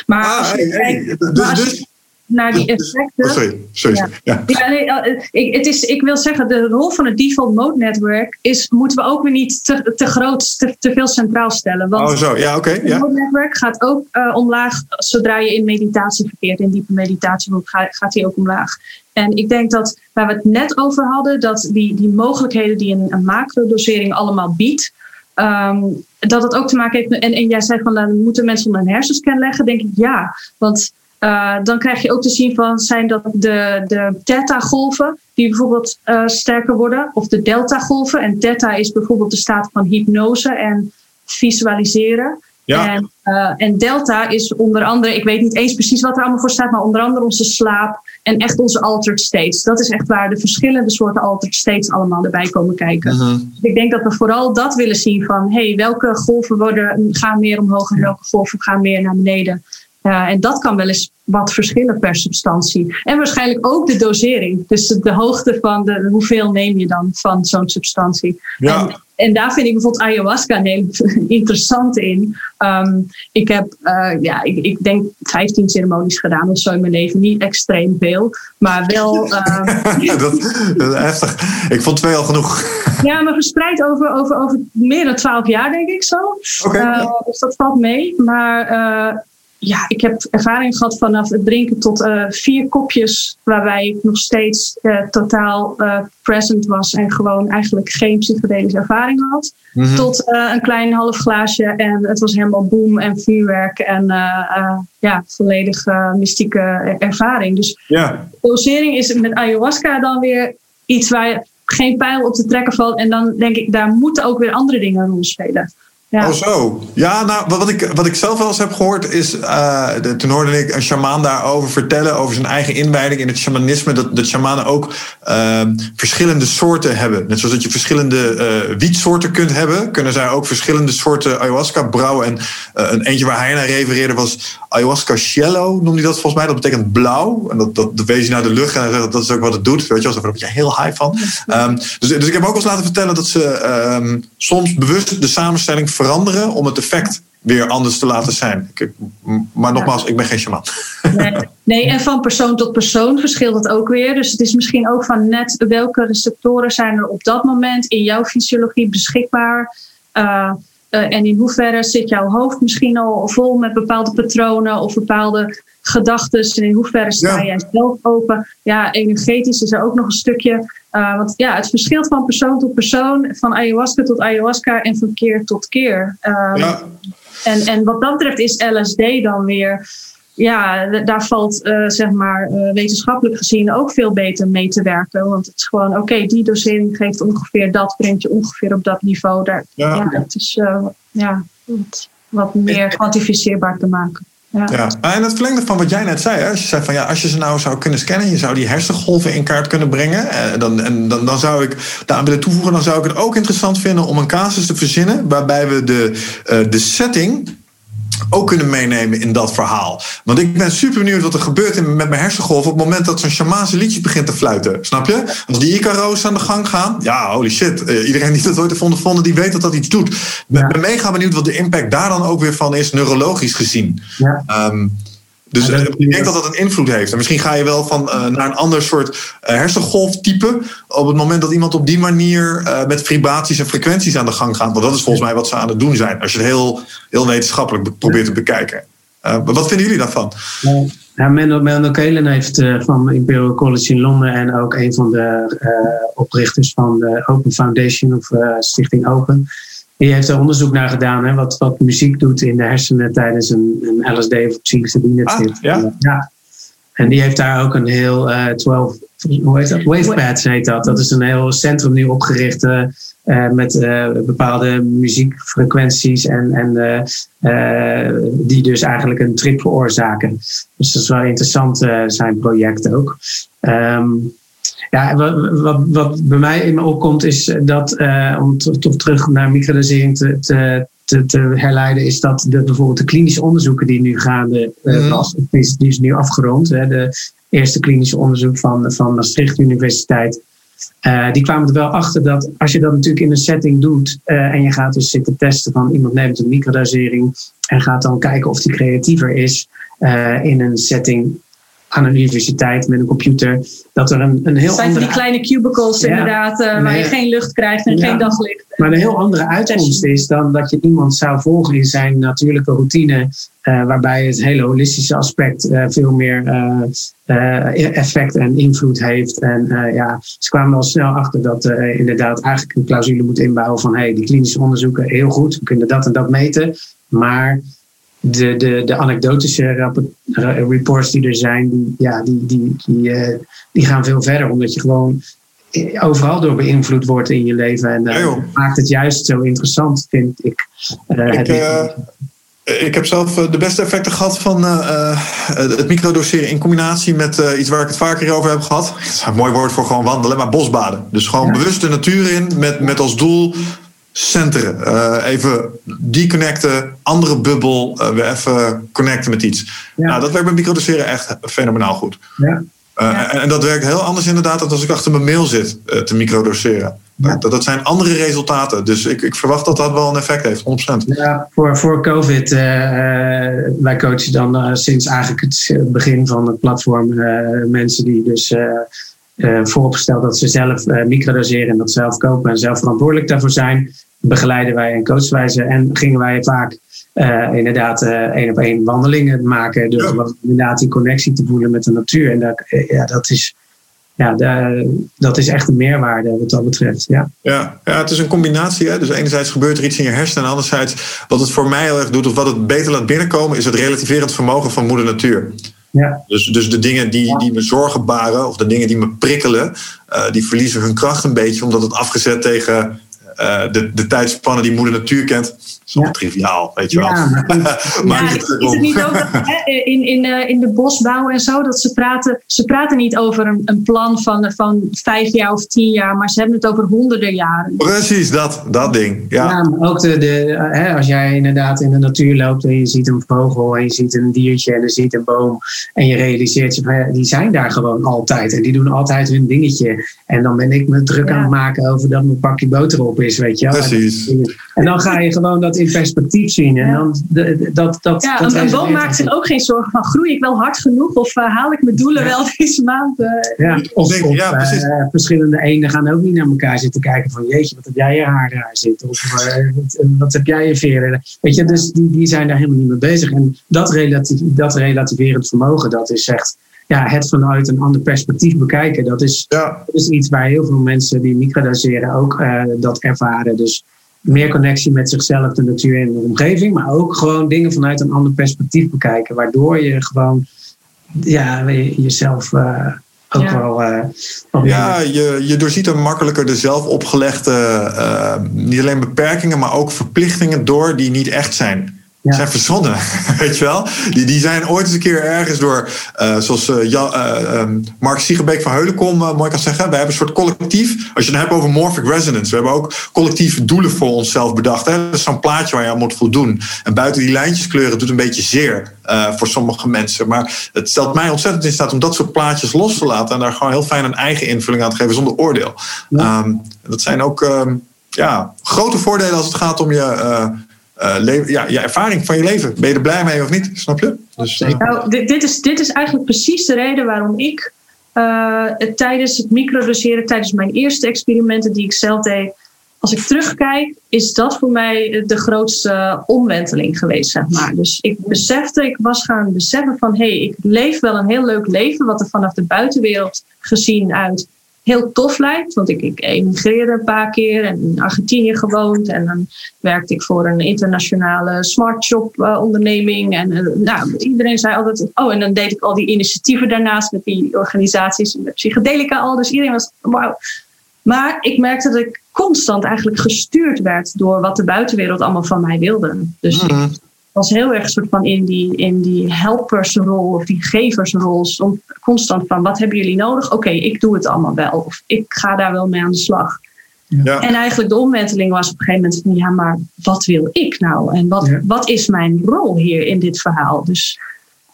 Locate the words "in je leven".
337.30-337.90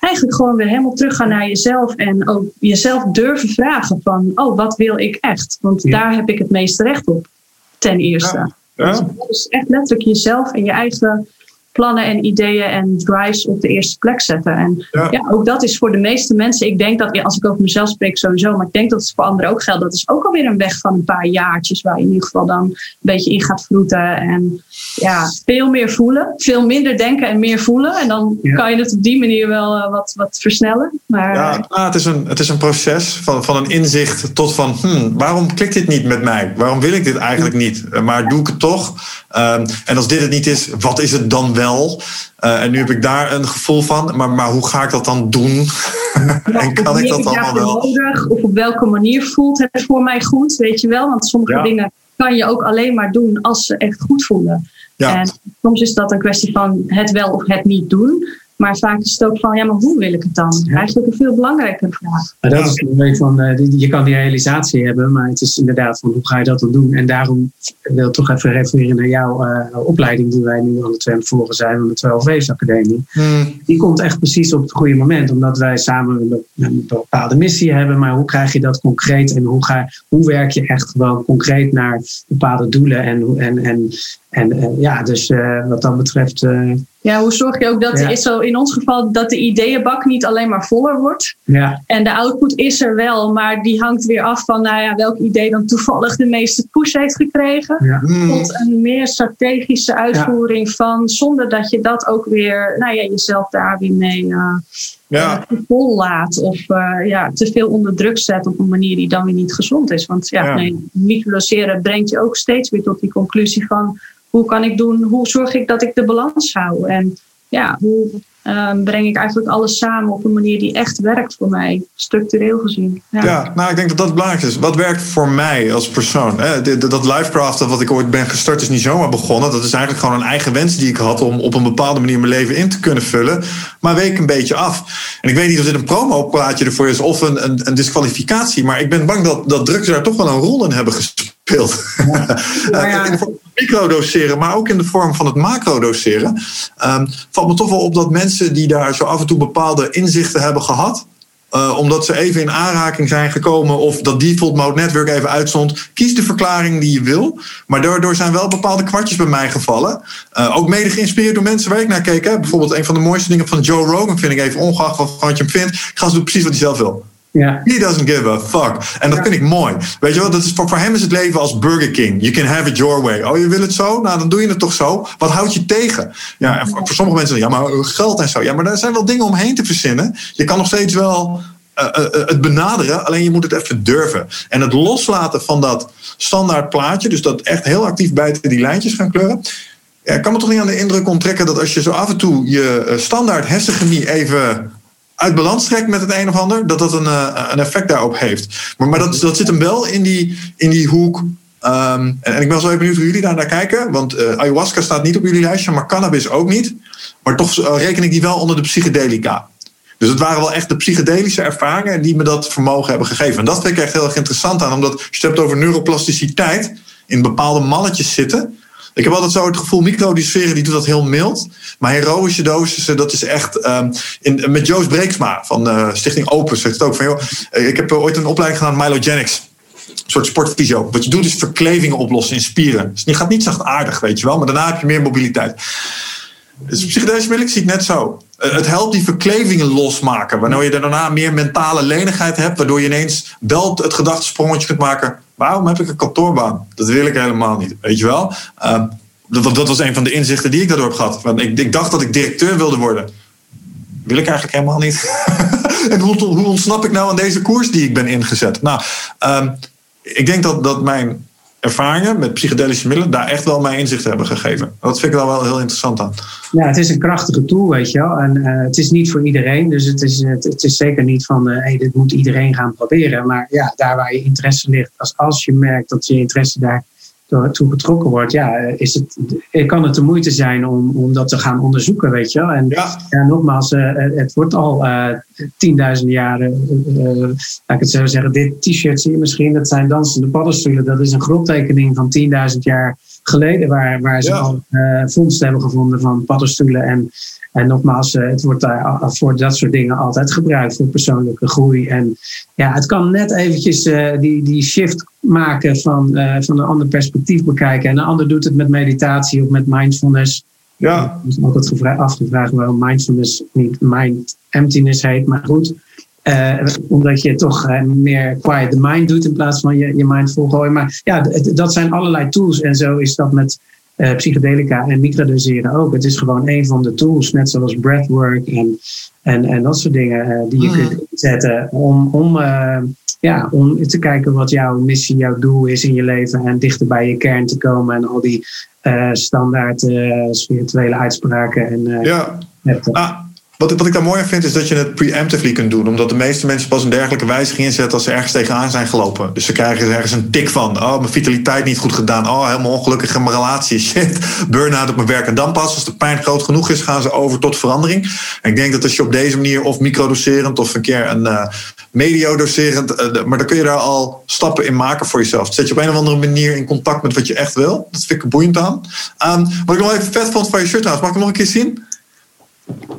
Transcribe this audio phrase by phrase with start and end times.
[0.00, 4.76] eigenlijk gewoon weer helemaal teruggaan naar jezelf en ook jezelf durven vragen van oh, wat
[4.76, 5.58] wil ik echt?
[5.60, 7.26] Want daar heb ik het meeste recht op,
[7.78, 8.52] ten eerste.
[8.74, 11.28] Dus echt letterlijk jezelf en je eigen
[11.74, 14.52] plannen en ideeën en drives op de eerste plek zetten.
[14.56, 15.28] En ja.
[15.30, 18.18] ook dat is voor de meeste mensen, ik denk dat, als ik over mezelf spreek
[18.18, 19.82] sowieso, maar ik denk dat het voor anderen ook geldt.
[19.82, 22.46] Dat is ook alweer een weg van een paar jaartjes waar je in ieder geval
[22.46, 24.16] dan een beetje in gaat vroeten.
[24.16, 24.62] En
[24.94, 28.00] ja, veel meer voelen, veel minder denken en meer voelen.
[28.00, 31.00] En dan kan je het op die manier wel uh, wat, wat versnellen.
[31.06, 34.54] Maar, ja, nou, het, is een, het is een proces van, van een inzicht tot
[34.54, 36.52] van, hmm, waarom klikt dit niet met mij?
[36.56, 37.84] Waarom wil ik dit eigenlijk niet?
[37.90, 38.94] Eh, maar doe ik het toch?
[39.36, 42.00] Um, en als dit het niet is, wat is het dan wel?
[42.40, 45.04] Uh, en nu heb ik daar een gevoel van, maar, maar hoe ga ik dat
[45.04, 45.56] dan doen?
[46.44, 47.74] en kan ik dat allemaal wel?
[47.74, 51.08] Nodig, of op welke manier voelt het voor mij goed, weet je wel?
[51.08, 54.68] Want sommige dingen kan je ook alleen maar doen als ze echt goed voelen.
[54.96, 55.20] Ja.
[55.20, 55.30] En
[55.62, 58.28] soms is dat een kwestie van het wel of het niet doen.
[58.56, 60.68] Maar vaak is het ook van, ja, maar hoe wil ik het dan?
[60.72, 62.36] Eigenlijk een veel belangrijkere vraag.
[62.40, 65.98] Maar dat is een van, uh, je kan die realisatie hebben, maar het is inderdaad
[65.98, 66.94] van, hoe ga je dat dan doen?
[66.94, 67.52] En daarom
[67.82, 71.54] wil ik toch even refereren naar jouw uh, opleiding die wij nu aan het volgen
[71.54, 73.04] zijn van de 12 Waves Academie.
[73.10, 73.60] Hmm.
[73.64, 77.72] Die komt echt precies op het goede moment, omdat wij samen een, een bepaalde missie
[77.72, 77.98] hebben.
[77.98, 81.72] Maar hoe krijg je dat concreet en hoe, ga, hoe werk je echt gewoon concreet
[81.72, 83.02] naar bepaalde doelen?
[83.02, 83.88] En, en, en,
[84.30, 86.46] en, en ja, dus uh, wat dat betreft
[87.04, 90.24] ja, hoe zorg je ook dat is zo in ons geval dat de ideeënbak niet
[90.24, 91.36] alleen maar voller wordt.
[91.42, 91.82] Ja.
[91.86, 95.18] En de output is er wel, maar die hangt weer af van nou ja, welk
[95.18, 97.76] idee dan toevallig de meeste push heeft gekregen.
[97.84, 97.98] Ja.
[97.98, 98.28] Hmm.
[98.28, 103.48] Tot een meer strategische uitvoering van, zonder dat je dat ook weer, nou ja, jezelf
[103.48, 104.58] daar weer mee uh,
[105.06, 105.46] ja.
[105.68, 106.42] vol laat.
[106.42, 109.54] Of uh, ja, te veel onder druk zet op een manier die dan weer niet
[109.54, 110.06] gezond is.
[110.06, 110.54] Want ja, ja.
[110.54, 113.98] Nee, microdoseren brengt je ook steeds weer tot die conclusie van
[114.34, 116.88] hoe kan ik doen, hoe zorg ik dat ik de balans hou?
[116.88, 118.10] En ja, hoe
[118.44, 122.58] um, breng ik eigenlijk alles samen op een manier die echt werkt voor mij, structureel
[122.58, 123.02] gezien.
[123.10, 123.24] Ja.
[123.24, 124.58] ja, nou ik denk dat dat belangrijk is.
[124.58, 126.36] Wat werkt voor mij als persoon?
[126.78, 129.50] Dat livecraften wat ik ooit ben gestart is niet zomaar begonnen.
[129.50, 132.18] Dat is eigenlijk gewoon een eigen wens die ik had om op een bepaalde manier
[132.18, 133.42] mijn leven in te kunnen vullen.
[133.80, 134.84] Maar week een beetje af.
[135.20, 138.64] En ik weet niet of dit een promo-plaatje ervoor is of een, een, een disqualificatie.
[138.64, 141.33] Maar ik ben bang dat, dat drugs daar toch wel een rol in hebben gespeeld.
[141.44, 141.66] Ja.
[142.86, 143.04] ja.
[143.04, 146.42] in de vorm van microdoseren, maar ook in de vorm van het macrodoseren.
[146.84, 149.90] Um, valt me toch wel op dat mensen die daar zo af en toe bepaalde
[149.90, 151.06] inzichten hebben gehad.
[151.52, 155.90] Uh, omdat ze even in aanraking zijn gekomen of dat default mode network even uitstond.
[155.94, 157.38] Kies de verklaring die je wil.
[157.66, 160.02] Maar daardoor zijn wel bepaalde kwartjes bij mij gevallen.
[160.38, 162.24] Uh, ook mede geïnspireerd door mensen waar ik naar keek.
[162.24, 162.40] Hè.
[162.40, 165.42] Bijvoorbeeld een van de mooiste dingen van Joe Rogan vind ik even ongeacht wat je
[165.42, 165.76] hem vindt.
[165.94, 167.04] Ga ze doen precies wat hij zelf wil.
[167.38, 167.60] Ja.
[167.64, 168.76] He doesn't give a fuck.
[169.00, 169.74] En dat vind ik mooi.
[170.00, 172.20] Weet je wel, dat is, voor, voor hem is het leven als Burger King.
[172.20, 173.22] You can have it your way.
[173.22, 174.00] Oh, je wil het zo?
[174.00, 175.06] Nou, dan doe je het toch zo.
[175.18, 176.12] Wat houdt je tegen?
[176.38, 178.42] Ja, en voor, voor sommige mensen, ja, maar geld en zo.
[178.42, 180.16] Ja, maar daar zijn wel dingen omheen te verzinnen.
[180.32, 181.40] Je kan nog steeds wel
[181.78, 184.28] uh, uh, het benaderen, alleen je moet het even durven.
[184.48, 188.94] En het loslaten van dat standaard plaatje, dus dat echt heel actief buiten die lijntjes
[188.94, 189.40] gaan kleuren.
[190.04, 192.08] Ja, ik kan me toch niet aan de indruk onttrekken dat als je zo af
[192.08, 194.72] en toe je standaard hersenchemie even
[195.24, 198.18] uit balans trekt met het een of ander, dat dat een, uh, een effect daarop
[198.18, 198.74] heeft.
[198.78, 201.24] Maar, maar dat, dat zit hem wel in die, in die hoek.
[201.60, 203.90] Ehm, en, ik ben zo even benieuwd hoe jullie daar naar kijken.
[203.90, 206.74] Want uh, ayahuasca staat niet op jullie lijstje, maar cannabis ook niet.
[207.22, 209.48] Maar toch uh, reken ik die wel onder de psychedelica.
[209.98, 213.38] Dus het waren wel echt de psychedelische ervaringen die me dat vermogen hebben gegeven.
[213.38, 216.72] En dat vind ik echt heel erg interessant aan, omdat je het hebt over neuroplasticiteit
[217.06, 218.58] in bepaalde malletjes zitten.
[218.94, 221.48] Ik heb altijd zo het gevoel, microdoseren die doet dat heel mild.
[221.78, 223.66] Maar heroïsche dosissen, dat is echt...
[223.66, 227.04] Um, in, met Joost Breeksma van uh, Stichting Opus zegt het ook van...
[227.04, 229.42] joh, ik heb ooit een opleiding gedaan, Mylogenics.
[229.88, 230.88] Een soort sportfysio.
[230.90, 232.90] Wat je doet is verklevingen oplossen in spieren.
[232.92, 234.36] Dus je gaat niet zachtaardig, weet je wel.
[234.36, 235.62] Maar daarna heb je meer mobiliteit.
[236.58, 238.18] Dus psychedelische middelen zie ik net zo.
[238.36, 240.40] Het helpt die verklevingen losmaken.
[240.40, 242.58] Waardoor je daarna meer mentale lenigheid hebt.
[242.58, 245.18] Waardoor je ineens wel het gedachtesprongetje kunt maken.
[245.34, 246.66] Waarom heb ik een kantoorbaan?
[246.74, 247.74] Dat wil ik helemaal niet.
[247.80, 248.32] Weet je wel?
[248.64, 248.82] Uh,
[249.26, 251.22] dat, dat was een van de inzichten die ik daardoor heb gehad.
[251.22, 253.08] Want ik, ik dacht dat ik directeur wilde worden.
[254.04, 255.10] Wil ik eigenlijk helemaal niet.
[255.90, 258.62] en hoe, hoe, ontsnap ik nou aan deze koers die ik ben ingezet?
[258.62, 258.80] Nou,
[259.26, 259.58] um,
[260.02, 261.26] ik denk dat, dat mijn
[261.64, 264.72] ervaringen met psychedelische middelen daar echt wel mijn inzichten hebben gegeven.
[264.80, 266.12] Dat vind ik wel, wel heel interessant aan.
[266.50, 268.18] Ja, het is een krachtige tool, weet je wel.
[268.18, 269.68] En uh, het is niet voor iedereen.
[269.68, 273.26] Dus het is, het, is zeker niet van, uh, hey, dit moet iedereen gaan proberen.
[273.26, 276.84] Maar ja, daar waar je interesse ligt, als, als je merkt dat je interesse daar
[277.52, 281.38] toe getrokken wordt, ja, is het, kan het de moeite zijn om, om dat te
[281.38, 282.50] gaan onderzoeken, weet je wel.
[282.50, 282.98] En ja.
[283.10, 285.08] ja nogmaals, uh, het wordt al uh,
[285.56, 286.66] tienduizenden jaren,
[286.98, 287.36] uh, laat
[287.66, 290.84] ik het zo zeggen, dit t-shirt zie je misschien, dat zijn dansende paddenstoelen.
[290.84, 292.12] Dat is een grottekening van
[292.52, 294.38] 10.000 jaar geleden, waar, waar ze ja.
[294.38, 294.62] al
[295.06, 297.10] vondsten hebben gevonden van paddenstoelen en
[297.54, 301.88] en nogmaals, het wordt daar voor dat soort dingen altijd gebruikt voor persoonlijke groei.
[301.88, 302.16] En
[302.54, 306.86] ja, het kan net eventjes uh, die, die shift maken van, uh, van een ander
[306.86, 307.90] perspectief bekijken.
[307.90, 310.44] En een ander doet het met meditatie of met mindfulness.
[310.76, 311.20] Ja.
[311.24, 315.74] Ik is altijd afgevraagd waarom mindfulness niet mind emptiness heet, maar goed.
[316.24, 320.04] Uh, omdat je toch uh, meer quiet the mind doet in plaats van je, je
[320.06, 320.72] mind volgooien.
[320.72, 321.20] Maar ja,
[321.54, 322.60] dat zijn allerlei tools.
[322.60, 323.58] En zo is dat met
[323.96, 325.92] uh, psychedelica en microdoseren ook.
[325.92, 328.78] Het is gewoon een van de tools, net zoals breathwork en,
[329.22, 330.74] en, en dat soort dingen uh, die je mm.
[330.74, 332.78] kunt inzetten om, om, uh,
[333.20, 336.86] ja, om te kijken wat jouw missie, jouw doel is in je leven en dichter
[336.86, 338.46] bij je kern te komen en al die
[339.12, 339.80] standaard
[340.30, 341.66] spirituele uitspraken.
[341.66, 342.38] En, ja.
[342.92, 343.23] Ah,
[343.56, 345.88] wat, wat ik daar mooi aan vind, is dat je het preemptively kunt doen.
[345.88, 349.30] Omdat de meeste mensen pas een dergelijke wijziging inzetten als ze ergens tegenaan zijn gelopen.
[349.34, 350.82] Dus ze krijgen ergens een tik van.
[350.82, 352.28] Oh, mijn vitaliteit niet goed gedaan.
[352.28, 353.78] Oh, helemaal ongelukkig in mijn relatie.
[353.78, 354.18] Shit,
[354.48, 355.26] burn-out op mijn werk.
[355.26, 358.18] En dan pas, als de pijn groot genoeg is, gaan ze over tot verandering.
[358.42, 361.22] En ik denk dat als je op deze manier of microdoserend of een keer een
[361.22, 361.46] uh,
[361.90, 362.90] mediodoserend...
[362.90, 365.54] Uh, maar dan kun je daar al stappen in maken voor jezelf.
[365.54, 367.88] Zet je op een of andere manier in contact met wat je echt wil.
[367.90, 368.80] Dat vind ik boeiend aan.
[369.26, 371.06] Um, wat ik nog even vet vond van je shirt trouwens.
[371.06, 371.93] Mag ik hem nog een keer zien?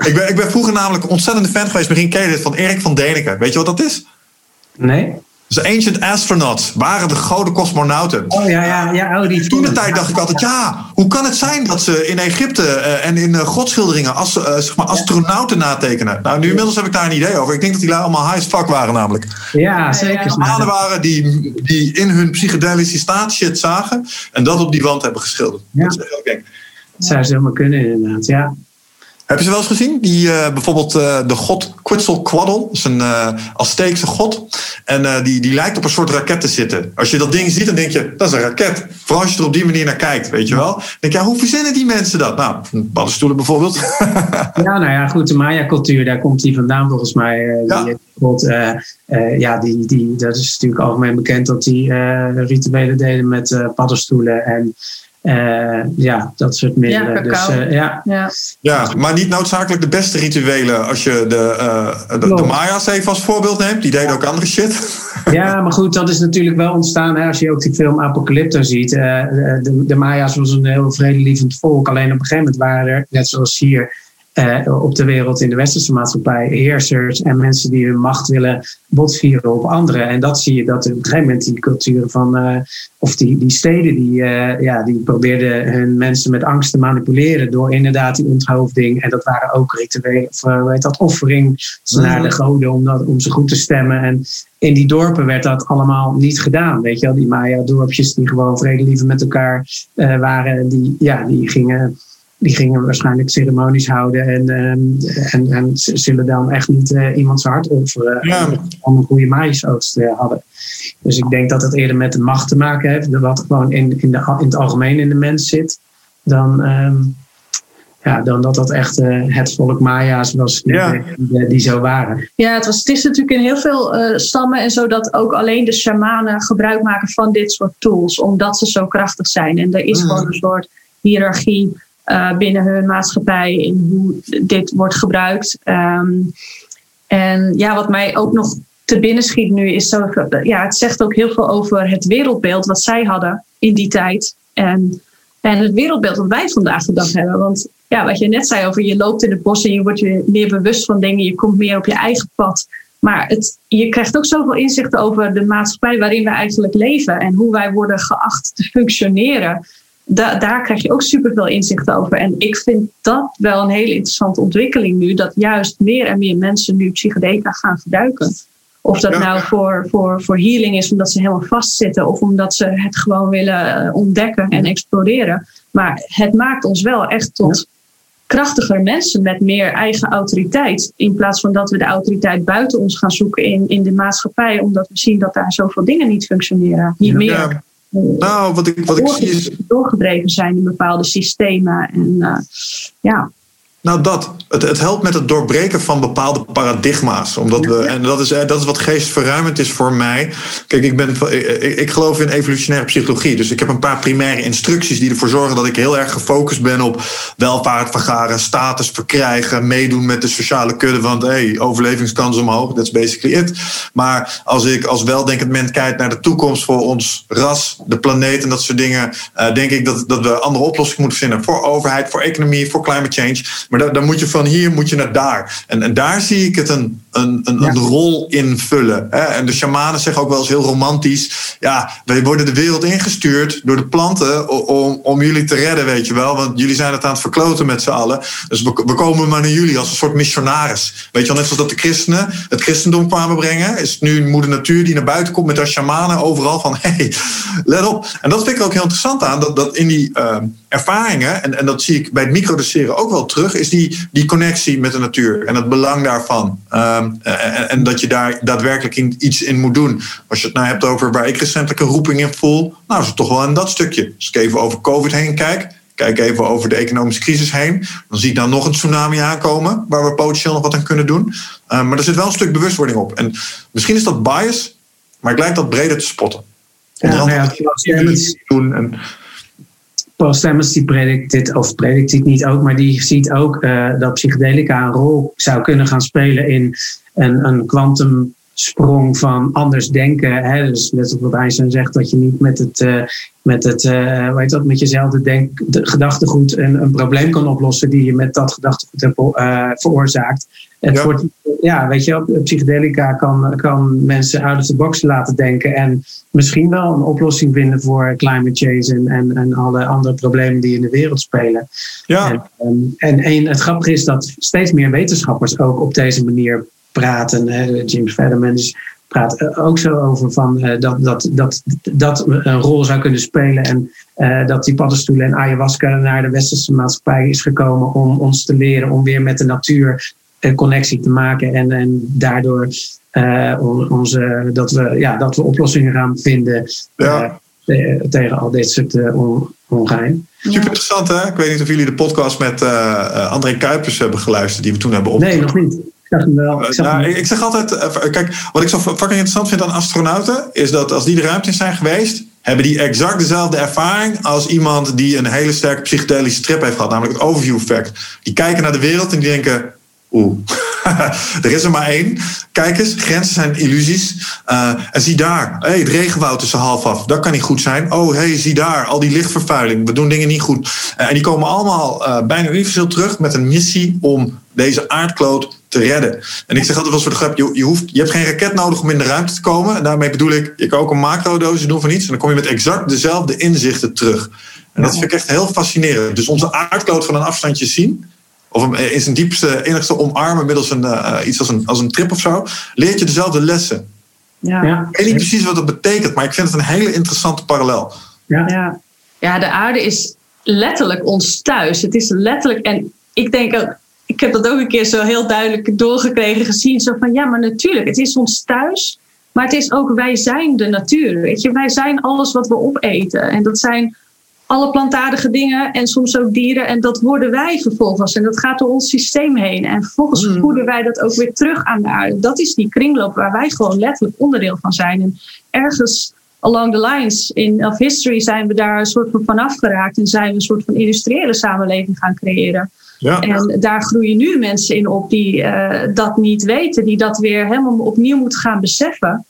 [0.06, 1.90] Ik ben, ik ben vroeger namelijk een ontzettende fan geweest.
[1.90, 3.38] Misschien ken je dit van Erik van Däniken.
[3.38, 4.06] Weet je wat dat is?
[4.76, 5.14] Nee.
[5.48, 8.26] De Ancient Astronauts waren de gouden cosmonauten.
[8.28, 9.22] Oh ja, ja, ja.
[9.22, 12.08] Oh, die Toen de tijd dacht ik altijd, ja, hoe kan het zijn dat ze
[12.08, 16.20] in Egypte uh, en in uh, godschilderingen as, uh, zeg maar astronauten natekenen?
[16.24, 17.54] Nou, nu inmiddels heb ik daar een idee over.
[17.54, 19.28] Ik denk dat die allemaal high as fuck waren namelijk.
[19.52, 20.38] Ja, zeker.
[20.38, 25.02] Mannen waren die, die in hun psychedelische staat shit zagen en dat op die wand
[25.02, 25.64] hebben geschilderd.
[25.72, 25.84] Ja.
[25.88, 26.44] Dat is heel gek.
[26.98, 28.54] Dat zou zomaar kunnen inderdaad, ja.
[29.26, 30.00] Heb je ze wel eens gezien?
[30.02, 32.60] Die, uh, bijvoorbeeld uh, de god Quetzalcoatl.
[32.60, 34.48] Dat is een uh, Azteekse god.
[34.86, 36.92] En die, die lijkt op een soort raket te zitten.
[36.96, 38.86] Als je dat ding ziet, dan denk je, dat is een raket.
[38.92, 40.74] Vooral als je er op die manier naar kijkt, weet je wel.
[40.74, 42.38] Dan denk je, ja, hoe verzinnen die mensen dat?
[42.38, 43.76] Nou, paddenstoelen bijvoorbeeld.
[44.64, 45.28] ja, nou ja, goed.
[45.28, 47.64] De Maya-cultuur, daar komt die vandaan volgens mij.
[47.68, 47.84] ja.
[47.84, 48.42] Die god,
[49.38, 51.94] ja, die, die, dat is natuurlijk algemeen bekend dat die
[52.34, 54.76] rituelen deden met paddenstoelen en...
[55.26, 57.14] Uh, ja, dat soort middelen.
[57.14, 58.02] Ja, dus, uh, ja.
[58.04, 58.32] ja.
[58.60, 63.10] ja, maar niet noodzakelijk de beste rituelen als je de, uh, de, de, Maya's even
[63.10, 63.82] als voorbeeld neemt.
[63.82, 65.00] Die deden ook andere shit.
[65.32, 67.16] Ja, maar goed, dat is natuurlijk wel ontstaan.
[67.16, 68.90] Hè, als je ook die film Apocalypto ziet.
[68.90, 71.90] de, de Maya's was een heel vredelievend volk.
[71.90, 74.05] Alleen op een gegeven moment waren er, net zoals hier
[74.40, 78.62] uh, op de wereld in de westerse maatschappij heersers en mensen die hun macht willen
[78.88, 80.08] botvieren op anderen.
[80.08, 82.58] En dat zie je dat op een gegeven moment die culturen van, uh,
[82.98, 87.52] of die, die steden, die, uh, ja, die probeerden hun mensen met angst te manipuleren
[87.52, 89.02] door inderdaad die onthoofding.
[89.02, 93.06] En dat waren ook rituelen, of hoe heet dat, offering naar de goden om, dat,
[93.06, 94.04] om ze goed te stemmen.
[94.04, 94.26] En
[94.58, 96.82] in die dorpen werd dat allemaal niet gedaan.
[96.82, 101.98] Weet je wel, die Maya-dorpjes die gewoon vredelievend met elkaar waren, die, ja, die gingen
[102.38, 104.98] die gingen waarschijnlijk ceremonies houden en, um,
[105.32, 108.50] en, en zullen dan echt niet uh, iemands hart offeren ja.
[108.82, 110.44] om een goede maïsoogst te hadden.
[111.00, 114.02] Dus ik denk dat het eerder met de macht te maken heeft, wat gewoon in,
[114.02, 115.80] in, de, in het algemeen in de mens zit,
[116.24, 117.16] dan, um,
[118.04, 122.30] ja, dan dat dat echt het volk Maya's was die, die, zo waren.
[122.36, 125.66] Ja, het, was, het is natuurlijk in heel veel stammen en zo dat ook alleen
[125.66, 129.58] de shamanen gebruik maken van dit soort tools, omdat ze zo krachtig zijn.
[129.58, 130.10] En er is mm.
[130.10, 130.70] gewoon een soort
[131.02, 131.84] hiërarchie
[132.38, 134.16] binnen hun maatschappij in hoe
[134.46, 135.58] dit wordt gebruikt.
[135.64, 136.12] Ehm,
[137.08, 138.56] en ja, wat mij ook nog
[138.86, 140.10] te binnen schiet nu is zo,
[140.44, 144.36] ja, het zegt ook heel veel over het wereldbeeld wat zij hadden in die tijd.
[144.54, 145.02] En,
[145.42, 147.40] en het wereldbeeld wat wij vandaag de dag hebben.
[147.40, 150.00] Want ja, wat je net zei over je loopt in het bos en je wordt
[150.00, 152.68] je meer bewust van dingen, je komt meer op je eigen pad.
[153.00, 157.34] Maar het, je krijgt ook zoveel inzichten over de maatschappij waarin we eigenlijk leven en
[157.34, 159.66] hoe wij worden geacht te functioneren.
[160.06, 162.18] Daar krijg je ook superveel inzichten over.
[162.18, 166.38] En ik vind dat wel een hele interessante ontwikkeling nu, dat juist meer en meer
[166.38, 168.34] mensen nu psychedelica gaan gebruiken.
[168.82, 172.66] Of dat nou voor, voor, voor healing is omdat ze helemaal vastzitten of omdat ze
[172.66, 175.48] het gewoon willen eh, ontdekken en exploreren.
[175.72, 177.68] Maar het maakt ons wel echt tot
[178.26, 180.94] krachtiger mensen met meer eigen autoriteit.
[180.96, 184.60] In plaats van dat we de autoriteit buiten ons gaan zoeken in, in de maatschappij,
[184.60, 186.96] omdat we zien dat daar zoveel dingen niet functioneren.
[186.98, 187.64] Niet meer.
[188.02, 189.50] Nou, wat ik, wat ik zie is.
[189.58, 191.90] Doorgedreven zijn in bepaalde systemen.
[191.94, 192.38] En uh,
[193.00, 193.32] ja.
[193.86, 194.32] Nou, dat.
[194.48, 197.38] Het, het, helpt met het doorbreken van bepaalde paradigma's.
[197.38, 200.34] Omdat we, en dat is, eh, dat is wat geestverruimend is voor mij.
[200.68, 203.36] Kijk, ik, ben, ik, ik, geloof in evolutionaire psychologie.
[203.36, 206.62] Dus ik heb een paar primaire instructies die ervoor zorgen dat ik heel erg gefocust
[206.62, 207.02] ben op
[207.38, 211.02] welvaart vergaren, status verkrijgen, meedoen met de sociale kudde.
[211.02, 213.54] Want hey, overlevingskans omhoog, that's basically it.
[213.94, 218.44] Maar als ik als weldenkend mens kijk naar de toekomst voor ons ras, de planeet
[218.44, 221.64] en dat soort dingen, uh, denk ik dat, dat we andere oplossingen moeten vinden voor
[221.64, 223.44] overheid, voor economie, voor climate change.
[223.78, 225.64] Maar dan moet je van hier moet je naar daar.
[225.68, 229.08] En, en daar zie ik het een, een, een, een rol invullen.
[229.10, 229.20] Hè?
[229.20, 233.62] En de shamanen zeggen ook wel eens heel romantisch: ja, wij worden de wereld ingestuurd
[233.64, 236.36] door de planten om, om jullie te redden, weet je wel.
[236.36, 238.20] Want jullie zijn het aan het verkloten met z'n allen.
[238.48, 241.10] Dus we, we komen maar naar jullie als een soort missionaris.
[241.12, 244.28] Weet je wel, net zoals dat de christenen het christendom kwamen brengen, is het nu
[244.28, 247.14] moeder natuur die naar buiten komt met haar shamanen overal van: hey,
[247.64, 248.08] let op.
[248.22, 250.12] En dat vind ik ook heel interessant aan, dat, dat in die.
[250.14, 250.38] Uh,
[250.76, 254.26] ervaringen, en, en dat zie ik bij het microdoseren ook wel terug, is die, die
[254.26, 256.60] connectie met de natuur en het belang daarvan.
[256.70, 260.02] Ehm, en, en, dat je daar daadwerkelijk in, iets in moet doen.
[260.28, 263.08] Als je het nou hebt over waar ik recentelijk een roeping in voel, nou is
[263.08, 264.14] het toch wel in dat stukje.
[264.16, 268.20] Als ik even over COVID heen kijk, kijk even over de economische crisis heen, dan
[268.20, 271.34] zie ik dan nog een tsunami aankomen waar we potentieel nog wat aan kunnen doen.
[271.68, 273.14] Ehm, maar er zit wel een stuk bewustwording op.
[273.14, 273.34] En
[273.72, 274.78] misschien is dat bias,
[275.20, 276.44] maar ik lijkt dat breder te spotten.
[276.94, 277.52] Ja, nou ja,
[278.48, 279.00] doen en,
[280.16, 284.00] Paul Stemmers die predikt dit, of predikt dit niet ook, maar die ziet ook uh,
[284.00, 286.76] dat psychedelica een rol zou kunnen gaan spelen in
[287.14, 287.66] een, een
[288.56, 290.44] kwantumsprong van anders denken.
[290.44, 290.68] Hè?
[290.68, 293.04] Dus net wat Einstein zegt, dat je niet met het, uh,
[293.42, 297.48] met het uh, hoe heet dat, met jezelfde denk, de gedachtegoed een, een probleem kan
[297.48, 300.48] oplossen die je met dat gedachtegoed hebt veroorzaakt.
[300.80, 301.04] Het ja.
[301.04, 301.24] Wordt,
[301.62, 306.70] ja, weet je, psychedelica kan, kan mensen out of the box laten denken en misschien
[306.70, 310.82] wel een oplossing vinden voor climate change en, en, en alle andere problemen die in
[310.82, 311.68] de wereld spelen.
[312.06, 312.32] Ja.
[312.32, 316.66] En, ehm, en, en het grappige is dat steeds meer wetenschappers ook op deze manier
[317.00, 317.50] praten.
[317.50, 317.64] Hè.
[317.86, 318.58] James Fadiman
[319.08, 321.62] praat ook zo over van, uh, dat, dat, dat
[321.92, 323.64] dat een rol zou kunnen spelen.
[323.64, 328.46] En uh, dat die paddenstoelen en ayahuasca naar de westerse maatschappij is gekomen om ons
[328.46, 331.54] te leren om weer met de natuur een connectie te maken.
[331.54, 332.68] En, en daardoor
[333.12, 336.64] uh, onze, dat, we, ja, dat we oplossingen gaan vinden
[336.96, 337.40] ja.
[337.66, 340.28] uh, tegen al dit soort uh, ongein.
[340.40, 341.28] Super interessant hè?
[341.28, 342.62] Ik weet niet of jullie de podcast met
[343.30, 345.46] André Kuipers hebben geluisterd die we toen hebben opgenomen.
[345.46, 345.94] Nee, nog niet.
[346.36, 347.78] Wel, ik, zeg nou, ik zeg altijd,
[348.10, 351.48] kijk, wat ik zo fucking interessant vind aan astronauten, is dat als die de ruimte
[351.48, 356.42] in zijn geweest, hebben die exact dezelfde ervaring als iemand die een hele sterke psychedelische
[356.42, 357.92] trip heeft gehad, namelijk het overview effect.
[358.24, 359.74] Die kijken naar de wereld en die denken,
[360.12, 360.38] oeh,
[361.44, 362.18] er is er maar één.
[362.52, 364.16] Kijk eens, grenzen zijn illusies.
[364.48, 367.06] Uh, en zie daar, hey, het regenwoud is er half af.
[367.06, 367.92] Dat kan niet goed zijn.
[367.92, 369.86] Oh, hey, zie daar, al die lichtvervuiling.
[369.86, 370.70] We doen dingen niet goed.
[370.98, 375.60] Uh, en die komen allemaal uh, bijna universeel terug met een missie om deze aardkloot
[375.80, 376.24] te redden.
[376.48, 378.54] En ik zeg altijd wel voor de grap, je, je, hoeft, je hebt geen raket
[378.54, 379.76] nodig om in de ruimte te komen.
[379.76, 382.04] En daarmee bedoel ik, je kan ook een macrodosis doen van iets.
[382.04, 384.30] En dan kom je met exact dezelfde inzichten terug.
[384.74, 386.16] En dat vind ik echt heel fascinerend.
[386.16, 388.06] Dus onze aardkloot van een afstandje zien
[388.50, 392.12] of in zijn diepste, enigste omarmen middels een, uh, iets als een, als een trip
[392.12, 393.88] of zo, leert je dezelfde lessen.
[394.40, 394.88] Ja.
[394.92, 397.94] Ik weet niet precies wat dat betekent, maar ik vind het een hele interessante parallel.
[398.26, 398.80] Ja, ja.
[399.20, 401.82] ja de aarde is letterlijk ons thuis.
[401.82, 405.28] Het is letterlijk, en ik denk ook, ik heb dat ook een keer zo heel
[405.28, 406.80] duidelijk doorgekregen, gezien.
[406.80, 409.00] Zo van ja, maar natuurlijk, het is ons thuis.
[409.32, 411.22] Maar het is ook, wij zijn de natuur.
[411.22, 413.22] Weet je, wij zijn alles wat we opeten.
[413.22, 413.96] En dat zijn
[414.46, 416.68] alle plantaardige dingen en soms ook dieren.
[416.68, 418.14] En dat worden wij vervolgens.
[418.14, 419.66] En dat gaat door ons systeem heen.
[419.66, 420.40] En vervolgens mm.
[420.40, 422.20] voeden wij dat ook weer terug aan de aarde.
[422.20, 425.02] Dat is die kringloop waar wij gewoon letterlijk onderdeel van zijn.
[425.02, 425.18] En
[425.50, 429.98] ergens along the lines in of history zijn we daar een soort van vanaf geraakt.
[429.98, 432.72] En zijn we een soort van industriële samenleving gaan creëren.
[433.00, 436.86] En daar groeien nu mensen in op die uh, dat niet weten.
[436.86, 439.26] Die dat weer helemaal opnieuw moeten gaan beseffen.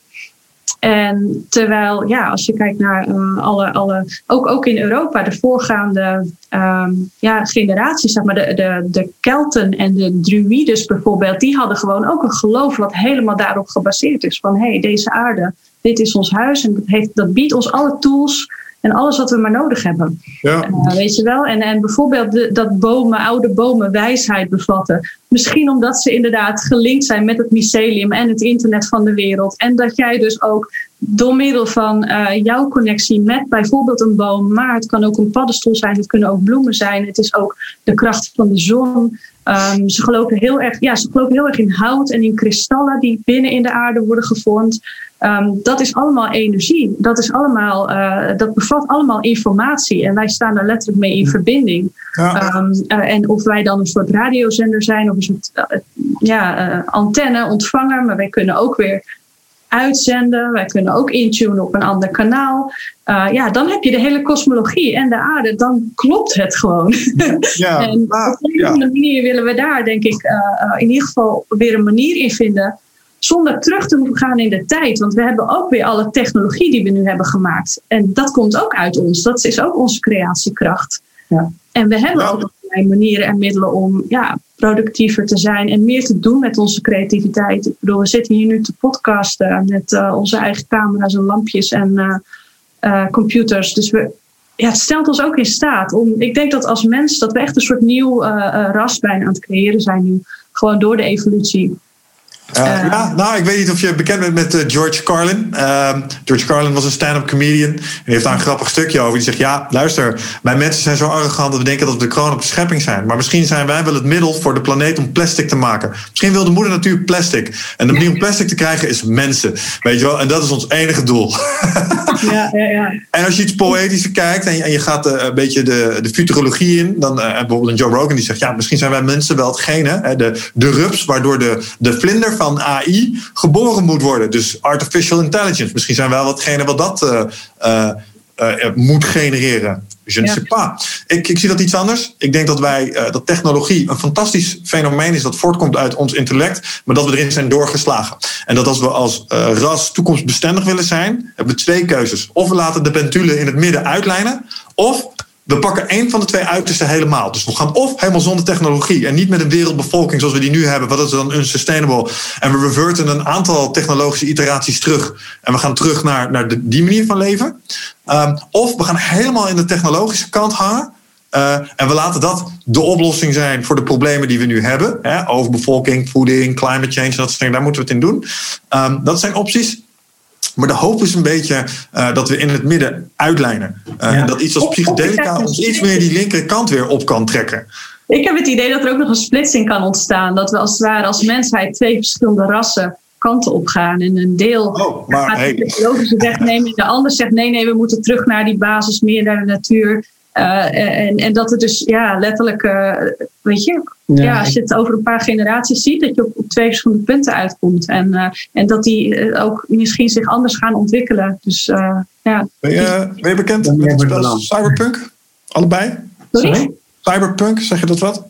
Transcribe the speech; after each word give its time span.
En 0.78 1.46
terwijl, 1.48 2.08
ja, 2.08 2.28
als 2.28 2.46
je 2.46 2.52
kijkt 2.52 2.78
naar 2.78 3.08
uh, 3.08 3.38
alle, 3.38 3.72
alle 3.72 4.04
ook, 4.26 4.46
ook 4.46 4.66
in 4.66 4.78
Europa, 4.78 5.22
de 5.22 5.38
voorgaande 5.38 6.26
um, 6.50 7.10
ja, 7.18 7.44
generaties, 7.44 8.12
zeg 8.12 8.24
maar, 8.24 8.34
de, 8.34 8.54
de, 8.54 8.86
de 8.90 9.10
Kelten 9.20 9.70
en 9.70 9.94
de 9.94 10.20
Druides 10.20 10.84
bijvoorbeeld, 10.84 11.40
die 11.40 11.56
hadden 11.56 11.76
gewoon 11.76 12.10
ook 12.10 12.22
een 12.22 12.32
geloof 12.32 12.76
wat 12.76 12.94
helemaal 12.94 13.36
daarop 13.36 13.68
gebaseerd 13.68 14.24
is. 14.24 14.38
Van 14.40 14.56
hé, 14.56 14.70
hey, 14.70 14.80
deze 14.80 15.10
aarde, 15.10 15.54
dit 15.80 15.98
is 15.98 16.14
ons 16.14 16.30
huis 16.30 16.64
en 16.64 17.10
dat 17.14 17.32
biedt 17.32 17.52
ons 17.52 17.72
alle 17.72 17.96
tools 18.00 18.48
en 18.86 18.92
alles 18.92 19.18
wat 19.18 19.30
we 19.30 19.36
maar 19.36 19.50
nodig 19.50 19.82
hebben. 19.82 20.20
Ja. 20.40 20.68
Uh, 20.68 20.92
weet 20.92 21.16
je 21.16 21.22
wel? 21.22 21.44
En, 21.44 21.60
en 21.60 21.80
bijvoorbeeld 21.80 22.32
de, 22.32 22.50
dat 22.52 22.78
bomen, 22.78 23.18
oude 23.18 23.48
bomen 23.48 23.90
wijsheid 23.90 24.48
bevatten. 24.48 25.00
Misschien 25.28 25.70
omdat 25.70 26.02
ze 26.02 26.14
inderdaad 26.14 26.64
gelinkt 26.64 27.04
zijn 27.04 27.24
met 27.24 27.38
het 27.38 27.50
mycelium 27.50 28.12
en 28.12 28.28
het 28.28 28.40
internet 28.40 28.88
van 28.88 29.04
de 29.04 29.14
wereld. 29.14 29.56
En 29.56 29.76
dat 29.76 29.96
jij 29.96 30.18
dus 30.18 30.42
ook 30.42 30.72
door 30.98 31.36
middel 31.36 31.66
van 31.66 32.08
uh, 32.08 32.42
jouw 32.42 32.68
connectie 32.68 33.20
met 33.20 33.48
bijvoorbeeld 33.48 34.00
een 34.00 34.16
boom, 34.16 34.52
maar 34.52 34.74
het 34.74 34.86
kan 34.86 35.04
ook 35.04 35.18
een 35.18 35.30
paddenstoel 35.30 35.76
zijn, 35.76 35.96
het 35.96 36.06
kunnen 36.06 36.28
ook 36.28 36.44
bloemen 36.44 36.74
zijn, 36.74 37.06
het 37.06 37.18
is 37.18 37.34
ook 37.34 37.56
de 37.82 37.94
kracht 37.94 38.30
van 38.34 38.48
de 38.48 38.58
zon. 38.58 39.18
Um, 39.44 39.88
ze, 39.88 40.02
geloven 40.02 40.36
heel 40.36 40.60
erg, 40.60 40.80
ja, 40.80 40.96
ze 40.96 41.08
geloven 41.12 41.34
heel 41.34 41.46
erg 41.46 41.58
in 41.58 41.70
hout 41.70 42.10
en 42.10 42.22
in 42.22 42.34
kristallen 42.34 43.00
die 43.00 43.20
binnen 43.24 43.50
in 43.50 43.62
de 43.62 43.72
aarde 43.72 44.04
worden 44.04 44.24
gevormd. 44.24 44.80
Um, 45.20 45.60
dat 45.62 45.80
is 45.80 45.94
allemaal 45.94 46.30
energie. 46.30 46.94
Dat, 46.98 47.18
is 47.18 47.32
allemaal, 47.32 47.90
uh, 47.90 48.36
dat 48.36 48.54
bevat 48.54 48.86
allemaal 48.86 49.20
informatie. 49.20 50.06
En 50.06 50.14
wij 50.14 50.28
staan 50.28 50.54
daar 50.54 50.66
letterlijk 50.66 50.98
mee 50.98 51.16
in 51.16 51.28
verbinding. 51.28 52.08
Ja. 52.12 52.54
Um, 52.54 52.84
uh, 52.88 53.12
en 53.14 53.28
of 53.28 53.42
wij 53.42 53.62
dan 53.62 53.78
een 53.78 53.86
soort 53.86 54.10
radiozender 54.10 54.82
zijn 54.82 55.10
of 55.10 55.16
een 55.16 55.22
soort 55.22 55.50
uh, 55.54 55.78
ja, 56.18 56.82
antenne, 56.86 57.50
ontvanger. 57.50 58.04
Maar 58.04 58.16
wij 58.16 58.28
kunnen 58.28 58.56
ook 58.56 58.76
weer 58.76 59.18
uitzenden. 59.68 60.52
Wij 60.52 60.64
kunnen 60.64 60.94
ook 60.94 61.10
intunen 61.10 61.60
op 61.60 61.74
een 61.74 61.82
ander 61.82 62.08
kanaal. 62.08 62.72
Ja, 63.32 63.50
dan 63.50 63.68
heb 63.68 63.82
je 63.82 63.90
de 63.90 64.00
hele 64.00 64.22
kosmologie 64.22 64.96
en 64.96 65.08
de 65.08 65.16
aarde. 65.16 65.54
Dan 65.54 65.92
klopt 65.94 66.34
het 66.34 66.56
gewoon. 66.56 66.94
Ja, 67.54 67.80
en 67.88 68.02
op 68.02 68.38
een 68.40 68.58
ja. 68.58 68.76
manier 68.76 69.22
willen 69.22 69.44
we 69.44 69.54
daar, 69.54 69.84
denk 69.84 70.02
ik, 70.02 70.22
in 70.78 70.90
ieder 70.90 71.06
geval 71.06 71.44
weer 71.48 71.74
een 71.74 71.84
manier 71.84 72.16
in 72.16 72.30
vinden. 72.30 72.78
Zonder 73.26 73.60
terug 73.60 73.86
te 73.86 73.96
moeten 73.96 74.16
gaan 74.16 74.38
in 74.38 74.50
de 74.50 74.64
tijd. 74.66 74.98
Want 74.98 75.14
we 75.14 75.22
hebben 75.22 75.48
ook 75.48 75.70
weer 75.70 75.84
alle 75.84 76.10
technologie 76.10 76.70
die 76.70 76.82
we 76.82 76.90
nu 76.90 77.06
hebben 77.06 77.26
gemaakt. 77.26 77.80
En 77.86 78.12
dat 78.12 78.30
komt 78.30 78.62
ook 78.62 78.74
uit 78.74 78.98
ons. 78.98 79.22
Dat 79.22 79.44
is 79.44 79.60
ook 79.60 79.76
onze 79.76 80.00
creatiekracht. 80.00 81.02
Ja. 81.28 81.50
En 81.72 81.88
we 81.88 81.98
hebben 81.98 82.32
ook 82.32 82.50
allerlei 82.60 82.88
manieren 82.88 83.26
en 83.26 83.38
middelen 83.38 83.72
om 83.72 84.04
ja, 84.08 84.38
productiever 84.56 85.26
te 85.26 85.38
zijn 85.38 85.68
en 85.68 85.84
meer 85.84 86.04
te 86.04 86.18
doen 86.18 86.38
met 86.38 86.58
onze 86.58 86.80
creativiteit. 86.80 87.66
Ik 87.66 87.74
bedoel, 87.80 87.98
we 87.98 88.06
zitten 88.06 88.34
hier 88.34 88.46
nu 88.46 88.60
te 88.60 88.72
podcasten 88.72 89.64
met 89.66 89.92
uh, 89.92 90.14
onze 90.16 90.36
eigen 90.36 90.66
camera's 90.66 91.14
en 91.14 91.22
lampjes 91.22 91.70
en 91.70 91.92
uh, 91.92 92.16
uh, 92.80 93.06
computers. 93.06 93.74
Dus 93.74 93.90
we, 93.90 94.10
ja, 94.56 94.68
het 94.68 94.78
stelt 94.78 95.08
ons 95.08 95.22
ook 95.22 95.36
in 95.36 95.46
staat 95.46 95.92
om. 95.92 96.12
Ik 96.18 96.34
denk 96.34 96.50
dat 96.52 96.64
als 96.64 96.84
mens 96.84 97.18
dat 97.18 97.32
we 97.32 97.38
echt 97.38 97.56
een 97.56 97.62
soort 97.62 97.80
nieuw 97.80 98.22
ras 98.72 98.98
bijna 98.98 99.24
aan 99.24 99.32
het 99.32 99.40
creëren 99.40 99.80
zijn 99.80 100.04
nu. 100.04 100.20
Gewoon 100.52 100.78
door 100.78 100.96
de 100.96 101.02
evolutie. 101.02 101.78
Uh, 102.54 102.64
ja, 102.64 103.12
nou, 103.16 103.36
ik 103.36 103.44
weet 103.44 103.58
niet 103.58 103.70
of 103.70 103.80
je 103.80 103.94
bekend 103.94 104.20
bent 104.20 104.34
met 104.34 104.54
uh, 104.54 104.60
George 104.66 105.02
Carlin. 105.02 105.50
Uh, 105.54 105.96
George 106.24 106.46
Carlin 106.46 106.72
was 106.72 106.84
een 106.84 106.90
stand-up 106.90 107.26
comedian. 107.26 107.70
En 107.70 107.76
die 107.76 107.82
heeft 108.04 108.24
daar 108.24 108.32
een 108.32 108.40
grappig 108.40 108.68
stukje 108.68 109.00
over. 109.00 109.12
Die 109.12 109.22
zegt: 109.22 109.38
Ja, 109.38 109.66
luister, 109.70 110.20
wij 110.42 110.56
mensen 110.56 110.82
zijn 110.82 110.96
zo 110.96 111.06
arrogant 111.06 111.50
dat 111.50 111.60
we 111.60 111.66
denken 111.66 111.86
dat 111.86 111.94
we 111.94 112.00
de 112.00 112.06
kroon 112.06 112.32
op 112.32 112.40
de 112.40 112.46
schepping 112.46 112.82
zijn. 112.82 113.06
Maar 113.06 113.16
misschien 113.16 113.44
zijn 113.44 113.66
wij 113.66 113.84
wel 113.84 113.94
het 113.94 114.04
middel 114.04 114.34
voor 114.34 114.54
de 114.54 114.60
planeet 114.60 114.98
om 114.98 115.12
plastic 115.12 115.48
te 115.48 115.56
maken. 115.56 115.90
Misschien 116.10 116.32
wil 116.32 116.44
de 116.44 116.50
moeder 116.50 116.72
natuur 116.72 116.98
plastic. 116.98 117.74
En 117.76 117.86
de 117.86 117.92
manier 117.92 118.10
om 118.10 118.18
plastic 118.18 118.48
te 118.48 118.54
krijgen 118.54 118.88
is 118.88 119.02
mensen. 119.02 119.54
Weet 119.80 119.98
je 119.98 120.06
wel? 120.06 120.20
En 120.20 120.28
dat 120.28 120.42
is 120.42 120.50
ons 120.50 120.68
enige 120.68 121.02
doel. 121.02 121.34
Ja, 122.30 122.50
ja, 122.52 122.64
ja. 122.64 122.92
En 123.10 123.24
als 123.24 123.36
je 123.36 123.42
iets 123.42 123.54
poëtischer 123.54 124.10
kijkt 124.10 124.46
en 124.46 124.56
je, 124.56 124.62
en 124.62 124.70
je 124.70 124.78
gaat 124.78 125.06
een 125.06 125.34
beetje 125.34 125.62
de, 125.62 125.98
de 126.02 126.08
futurologie 126.08 126.78
in, 126.78 126.94
dan 126.98 127.14
bijvoorbeeld 127.14 127.68
een 127.68 127.74
Joe 127.74 127.90
Rogan 127.90 128.16
die 128.16 128.24
zegt: 128.24 128.38
Ja, 128.38 128.52
misschien 128.52 128.78
zijn 128.78 128.90
wij 128.90 129.02
mensen 129.02 129.36
wel 129.36 129.46
hetgene, 129.46 130.00
hè, 130.02 130.16
de, 130.16 130.42
de 130.54 130.70
rups, 130.70 131.04
waardoor 131.04 131.38
de, 131.38 131.64
de 131.78 132.00
vlinder 132.00 132.35
van 132.36 132.60
AI 132.60 133.20
geboren 133.34 133.84
moet 133.84 134.02
worden. 134.02 134.30
Dus 134.30 134.62
artificial 134.62 135.20
intelligence. 135.20 135.72
Misschien 135.72 135.94
zijn 135.94 136.10
wel 136.10 136.24
watgene 136.24 136.64
wat 136.64 136.78
dat 136.78 137.02
uh, 137.02 137.22
uh, 137.66 137.92
uh, 138.40 138.74
moet 138.74 139.04
genereren. 139.04 139.86
Je 140.04 140.20
ne 140.20 140.28
sais 140.28 140.48
pas. 140.48 141.04
Ik, 141.06 141.28
ik 141.28 141.38
zie 141.38 141.48
dat 141.48 141.60
iets 141.60 141.74
anders. 141.74 142.14
Ik 142.18 142.32
denk 142.32 142.46
dat 142.46 142.60
wij 142.60 143.08
dat 143.10 143.26
technologie 143.26 143.90
een 143.90 143.98
fantastisch 143.98 144.58
fenomeen 144.64 145.14
is 145.14 145.22
dat 145.22 145.36
voortkomt 145.36 145.76
uit 145.76 145.94
ons 145.94 146.12
intellect, 146.12 146.82
maar 146.84 146.94
dat 146.94 147.04
we 147.04 147.16
erin 147.16 147.32
zijn 147.32 147.48
doorgeslagen. 147.48 148.16
En 148.44 148.54
dat 148.54 148.66
als 148.66 148.80
we 148.80 148.88
als 148.88 149.24
ras 149.28 149.92
toekomstbestendig 149.92 150.64
willen 150.64 150.84
zijn, 150.84 151.32
hebben 151.34 151.54
we 151.54 151.62
twee 151.62 151.84
keuzes. 151.84 152.30
Of 152.32 152.48
we 152.48 152.54
laten 152.54 152.82
de 152.82 152.90
pendule 152.90 153.38
in 153.38 153.46
het 153.46 153.54
midden 153.54 153.86
uitlijnen, 153.86 154.46
of 154.74 155.06
we 155.46 155.58
pakken 155.58 155.88
één 155.88 156.10
van 156.10 156.20
de 156.20 156.26
twee 156.26 156.44
uitersten 156.44 156.88
helemaal. 156.88 157.32
Dus 157.32 157.44
we 157.44 157.56
gaan 157.56 157.74
of 157.74 158.00
helemaal 158.00 158.20
zonder 158.20 158.44
technologie 158.44 159.06
en 159.06 159.14
niet 159.14 159.28
met 159.28 159.40
een 159.40 159.48
wereldbevolking 159.48 160.20
zoals 160.20 160.34
we 160.34 160.40
die 160.40 160.50
nu 160.50 160.66
hebben, 160.66 160.88
wat 160.88 160.98
is 160.98 161.10
dan 161.10 161.32
unsustainable. 161.32 162.10
En 162.40 162.52
we 162.52 162.66
reverten 162.66 163.08
een 163.08 163.26
aantal 163.26 163.70
technologische 163.70 164.26
iteraties 164.26 164.80
terug. 164.80 165.14
En 165.42 165.52
we 165.52 165.58
gaan 165.58 165.74
terug 165.74 166.02
naar, 166.02 166.30
naar 166.30 166.48
de, 166.48 166.68
die 166.68 166.82
manier 166.82 167.06
van 167.06 167.16
leven. 167.16 167.62
Um, 168.06 168.38
of 168.50 168.76
we 168.76 168.84
gaan 168.84 168.96
helemaal 168.96 169.48
in 169.48 169.56
de 169.56 169.64
technologische 169.64 170.30
kant 170.30 170.52
hangen. 170.52 170.92
Uh, 171.30 171.54
en 171.54 171.88
we 171.88 171.94
laten 171.94 172.20
dat 172.20 172.50
de 172.64 172.80
oplossing 172.80 173.34
zijn 173.34 173.64
voor 173.64 173.76
de 173.76 173.82
problemen 173.82 174.28
die 174.28 174.38
we 174.38 174.44
nu 174.44 174.62
hebben. 174.62 174.98
Hè, 175.02 175.28
overbevolking, 175.28 176.08
voeding, 176.08 176.56
climate 176.56 176.90
change, 176.90 177.16
dat 177.16 177.28
soort 177.28 177.38
dingen. 177.38 177.54
Daar 177.54 177.62
moeten 177.62 177.82
we 177.82 177.92
het 177.92 178.02
in 178.02 178.08
doen. 178.08 178.24
Um, 178.70 179.04
dat 179.04 179.20
zijn 179.20 179.34
opties. 179.34 179.80
Maar 180.56 180.68
de 180.68 180.74
hoop 180.74 181.02
is 181.02 181.14
een 181.14 181.22
beetje 181.22 181.64
uh, 181.94 182.14
dat 182.14 182.28
we 182.28 182.36
in 182.36 182.48
het 182.48 182.62
midden 182.62 183.10
uitlijnen. 183.16 183.82
Uh, 184.02 184.12
ja. 184.12 184.26
Dat 184.26 184.40
iets 184.40 184.54
als 184.54 184.68
psychedelica 184.68 185.38
ons 185.38 185.58
iets 185.58 185.80
meer 185.80 185.98
die 185.98 186.12
linkerkant 186.12 186.70
weer 186.70 186.88
op 186.88 187.06
kan 187.06 187.24
trekken. 187.24 187.66
Ik 188.06 188.24
heb 188.24 188.36
het 188.36 188.46
idee 188.46 188.70
dat 188.70 188.84
er 188.84 188.92
ook 188.92 188.98
nog 188.98 189.08
een 189.08 189.14
splitsing 189.14 189.68
kan 189.68 189.82
ontstaan. 189.82 190.34
Dat 190.34 190.50
we 190.50 190.58
als 190.58 190.70
het 190.70 190.80
ware 190.80 191.06
als 191.06 191.22
mensheid 191.22 191.74
twee 191.74 191.94
verschillende 191.94 192.42
rassen 192.42 192.96
kanten 193.18 193.52
op 193.52 193.66
gaan. 193.66 194.00
En 194.00 194.16
een 194.16 194.36
deel 194.36 194.66
oh, 194.66 195.08
maar, 195.08 195.28
gaat 195.28 195.38
hey. 195.38 195.54
de 195.54 195.74
biologische 195.76 196.16
weg 196.16 196.38
nemen. 196.38 196.66
En 196.66 196.72
de 196.74 196.84
ander 196.84 197.12
zegt 197.12 197.30
nee, 197.30 197.50
nee, 197.50 197.66
we 197.66 197.74
moeten 197.74 198.02
terug 198.02 198.24
naar 198.24 198.44
die 198.44 198.58
basis, 198.58 199.00
meer 199.00 199.22
naar 199.22 199.38
de 199.38 199.52
natuur. 199.52 200.04
Uh, 200.38 200.78
en, 200.78 201.16
en 201.16 201.32
dat 201.32 201.50
het 201.50 201.60
dus 201.60 201.82
ja, 201.86 202.18
letterlijk, 202.18 202.62
uh, 202.62 202.94
weet 203.40 203.64
je, 203.64 203.82
ja, 204.04 204.22
ja, 204.22 204.40
als 204.40 204.52
je 204.52 204.60
het 204.60 204.74
over 204.74 204.94
een 204.94 205.02
paar 205.02 205.20
generaties 205.20 205.82
ziet, 205.82 206.00
dat 206.00 206.14
je 206.14 206.24
op, 206.26 206.32
op 206.34 206.48
twee 206.48 206.66
verschillende 206.66 207.02
punten 207.02 207.34
uitkomt. 207.34 207.88
En, 207.88 208.12
uh, 208.12 208.28
en 208.52 208.66
dat 208.66 208.82
die 208.82 209.34
ook 209.34 209.64
misschien 209.68 210.08
zich 210.08 210.26
anders 210.26 210.56
gaan 210.56 210.74
ontwikkelen. 210.74 211.38
Dus, 211.42 211.64
ja. 212.22 212.48
ben, 212.60 212.70
je, 212.70 213.08
ben 213.20 213.30
je 213.30 213.36
bekend 213.36 213.76
met 213.76 213.90
het 213.90 214.00
spel 214.00 214.38
Cyberpunk? 214.38 215.10
Allebei? 215.48 215.94
Sorry? 216.32 216.70
Cyberpunk, 217.00 217.60
zeg 217.60 217.80
je 217.80 217.86
dat 217.86 217.98
wat? 217.98 218.24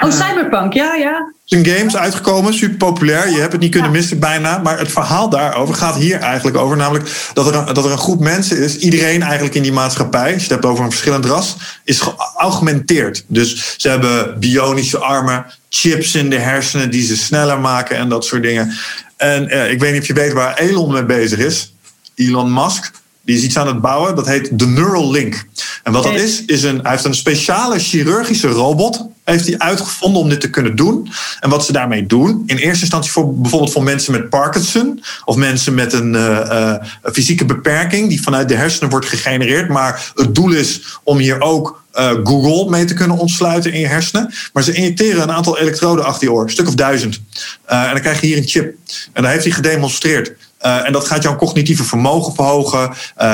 Oh, 0.00 0.10
Cyberpunk, 0.10 0.72
ja, 0.72 0.94
ja. 0.94 1.32
Een 1.48 1.66
game 1.66 1.84
is 1.84 1.96
uitgekomen, 1.96 2.54
super 2.54 2.76
populair. 2.76 3.30
Je 3.30 3.38
hebt 3.38 3.52
het 3.52 3.60
niet 3.60 3.70
kunnen 3.70 3.90
missen 3.90 4.18
bijna. 4.18 4.58
Maar 4.58 4.78
het 4.78 4.92
verhaal 4.92 5.28
daarover 5.28 5.74
gaat 5.74 5.96
hier 5.96 6.18
eigenlijk 6.18 6.56
over. 6.56 6.76
Namelijk 6.76 7.30
dat 7.32 7.46
er, 7.46 7.54
een, 7.54 7.74
dat 7.74 7.84
er 7.84 7.90
een 7.90 7.98
groep 7.98 8.20
mensen 8.20 8.58
is. 8.58 8.76
Iedereen 8.78 9.22
eigenlijk 9.22 9.54
in 9.54 9.62
die 9.62 9.72
maatschappij. 9.72 10.32
Als 10.32 10.32
je 10.32 10.40
het 10.40 10.50
hebt 10.50 10.64
over 10.64 10.84
een 10.84 10.90
verschillend 10.90 11.24
ras. 11.24 11.56
Is 11.84 12.00
geaugmenteerd. 12.00 13.24
Dus 13.26 13.74
ze 13.76 13.88
hebben 13.88 14.38
bionische 14.38 14.98
armen. 14.98 15.46
Chips 15.68 16.14
in 16.14 16.30
de 16.30 16.38
hersenen 16.38 16.90
die 16.90 17.06
ze 17.06 17.16
sneller 17.16 17.60
maken. 17.60 17.96
En 17.96 18.08
dat 18.08 18.24
soort 18.24 18.42
dingen. 18.42 18.72
En 19.16 19.48
eh, 19.48 19.70
ik 19.70 19.80
weet 19.80 19.92
niet 19.92 20.00
of 20.00 20.06
je 20.06 20.14
weet 20.14 20.32
waar 20.32 20.58
Elon 20.58 20.92
mee 20.92 21.04
bezig 21.04 21.38
is. 21.38 21.74
Elon 22.14 22.52
Musk. 22.52 22.92
Die 23.24 23.36
is 23.36 23.42
iets 23.42 23.58
aan 23.58 23.66
het 23.66 23.80
bouwen, 23.80 24.14
dat 24.14 24.26
heet 24.26 24.58
de 24.58 24.66
Neural 24.66 25.10
Link. 25.10 25.44
En 25.82 25.92
wat 25.92 26.02
dat 26.02 26.14
is, 26.14 26.44
is 26.44 26.62
een, 26.62 26.80
hij 26.82 26.90
heeft 26.90 27.04
een 27.04 27.14
speciale 27.14 27.78
chirurgische 27.78 28.48
robot 28.48 29.06
heeft 29.24 29.46
hij 29.46 29.58
uitgevonden 29.58 30.20
om 30.20 30.28
dit 30.28 30.40
te 30.40 30.50
kunnen 30.50 30.76
doen. 30.76 31.08
En 31.40 31.50
wat 31.50 31.64
ze 31.64 31.72
daarmee 31.72 32.06
doen, 32.06 32.42
in 32.46 32.56
eerste 32.56 32.80
instantie 32.80 33.12
voor 33.12 33.34
bijvoorbeeld 33.34 33.72
voor 33.72 33.82
mensen 33.82 34.12
met 34.12 34.28
Parkinson 34.28 35.02
of 35.24 35.36
mensen 35.36 35.74
met 35.74 35.92
een 35.92 36.14
uh, 36.14 36.20
uh, 36.22 36.74
fysieke 37.12 37.44
beperking 37.44 38.08
die 38.08 38.22
vanuit 38.22 38.48
de 38.48 38.54
hersenen 38.54 38.90
wordt 38.90 39.06
gegenereerd. 39.06 39.68
Maar 39.68 40.12
het 40.14 40.34
doel 40.34 40.50
is 40.50 40.98
om 41.02 41.18
hier 41.18 41.40
ook 41.40 41.82
uh, 41.94 42.10
Google 42.22 42.70
mee 42.70 42.84
te 42.84 42.94
kunnen 42.94 43.18
ontsluiten 43.18 43.72
in 43.72 43.80
je 43.80 43.86
hersenen. 43.86 44.34
Maar 44.52 44.62
ze 44.62 44.72
injecteren 44.72 45.22
een 45.22 45.32
aantal 45.32 45.58
elektroden 45.58 46.04
achter 46.04 46.26
je 46.26 46.32
oor, 46.32 46.42
een 46.42 46.50
stuk 46.50 46.68
of 46.68 46.74
duizend. 46.74 47.20
en 47.66 47.90
dan 47.90 48.00
krijg 48.00 48.20
je 48.20 48.26
hier 48.26 48.36
een 48.36 48.48
chip. 48.48 48.74
En 49.12 49.22
dat 49.22 49.32
heeft 49.32 49.44
hij 49.44 49.52
gedemonstreerd. 49.52 50.32
En 50.64 50.92
dat 50.92 51.06
gaat 51.06 51.22
jouw 51.22 51.36
cognitieve 51.36 51.84
vermogen 51.84 52.34
verhogen. 52.34 52.90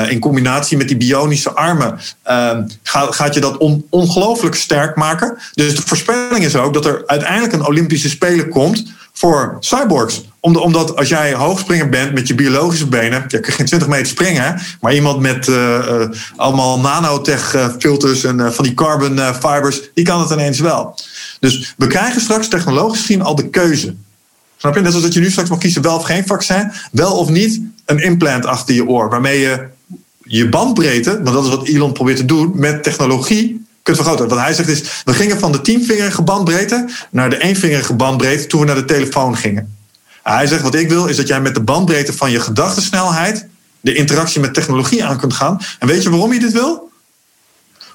in 0.09 0.19
combinatie 0.19 0.77
met 0.77 0.87
die 0.87 0.97
bionische 0.97 1.51
armen 1.51 1.99
ehm, 2.23 2.63
gaat, 2.83 3.15
gaat 3.15 3.33
je 3.33 3.39
dat 3.39 3.57
on, 3.57 3.85
ongelooflijk 3.89 4.55
sterk 4.55 4.95
maken. 4.95 5.37
Dus 5.53 5.75
de 5.75 5.81
voorspelling 5.85 6.45
is 6.45 6.55
ook 6.55 6.73
dat 6.73 6.85
er 6.85 7.03
uiteindelijk 7.05 7.53
een 7.53 7.65
Olympische 7.65 8.09
Spelen 8.09 8.49
komt 8.49 8.91
voor 9.13 9.57
cyborgs. 9.59 10.21
Omdat 10.39 10.95
als 10.95 11.09
jij 11.09 11.33
hoogspringer 11.33 11.89
bent 11.89 12.13
met 12.13 12.27
je 12.27 12.35
biologische 12.35 12.87
benen, 12.87 13.23
je 13.27 13.39
kan 13.39 13.53
geen 13.53 13.65
20 13.65 13.87
meter 13.87 14.07
springen, 14.07 14.61
maar 14.81 14.93
iemand 14.93 15.19
met 15.19 15.47
uh, 15.47 16.09
allemaal 16.35 16.79
nanotech 16.79 17.71
filters 17.79 18.23
en 18.23 18.53
van 18.53 18.63
die 18.63 18.73
carbon 18.73 19.19
fibers, 19.33 19.81
die 19.93 20.05
kan 20.05 20.21
het 20.21 20.31
ineens 20.31 20.59
wel. 20.59 20.95
Dus 21.39 21.73
we 21.77 21.87
krijgen 21.87 22.21
straks 22.21 22.47
technologisch 22.47 22.99
gezien 22.99 23.21
al 23.21 23.35
de 23.35 23.49
keuze. 23.49 23.95
Snap 24.61 24.75
je? 24.75 24.81
Net 24.81 24.89
zoals 24.89 25.05
dat 25.05 25.13
je 25.13 25.19
nu 25.19 25.31
straks 25.31 25.49
mag 25.49 25.59
kiezen 25.59 25.81
wel 25.81 25.95
of 25.95 26.05
geen 26.05 26.25
vaccin, 26.25 26.71
wel 26.91 27.17
of 27.17 27.29
niet 27.29 27.61
een 27.85 27.99
implant 27.99 28.45
achter 28.45 28.75
je 28.75 28.87
oor, 28.87 29.09
waarmee 29.09 29.39
je 29.39 29.65
je 30.23 30.49
bandbreedte, 30.49 31.21
want 31.23 31.35
dat 31.35 31.43
is 31.43 31.49
wat 31.49 31.67
Elon 31.67 31.91
probeert 31.91 32.17
te 32.17 32.25
doen, 32.25 32.51
met 32.55 32.83
technologie 32.83 33.65
kunt 33.83 33.97
vergroten. 33.97 34.27
Wat 34.27 34.39
hij 34.39 34.53
zegt 34.53 34.69
is, 34.69 35.01
we 35.05 35.13
gingen 35.13 35.39
van 35.39 35.51
de 35.51 35.61
tienvingerige 35.61 36.21
bandbreedte 36.21 36.89
naar 37.11 37.29
de 37.29 37.41
eenvingerige 37.41 37.93
bandbreedte 37.93 38.47
toen 38.47 38.59
we 38.59 38.65
naar 38.65 38.75
de 38.75 38.85
telefoon 38.85 39.37
gingen. 39.37 39.77
Hij 40.23 40.47
zegt, 40.47 40.61
wat 40.61 40.75
ik 40.75 40.89
wil 40.89 41.05
is 41.07 41.17
dat 41.17 41.27
jij 41.27 41.41
met 41.41 41.55
de 41.55 41.61
bandbreedte 41.61 42.13
van 42.13 42.31
je 42.31 42.39
gedachtensnelheid 42.39 43.47
de 43.79 43.93
interactie 43.93 44.41
met 44.41 44.53
technologie 44.53 45.05
aan 45.05 45.17
kunt 45.17 45.33
gaan. 45.33 45.59
En 45.79 45.87
weet 45.87 46.03
je 46.03 46.09
waarom 46.09 46.29
hij 46.29 46.39
dit 46.39 46.51
wil? 46.51 46.91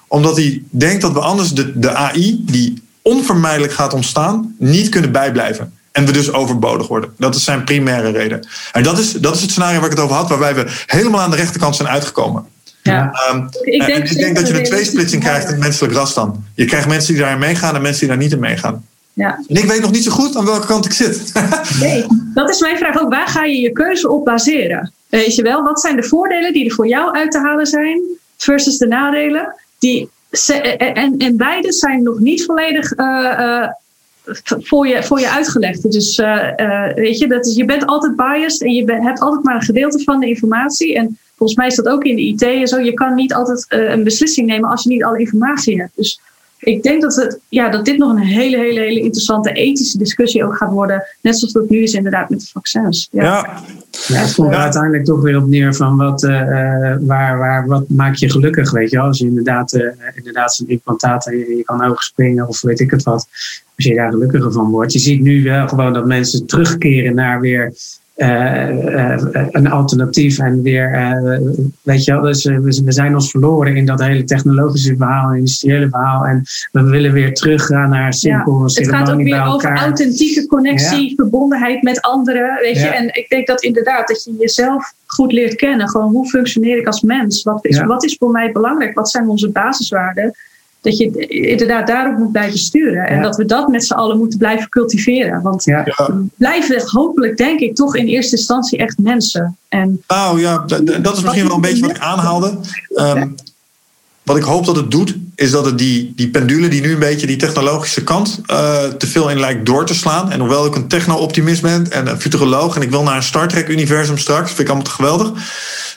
Omdat 0.06 0.36
hij 0.36 0.62
denkt 0.70 1.02
dat 1.02 1.12
we 1.12 1.20
anders 1.20 1.52
de, 1.52 1.78
de 1.78 1.94
AI, 1.94 2.42
die 2.44 2.82
onvermijdelijk 3.02 3.72
gaat 3.72 3.92
ontstaan, 3.92 4.54
niet 4.58 4.88
kunnen 4.88 5.12
bijblijven. 5.12 5.75
En 5.96 6.06
we 6.06 6.12
dus 6.12 6.32
overbodig 6.32 6.88
worden. 6.88 7.10
Dat 7.18 7.34
is 7.34 7.44
zijn 7.44 7.64
primaire 7.64 8.10
reden. 8.10 8.46
En 8.72 8.82
dat 8.82 8.98
is, 8.98 9.12
dat 9.12 9.34
is 9.34 9.40
het 9.40 9.50
scenario 9.50 9.76
waar 9.76 9.90
ik 9.90 9.96
het 9.96 10.04
over 10.04 10.16
had, 10.16 10.28
waarbij 10.28 10.54
we 10.54 10.66
helemaal 10.86 11.20
aan 11.20 11.30
de 11.30 11.36
rechterkant 11.36 11.76
zijn 11.76 11.88
uitgekomen. 11.88 12.46
Ja. 12.82 13.12
Um, 13.32 13.48
ik, 13.60 13.86
denk, 13.86 14.08
ik 14.08 14.18
denk 14.18 14.36
dat 14.36 14.48
je 14.48 14.58
een 14.58 14.64
tweesplitsing 14.64 15.22
krijgt 15.22 15.50
in 15.50 15.58
menselijk 15.58 15.94
ras 15.94 16.14
dan. 16.14 16.44
Je 16.54 16.64
krijgt 16.64 16.88
mensen 16.88 17.12
die 17.12 17.22
daarin 17.22 17.38
meegaan 17.38 17.74
en 17.74 17.82
mensen 17.82 18.00
die 18.00 18.08
daar 18.08 18.18
niet 18.18 18.32
in 18.32 18.38
meegaan. 18.38 18.86
Ja. 19.12 19.40
En 19.48 19.56
ik 19.56 19.64
weet 19.64 19.80
nog 19.80 19.90
niet 19.90 20.04
zo 20.04 20.10
goed 20.10 20.36
aan 20.36 20.44
welke 20.44 20.66
kant 20.66 20.84
ik 20.84 20.92
zit. 20.92 21.32
nee, 21.80 22.06
dat 22.34 22.50
is 22.50 22.60
mijn 22.60 22.78
vraag 22.78 23.00
ook. 23.00 23.10
Waar 23.10 23.28
ga 23.28 23.44
je 23.44 23.60
je 23.60 23.72
keuze 23.72 24.08
op 24.08 24.24
baseren? 24.24 24.92
Weet 25.08 25.34
je 25.34 25.42
wel, 25.42 25.62
wat 25.62 25.80
zijn 25.80 25.96
de 25.96 26.02
voordelen 26.02 26.52
die 26.52 26.64
er 26.64 26.74
voor 26.74 26.88
jou 26.88 27.14
uit 27.14 27.30
te 27.30 27.38
halen 27.38 27.66
zijn 27.66 28.00
versus 28.36 28.78
de 28.78 28.86
nadelen? 28.86 29.54
Die, 29.78 30.10
en, 30.78 31.14
en 31.18 31.36
beide 31.36 31.72
zijn 31.72 32.02
nog 32.02 32.18
niet 32.18 32.44
volledig 32.44 32.92
uh, 32.96 33.06
uh, 33.38 33.68
voor, 34.62 34.86
je, 34.86 35.02
voor 35.02 35.20
je 35.20 35.30
uitgelegd. 35.30 35.92
Dus 35.92 36.18
uh, 36.18 36.92
weet 36.94 37.18
je, 37.18 37.28
dat 37.28 37.54
je 37.56 37.64
bent 37.64 37.86
altijd 37.86 38.16
biased 38.16 38.62
en 38.62 38.72
je 38.72 38.92
hebt 38.92 39.20
altijd 39.20 39.42
maar 39.42 39.54
een 39.54 39.62
gedeelte 39.62 40.02
van 40.02 40.20
de 40.20 40.26
informatie. 40.26 40.94
En 40.94 41.18
volgens 41.36 41.58
mij 41.58 41.66
is 41.66 41.74
dat 41.74 41.88
ook 41.88 42.04
in 42.04 42.16
de 42.16 42.22
IT 42.22 42.42
en 42.42 42.68
zo. 42.68 42.78
Je 42.78 42.94
kan 42.94 43.14
niet 43.14 43.34
altijd 43.34 43.66
uh, 43.68 43.90
een 43.90 44.04
beslissing 44.04 44.46
nemen 44.46 44.70
als 44.70 44.82
je 44.82 44.88
niet 44.88 45.04
alle 45.04 45.18
informatie 45.18 45.80
hebt. 45.80 45.96
Dus 45.96 46.20
ik 46.58 46.82
denk 46.82 47.02
dat, 47.02 47.16
het, 47.16 47.40
ja, 47.48 47.68
dat 47.68 47.84
dit 47.84 47.98
nog 47.98 48.10
een 48.10 48.18
hele, 48.18 48.56
hele, 48.56 48.80
hele 48.80 49.00
interessante 49.00 49.52
ethische 49.52 49.98
discussie 49.98 50.44
ook 50.44 50.56
gaat 50.56 50.70
worden. 50.70 51.04
Net 51.20 51.38
zoals 51.38 51.52
dat 51.52 51.68
nu 51.68 51.82
is 51.82 51.92
inderdaad 51.92 52.30
met 52.30 52.40
de 52.40 52.46
vaccins. 52.52 53.08
Ja, 53.10 53.22
ja. 53.22 53.62
ja 54.06 54.20
het 54.20 54.34
komt 54.34 54.52
er 54.52 54.58
uiteindelijk 54.58 55.04
toch 55.04 55.22
weer 55.22 55.36
op 55.36 55.46
neer 55.46 55.74
van 55.74 55.96
wat, 55.96 56.22
uh, 56.22 56.30
waar, 57.00 57.38
waar, 57.38 57.66
wat 57.66 57.88
maakt 57.88 58.18
je 58.18 58.30
gelukkig, 58.30 58.70
weet 58.70 58.90
je 58.90 58.98
Als 58.98 59.18
je 59.18 59.24
inderdaad, 59.24 59.72
uh, 59.72 59.82
inderdaad 60.14 60.54
zo'n 60.54 60.68
implantaat 60.68 61.24
je, 61.24 61.56
je 61.56 61.64
kan 61.64 61.84
hoog 61.84 62.02
springen 62.02 62.48
of 62.48 62.60
weet 62.60 62.80
ik 62.80 62.90
het 62.90 63.02
wat. 63.02 63.28
Als 63.76 63.84
je 63.84 63.94
daar 63.94 64.10
gelukkiger 64.10 64.52
van 64.52 64.70
wordt. 64.70 64.92
Je 64.92 64.98
ziet 64.98 65.20
nu 65.20 65.42
wel 65.42 65.68
gewoon 65.68 65.92
dat 65.92 66.06
mensen 66.06 66.46
terugkeren 66.46 67.14
naar 67.14 67.40
weer 67.40 67.72
een 68.16 69.70
alternatief 69.70 70.38
en 70.38 70.62
weer, 70.62 71.18
weet 71.82 72.04
je 72.04 72.12
wel, 72.12 72.22
dus 72.22 72.44
we, 72.44 72.92
zijn 72.92 73.14
ons 73.14 73.30
verloren 73.30 73.76
in 73.76 73.86
dat 73.86 74.00
hele 74.00 74.24
technologische 74.24 74.96
verhaal, 74.96 75.34
industriële 75.34 75.88
verhaal 75.88 76.24
en 76.24 76.42
we 76.72 76.82
willen 76.82 77.12
weer 77.12 77.34
teruggaan 77.34 77.90
naar 77.90 78.12
simpel 78.12 78.58
ja, 78.58 78.64
Het 78.64 78.88
gaat 78.88 79.10
ook 79.10 79.22
weer 79.22 79.42
over 79.42 79.76
authentieke 79.76 80.46
connectie, 80.46 81.14
verbondenheid 81.16 81.82
met 81.82 82.00
anderen, 82.00 82.58
weet 82.62 82.76
je, 82.76 82.86
en 82.86 83.14
ik 83.14 83.28
denk 83.28 83.46
dat 83.46 83.62
inderdaad 83.62 84.08
dat 84.08 84.24
je 84.24 84.36
jezelf 84.38 84.92
goed 85.06 85.32
leert 85.32 85.54
kennen, 85.54 85.88
gewoon 85.88 86.12
hoe 86.12 86.28
functioneer 86.28 86.78
ik 86.78 86.86
als 86.86 87.00
mens, 87.00 87.42
wat 87.42 87.64
is, 87.64 87.80
wat 87.80 88.04
is 88.04 88.16
voor 88.18 88.30
mij 88.30 88.52
belangrijk, 88.52 88.94
wat 88.94 89.10
zijn 89.10 89.28
onze 89.28 89.50
basiswaarden 89.50 90.34
dat 90.86 90.96
je 90.98 91.26
inderdaad 91.26 91.86
daarop 91.86 92.18
moet 92.18 92.32
blijven 92.32 92.58
sturen. 92.58 93.06
En 93.06 93.22
dat 93.22 93.36
we 93.36 93.44
dat 93.44 93.68
met 93.68 93.84
z'n 93.84 93.94
allen 93.94 94.18
moeten 94.18 94.38
blijven 94.38 94.68
cultiveren. 94.68 95.42
Want 95.42 95.64
we 95.64 96.26
blijven 96.36 96.82
hopelijk, 96.86 97.36
denk 97.36 97.60
ik, 97.60 97.74
toch 97.74 97.96
in 97.96 98.06
eerste 98.06 98.36
instantie 98.36 98.78
echt 98.78 98.98
mensen. 98.98 99.56
En 99.68 100.02
nou 100.08 100.40
ja, 100.40 100.64
dat 101.02 101.16
is 101.16 101.22
misschien 101.22 101.46
wel 101.46 101.54
een 101.54 101.60
beetje 101.60 101.80
wat 101.80 101.90
ik 101.90 101.98
aanhaalde. 101.98 102.58
Um, 102.94 103.34
wat 104.22 104.36
ik 104.36 104.42
hoop 104.42 104.64
dat 104.64 104.76
het 104.76 104.90
doet, 104.90 105.16
is 105.34 105.50
dat 105.50 105.64
het 105.64 105.78
die, 105.78 106.12
die 106.16 106.28
pendule 106.28 106.68
die 106.68 106.80
nu 106.80 106.92
een 106.92 106.98
beetje 106.98 107.26
die 107.26 107.36
technologische 107.36 108.04
kant 108.04 108.40
uh, 108.46 108.84
te 108.84 109.06
veel 109.06 109.30
in 109.30 109.40
lijkt 109.40 109.66
door 109.66 109.86
te 109.86 109.94
slaan. 109.94 110.30
En 110.30 110.40
hoewel 110.40 110.66
ik 110.66 110.74
een 110.74 110.88
techno-optimist 110.88 111.62
ben 111.62 111.90
en 111.90 112.06
een 112.06 112.20
futuroloog 112.20 112.76
en 112.76 112.82
ik 112.82 112.90
wil 112.90 113.02
naar 113.02 113.16
een 113.16 113.22
Star 113.22 113.48
Trek-universum 113.48 114.18
straks, 114.18 114.48
vind 114.48 114.60
ik 114.60 114.66
allemaal 114.66 114.86
te 114.86 114.90
geweldig, 114.90 115.32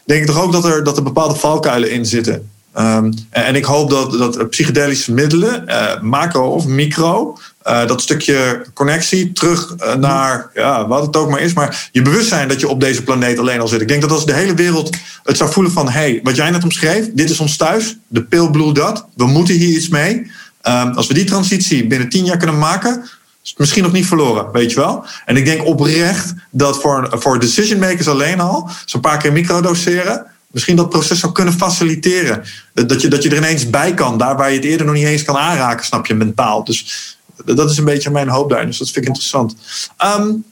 denk 0.05 0.21
ik 0.21 0.27
toch 0.27 0.43
ook 0.43 0.51
dat 0.51 0.65
er, 0.65 0.83
dat 0.83 0.97
er 0.97 1.03
bepaalde 1.03 1.35
valkuilen 1.35 1.91
in 1.91 2.05
zitten. 2.05 2.49
Um, 2.77 3.13
en 3.29 3.55
ik 3.55 3.65
hoop 3.65 3.89
dat, 3.89 4.11
dat 4.11 4.49
psychedelische 4.49 5.13
middelen, 5.13 5.63
uh, 5.67 6.01
macro 6.01 6.49
of 6.49 6.65
micro, 6.65 7.37
uh, 7.67 7.87
dat 7.87 8.01
stukje 8.01 8.65
connectie 8.73 9.31
terug 9.31 9.75
uh, 9.79 9.95
naar 9.95 10.49
ja, 10.53 10.87
wat 10.87 11.05
het 11.05 11.15
ook 11.15 11.29
maar 11.29 11.39
is, 11.39 11.53
maar 11.53 11.89
je 11.91 12.01
bewustzijn 12.01 12.47
dat 12.47 12.59
je 12.59 12.67
op 12.67 12.79
deze 12.79 13.03
planeet 13.03 13.39
alleen 13.39 13.59
al 13.59 13.67
zit. 13.67 13.81
Ik 13.81 13.87
denk 13.87 14.01
dat 14.01 14.11
als 14.11 14.25
de 14.25 14.33
hele 14.33 14.53
wereld 14.53 14.97
het 15.23 15.37
zou 15.37 15.51
voelen 15.51 15.71
van, 15.71 15.89
hey, 15.89 16.19
wat 16.23 16.35
jij 16.35 16.49
net 16.49 16.63
omschreef, 16.63 17.09
dit 17.13 17.29
is 17.29 17.39
ons 17.39 17.57
thuis, 17.57 17.97
de 18.07 18.23
pil 18.23 18.49
blue 18.49 18.73
dat, 18.73 19.07
we 19.15 19.25
moeten 19.25 19.55
hier 19.55 19.77
iets 19.77 19.89
mee. 19.89 20.31
Um, 20.67 20.93
als 20.93 21.07
we 21.07 21.13
die 21.13 21.23
transitie 21.23 21.87
binnen 21.87 22.09
tien 22.09 22.25
jaar 22.25 22.37
kunnen 22.37 22.57
maken, 22.57 23.01
is 23.43 23.49
het 23.49 23.59
misschien 23.59 23.83
nog 23.83 23.91
niet 23.91 24.07
verloren, 24.07 24.51
weet 24.51 24.71
je 24.71 24.79
wel. 24.79 25.05
En 25.25 25.37
ik 25.37 25.45
denk 25.45 25.65
oprecht 25.65 26.33
dat 26.51 26.81
voor, 26.81 27.07
voor 27.11 27.39
decision 27.39 27.79
makers 27.79 28.07
alleen 28.07 28.39
al, 28.39 28.69
zo'n 28.85 29.01
paar 29.01 29.17
keer 29.17 29.31
microdoseren, 29.31 30.25
misschien 30.51 30.75
dat 30.75 30.89
proces 30.89 31.19
zou 31.19 31.31
kunnen 31.31 31.53
faciliteren. 31.53 32.43
Dat 32.73 33.01
je, 33.01 33.07
dat 33.07 33.23
je 33.23 33.29
er 33.29 33.37
ineens 33.37 33.69
bij 33.69 33.93
kan, 33.93 34.17
daar 34.17 34.37
waar 34.37 34.49
je 34.49 34.55
het 34.55 34.65
eerder 34.65 34.85
nog 34.85 34.95
niet 34.95 35.05
eens 35.05 35.23
kan 35.23 35.37
aanraken, 35.37 35.85
snap 35.85 36.05
je, 36.05 36.13
mentaal. 36.13 36.63
Dus 36.63 37.17
dat 37.45 37.69
is 37.69 37.77
een 37.77 37.85
beetje 37.85 38.09
mijn 38.09 38.29
hoop 38.29 38.49
daar. 38.49 38.65
Dus 38.65 38.77
dat 38.77 38.87
vind 38.87 38.97
ik 38.97 39.07
interessant. 39.07 39.55
Um, 40.17 40.43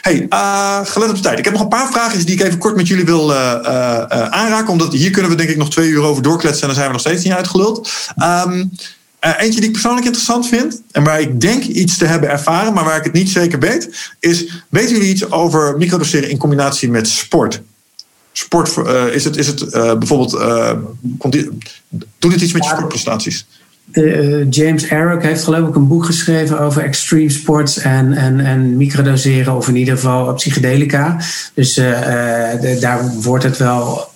hey, 0.00 0.26
uh, 0.30 0.80
gelet 0.84 1.08
op 1.08 1.16
de 1.16 1.22
tijd. 1.22 1.38
Ik 1.38 1.44
heb 1.44 1.52
nog 1.52 1.62
een 1.62 1.68
paar 1.68 1.92
vragen 1.92 2.26
die 2.26 2.34
ik 2.34 2.42
even 2.42 2.58
kort 2.58 2.76
met 2.76 2.86
jullie 2.86 3.04
wil 3.04 3.34
aanraken. 3.34 4.68
Omdat 4.68 4.92
hier 4.92 5.10
kunnen 5.10 5.30
we 5.30 5.36
denk 5.36 5.48
ik 5.48 5.56
nog 5.56 5.70
twee 5.70 5.88
uur 5.88 6.02
over 6.02 6.22
doorkletsen 6.22 6.60
en 6.60 6.66
dan 6.66 6.76
zijn 6.76 6.86
we 6.86 6.92
nog 6.92 7.02
steeds 7.02 7.24
niet 7.24 7.32
uitgeluld. 7.32 7.90
Um, 8.46 8.70
eentje 9.20 9.60
die 9.60 9.68
ik 9.68 9.72
persoonlijk 9.72 10.06
interessant 10.06 10.48
vind 10.48 10.82
en 10.90 11.04
waar 11.04 11.20
ik 11.20 11.40
denk 11.40 11.64
iets 11.64 11.98
te 11.98 12.04
hebben 12.04 12.30
ervaren, 12.30 12.72
maar 12.72 12.84
waar 12.84 12.98
ik 12.98 13.04
het 13.04 13.12
niet 13.12 13.30
zeker 13.30 13.58
weet, 13.58 14.12
is: 14.20 14.62
weten 14.68 14.94
jullie 14.94 15.10
iets 15.10 15.30
over 15.30 15.76
microdoseren 15.76 16.30
in 16.30 16.38
combinatie 16.38 16.90
met 16.90 17.08
sport? 17.08 17.62
Sport, 18.36 18.76
uh, 18.76 19.14
is 19.14 19.24
het, 19.24 19.36
is 19.36 19.46
het 19.46 19.60
uh, 19.60 19.94
bijvoorbeeld, 19.94 20.34
uh, 20.34 20.72
doet 22.18 22.32
het 22.32 22.42
iets 22.42 22.52
met 22.52 22.64
je 22.64 22.70
sportprestaties? 22.70 23.46
James 24.50 24.86
Eric 24.86 25.22
heeft 25.22 25.44
geloof 25.44 25.68
ik 25.68 25.74
een 25.74 25.88
boek 25.88 26.04
geschreven 26.04 26.60
over 26.60 26.82
extreme 26.82 27.30
sports 27.30 27.78
en, 27.78 28.12
en, 28.12 28.40
en 28.40 28.76
microdoseren, 28.76 29.54
of 29.54 29.68
in 29.68 29.76
ieder 29.76 29.94
geval 29.94 30.34
psychedelica. 30.34 31.20
Dus 31.54 31.74
daar 32.80 33.12
wordt 33.22 33.44
het 33.44 33.56
wel 33.56 34.08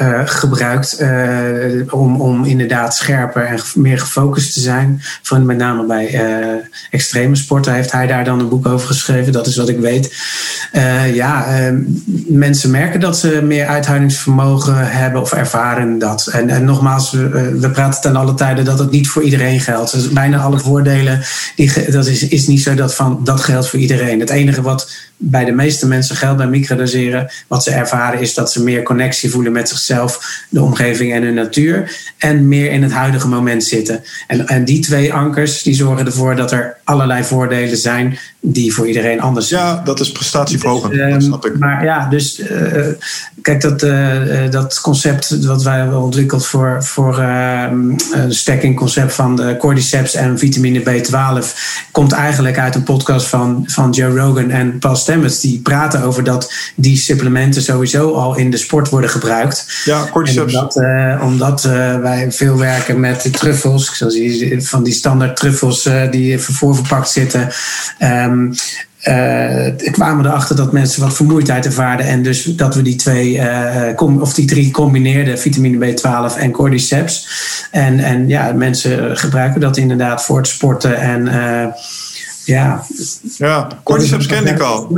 uh, 0.00 0.20
gebruikt 0.24 1.00
uh, 1.00 1.92
om, 1.94 2.20
om 2.20 2.44
inderdaad 2.44 2.96
scherper 2.96 3.44
en 3.44 3.58
meer 3.74 3.98
gefocust 3.98 4.52
te 4.52 4.60
zijn. 4.60 5.00
Van 5.22 5.46
met 5.46 5.56
name 5.56 5.86
bij 5.86 6.14
uh, 6.14 6.54
extreme 6.90 7.36
sporten 7.36 7.74
heeft 7.74 7.92
hij 7.92 8.06
daar 8.06 8.24
dan 8.24 8.40
een 8.40 8.48
boek 8.48 8.66
over 8.66 8.86
geschreven. 8.86 9.32
Dat 9.32 9.46
is 9.46 9.56
wat 9.56 9.68
ik 9.68 9.78
weet. 9.78 10.14
ja, 11.12 11.46
mensen 12.26 12.70
merken 12.70 13.00
dat 13.00 13.18
ze 13.18 13.40
meer 13.42 13.66
uithoudingsvermogen 13.66 14.90
hebben 14.90 15.20
of 15.20 15.32
ervaren 15.32 15.98
dat. 15.98 16.26
En, 16.26 16.48
en 16.48 16.64
nogmaals, 16.64 17.10
we, 17.10 17.58
we 17.60 17.70
praten 17.70 18.00
ten 18.00 18.16
alle 18.16 18.34
tijden 18.34 18.64
dat 18.64 18.78
het 18.78 18.90
niet 18.90 19.08
voor 19.08 19.22
iedereen 19.22 19.60
geldt. 19.60 19.92
Dus 19.92 20.08
bijna 20.08 20.38
alle 20.38 20.58
voordelen, 20.58 21.20
die, 21.56 21.90
dat 21.90 22.06
is, 22.06 22.28
is 22.28 22.46
niet 22.46 22.62
zo 22.62 22.74
dat 22.74 22.94
van 22.94 23.20
dat 23.24 23.40
geldt 23.40 23.68
voor 23.68 23.78
iedereen. 23.78 24.20
Het 24.20 24.30
enige 24.30 24.62
wat 24.62 24.90
bij 25.16 25.44
de 25.44 25.52
meeste 25.52 25.86
mensen 25.86 26.16
geldt 26.16 26.36
bij 26.36 26.46
microdoseren, 26.46 27.30
wat 27.46 27.62
ze 27.62 27.70
ervaren 27.70 28.20
is 28.20 28.34
dat 28.34 28.52
ze 28.52 28.62
meer 28.62 28.82
connectie 28.82 29.30
voelen 29.30 29.52
met 29.52 29.68
zichzelf, 29.68 30.44
de 30.48 30.62
omgeving 30.62 31.12
en 31.12 31.22
hun 31.22 31.34
natuur. 31.34 31.96
En 32.18 32.48
meer 32.48 32.70
in 32.70 32.82
het 32.82 32.92
huidige 32.92 33.28
moment 33.28 33.64
zitten. 33.64 34.02
En, 34.26 34.46
en 34.46 34.64
die 34.64 34.80
twee 34.80 35.12
ankers 35.12 35.62
die 35.62 35.74
zorgen 35.74 36.06
ervoor 36.06 36.36
dat 36.36 36.52
er 36.52 36.76
allerlei 36.84 37.24
voordelen 37.24 37.76
zijn 37.76 38.18
die 38.48 38.74
voor 38.74 38.86
iedereen 38.86 39.20
anders 39.20 39.48
zijn. 39.48 39.64
Ja, 39.64 39.82
dat 39.84 40.00
is 40.00 40.12
prestatieverhogend. 40.12 40.92
Dus, 40.92 41.12
dat 41.12 41.22
snap 41.22 41.46
ik. 41.46 41.58
Maar 41.58 41.84
ja, 41.84 42.08
dus 42.08 42.42
kijk, 43.42 43.60
dat, 43.60 43.80
dat 44.50 44.80
concept 44.80 45.44
wat 45.44 45.62
wij 45.62 45.78
hebben 45.78 46.00
ontwikkeld 46.00 46.46
voor, 46.46 46.84
voor 46.84 47.18
een 47.18 47.98
stacking 48.28 48.76
concept 48.76 49.14
van 49.14 49.36
de 49.36 49.56
cordyceps 49.58 50.14
en 50.14 50.38
vitamine 50.38 50.80
B12 50.80 51.56
komt 51.90 52.12
eigenlijk 52.12 52.58
uit 52.58 52.74
een 52.74 52.82
podcast 52.82 53.26
van, 53.26 53.62
van 53.66 53.90
Joe 53.90 54.18
Rogan 54.18 54.50
en 54.50 54.78
Paul 54.78 54.96
Stamets. 54.96 55.40
Die 55.40 55.60
praten 55.60 56.02
over 56.02 56.24
dat 56.24 56.52
die 56.74 56.96
supplementen 56.96 57.62
sowieso 57.62 58.12
al 58.12 58.36
in 58.36 58.50
de 58.50 58.56
sport 58.56 58.88
worden 58.88 59.10
gebruikt. 59.10 59.82
Ja, 59.84 60.08
cordyceps. 60.10 60.54
Omdat, 60.54 60.76
uh, 60.76 61.22
omdat 61.24 61.62
wij 62.02 62.32
veel 62.32 62.58
werken 62.58 63.00
met 63.00 63.32
truffels, 63.32 63.96
zoals 63.96 64.14
die, 64.14 64.66
van 64.66 64.82
die 64.82 64.94
standaard 64.94 65.36
truffels 65.36 65.88
die 66.10 66.38
voorverpakt 66.38 67.08
zitten. 67.08 67.48
Um, 67.98 68.35
uh, 69.08 69.90
kwamen 69.90 70.26
erachter 70.26 70.56
dat 70.56 70.72
mensen 70.72 71.02
wat 71.02 71.14
vermoeidheid 71.14 71.66
ervaarden. 71.66 72.06
En 72.06 72.22
dus 72.22 72.44
dat 72.44 72.74
we 72.74 72.82
die 72.82 72.96
twee, 72.96 73.34
uh, 73.34 74.20
of 74.20 74.34
die 74.34 74.46
drie 74.46 74.70
combineerden, 74.70 75.38
vitamine 75.38 75.94
B12 75.94 76.38
en 76.38 76.50
cordyceps. 76.50 77.28
En, 77.70 77.98
en 77.98 78.28
ja, 78.28 78.52
mensen 78.52 79.16
gebruiken 79.16 79.60
dat 79.60 79.76
inderdaad 79.76 80.24
voor 80.24 80.36
het 80.36 80.46
sporten. 80.46 80.96
En 80.96 81.24
ja. 82.44 82.84
Ja, 83.36 83.68
cordyceps 83.82 84.26
kende 84.26 84.50
ik 84.50 84.60
al. 84.60 84.88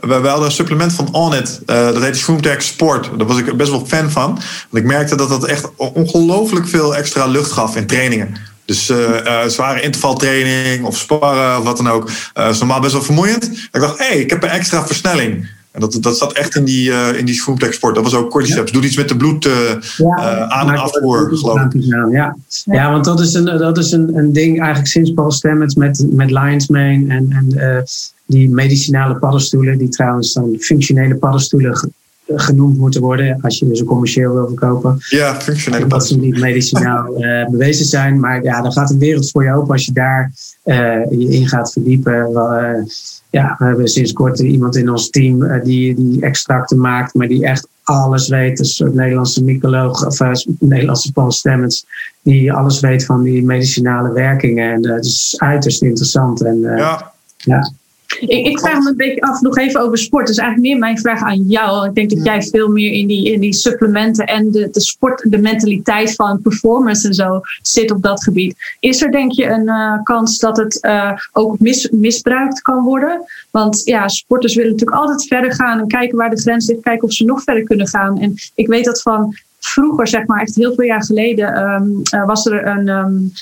we, 0.00 0.14
hadden 0.14 0.44
een 0.44 0.50
supplement 0.50 0.92
van 0.92 1.14
Onnit. 1.14 1.60
dat 1.66 2.02
heet 2.02 2.16
Shroomtech 2.16 2.62
Sport. 2.62 3.10
Daar 3.18 3.26
was 3.26 3.38
ik 3.38 3.56
best 3.56 3.70
wel 3.70 3.86
fan 3.86 4.10
van. 4.10 4.30
Want 4.70 4.84
ik 4.84 4.84
merkte 4.84 5.16
dat 5.16 5.28
dat 5.28 5.44
echt 5.44 5.68
ongelooflijk 5.76 6.68
veel 6.68 6.96
extra 6.96 7.26
lucht 7.26 7.52
gaf 7.52 7.76
in 7.76 7.86
trainingen. 7.86 8.36
Dus 8.68 8.90
uh, 8.90 9.44
zware 9.46 9.80
intervaltraining 9.80 10.84
of 10.84 10.96
sparren 10.96 11.58
of 11.58 11.64
wat 11.64 11.76
dan 11.76 11.88
ook. 11.88 12.10
Uh, 12.38 12.48
is 12.48 12.58
normaal 12.58 12.80
best 12.80 12.92
wel 12.92 13.02
vermoeiend. 13.02 13.44
Ik 13.72 13.80
dacht, 13.80 13.98
hé, 13.98 14.04
hey, 14.04 14.18
ik 14.18 14.30
heb 14.30 14.42
een 14.42 14.48
extra 14.48 14.86
versnelling. 14.86 15.48
En 15.70 15.80
dat, 15.80 15.98
dat 16.00 16.18
zat 16.18 16.32
echt 16.32 16.54
in 16.54 16.64
die, 16.64 16.90
uh, 16.90 17.18
in 17.18 17.24
die 17.24 17.34
sport. 17.34 17.94
Dat 17.94 18.04
was 18.04 18.14
ook 18.14 18.30
cordyceps. 18.30 18.72
Doe 18.72 18.84
iets 18.84 18.96
met 18.96 19.08
de 19.08 19.16
bloed 19.16 19.48
ja, 19.96 20.48
aan- 20.48 20.70
en 20.70 20.78
afvoer, 20.78 21.30
geloof 21.32 21.60
ik. 21.60 21.82
Ja. 22.10 22.36
ja, 22.64 22.92
want 22.92 23.04
dat 23.04 23.20
is 23.20 23.34
een, 23.34 23.44
dat 23.44 23.78
is 23.78 23.92
een, 23.92 24.16
een 24.16 24.32
ding 24.32 24.58
eigenlijk 24.58 24.88
sinds 24.88 25.12
Paul 25.12 25.30
Stamets 25.30 25.74
met, 25.74 26.06
met 26.10 26.30
Lion's 26.30 26.68
Mane 26.68 27.04
en, 27.08 27.26
en 27.30 27.84
die 28.26 28.50
medicinale 28.50 29.18
paddenstoelen, 29.18 29.78
die 29.78 29.88
trouwens 29.88 30.32
dan 30.32 30.56
functionele 30.58 31.14
paddenstoelen 31.14 31.92
genoemd 32.34 32.78
moeten 32.78 33.00
worden 33.00 33.38
als 33.40 33.58
je 33.58 33.76
ze 33.76 33.84
commercieel 33.84 34.32
wil 34.32 34.46
verkopen. 34.46 34.96
Ja, 34.98 35.40
functionele 35.40 35.86
Dat 35.86 36.06
ze 36.06 36.18
niet 36.18 36.40
medicinaal 36.40 37.24
uh, 37.24 37.46
bewezen 37.50 37.86
zijn. 37.86 38.20
Maar 38.20 38.42
ja, 38.42 38.62
dan 38.62 38.72
gaat 38.72 38.90
een 38.90 38.98
wereld 38.98 39.30
voor 39.30 39.44
je 39.44 39.52
open 39.52 39.72
als 39.72 39.84
je 39.84 39.92
daar 39.92 40.32
uh, 40.64 41.10
je 41.10 41.28
in 41.28 41.48
gaat 41.48 41.72
verdiepen. 41.72 42.30
Uh, 42.32 42.84
ja, 43.30 43.56
we 43.58 43.64
hebben 43.64 43.88
sinds 43.88 44.12
kort 44.12 44.38
iemand 44.38 44.76
in 44.76 44.90
ons 44.90 45.10
team 45.10 45.62
die, 45.62 45.94
die 45.94 46.22
extracten 46.22 46.80
maakt, 46.80 47.14
maar 47.14 47.28
die 47.28 47.44
echt 47.44 47.68
alles 47.82 48.28
weet. 48.28 48.58
Een 48.58 48.64
soort 48.64 48.94
Nederlandse 48.94 49.44
mycoloog, 49.44 50.06
of 50.06 50.18
Nederlandse 50.58 51.12
Paul 51.12 51.32
Stemmens, 51.32 51.86
die 52.22 52.52
alles 52.52 52.80
weet 52.80 53.04
van 53.04 53.22
die 53.22 53.44
medicinale 53.44 54.12
werkingen. 54.12 54.72
En 54.72 54.82
dat 54.82 55.04
is 55.04 55.34
uiterst 55.38 55.82
interessant. 55.82 56.42
En, 56.42 56.60
ja. 56.60 57.12
ja. 57.36 57.72
Ik, 58.08 58.46
ik, 58.46 58.58
vraag 58.58 58.78
me 58.78 58.88
een 58.88 58.96
beetje 58.96 59.20
af 59.20 59.40
nog 59.40 59.58
even 59.58 59.80
over 59.80 59.98
sport. 59.98 60.26
Dat 60.26 60.36
is 60.36 60.42
eigenlijk 60.42 60.68
meer 60.68 60.78
mijn 60.78 60.98
vraag 60.98 61.22
aan 61.22 61.42
jou. 61.42 61.88
Ik 61.88 61.94
denk 61.94 62.10
dat 62.10 62.24
jij 62.24 62.42
veel 62.42 62.68
meer 62.68 62.92
in 62.92 63.06
die, 63.06 63.32
in 63.32 63.40
die 63.40 63.52
supplementen 63.52 64.26
en 64.26 64.50
de, 64.50 64.68
de 64.70 64.80
sport, 64.80 65.30
de 65.30 65.38
mentaliteit 65.38 66.14
van 66.14 66.42
performance 66.42 67.08
en 67.08 67.14
zo 67.14 67.40
zit 67.62 67.90
op 67.90 68.02
dat 68.02 68.22
gebied. 68.22 68.56
Is 68.80 69.02
er 69.02 69.10
denk 69.10 69.32
je 69.32 69.46
een 69.46 69.66
uh, 69.66 70.02
kans 70.02 70.38
dat 70.38 70.56
het 70.56 70.78
uh, 70.84 71.12
ook 71.32 71.58
mis, 71.58 71.88
misbruikt 71.90 72.62
kan 72.62 72.84
worden? 72.84 73.24
Want 73.50 73.82
ja, 73.84 74.08
sporters 74.08 74.54
willen 74.54 74.70
natuurlijk 74.70 75.00
altijd 75.00 75.26
verder 75.26 75.52
gaan 75.52 75.80
en 75.80 75.88
kijken 75.88 76.18
waar 76.18 76.30
de 76.30 76.40
grens 76.40 76.66
ligt, 76.66 76.80
kijken 76.80 77.08
of 77.08 77.12
ze 77.12 77.24
nog 77.24 77.42
verder 77.42 77.64
kunnen 77.64 77.88
gaan. 77.88 78.20
En 78.20 78.34
ik 78.54 78.66
weet 78.66 78.84
dat 78.84 79.02
van 79.02 79.36
vroeger, 79.58 80.08
zeg 80.08 80.26
maar, 80.26 80.40
echt 80.40 80.54
heel 80.54 80.74
veel 80.74 80.84
jaar 80.84 81.04
geleden, 81.04 81.70
um, 81.70 82.00
uh, 82.14 82.26
was 82.26 82.46
er 82.46 82.66
een. 82.66 82.88
Um, 82.88 83.32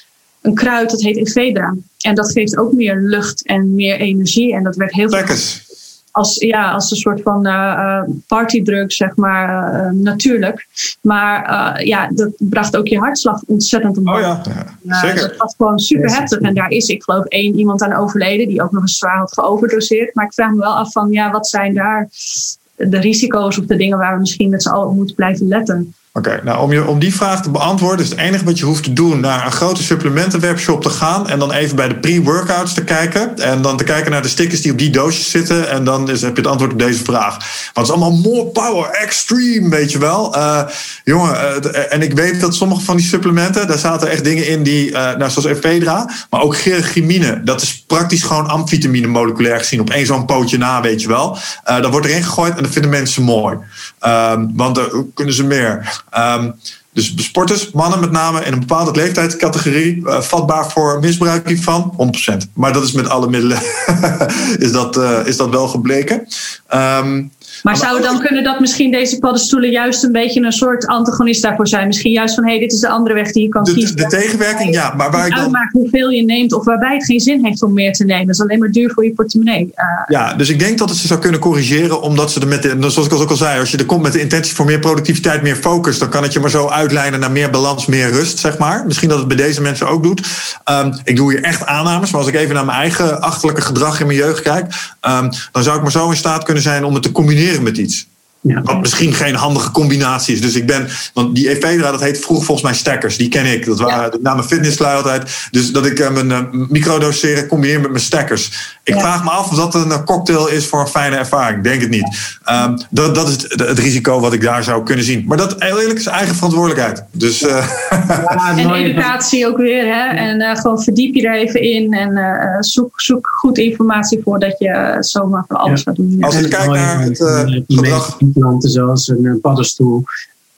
een 0.46 0.54
kruid 0.54 0.90
dat 0.90 1.02
heet 1.02 1.16
Ephedra. 1.16 1.74
En 2.00 2.14
dat 2.14 2.32
geeft 2.32 2.56
ook 2.56 2.72
meer 2.72 2.96
lucht 2.96 3.46
en 3.46 3.74
meer 3.74 4.00
energie. 4.00 4.54
En 4.54 4.62
dat 4.62 4.76
werd 4.76 4.92
heel 4.92 5.10
veel 5.10 5.24
als, 6.16 6.34
ja, 6.34 6.70
als 6.70 6.90
een 6.90 6.96
soort 6.96 7.22
van 7.22 7.46
uh, 7.46 8.02
partydrug, 8.26 8.92
zeg 8.92 9.16
maar, 9.16 9.74
uh, 9.74 9.90
natuurlijk. 9.90 10.66
Maar 11.00 11.50
uh, 11.78 11.86
ja, 11.86 12.08
dat 12.12 12.30
bracht 12.38 12.76
ook 12.76 12.86
je 12.86 12.98
hartslag 12.98 13.42
ontzettend 13.46 13.98
omhoog. 13.98 14.16
Oh 14.16 14.22
ja, 14.22 14.42
ja 14.82 15.00
zeker. 15.00 15.28
Dat 15.28 15.36
was 15.36 15.54
gewoon 15.56 15.78
super 15.78 16.14
heftig. 16.14 16.38
En 16.38 16.54
daar 16.54 16.70
is, 16.70 16.88
ik 16.88 17.02
geloof, 17.02 17.24
één 17.24 17.58
iemand 17.58 17.82
aan 17.82 17.92
overleden 17.92 18.48
die 18.48 18.62
ook 18.62 18.72
nog 18.72 18.82
eens 18.82 18.98
zwaar 18.98 19.18
had 19.18 19.32
geoverdoseerd. 19.32 20.14
Maar 20.14 20.24
ik 20.24 20.32
vraag 20.32 20.50
me 20.50 20.58
wel 20.58 20.76
af 20.76 20.92
van, 20.92 21.10
ja, 21.10 21.30
wat 21.30 21.48
zijn 21.48 21.74
daar 21.74 22.08
de 22.76 22.98
risico's 22.98 23.58
of 23.58 23.64
de 23.64 23.76
dingen 23.76 23.98
waar 23.98 24.14
we 24.14 24.20
misschien 24.20 24.50
met 24.50 24.62
z'n 24.62 24.68
allen 24.68 24.88
op 24.88 24.94
moeten 24.94 25.14
blijven 25.14 25.48
letten? 25.48 25.94
Oké, 26.16 26.40
nou 26.44 26.60
om, 26.60 26.72
je, 26.72 26.86
om 26.86 26.98
die 26.98 27.14
vraag 27.14 27.42
te 27.42 27.50
beantwoorden 27.50 28.04
is 28.04 28.10
het 28.10 28.18
enige 28.18 28.44
wat 28.44 28.58
je 28.58 28.64
hoeft 28.64 28.82
te 28.82 28.92
doen 28.92 29.20
naar 29.20 29.46
een 29.46 29.52
grote 29.52 29.82
supplementenwebshop 29.82 30.82
te 30.82 30.88
gaan 30.88 31.28
en 31.28 31.38
dan 31.38 31.52
even 31.52 31.76
bij 31.76 31.88
de 31.88 31.98
pre-workouts 31.98 32.74
te 32.74 32.84
kijken 32.84 33.38
en 33.38 33.62
dan 33.62 33.76
te 33.76 33.84
kijken 33.84 34.10
naar 34.10 34.22
de 34.22 34.28
stickers 34.28 34.62
die 34.62 34.72
op 34.72 34.78
die 34.78 34.90
doosjes 34.90 35.30
zitten 35.30 35.70
en 35.70 35.84
dan 35.84 36.10
is, 36.10 36.22
heb 36.22 36.36
je 36.36 36.42
het 36.42 36.50
antwoord 36.50 36.72
op 36.72 36.78
deze 36.78 37.04
vraag. 37.04 37.36
Want 37.72 37.86
het 37.86 37.86
is 37.86 37.90
allemaal 37.90 38.18
more 38.18 38.44
power, 38.44 38.90
extreme, 38.90 39.68
weet 39.68 39.92
je 39.92 39.98
wel. 39.98 40.36
Uh, 40.36 40.62
jongen, 41.04 41.34
uh, 41.34 41.92
en 41.92 42.02
ik 42.02 42.12
weet 42.12 42.40
dat 42.40 42.54
sommige 42.54 42.80
van 42.80 42.96
die 42.96 43.06
supplementen, 43.06 43.66
daar 43.66 43.78
zaten 43.78 44.10
echt 44.10 44.24
dingen 44.24 44.48
in 44.48 44.62
die, 44.62 44.90
nou, 44.90 45.30
zoals 45.30 45.44
ephedra, 45.44 46.10
maar 46.30 46.40
ook 46.40 46.56
gergimine. 46.56 47.40
Dat 47.44 47.62
is 47.62 47.84
praktisch 47.86 48.22
gewoon 48.22 48.46
amfitamine 48.46 49.06
moleculair 49.06 49.58
gezien 49.58 49.80
op 49.80 49.90
één 49.90 50.06
zo'n 50.06 50.26
pootje 50.26 50.58
na, 50.58 50.80
weet 50.80 51.02
je 51.02 51.08
wel. 51.08 51.38
dat 51.64 51.90
wordt 51.90 52.06
erin 52.06 52.24
gegooid 52.24 52.56
en 52.56 52.62
dat 52.62 52.72
vinden 52.72 52.90
mensen 52.90 53.22
mooi. 53.22 53.56
Ehm, 53.98 54.46
want 54.54 54.74
dan 54.74 55.10
kunnen 55.14 55.34
ze 55.34 55.44
meer. 55.44 56.04
Um, 56.18 56.54
dus 56.96 57.12
sporters, 57.16 57.70
mannen 57.70 58.00
met 58.00 58.10
name 58.10 58.44
in 58.44 58.52
een 58.52 58.58
bepaalde 58.58 58.90
leeftijdscategorie, 58.90 59.96
uh, 59.96 60.20
vatbaar 60.20 60.70
voor 60.70 60.98
misbruik 61.00 61.48
hiervan, 61.48 61.94
100%. 62.32 62.36
Maar 62.52 62.72
dat 62.72 62.82
is 62.82 62.92
met 62.92 63.08
alle 63.08 63.28
middelen 63.28 63.58
is, 64.66 64.72
dat, 64.72 64.96
uh, 64.96 65.26
is 65.26 65.36
dat 65.36 65.50
wel 65.50 65.68
gebleken. 65.68 66.26
Um, 66.74 67.30
maar 67.62 67.76
zou 67.76 67.94
het 67.94 68.04
dan 68.04 68.18
kunnen 68.18 68.44
dat 68.44 68.60
misschien 68.60 68.90
deze 68.90 69.18
paddenstoelen 69.18 69.70
juist 69.70 70.04
een 70.04 70.12
beetje 70.12 70.40
een 70.40 70.52
soort 70.52 70.86
antagonist 70.86 71.42
daarvoor 71.42 71.68
zijn? 71.68 71.86
Misschien 71.86 72.12
juist 72.12 72.34
van 72.34 72.44
hé, 72.44 72.50
hey, 72.50 72.58
dit 72.58 72.72
is 72.72 72.80
de 72.80 72.88
andere 72.88 73.14
weg 73.14 73.32
die 73.32 73.42
je 73.42 73.48
kan 73.48 73.64
de, 73.64 73.72
kiezen. 73.72 73.96
De 73.96 74.06
tegenwerking, 74.06 74.74
ja. 74.74 74.94
Maar 74.96 75.10
waar 75.10 75.26
ik 75.26 75.32
dan... 75.32 75.42
uitmaakt 75.42 75.72
hoeveel 75.72 76.08
je 76.08 76.24
neemt 76.24 76.52
of 76.52 76.64
waarbij 76.64 76.94
het 76.94 77.04
geen 77.04 77.20
zin 77.20 77.44
heeft 77.44 77.62
om 77.62 77.72
meer 77.72 77.92
te 77.92 78.04
nemen. 78.04 78.26
Dat 78.26 78.34
is 78.34 78.40
alleen 78.40 78.58
maar 78.58 78.70
duur 78.70 78.90
voor 78.90 79.04
je 79.04 79.12
portemonnee. 79.12 79.64
Uh, 79.64 79.84
ja, 80.06 80.34
dus 80.34 80.48
ik 80.48 80.58
denk 80.58 80.78
dat 80.78 80.88
het 80.88 80.98
ze 80.98 81.06
zou 81.06 81.20
kunnen 81.20 81.40
corrigeren, 81.40 82.02
omdat 82.02 82.32
ze 82.32 82.40
er 82.40 82.46
met, 82.46 82.62
de, 82.62 82.90
zoals 82.90 83.08
ik 83.08 83.12
ook 83.12 83.30
al 83.30 83.36
zei, 83.36 83.60
als 83.60 83.70
je 83.70 83.76
er 83.76 83.86
komt 83.86 84.02
met 84.02 84.12
de 84.12 84.20
intentie 84.20 84.54
voor 84.54 84.64
meer 84.64 84.78
productiviteit, 84.78 85.42
meer 85.42 85.56
focus, 85.56 85.98
dan 85.98 86.08
kan 86.08 86.22
het 86.22 86.32
je 86.32 86.40
maar 86.40 86.50
zo 86.50 86.68
uitlijnen 86.68 87.20
naar 87.20 87.30
meer 87.30 87.50
balans, 87.50 87.86
meer 87.86 88.10
rust, 88.10 88.38
zeg 88.38 88.58
maar. 88.58 88.86
Misschien 88.86 89.08
dat 89.08 89.18
het 89.18 89.28
bij 89.28 89.36
deze 89.36 89.60
mensen 89.60 89.88
ook 89.88 90.02
doet. 90.02 90.26
Um, 90.70 90.92
ik 91.04 91.16
doe 91.16 91.32
hier 91.32 91.42
echt 91.42 91.66
aannames, 91.66 92.10
maar 92.10 92.20
als 92.20 92.28
ik 92.28 92.34
even 92.34 92.54
naar 92.54 92.64
mijn 92.64 92.78
eigen 92.78 93.20
achterlijke 93.20 93.60
gedrag 93.62 94.00
in 94.00 94.06
mijn 94.06 94.18
jeugd 94.18 94.42
kijk, 94.42 94.64
um, 95.00 95.30
dan 95.52 95.62
zou 95.62 95.76
ik 95.76 95.82
maar 95.82 95.90
zo 95.90 96.10
in 96.10 96.16
staat 96.16 96.44
kunnen 96.44 96.62
zijn 96.62 96.84
om 96.84 96.94
het 96.94 97.02
te 97.02 97.12
combineren 97.12 97.45
met 97.62 97.76
iets. 97.78 98.06
Ja. 98.46 98.62
Wat 98.62 98.80
misschien 98.80 99.14
geen 99.14 99.34
handige 99.34 99.70
combinatie 99.70 100.34
is. 100.34 100.40
Dus 100.40 100.54
ik 100.54 100.66
ben, 100.66 100.88
want 101.12 101.34
die 101.34 101.48
Ephedra, 101.48 101.90
dat 101.90 102.00
heet 102.00 102.18
vroeger 102.18 102.44
volgens 102.44 102.66
mij 102.66 102.76
stackers. 102.76 103.16
Die 103.16 103.28
ken 103.28 103.46
ik. 103.46 103.66
Dat 103.66 103.80
waren 103.80 104.10
ja. 104.12 104.18
na 104.20 104.34
mijn 104.34 104.46
fitnesslui 104.46 104.96
altijd. 104.96 105.48
Dus 105.50 105.72
dat 105.72 105.86
ik 105.86 105.98
uh, 105.98 106.10
mijn 106.10 106.30
uh, 106.30 106.66
microdoseren 106.68 107.46
combineer 107.46 107.80
met 107.80 107.90
mijn 107.90 108.02
stackers. 108.02 108.74
Ik 108.82 108.94
ja. 108.94 109.00
vraag 109.00 109.24
me 109.24 109.30
af 109.30 109.50
of 109.50 109.56
dat 109.56 109.74
een 109.74 110.04
cocktail 110.04 110.48
is 110.48 110.66
voor 110.66 110.80
een 110.80 110.86
fijne 110.86 111.16
ervaring. 111.16 111.62
Denk 111.62 111.80
het 111.80 111.90
niet. 111.90 112.38
Um, 112.50 112.78
dat, 112.90 113.14
dat 113.14 113.28
is 113.28 113.42
het, 113.42 113.60
het, 113.60 113.78
risico 113.78 114.20
wat 114.20 114.32
ik 114.32 114.40
daar 114.40 114.64
zou 114.64 114.82
kunnen 114.82 115.04
zien. 115.04 115.24
Maar 115.26 115.36
dat 115.36 115.54
heel 115.58 115.80
eerlijk 115.80 115.98
is 115.98 116.06
eigen 116.06 116.34
verantwoordelijkheid. 116.34 117.04
Dus, 117.12 117.42
uh, 117.42 118.58
en 118.58 118.72
educatie 118.72 119.46
ook 119.46 119.56
weer. 119.56 119.84
Hè? 119.84 120.14
En 120.14 120.56
gewoon 120.56 120.82
verdiep 120.82 121.14
je 121.14 121.28
er 121.28 121.34
even 121.34 121.60
in. 121.60 121.92
En 121.92 122.56
zoek, 122.64 123.00
zoek 123.00 123.26
goed 123.26 123.58
informatie 123.58 124.20
voordat 124.24 124.58
je 124.58 124.96
zomaar 125.00 125.44
van 125.48 125.56
alles 125.56 125.82
gaat 125.82 125.96
doen. 125.96 126.16
Als 126.20 126.34
ik 126.34 126.50
kijk 126.50 126.70
naar 126.70 127.00
het 127.00 127.18
gedrag 127.66 128.16
planten 128.38 128.70
zoals 128.70 129.08
een 129.08 129.38
paddenstoel. 129.40 130.04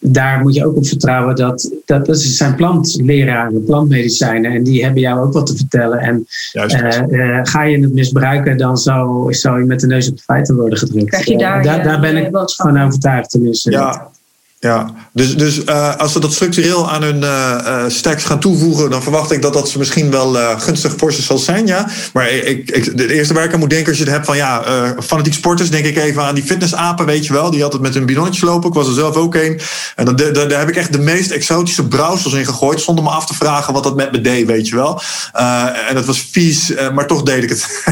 Daar 0.00 0.40
moet 0.40 0.54
je 0.54 0.66
ook 0.66 0.76
op 0.76 0.86
vertrouwen 0.86 1.36
dat, 1.36 1.70
dat, 1.84 2.06
dat 2.06 2.20
zijn 2.20 2.54
plantleraren, 2.54 3.64
plantmedicijnen. 3.64 4.52
En 4.52 4.62
die 4.62 4.84
hebben 4.84 5.00
jou 5.00 5.20
ook 5.20 5.32
wat 5.32 5.46
te 5.46 5.56
vertellen. 5.56 5.98
En 5.98 6.26
uh, 6.52 7.02
uh, 7.08 7.38
ga 7.42 7.62
je 7.62 7.80
het 7.80 7.92
misbruiken, 7.94 8.56
dan 8.56 8.76
zou, 8.76 9.34
zou 9.34 9.58
je 9.58 9.64
met 9.64 9.80
de 9.80 9.86
neus 9.86 10.08
op 10.08 10.16
de 10.16 10.22
feiten 10.22 10.56
worden 10.56 10.78
gedrukt. 10.78 11.10
Krijg 11.10 11.24
je 11.24 11.38
daar, 11.38 11.62
daar, 11.62 11.84
daar 11.84 12.00
ben 12.00 12.16
ik 12.16 12.28
van 12.56 12.80
overtuigd 12.80 13.30
tenminste. 13.30 13.70
Ja. 13.70 14.10
Ja, 14.60 14.94
dus, 15.12 15.36
dus 15.36 15.58
uh, 15.58 15.96
als 15.96 16.12
ze 16.12 16.20
dat 16.20 16.32
structureel 16.32 16.90
aan 16.90 17.02
hun 17.02 17.22
uh, 17.22 17.84
stacks 17.88 18.24
gaan 18.24 18.40
toevoegen, 18.40 18.90
dan 18.90 19.02
verwacht 19.02 19.30
ik 19.30 19.42
dat 19.42 19.52
dat 19.52 19.68
ze 19.68 19.78
misschien 19.78 20.10
wel 20.10 20.58
gunstig 20.58 20.94
voor 20.96 21.12
ze 21.12 21.22
zal 21.22 21.38
zijn. 21.38 21.66
Ja? 21.66 21.88
Maar 22.12 22.30
ik, 22.30 22.70
ik, 22.70 22.96
de 22.96 23.14
eerste 23.14 23.34
waar 23.34 23.44
ik 23.44 23.52
aan 23.52 23.58
moet 23.58 23.70
denken, 23.70 23.88
als 23.88 23.98
je 23.98 24.04
het 24.04 24.12
hebt 24.12 24.26
van 24.26 24.36
ja, 24.36 24.64
fanatiek 25.04 25.34
sporters, 25.34 25.70
denk 25.70 25.84
ik 25.84 25.96
even 25.96 26.22
aan 26.22 26.34
die 26.34 26.44
fitnessapen, 26.44 27.06
weet 27.06 27.26
je 27.26 27.32
wel. 27.32 27.50
Die 27.50 27.64
altijd 27.64 27.82
met 27.82 27.94
hun 27.94 28.06
bidonnetjes 28.06 28.42
lopen. 28.42 28.68
Ik 28.68 28.74
was 28.74 28.86
er 28.86 28.94
zelf 28.94 29.16
ook 29.16 29.34
een. 29.34 29.60
En 29.96 30.04
dan, 30.04 30.16
daar 30.16 30.58
heb 30.58 30.68
ik 30.68 30.76
echt 30.76 30.92
de 30.92 30.98
meest 30.98 31.30
exotische 31.30 31.86
browsers 31.88 32.34
in 32.34 32.46
gegooid, 32.46 32.80
zonder 32.80 33.04
me 33.04 33.10
af 33.10 33.26
te 33.26 33.34
vragen 33.34 33.72
wat 33.72 33.82
dat 33.82 33.96
met 33.96 34.12
me 34.12 34.20
deed, 34.20 34.46
weet 34.46 34.68
je 34.68 34.74
wel. 34.74 35.00
en 35.88 35.94
dat 35.94 36.04
was 36.04 36.28
vies, 36.30 36.72
maar 36.94 37.06
toch 37.06 37.22
deed 37.22 37.42
ik 37.42 37.48
het. 37.48 37.82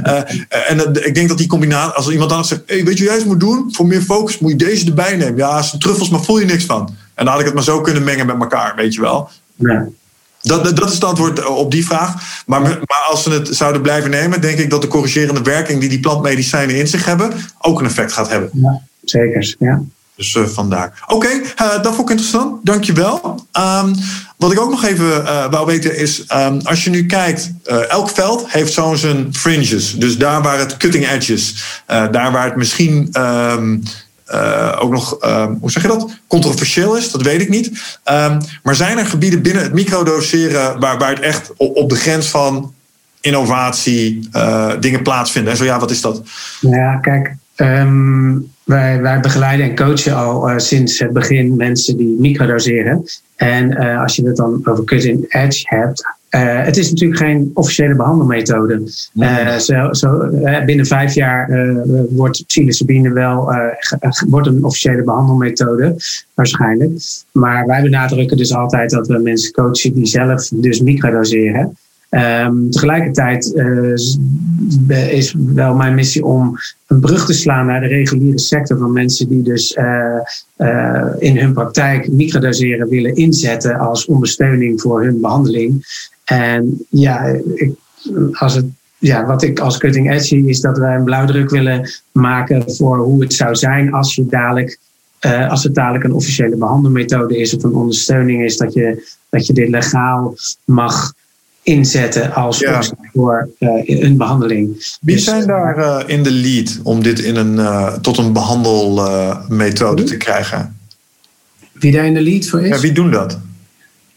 en 0.68 1.04
ik 1.06 1.14
denk 1.14 1.28
dat 1.28 1.38
die 1.38 1.46
combinatie, 1.46 1.94
als 1.94 2.08
iemand 2.08 2.30
dan 2.30 2.44
zegt, 2.44 2.62
hey, 2.66 2.84
weet 2.84 2.98
je 2.98 3.04
wat 3.04 3.14
eens 3.14 3.24
moet 3.24 3.40
doen? 3.40 3.68
Voor 3.72 3.86
meer 3.86 4.02
focus 4.02 4.38
moet 4.38 4.50
je 4.50 4.56
deze 4.56 4.86
erbij 4.86 5.16
nemen. 5.16 5.36
Ja, 5.36 5.48
als 5.48 5.74
terug 5.78 5.95
maar 6.10 6.22
voel 6.22 6.38
je 6.38 6.44
niks 6.44 6.64
van. 6.64 6.94
En 7.14 7.24
dan 7.24 7.28
had 7.28 7.38
ik 7.38 7.46
het 7.46 7.54
maar 7.54 7.64
zo 7.64 7.80
kunnen 7.80 8.04
mengen 8.04 8.26
met 8.26 8.40
elkaar, 8.40 8.72
weet 8.76 8.94
je 8.94 9.00
wel. 9.00 9.30
Ja. 9.54 9.86
Dat, 10.42 10.76
dat 10.76 10.88
is 10.88 10.94
het 10.94 11.04
antwoord 11.04 11.38
eh, 11.38 11.56
op 11.56 11.70
die 11.70 11.86
vraag. 11.86 12.42
Maar, 12.46 12.60
maar 12.60 13.04
als 13.08 13.24
we 13.24 13.30
het 13.30 13.48
zouden 13.56 13.82
blijven 13.82 14.10
nemen, 14.10 14.40
denk 14.40 14.58
ik 14.58 14.70
dat 14.70 14.82
de 14.82 14.88
corrigerende 14.88 15.42
werking 15.42 15.80
die 15.80 15.88
die 15.88 16.00
plantmedicijnen 16.00 16.76
in 16.76 16.88
zich 16.88 17.04
hebben, 17.04 17.32
ook 17.60 17.80
een 17.80 17.86
effect 17.86 18.12
gaat 18.12 18.28
hebben. 18.28 18.50
Ja, 18.52 18.82
zeker. 19.04 19.56
Ja. 19.58 19.82
Dus 20.16 20.34
uh, 20.34 20.46
vandaar. 20.46 21.02
Oké, 21.06 21.14
okay, 21.14 21.36
uh, 21.36 21.82
dat 21.82 21.94
vond 21.94 22.00
ik 22.00 22.10
interessant. 22.10 22.66
Dankjewel. 22.66 23.46
Um, 23.52 23.94
wat 24.36 24.52
ik 24.52 24.60
ook 24.60 24.70
nog 24.70 24.84
even 24.84 25.06
uh, 25.06 25.50
wou 25.50 25.66
weten 25.66 25.96
is, 25.96 26.24
um, 26.34 26.60
als 26.64 26.84
je 26.84 26.90
nu 26.90 27.06
kijkt, 27.06 27.50
elk 27.88 28.10
veld 28.10 28.50
heeft 28.50 28.72
zo'n 28.72 28.96
zijn 28.96 29.34
fringes. 29.34 29.94
Dus 29.98 30.18
daar 30.18 30.42
waar 30.42 30.58
het 30.58 30.76
cutting 30.76 31.08
edges, 31.08 31.54
daar 31.86 32.32
waar 32.32 32.44
het 32.44 32.56
misschien 32.56 33.08
um, 33.20 33.82
uh, 34.34 34.76
ook 34.78 34.90
nog, 34.90 35.24
uh, 35.24 35.46
hoe 35.60 35.70
zeg 35.70 35.82
je 35.82 35.88
dat, 35.88 36.10
controversieel 36.26 36.96
is, 36.96 37.10
dat 37.10 37.22
weet 37.22 37.40
ik 37.40 37.48
niet. 37.48 37.66
Um, 38.04 38.38
maar 38.62 38.74
zijn 38.74 38.98
er 38.98 39.06
gebieden 39.06 39.42
binnen 39.42 39.62
het 39.62 39.72
microdoseren 39.72 40.80
waar, 40.80 40.98
waar 40.98 41.10
het 41.10 41.20
echt 41.20 41.52
op, 41.56 41.76
op 41.76 41.88
de 41.90 41.96
grens 41.96 42.28
van 42.28 42.74
innovatie 43.20 44.28
uh, 44.32 44.72
dingen 44.80 45.02
plaatsvinden? 45.02 45.52
En 45.52 45.58
zo 45.58 45.64
ja, 45.64 45.78
wat 45.78 45.90
is 45.90 46.00
dat? 46.00 46.22
Ja, 46.60 46.96
kijk, 46.96 47.34
um, 47.56 48.50
wij, 48.64 49.00
wij 49.00 49.20
begeleiden 49.20 49.66
en 49.66 49.76
coachen 49.76 50.16
al 50.16 50.60
sinds 50.60 50.98
het 50.98 51.12
begin 51.12 51.56
mensen 51.56 51.96
die 51.96 52.16
microdoseren. 52.18 53.04
En 53.36 53.76
als 53.76 54.16
je 54.16 54.26
het 54.26 54.36
dan 54.36 54.60
over 54.64 54.84
cutting 54.84 55.24
edge 55.28 55.62
hebt, 55.64 56.04
uh, 56.30 56.64
het 56.64 56.76
is 56.76 56.90
natuurlijk 56.90 57.20
geen 57.20 57.50
officiële 57.54 57.96
behandelmethode. 57.96 58.82
Zo, 59.58 59.92
zo, 59.92 60.28
binnen 60.66 60.86
vijf 60.86 61.14
jaar 61.14 61.50
wordt 62.10 62.46
psilocybine 62.46 63.12
wel 63.12 63.52
wordt 64.28 64.46
een 64.46 64.64
officiële 64.64 65.02
behandelmethode, 65.02 65.96
waarschijnlijk. 66.34 66.90
Maar 67.32 67.66
wij 67.66 67.82
benadrukken 67.82 68.36
dus 68.36 68.54
altijd 68.54 68.90
dat 68.90 69.06
we 69.06 69.18
mensen 69.18 69.52
coachen 69.52 69.94
die 69.94 70.06
zelf 70.06 70.48
dus 70.48 70.80
microdoseren. 70.80 71.76
Um, 72.10 72.70
tegelijkertijd 72.70 73.54
is 74.88 75.34
wel 75.38 75.74
mijn 75.74 75.94
missie 75.94 76.24
om 76.24 76.56
een 76.86 77.00
brug 77.00 77.26
te 77.26 77.32
slaan 77.32 77.66
naar 77.66 77.80
de 77.80 77.86
reguliere 77.86 78.38
sector 78.38 78.78
van 78.78 78.92
mensen 78.92 79.28
die 79.28 79.42
dus 79.42 79.78
in 81.18 81.38
hun 81.38 81.52
praktijk 81.52 82.08
microdoseren 82.10 82.88
willen 82.88 83.14
inzetten 83.16 83.78
als 83.78 84.06
ondersteuning 84.06 84.80
voor 84.80 85.02
hun 85.02 85.20
behandeling. 85.20 85.84
En 86.24 86.86
ja, 86.88 87.24
ik, 87.54 87.74
als 88.32 88.60
ja, 88.98 89.26
wat 89.26 89.42
ik 89.42 89.60
als 89.60 89.78
cutting 89.78 90.10
edge 90.10 90.26
zie, 90.26 90.48
is 90.48 90.60
dat 90.60 90.78
wij 90.78 90.94
een 90.94 91.04
blauwdruk 91.04 91.50
willen 91.50 91.90
maken 92.12 92.74
voor 92.74 92.98
hoe 92.98 93.22
het 93.22 93.32
zou 93.32 93.54
zijn 93.54 93.92
als 93.92 94.14
je 94.14 94.26
dadelijk. 94.26 94.78
Als 95.48 95.64
het 95.64 95.74
dadelijk 95.74 96.04
een 96.04 96.12
officiële 96.12 96.56
behandelmethode 96.56 97.38
is 97.38 97.56
of 97.56 97.62
een 97.62 97.74
ondersteuning 97.74 98.44
is, 98.44 98.56
dat 98.56 98.72
je, 98.72 99.08
dat 99.28 99.46
je 99.46 99.52
dit 99.52 99.68
legaal 99.68 100.34
mag 100.64 101.14
inzetten 101.66 102.34
als 102.34 102.58
ja. 102.58 102.82
voor 103.12 103.48
uh, 103.58 103.70
een 103.84 104.16
behandeling. 104.16 104.96
Wie 105.00 105.14
dus, 105.14 105.24
zijn 105.24 105.46
daar 105.46 105.78
uh, 105.78 105.98
in 106.06 106.22
de 106.22 106.30
lead 106.30 106.78
om 106.82 107.02
dit 107.02 107.18
in 107.18 107.36
een, 107.36 108.00
tot 108.00 108.18
een 108.18 108.32
behandelmethode 108.32 110.02
te 110.02 110.16
krijgen? 110.16 110.76
Wie 111.72 111.92
daar 111.92 112.06
in 112.06 112.14
de 112.14 112.20
lead 112.20 112.46
voor 112.46 112.60
is? 112.62 112.68
Ja, 112.68 112.80
wie 112.80 112.92
doen 112.92 113.10
dat? 113.10 113.38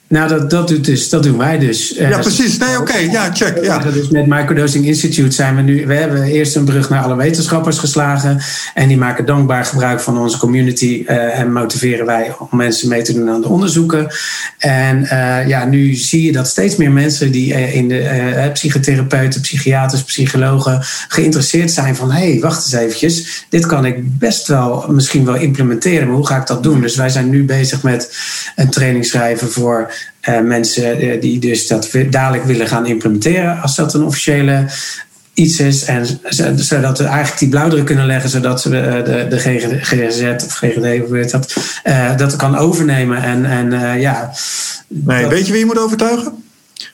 Nou, 0.10 0.30
dat, 0.30 0.49
dat, 0.49 0.68
doet 0.68 0.86
dus, 0.86 1.10
dat 1.10 1.23
doen 1.23 1.38
wij 1.38 1.60
dus. 1.60 1.90
Ja, 1.90 2.18
precies. 2.18 2.57
Nee, 2.57 2.80
oké. 2.80 2.98
Ja, 2.98 3.30
check. 3.34 3.64
Ja. 3.64 3.77
Dus 3.77 4.10
met 4.10 4.26
Microdosing 4.27 4.86
Institute 4.86 5.36
zijn 5.36 5.56
we 5.56 5.61
nu... 5.61 5.86
We 5.88 5.94
hebben 5.94 6.23
eerst 6.23 6.56
een 6.56 6.65
brug 6.65 6.90
naar 6.90 7.03
alle 7.03 7.15
wetenschappers 7.15 7.77
geslagen. 7.77 8.40
En 8.73 8.88
die 8.88 8.98
maken 8.98 9.26
dankbaar 9.26 9.65
gebruik 9.65 9.99
van 9.99 10.18
onze 10.18 10.38
community. 10.38 11.03
Uh, 11.07 11.40
en 11.40 11.52
motiveren 11.52 12.06
wij 12.06 12.36
om 12.40 12.57
mensen 12.57 12.90
mee 12.90 13.02
te 13.02 13.14
doen 13.14 13.30
aan 13.30 13.41
de 13.41 13.48
onderzoeken. 13.48 14.07
En 14.57 14.99
uh, 15.03 15.48
ja, 15.48 15.65
nu 15.65 15.94
zie 15.94 16.26
je 16.26 16.31
dat 16.31 16.48
steeds 16.48 16.76
meer 16.76 16.91
mensen 16.91 17.31
die 17.31 17.53
uh, 17.53 17.76
in 17.76 17.88
de 17.88 18.49
psychotherapeuten, 18.53 19.41
psychiaters, 19.41 20.03
psychologen... 20.03 20.80
geïnteresseerd 21.07 21.72
zijn 21.72 21.95
van... 21.95 22.11
hé, 22.11 22.31
hey, 22.31 22.40
wacht 22.40 22.65
eens 22.65 22.84
eventjes. 22.84 23.45
Dit 23.49 23.65
kan 23.65 23.86
ik 23.86 24.18
best 24.19 24.48
wel 24.48 24.86
misschien 24.90 25.26
wel 25.26 25.36
implementeren. 25.36 26.07
Maar 26.07 26.15
hoe 26.15 26.27
ga 26.27 26.38
ik 26.38 26.48
dat 26.48 26.64
doen? 26.64 26.81
Dus 26.81 26.95
wij 26.95 27.10
zijn 27.10 27.30
nu 27.30 27.45
bezig 27.45 27.84
met 27.84 28.15
een 28.56 28.69
training 28.69 29.06
schrijven 29.06 29.52
voor 29.52 29.98
uh, 30.30 30.39
mensen 30.39 31.03
uh, 31.03 31.21
die 31.21 31.39
dus 31.39 31.67
dat 31.67 31.89
dadelijk 32.09 32.43
willen 32.43 32.67
gaan 32.67 32.85
implementeren, 32.85 33.61
als 33.61 33.76
dat 33.76 33.93
een 33.93 34.03
officiële 34.03 34.65
iets 35.34 35.59
is. 35.59 35.84
En 35.84 36.05
zodat 36.55 36.97
we 36.97 37.03
eigenlijk 37.03 37.39
die 37.39 37.49
blauwdruk 37.49 37.85
kunnen 37.85 38.05
leggen, 38.05 38.30
zodat 38.30 38.61
ze 38.61 38.69
de, 38.69 39.01
de, 39.05 39.27
de 39.30 39.39
GGZ 39.81 40.43
of 40.45 40.53
GGD, 40.53 41.07
hoe 41.07 41.17
heet 41.17 41.31
dat, 41.31 41.55
uh, 41.84 42.17
dat 42.17 42.35
kan 42.35 42.57
overnemen. 42.57 43.23
En, 43.23 43.45
en 43.45 43.99
ja. 43.99 44.31
Nee, 44.88 45.27
weet 45.27 45.45
je 45.45 45.51
wie 45.51 45.59
je 45.59 45.65
moet 45.65 45.80
overtuigen? 45.80 46.43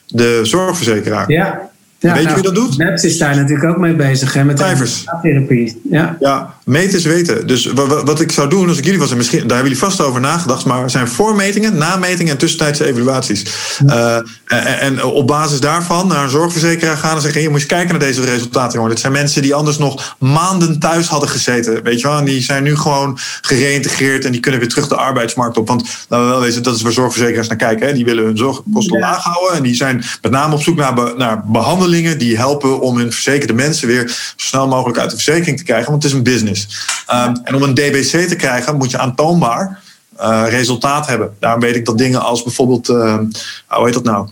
De 0.06 0.40
zorgverzekeraar. 0.42 1.30
Ja, 1.30 1.70
ja, 2.06 2.12
Weet 2.12 2.22
je 2.22 2.28
nou, 2.28 2.40
wie 2.40 2.52
dat 2.52 2.54
doet? 2.54 2.78
Maps 2.78 3.04
is 3.04 3.18
daar 3.18 3.36
natuurlijk 3.36 3.68
ook 3.68 3.78
mee 3.78 3.94
bezig. 3.94 4.32
Hè, 4.32 4.44
met 4.44 4.58
Cijfers. 4.58 5.04
therapie. 5.22 5.80
Ja. 5.90 6.16
ja, 6.20 6.54
meten 6.64 6.98
is 6.98 7.04
weten. 7.04 7.46
Dus 7.46 7.72
wat 8.04 8.20
ik 8.20 8.32
zou 8.32 8.48
doen 8.48 8.68
als 8.68 8.78
ik 8.78 8.84
jullie 8.84 9.00
was, 9.00 9.10
en 9.10 9.16
misschien, 9.16 9.38
daar 9.38 9.56
hebben 9.56 9.72
jullie 9.72 9.88
vast 9.88 10.00
over 10.00 10.20
nagedacht, 10.20 10.64
maar 10.64 10.82
er 10.82 10.90
zijn 10.90 11.08
voormetingen, 11.08 11.76
nametingen 11.76 12.32
en 12.32 12.38
tussentijdse 12.38 12.86
evaluaties. 12.86 13.44
Uh, 13.86 14.16
en, 14.46 14.80
en, 14.80 15.04
op 15.04 15.26
basis 15.26 15.60
daarvan 15.60 16.06
naar 16.08 16.22
een 16.22 16.30
zorgverzekeraar 16.30 16.96
gaan 16.96 17.16
en 17.16 17.22
zeggen: 17.22 17.40
je 17.40 17.48
moet 17.48 17.58
eens 17.58 17.66
kijken 17.66 17.90
naar 17.90 18.08
deze 18.08 18.24
resultaten. 18.24 18.72
Jongen. 18.72 18.90
Dit 18.90 19.00
zijn 19.00 19.12
mensen 19.12 19.42
die 19.42 19.54
anders 19.54 19.78
nog 19.78 20.16
maanden 20.18 20.78
thuis 20.78 21.06
hadden 21.06 21.28
gezeten. 21.28 21.82
Weet 21.82 22.00
je 22.00 22.08
wel? 22.08 22.18
En 22.18 22.24
die 22.24 22.42
zijn 22.42 22.62
nu 22.62 22.76
gewoon 22.76 23.18
gereïntegreerd 23.40 24.24
en 24.24 24.32
die 24.32 24.40
kunnen 24.40 24.60
weer 24.60 24.68
terug 24.68 24.88
de 24.88 24.96
arbeidsmarkt 24.96 25.56
op. 25.56 25.68
Want 25.68 26.06
wel 26.08 26.40
dat 26.62 26.74
is 26.74 26.82
waar 26.82 26.92
zorgverzekeraars 26.92 27.48
naar 27.48 27.56
kijken. 27.56 27.86
Hè. 27.86 27.92
Die 27.92 28.04
willen 28.04 28.24
hun 28.24 28.36
zorgkosten 28.36 28.98
laag 28.98 29.22
houden 29.22 29.56
en 29.56 29.62
die 29.62 29.74
zijn 29.74 30.04
met 30.22 30.30
name 30.30 30.54
op 30.54 30.62
zoek 30.62 30.76
naar, 30.76 30.94
naar 31.16 31.42
behandeling 31.46 31.95
die 32.02 32.36
helpen 32.36 32.80
om 32.80 32.96
hun 32.96 33.12
verzekerde 33.12 33.52
mensen 33.52 33.88
weer 33.88 34.08
zo 34.08 34.14
snel 34.36 34.68
mogelijk 34.68 34.98
uit 34.98 35.10
de 35.10 35.16
verzekering 35.16 35.58
te 35.58 35.64
krijgen, 35.64 35.90
want 35.90 36.02
het 36.02 36.12
is 36.12 36.18
een 36.18 36.24
business. 36.24 36.68
Um, 37.12 37.40
en 37.44 37.54
om 37.54 37.62
een 37.62 37.74
DBC 37.74 38.28
te 38.28 38.36
krijgen 38.36 38.76
moet 38.76 38.90
je 38.90 38.98
aantoonbaar 38.98 39.80
uh, 40.20 40.44
resultaat 40.48 41.06
hebben. 41.06 41.34
Daarom 41.38 41.60
weet 41.60 41.76
ik 41.76 41.84
dat 41.84 41.98
dingen 41.98 42.22
als 42.22 42.42
bijvoorbeeld, 42.42 42.88
uh, 42.88 43.18
hoe 43.66 43.84
heet 43.84 43.94
dat 43.94 44.04
nou? 44.04 44.28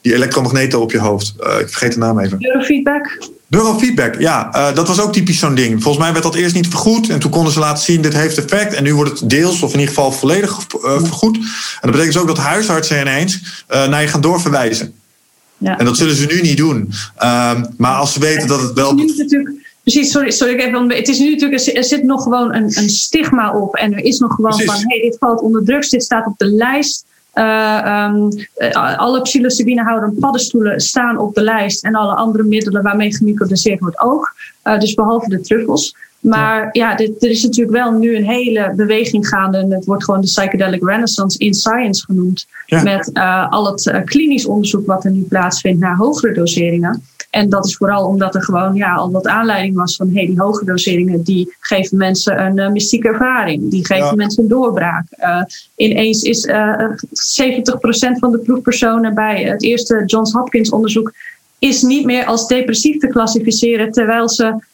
Die 0.00 0.14
elektromagneten 0.14 0.80
op 0.80 0.90
je 0.90 0.98
hoofd. 0.98 1.34
Uh, 1.40 1.60
ik 1.60 1.68
vergeet 1.68 1.92
de 1.92 1.98
naam 1.98 2.18
even. 2.18 2.38
Neurofeedback. 2.38 3.18
Neurofeedback, 3.48 4.14
ja, 4.18 4.50
uh, 4.56 4.74
dat 4.74 4.88
was 4.88 5.00
ook 5.00 5.12
typisch 5.12 5.38
zo'n 5.38 5.54
ding. 5.54 5.82
Volgens 5.82 6.04
mij 6.04 6.12
werd 6.12 6.24
dat 6.24 6.34
eerst 6.34 6.54
niet 6.54 6.68
vergoed 6.68 7.08
en 7.08 7.18
toen 7.18 7.30
konden 7.30 7.52
ze 7.52 7.58
laten 7.58 7.84
zien 7.84 8.02
dit 8.02 8.14
heeft 8.14 8.38
effect 8.38 8.74
en 8.74 8.82
nu 8.82 8.94
wordt 8.94 9.20
het 9.20 9.30
deels 9.30 9.62
of 9.62 9.72
in 9.72 9.78
ieder 9.78 9.94
geval 9.94 10.12
volledig 10.12 10.58
uh, 10.84 11.02
vergoed. 11.02 11.36
En 11.36 11.42
dat 11.80 11.90
betekent 11.90 12.12
dus 12.12 12.22
ook 12.22 12.28
dat 12.28 12.38
huisartsen 12.38 13.00
ineens 13.00 13.40
uh, 13.70 13.86
naar 13.88 14.02
je 14.02 14.08
gaan 14.08 14.20
doorverwijzen. 14.20 14.94
Ja. 15.62 15.78
En 15.78 15.84
dat 15.84 15.96
zullen 15.96 16.16
ze 16.16 16.26
nu 16.26 16.40
niet 16.40 16.56
doen. 16.56 16.76
Um, 16.76 17.66
maar 17.76 17.94
als 17.94 18.12
ze 18.12 18.20
weten 18.20 18.48
dat 18.48 18.60
het 18.60 18.72
wel. 18.72 18.94
Precies, 19.82 20.10
sorry, 20.10 20.30
sorry, 20.30 20.52
ik 20.54 20.60
even, 20.60 20.90
het 20.90 21.08
is 21.08 21.18
nu 21.18 21.30
natuurlijk, 21.30 21.76
er 21.76 21.84
zit 21.84 22.02
nog 22.02 22.22
gewoon 22.22 22.54
een, 22.54 22.62
een 22.64 22.88
stigma 22.88 23.52
op. 23.52 23.74
En 23.74 23.92
er 23.92 24.04
is 24.04 24.18
nog 24.18 24.34
gewoon 24.34 24.50
Precies. 24.50 24.72
van, 24.72 24.80
hé, 24.80 24.98
hey, 24.98 25.10
dit 25.10 25.16
valt 25.18 25.40
onder 25.40 25.64
drugs, 25.64 25.90
dit 25.90 26.02
staat 26.02 26.26
op 26.26 26.38
de 26.38 26.46
lijst. 26.46 27.04
Uh, 27.34 28.10
um, 28.12 28.28
alle 28.96 29.22
psilocybine 29.22 30.12
paddenstoelen 30.20 30.80
staan 30.80 31.18
op 31.18 31.34
de 31.34 31.42
lijst. 31.42 31.84
En 31.84 31.94
alle 31.94 32.14
andere 32.14 32.44
middelen 32.44 32.82
waarmee 32.82 33.16
gemicrodoseerd 33.16 33.80
wordt 33.80 34.00
ook. 34.00 34.34
Uh, 34.64 34.78
dus 34.78 34.94
behalve 34.94 35.28
de 35.28 35.40
truffels. 35.40 35.96
Maar 36.20 36.68
ja, 36.72 36.94
dit, 36.94 37.22
er 37.22 37.30
is 37.30 37.42
natuurlijk 37.42 37.76
wel 37.76 37.92
nu 37.92 38.16
een 38.16 38.24
hele 38.24 38.72
beweging 38.76 39.28
gaande. 39.28 39.58
En 39.58 39.72
het 39.72 39.84
wordt 39.84 40.04
gewoon 40.04 40.20
de 40.20 40.26
psychedelic 40.26 40.84
renaissance 40.84 41.38
in 41.38 41.54
science 41.54 42.04
genoemd. 42.04 42.46
Ja. 42.66 42.82
Met 42.82 43.10
uh, 43.12 43.50
al 43.50 43.66
het 43.66 44.02
klinisch 44.04 44.46
onderzoek 44.46 44.86
wat 44.86 45.04
er 45.04 45.10
nu 45.10 45.22
plaatsvindt 45.22 45.80
naar 45.80 45.96
hogere 45.96 46.34
doseringen. 46.34 47.02
En 47.32 47.48
dat 47.48 47.66
is 47.66 47.76
vooral 47.76 48.06
omdat 48.06 48.34
er 48.34 48.42
gewoon 48.42 48.74
ja, 48.74 48.94
al 48.94 49.10
wat 49.10 49.26
aanleiding 49.26 49.76
was 49.76 49.96
van 49.96 50.10
hey, 50.12 50.26
die 50.26 50.40
hoge 50.40 50.64
doseringen 50.64 51.22
die 51.22 51.54
geven 51.60 51.96
mensen 51.96 52.40
een 52.44 52.58
uh, 52.58 52.68
mystieke 52.68 53.08
ervaring. 53.08 53.70
Die 53.70 53.86
geven 53.86 54.04
ja. 54.04 54.14
mensen 54.14 54.42
een 54.42 54.48
doorbraak. 54.48 55.04
Uh, 55.18 55.42
ineens 55.76 56.22
is 56.22 56.44
uh, 56.44 56.90
70% 56.90 56.92
van 58.18 58.32
de 58.32 58.40
proefpersonen 58.44 59.14
bij 59.14 59.42
het 59.42 59.62
eerste 59.62 60.02
Johns 60.06 60.32
Hopkins 60.32 60.70
onderzoek 60.70 61.12
is 61.58 61.82
niet 61.82 62.04
meer 62.04 62.24
als 62.24 62.46
depressief 62.46 62.98
te 62.98 63.06
klassificeren 63.06 63.92
terwijl 63.92 64.28
ze 64.28 64.64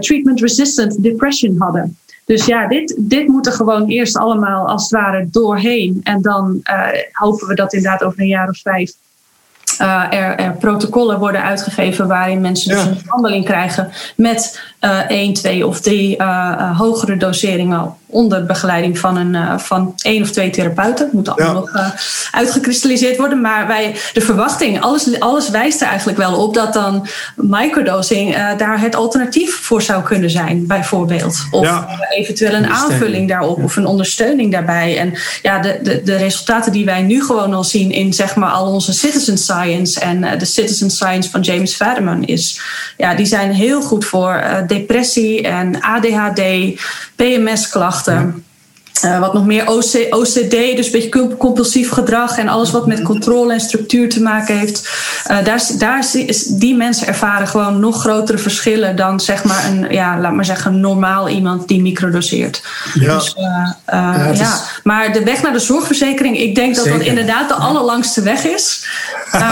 treatment-resistant 0.00 1.02
depression 1.02 1.56
hadden. 1.58 1.96
Dus 2.24 2.46
ja, 2.46 2.68
dit, 2.68 2.96
dit 2.98 3.26
moet 3.26 3.46
er 3.46 3.52
gewoon 3.52 3.88
eerst 3.88 4.16
allemaal 4.16 4.68
als 4.68 4.82
het 4.82 4.90
ware 4.90 5.28
doorheen. 5.30 6.00
En 6.02 6.22
dan 6.22 6.60
hopen 7.12 7.48
we 7.48 7.54
dat 7.54 7.72
inderdaad 7.72 8.02
over 8.02 8.20
een 8.20 8.26
jaar 8.26 8.48
of 8.48 8.58
vijf 8.58 8.92
uh, 9.82 10.04
er, 10.10 10.36
er, 10.38 10.52
protocollen 10.52 11.18
worden 11.18 11.42
uitgegeven 11.42 12.08
waarin 12.08 12.40
mensen 12.40 12.70
dus 12.70 12.84
een 12.84 13.00
behandeling 13.04 13.44
krijgen 13.44 13.90
met 14.16 14.60
één, 15.08 15.32
twee 15.32 15.66
of 15.66 15.80
drie 15.80 16.16
uh, 16.20 16.78
hogere 16.78 17.16
doseringen 17.16 17.94
onder 18.06 18.44
begeleiding 18.44 18.98
van, 18.98 19.16
een, 19.16 19.60
van 19.60 19.94
één 20.02 20.22
of 20.22 20.30
twee 20.30 20.50
therapeuten. 20.50 21.08
Moet 21.12 21.28
allemaal 21.28 21.54
nog 21.54 21.70
uitgekristalliseerd 22.30 23.16
worden. 23.16 23.40
Maar 23.40 23.66
wij, 23.66 23.96
de 24.12 24.20
verwachting, 24.20 24.80
alles, 24.80 25.20
alles 25.20 25.50
wijst 25.50 25.80
er 25.80 25.88
eigenlijk 25.88 26.18
wel 26.18 26.42
op 26.42 26.54
dat 26.54 26.72
dan 26.72 27.06
microdosing 27.34 28.36
daar 28.56 28.80
het 28.80 28.94
alternatief 28.94 29.58
voor 29.62 29.82
zou 29.82 30.02
kunnen 30.02 30.30
zijn, 30.30 30.66
bijvoorbeeld. 30.66 31.46
Of 31.50 31.84
eventueel 32.10 32.54
een 32.54 32.66
aanvulling 32.66 33.28
daarop 33.28 33.62
of 33.62 33.76
een 33.76 33.86
ondersteuning 33.86 34.52
daarbij. 34.52 34.98
En 34.98 35.12
ja, 35.42 35.58
de, 35.58 35.78
de, 35.82 36.02
de 36.02 36.16
resultaten 36.16 36.72
die 36.72 36.84
wij 36.84 37.02
nu 37.02 37.24
gewoon 37.24 37.54
al 37.54 37.64
zien 37.64 37.90
in 37.90 38.12
zeg 38.12 38.36
maar 38.36 38.50
al 38.50 38.72
onze 38.72 38.92
citizen 38.92 39.38
science 39.38 40.00
en 40.00 40.22
uh, 40.22 40.38
de 40.38 40.44
citizen 40.44 40.90
science 40.90 41.30
van 41.30 41.40
James 41.40 41.74
Fadiman 41.74 42.24
is, 42.24 42.60
ja, 42.96 43.14
die 43.14 43.26
zijn 43.26 43.52
heel 43.52 43.82
goed 43.82 44.04
voor 44.04 44.42
uh, 44.44 44.65
depressie 44.68 45.42
en 45.42 45.80
ADHD, 45.80 46.42
PMS-klachten. 47.16 48.45
Uh, 49.04 49.18
wat 49.18 49.32
nog 49.32 49.46
meer 49.46 49.70
OC, 49.70 50.06
OCD, 50.10 50.50
dus 50.50 50.86
een 50.86 50.92
beetje 50.92 51.36
compulsief 51.36 51.90
gedrag 51.90 52.38
en 52.38 52.48
alles 52.48 52.70
wat 52.70 52.86
met 52.86 53.02
controle 53.02 53.52
en 53.52 53.60
structuur 53.60 54.08
te 54.08 54.22
maken 54.22 54.58
heeft. 54.58 54.88
Uh, 55.30 55.44
daar, 55.44 55.62
daar 55.78 56.06
is, 56.12 56.42
die 56.44 56.74
mensen 56.76 57.06
ervaren 57.06 57.48
gewoon 57.48 57.80
nog 57.80 58.00
grotere 58.00 58.38
verschillen 58.38 58.96
dan 58.96 59.20
zeg 59.20 59.44
maar 59.44 59.64
een, 59.64 59.86
ja, 59.90 60.18
laat 60.18 60.32
maar 60.32 60.44
zeggen, 60.44 60.80
normaal 60.80 61.28
iemand 61.28 61.68
die 61.68 61.82
microdoseert. 61.82 62.62
Ja. 62.94 63.14
Dus, 63.14 63.34
uh, 63.38 63.44
ja, 63.86 64.32
ja, 64.32 64.60
Maar 64.82 65.12
de 65.12 65.24
weg 65.24 65.42
naar 65.42 65.52
de 65.52 65.58
zorgverzekering, 65.58 66.38
ik 66.38 66.54
denk 66.54 66.76
dat 66.76 66.84
dat 66.84 67.00
inderdaad 67.00 67.48
de 67.48 67.54
allerlangste 67.54 68.22
weg 68.22 68.44
is. 68.44 68.86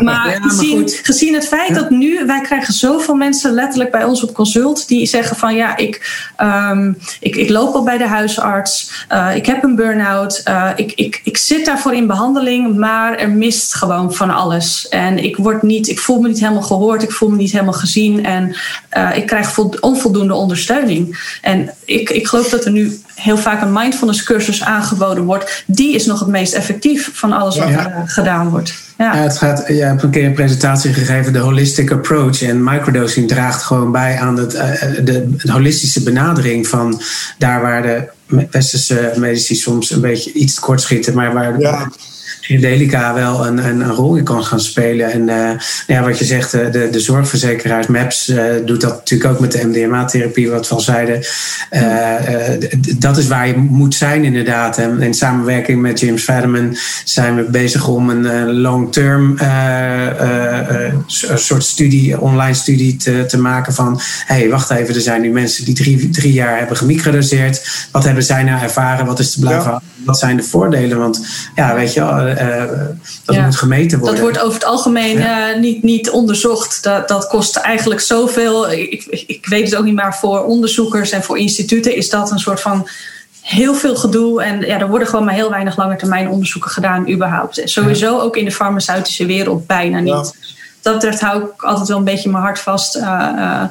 maar, 0.00 0.38
gezien, 0.42 0.88
gezien, 1.02 1.34
het 1.34 1.48
feit 1.48 1.74
dat 1.74 1.90
nu, 1.90 2.26
wij 2.26 2.40
krijgen 2.40 2.74
zoveel 2.74 3.14
mensen 3.14 3.52
letterlijk 3.52 3.90
bij 3.90 4.04
ons 4.04 4.22
op 4.22 4.34
consult 4.34 4.88
die 4.88 5.06
zeggen 5.06 5.36
van 5.36 5.54
ja, 5.54 5.76
ik, 5.76 6.24
um, 6.40 6.98
ik, 7.20 7.36
ik 7.36 7.48
loop 7.48 7.74
al 7.74 7.82
bij 7.82 7.98
de 7.98 8.05
huisarts. 8.06 9.04
Uh, 9.12 9.36
ik 9.36 9.46
heb 9.46 9.62
een 9.62 9.74
burn-out. 9.74 10.42
Uh, 10.48 10.70
ik, 10.76 10.92
ik, 10.94 11.20
ik 11.24 11.36
zit 11.36 11.66
daarvoor 11.66 11.94
in 11.94 12.06
behandeling, 12.06 12.76
maar 12.76 13.18
er 13.18 13.30
mist 13.30 13.74
gewoon 13.74 14.14
van 14.14 14.30
alles. 14.30 14.88
En 14.88 15.18
ik, 15.18 15.36
word 15.36 15.62
niet, 15.62 15.88
ik 15.88 15.98
voel 15.98 16.20
me 16.20 16.28
niet 16.28 16.40
helemaal 16.40 16.62
gehoord, 16.62 17.02
ik 17.02 17.12
voel 17.12 17.28
me 17.28 17.36
niet 17.36 17.52
helemaal 17.52 17.72
gezien 17.72 18.24
en 18.24 18.56
uh, 18.96 19.16
ik 19.16 19.26
krijg 19.26 19.58
onvoldoende 19.80 20.34
ondersteuning. 20.34 21.36
En 21.42 21.74
ik, 21.84 22.10
ik 22.10 22.26
geloof 22.26 22.48
dat 22.48 22.64
er 22.64 22.70
nu 22.70 23.00
heel 23.16 23.38
vaak 23.38 23.62
een 23.62 23.72
mindfulness 23.72 24.22
cursus 24.22 24.64
aangeboden 24.64 25.24
wordt. 25.24 25.64
Die 25.66 25.94
is 25.94 26.06
nog 26.06 26.20
het 26.20 26.28
meest 26.28 26.54
effectief 26.54 27.10
van 27.12 27.32
alles 27.32 27.58
wat 27.58 27.68
er 27.68 28.02
gedaan 28.06 28.48
wordt. 28.48 28.74
Ja. 28.98 29.14
ja. 29.14 29.22
het 29.22 29.38
gaat, 29.38 29.64
je 29.66 29.82
hebt 29.82 30.02
een 30.02 30.10
keer 30.10 30.24
een 30.24 30.34
presentatie 30.34 30.92
gegeven, 30.92 31.32
de 31.32 31.38
holistic 31.38 31.90
approach. 31.90 32.42
En 32.42 32.64
microdosing 32.64 33.28
draagt 33.28 33.62
gewoon 33.62 33.92
bij 33.92 34.18
aan 34.18 34.36
het, 34.36 34.50
de, 34.50 35.36
de 35.42 35.52
holistische 35.52 36.02
benadering 36.02 36.66
van 36.66 37.00
daar 37.38 37.60
waar 37.60 37.82
de 37.82 38.08
westerse 38.50 39.12
medici 39.16 39.54
soms 39.54 39.90
een 39.90 40.00
beetje 40.00 40.32
iets 40.32 40.54
tekort 40.54 40.80
schieten, 40.80 41.14
maar 41.14 41.32
waar 41.32 41.60
ja. 41.60 41.90
Delica 42.48 43.14
wel 43.14 43.46
een, 43.46 43.66
een, 43.66 43.80
een, 43.80 43.92
rol 43.92 44.16
in 44.16 44.24
kan 44.24 44.44
gaan 44.44 44.60
spelen. 44.60 45.12
En 45.12 45.28
uh, 45.28 45.50
ja, 45.86 46.02
wat 46.02 46.18
je 46.18 46.24
zegt, 46.24 46.50
de, 46.50 46.88
de 46.90 47.00
zorgverzekeraars, 47.00 47.86
MAPS, 47.86 48.28
uh, 48.28 48.44
doet 48.64 48.80
dat 48.80 48.94
natuurlijk 48.94 49.30
ook 49.30 49.40
met 49.40 49.52
de 49.52 49.66
MDMA-therapie, 49.66 50.50
wat 50.50 50.68
we 50.68 50.74
al 50.74 50.80
zeiden. 50.80 51.24
Dat 52.98 53.16
is 53.16 53.26
waar 53.26 53.46
je 53.46 53.56
moet 53.56 53.94
zijn, 53.94 54.24
inderdaad. 54.24 54.78
En 54.78 55.02
in 55.02 55.14
samenwerking 55.14 55.80
met 55.80 56.00
James 56.00 56.22
Fadiman 56.22 56.76
zijn 57.04 57.36
we 57.36 57.42
bezig 57.42 57.88
om 57.88 58.10
een 58.10 58.52
long-term 58.52 59.38
soort 61.34 61.64
studie, 61.64 62.20
online 62.20 62.54
studie 62.54 62.96
te, 62.96 63.24
te 63.28 63.38
maken 63.38 63.74
van: 63.74 64.00
hé, 64.26 64.34
hey, 64.34 64.48
wacht 64.48 64.70
even, 64.70 64.94
er 64.94 65.00
zijn 65.00 65.20
nu 65.20 65.30
mensen 65.30 65.64
die 65.64 65.74
drie, 65.74 66.10
drie 66.10 66.32
jaar 66.32 66.58
hebben 66.58 66.76
gemicrodoseerd. 66.76 67.88
Wat 67.92 68.04
hebben 68.04 68.22
zij 68.22 68.42
nou 68.42 68.62
ervaren? 68.62 69.06
Wat 69.06 69.18
is 69.18 69.32
te 69.32 69.40
blijven? 69.40 69.82
Wat 70.04 70.18
zijn 70.18 70.36
de 70.36 70.42
voordelen? 70.42 70.98
Want 70.98 71.26
ja, 71.54 71.74
weet 71.74 71.94
je, 71.94 72.00
uh, 72.40 72.64
dat 73.24 73.36
moet 73.36 73.56
gemeten 73.56 73.98
worden. 73.98 74.14
Dat 74.16 74.24
wordt 74.24 74.40
over 74.40 74.54
het 74.54 74.64
algemeen 74.64 75.16
uh, 75.16 75.56
niet, 75.60 75.82
niet 75.82 76.10
onderzocht. 76.10 76.82
Dat, 76.82 77.08
dat 77.08 77.26
kost 77.26 77.56
eigenlijk 77.56 78.00
zoveel. 78.00 78.70
Ik, 78.70 79.04
ik 79.26 79.46
weet 79.46 79.64
het 79.64 79.76
ook 79.76 79.84
niet, 79.84 79.94
maar 79.94 80.16
voor 80.16 80.44
onderzoekers 80.44 81.10
en 81.10 81.22
voor 81.22 81.38
instituten 81.38 81.96
is 81.96 82.10
dat 82.10 82.30
een 82.30 82.38
soort 82.38 82.60
van 82.60 82.88
heel 83.40 83.74
veel 83.74 83.96
gedoe. 83.96 84.42
En 84.42 84.60
ja, 84.60 84.80
er 84.80 84.88
worden 84.88 85.08
gewoon 85.08 85.24
maar 85.24 85.34
heel 85.34 85.50
weinig 85.50 85.76
lange 85.76 85.96
termijn 85.96 86.28
onderzoeken 86.28 86.70
gedaan, 86.70 87.10
überhaupt. 87.10 87.60
Sowieso 87.64 88.20
ook 88.20 88.36
in 88.36 88.44
de 88.44 88.52
farmaceutische 88.52 89.26
wereld 89.26 89.66
bijna 89.66 90.00
niet 90.00 90.34
dat 90.86 90.94
betreft 90.94 91.20
hou 91.20 91.42
ik 91.42 91.62
altijd 91.62 91.88
wel 91.88 91.98
een 91.98 92.04
beetje 92.04 92.30
mijn 92.30 92.42
hart 92.42 92.58
vast. 92.58 92.96
Uh, 92.96 93.02
uh, 93.36 93.62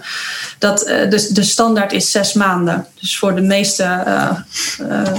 dat, 0.60 0.88
uh, 0.88 1.10
de, 1.10 1.30
de 1.34 1.44
standaard 1.44 1.92
is 1.92 2.12
zes 2.12 2.34
maanden. 2.34 2.86
Dus 3.00 3.18
voor 3.18 3.36
de 3.36 3.42
meeste 3.42 4.04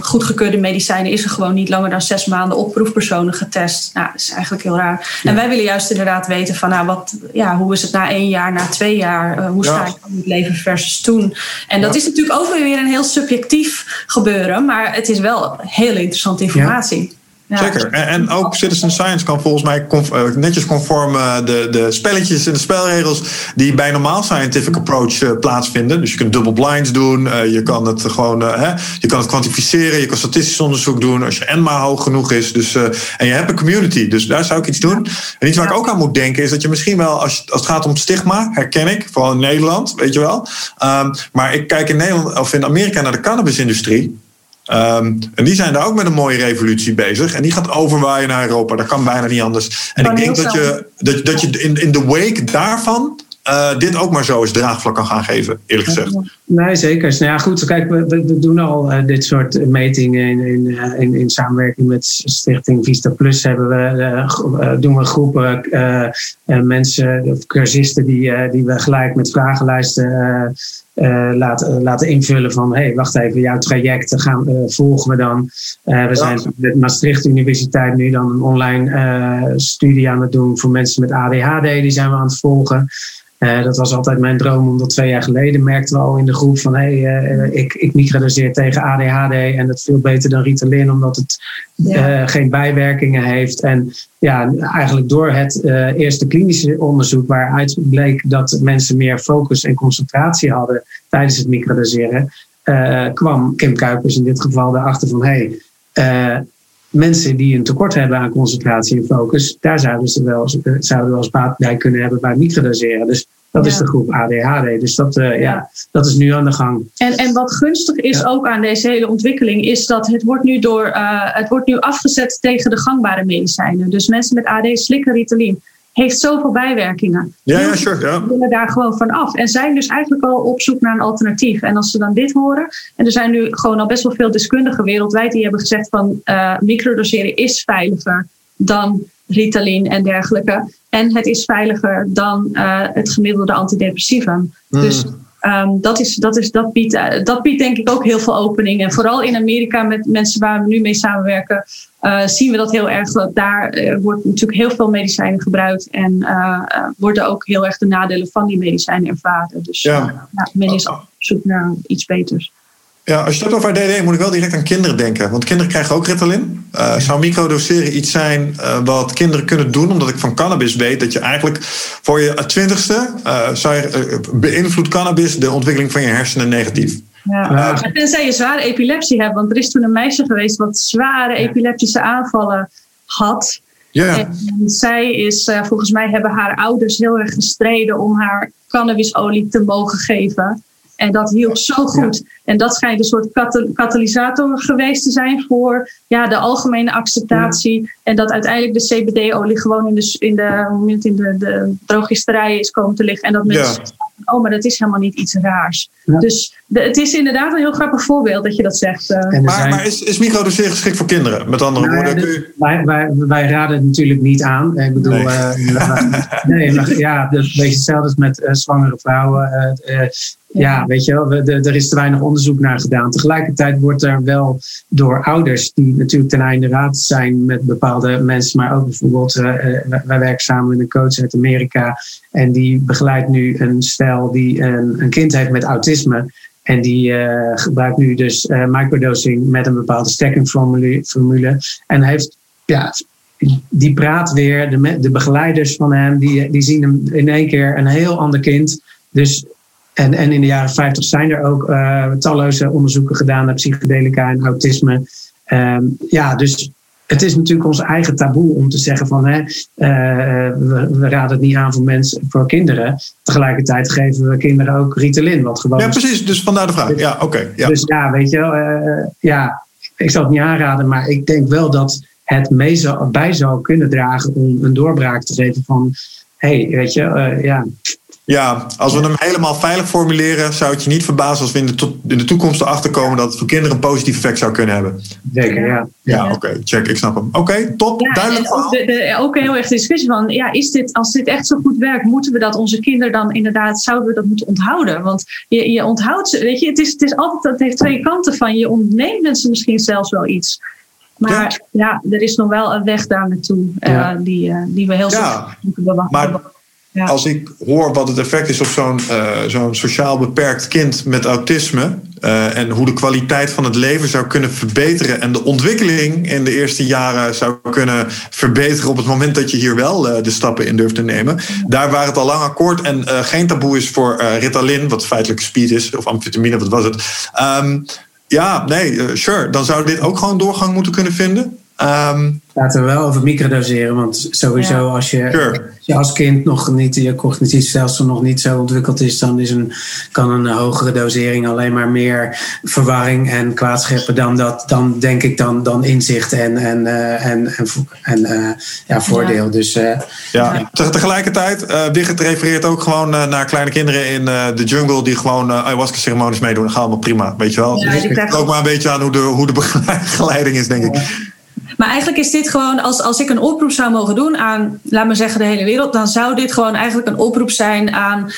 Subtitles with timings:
[0.00, 3.94] goedgekeurde medicijnen is er gewoon niet langer dan zes maanden op proefpersonen getest.
[3.94, 5.20] Nou, dat is eigenlijk heel raar.
[5.22, 8.28] En wij willen juist inderdaad weten van nou, wat, ja, hoe is het na één
[8.28, 9.46] jaar, na twee jaar?
[9.46, 11.36] hoe sta ik in het leven versus toen?
[11.68, 14.64] En dat is natuurlijk ook weer een heel subjectief gebeuren.
[14.64, 17.15] Maar het is wel heel interessante informatie.
[17.48, 17.86] Zeker.
[17.90, 22.46] En, en, ook citizen science kan volgens mij eh, netjes conform uh, de, de spelletjes
[22.46, 23.22] en de spelregels
[23.54, 26.00] die bij normaal scientific approach uh, plaatsvinden.
[26.00, 30.00] Dus je kunt double blinds doen, je kan het gewoon hè, je kan het kwantificeren,
[30.00, 32.52] je kan statistisch onderzoek doen als je N maar hoog genoeg is.
[32.52, 32.74] Dus,
[33.16, 35.06] en je hebt een community, dus daar zou ik iets doen.
[35.38, 37.60] En iets waar ik ook aan moet denken is dat je misschien wel, als, als
[37.60, 40.48] het gaat om stigma, herken ik, vooral in Nederland, weet je wel.
[40.84, 44.24] Um, maar ik kijk in Nederland of in Amerika naar de cannabisindustrie.
[44.72, 47.34] Um, en die zijn daar ook met een mooie revolutie bezig.
[47.34, 48.76] En die gaat overwaaien naar Europa.
[48.76, 49.92] Dat kan bijna niet anders.
[49.94, 53.96] En ik denk dat je, dat, dat je in, in de wake daarvan uh, dit
[53.96, 56.16] ook maar zo eens draagvlak kan gaan geven, eerlijk gezegd.
[56.44, 57.10] Nee, zeker.
[57.10, 61.00] Nou ja, goed, kijk, we, we doen al uh, dit soort metingen in, in, uh,
[61.00, 63.42] in, in, samenwerking met Stichting Vista Plus.
[63.42, 65.60] Hebben we, doen we groepen
[66.44, 70.54] mensen, cursisten, die, die we gelijk met vragenlijsten
[70.96, 75.50] uh, laten, laten invullen van hey, wacht even, jouw traject gaan, uh, volgen we dan.
[75.84, 80.70] Uh, we zijn met Maastricht Universiteit nu dan een online studie aan het doen voor
[80.70, 82.88] mensen met ADHD, die zijn we aan het volgen.
[83.38, 86.34] Uh, dat was altijd mijn droom, omdat twee jaar geleden merkten we al in de
[86.34, 90.42] groep van hé, hey, uh, ik, ik microdoseer tegen ADHD en dat veel beter dan
[90.42, 91.38] Ritalin, omdat het
[91.74, 92.20] ja.
[92.22, 93.62] uh, geen bijwerkingen heeft.
[93.62, 95.64] En ja, eigenlijk door het
[95.96, 102.32] eerste klinische onderzoek waaruit bleek dat mensen meer focus en concentratie hadden tijdens het microdoseren,
[103.14, 105.50] kwam Kim Kuipers in dit geval erachter van hé,
[105.92, 106.46] hey,
[106.96, 110.48] mensen die een tekort hebben aan concentratie en focus, daar zouden ze wel,
[110.78, 113.06] zouden wel eens baat bij kunnen hebben bij microdoseren.
[113.06, 114.80] Dus dat is de groep ADHD.
[114.80, 116.90] Dus dat, uh, ja, dat is nu aan de gang.
[116.96, 120.58] En, en wat gunstig is ook aan deze hele ontwikkeling, is dat het wordt, nu
[120.58, 123.90] door, uh, het wordt nu afgezet tegen de gangbare medicijnen.
[123.90, 125.62] Dus mensen met AD slikken Ritalin.
[125.96, 127.34] Heeft zoveel bijwerkingen.
[127.42, 128.06] Ja, ja, sure.
[128.06, 128.26] Ja.
[128.26, 129.34] willen daar gewoon van af.
[129.34, 131.62] En zijn dus eigenlijk al op zoek naar een alternatief.
[131.62, 132.68] En als ze dan dit horen.
[132.96, 136.20] En er zijn nu gewoon al best wel veel deskundigen wereldwijd die hebben gezegd van
[136.24, 140.72] uh, microdoseren is veiliger dan Ritalin en dergelijke.
[140.88, 144.52] En het is veiliger dan uh, het gemiddelde antidepressivum.
[144.68, 144.80] Mm.
[144.80, 145.04] Dus
[145.40, 148.36] um, dat, is, dat, is, dat, biedt, uh, dat biedt denk ik ook heel veel
[148.36, 148.82] opening.
[148.82, 151.64] En vooral in Amerika met mensen waar we nu mee samenwerken,
[152.06, 153.12] uh, zien we dat heel erg.
[153.12, 155.88] Dat daar wordt natuurlijk heel veel medicijnen gebruikt.
[155.90, 156.26] En
[156.96, 159.62] worden ook heel erg de nadelen van die medicijnen ervaren.
[159.62, 160.28] Dus ja.
[160.52, 162.52] men is op zoek naar iets beters.
[163.06, 165.30] Ja, als je het hebt over DD, moet ik wel direct aan kinderen denken.
[165.30, 166.68] Want kinderen krijgen ook Ritalin.
[166.74, 169.92] Uh, zou microdoseren iets zijn uh, wat kinderen kunnen doen?
[169.92, 171.58] Omdat ik van cannabis weet dat je eigenlijk
[172.02, 173.08] voor je twintigste...
[173.26, 177.00] Uh, zou je, beïnvloedt cannabis de ontwikkeling van je hersenen negatief.
[177.30, 177.50] Ja.
[177.50, 179.34] Uh, tenzij je zware epilepsie hebt.
[179.34, 182.70] Want er is toen een meisje geweest wat zware epileptische aanvallen
[183.04, 183.60] had.
[183.90, 184.18] Ja.
[184.18, 189.60] En zij is, volgens mij hebben haar ouders heel erg gestreden om haar cannabisolie te
[189.60, 190.64] mogen geven.
[190.96, 192.22] En dat hielp zo goed.
[192.44, 193.28] En dat schijnt een soort
[193.74, 197.92] katalysator geweest te zijn voor ja, de algemene acceptatie.
[198.02, 202.70] En dat uiteindelijk de CBD-olie gewoon in de, in de, in de, de drogisterijen is
[202.70, 203.28] komen te liggen.
[203.28, 203.82] En dat mensen
[204.24, 205.90] oh, maar dat is helemaal niet iets raars.
[206.04, 209.10] Dus de, het is inderdaad een heel grappig voorbeeld dat je dat zegt.
[209.10, 209.18] Uh.
[209.18, 209.70] Maar, zijn...
[209.70, 211.50] maar, is, is microdoseren geschikt voor kinderen?
[211.50, 214.78] Met andere nou, woorden, ja, wij, wij, wij, raden het natuurlijk niet aan.
[214.78, 215.54] Ik bedoel, nee, uh,
[216.46, 219.78] nee maar, ja, een beetje hetzelfde als met uh, zwangere vrouwen.
[220.46, 223.10] Ja, weet je wel, er is te weinig onderzoek naar gedaan.
[223.10, 228.60] Tegelijkertijd wordt er wel door ouders, die natuurlijk ten einde raad zijn met bepaalde mensen,
[228.60, 231.98] maar ook bijvoorbeeld, wij werken samen met een coach uit Amerika
[232.30, 236.32] en die begeleidt nu een stel die een, een kind heeft met autisme.
[236.62, 241.60] En die uh, gebruikt nu dus uh, microdosing met een bepaalde stackingformule.
[241.86, 242.92] En heeft, ja,
[243.68, 247.78] die praat weer, de, de begeleiders van hem, die, die zien hem in één keer
[247.78, 248.80] een heel ander kind.
[249.10, 249.44] Dus,
[249.96, 254.30] en, en in de jaren 50 zijn er ook uh, talloze onderzoeken gedaan naar psychedelica
[254.30, 255.08] en autisme.
[255.52, 256.70] Um, ja, dus
[257.06, 259.46] het is natuurlijk ons eigen taboe om te zeggen van hè, uh,
[260.58, 262.98] we, we, raden het niet aan voor mensen, voor kinderen.
[263.22, 265.78] Tegelijkertijd geven we kinderen ook Ritalin, wat gewoon.
[265.78, 266.26] Ja, precies.
[266.26, 266.98] Dus vandaar de vraag.
[266.98, 267.52] Ja, oké.
[267.56, 267.68] ja.
[267.68, 269.62] Dus ja, weet je, uh, ja,
[269.96, 273.60] ik zou het niet aanraden, maar ik denk wel dat het mee zou, bij zou
[273.60, 275.94] kunnen dragen om een doorbraak te geven van,
[276.36, 277.66] hé, hey, weet je, uh, ja,
[278.26, 281.66] ja, als we hem helemaal veilig formuleren, zou het je niet verbazen als we in
[281.66, 284.74] de, in de toekomst erachter komen dat het voor kinderen een positief effect zou kunnen
[284.74, 285.00] hebben.
[285.32, 285.88] Zeker, ja.
[286.02, 287.28] Ja, oké, check, ik snap hem.
[287.32, 288.54] Oké, top, ja, duidelijk.
[288.54, 291.58] Ook, de, de, ook heel erg discussie van, ja, is dit, als dit echt zo
[291.62, 295.02] goed werkt, moeten we dat onze kinderen dan inderdaad, zouden we dat moeten onthouden?
[295.02, 298.00] Want je, je onthoudt ze, weet je, het is, het is altijd, het heeft twee
[298.00, 300.60] kanten van, je ontneemt mensen misschien zelfs wel iets.
[301.16, 304.94] Maar ja, er is nog wel een weg daar naartoe uh, die, uh, die we
[304.94, 306.54] heel ja, moeten bewachten.
[307.04, 311.24] Als ik hoor wat het effect is op zo'n uh, zo'n sociaal beperkt kind met
[311.24, 311.98] autisme.
[312.20, 315.20] Uh, en hoe de kwaliteit van het leven zou kunnen verbeteren.
[315.20, 318.90] En de ontwikkeling in de eerste jaren zou kunnen verbeteren.
[318.90, 321.38] op het moment dat je hier wel uh, de stappen in durft te nemen.
[321.66, 325.70] Daar waar het al lang akkoord en geen taboe is voor Ritalin, wat feitelijk speed
[325.70, 327.28] is, of amfetamine, wat was het.
[327.62, 327.84] Um,
[328.28, 329.50] ja, nee, sure.
[329.50, 331.58] Dan zou dit ook gewoon doorgang moeten kunnen vinden.
[331.82, 335.24] Um, Laten we wel over microdoseren, want sowieso als, je,
[335.76, 339.40] als je als kind nog niet, je cognitief stelsel nog niet zo ontwikkeld is, dan
[339.40, 339.72] is een,
[340.12, 345.36] kan een hogere dosering alleen maar meer verwarring en kwaadscheppen dan dat, dan denk ik
[345.36, 347.66] dan, dan inzicht en, en, uh, en, en,
[348.02, 348.50] en uh,
[348.86, 349.44] ja, voordeel.
[349.44, 349.50] Ja.
[349.50, 350.00] Dus, uh,
[350.32, 350.70] ja.
[350.72, 355.96] Tegelijkertijd, uh, Wigert refereert ook gewoon naar kleine kinderen in de jungle die gewoon ayahuasca
[355.96, 356.62] ceremonies meedoen.
[356.64, 357.76] Dat gaat allemaal prima, weet je wel.
[357.76, 359.52] Ja, dus het ook maar een beetje aan hoe de, hoe de
[359.86, 361.34] begeleiding is, denk ik.
[361.76, 365.06] Maar eigenlijk is dit gewoon, als, als ik een oproep zou mogen doen aan, laat
[365.06, 368.30] maar zeggen, de hele wereld, dan zou dit gewoon eigenlijk een oproep zijn aan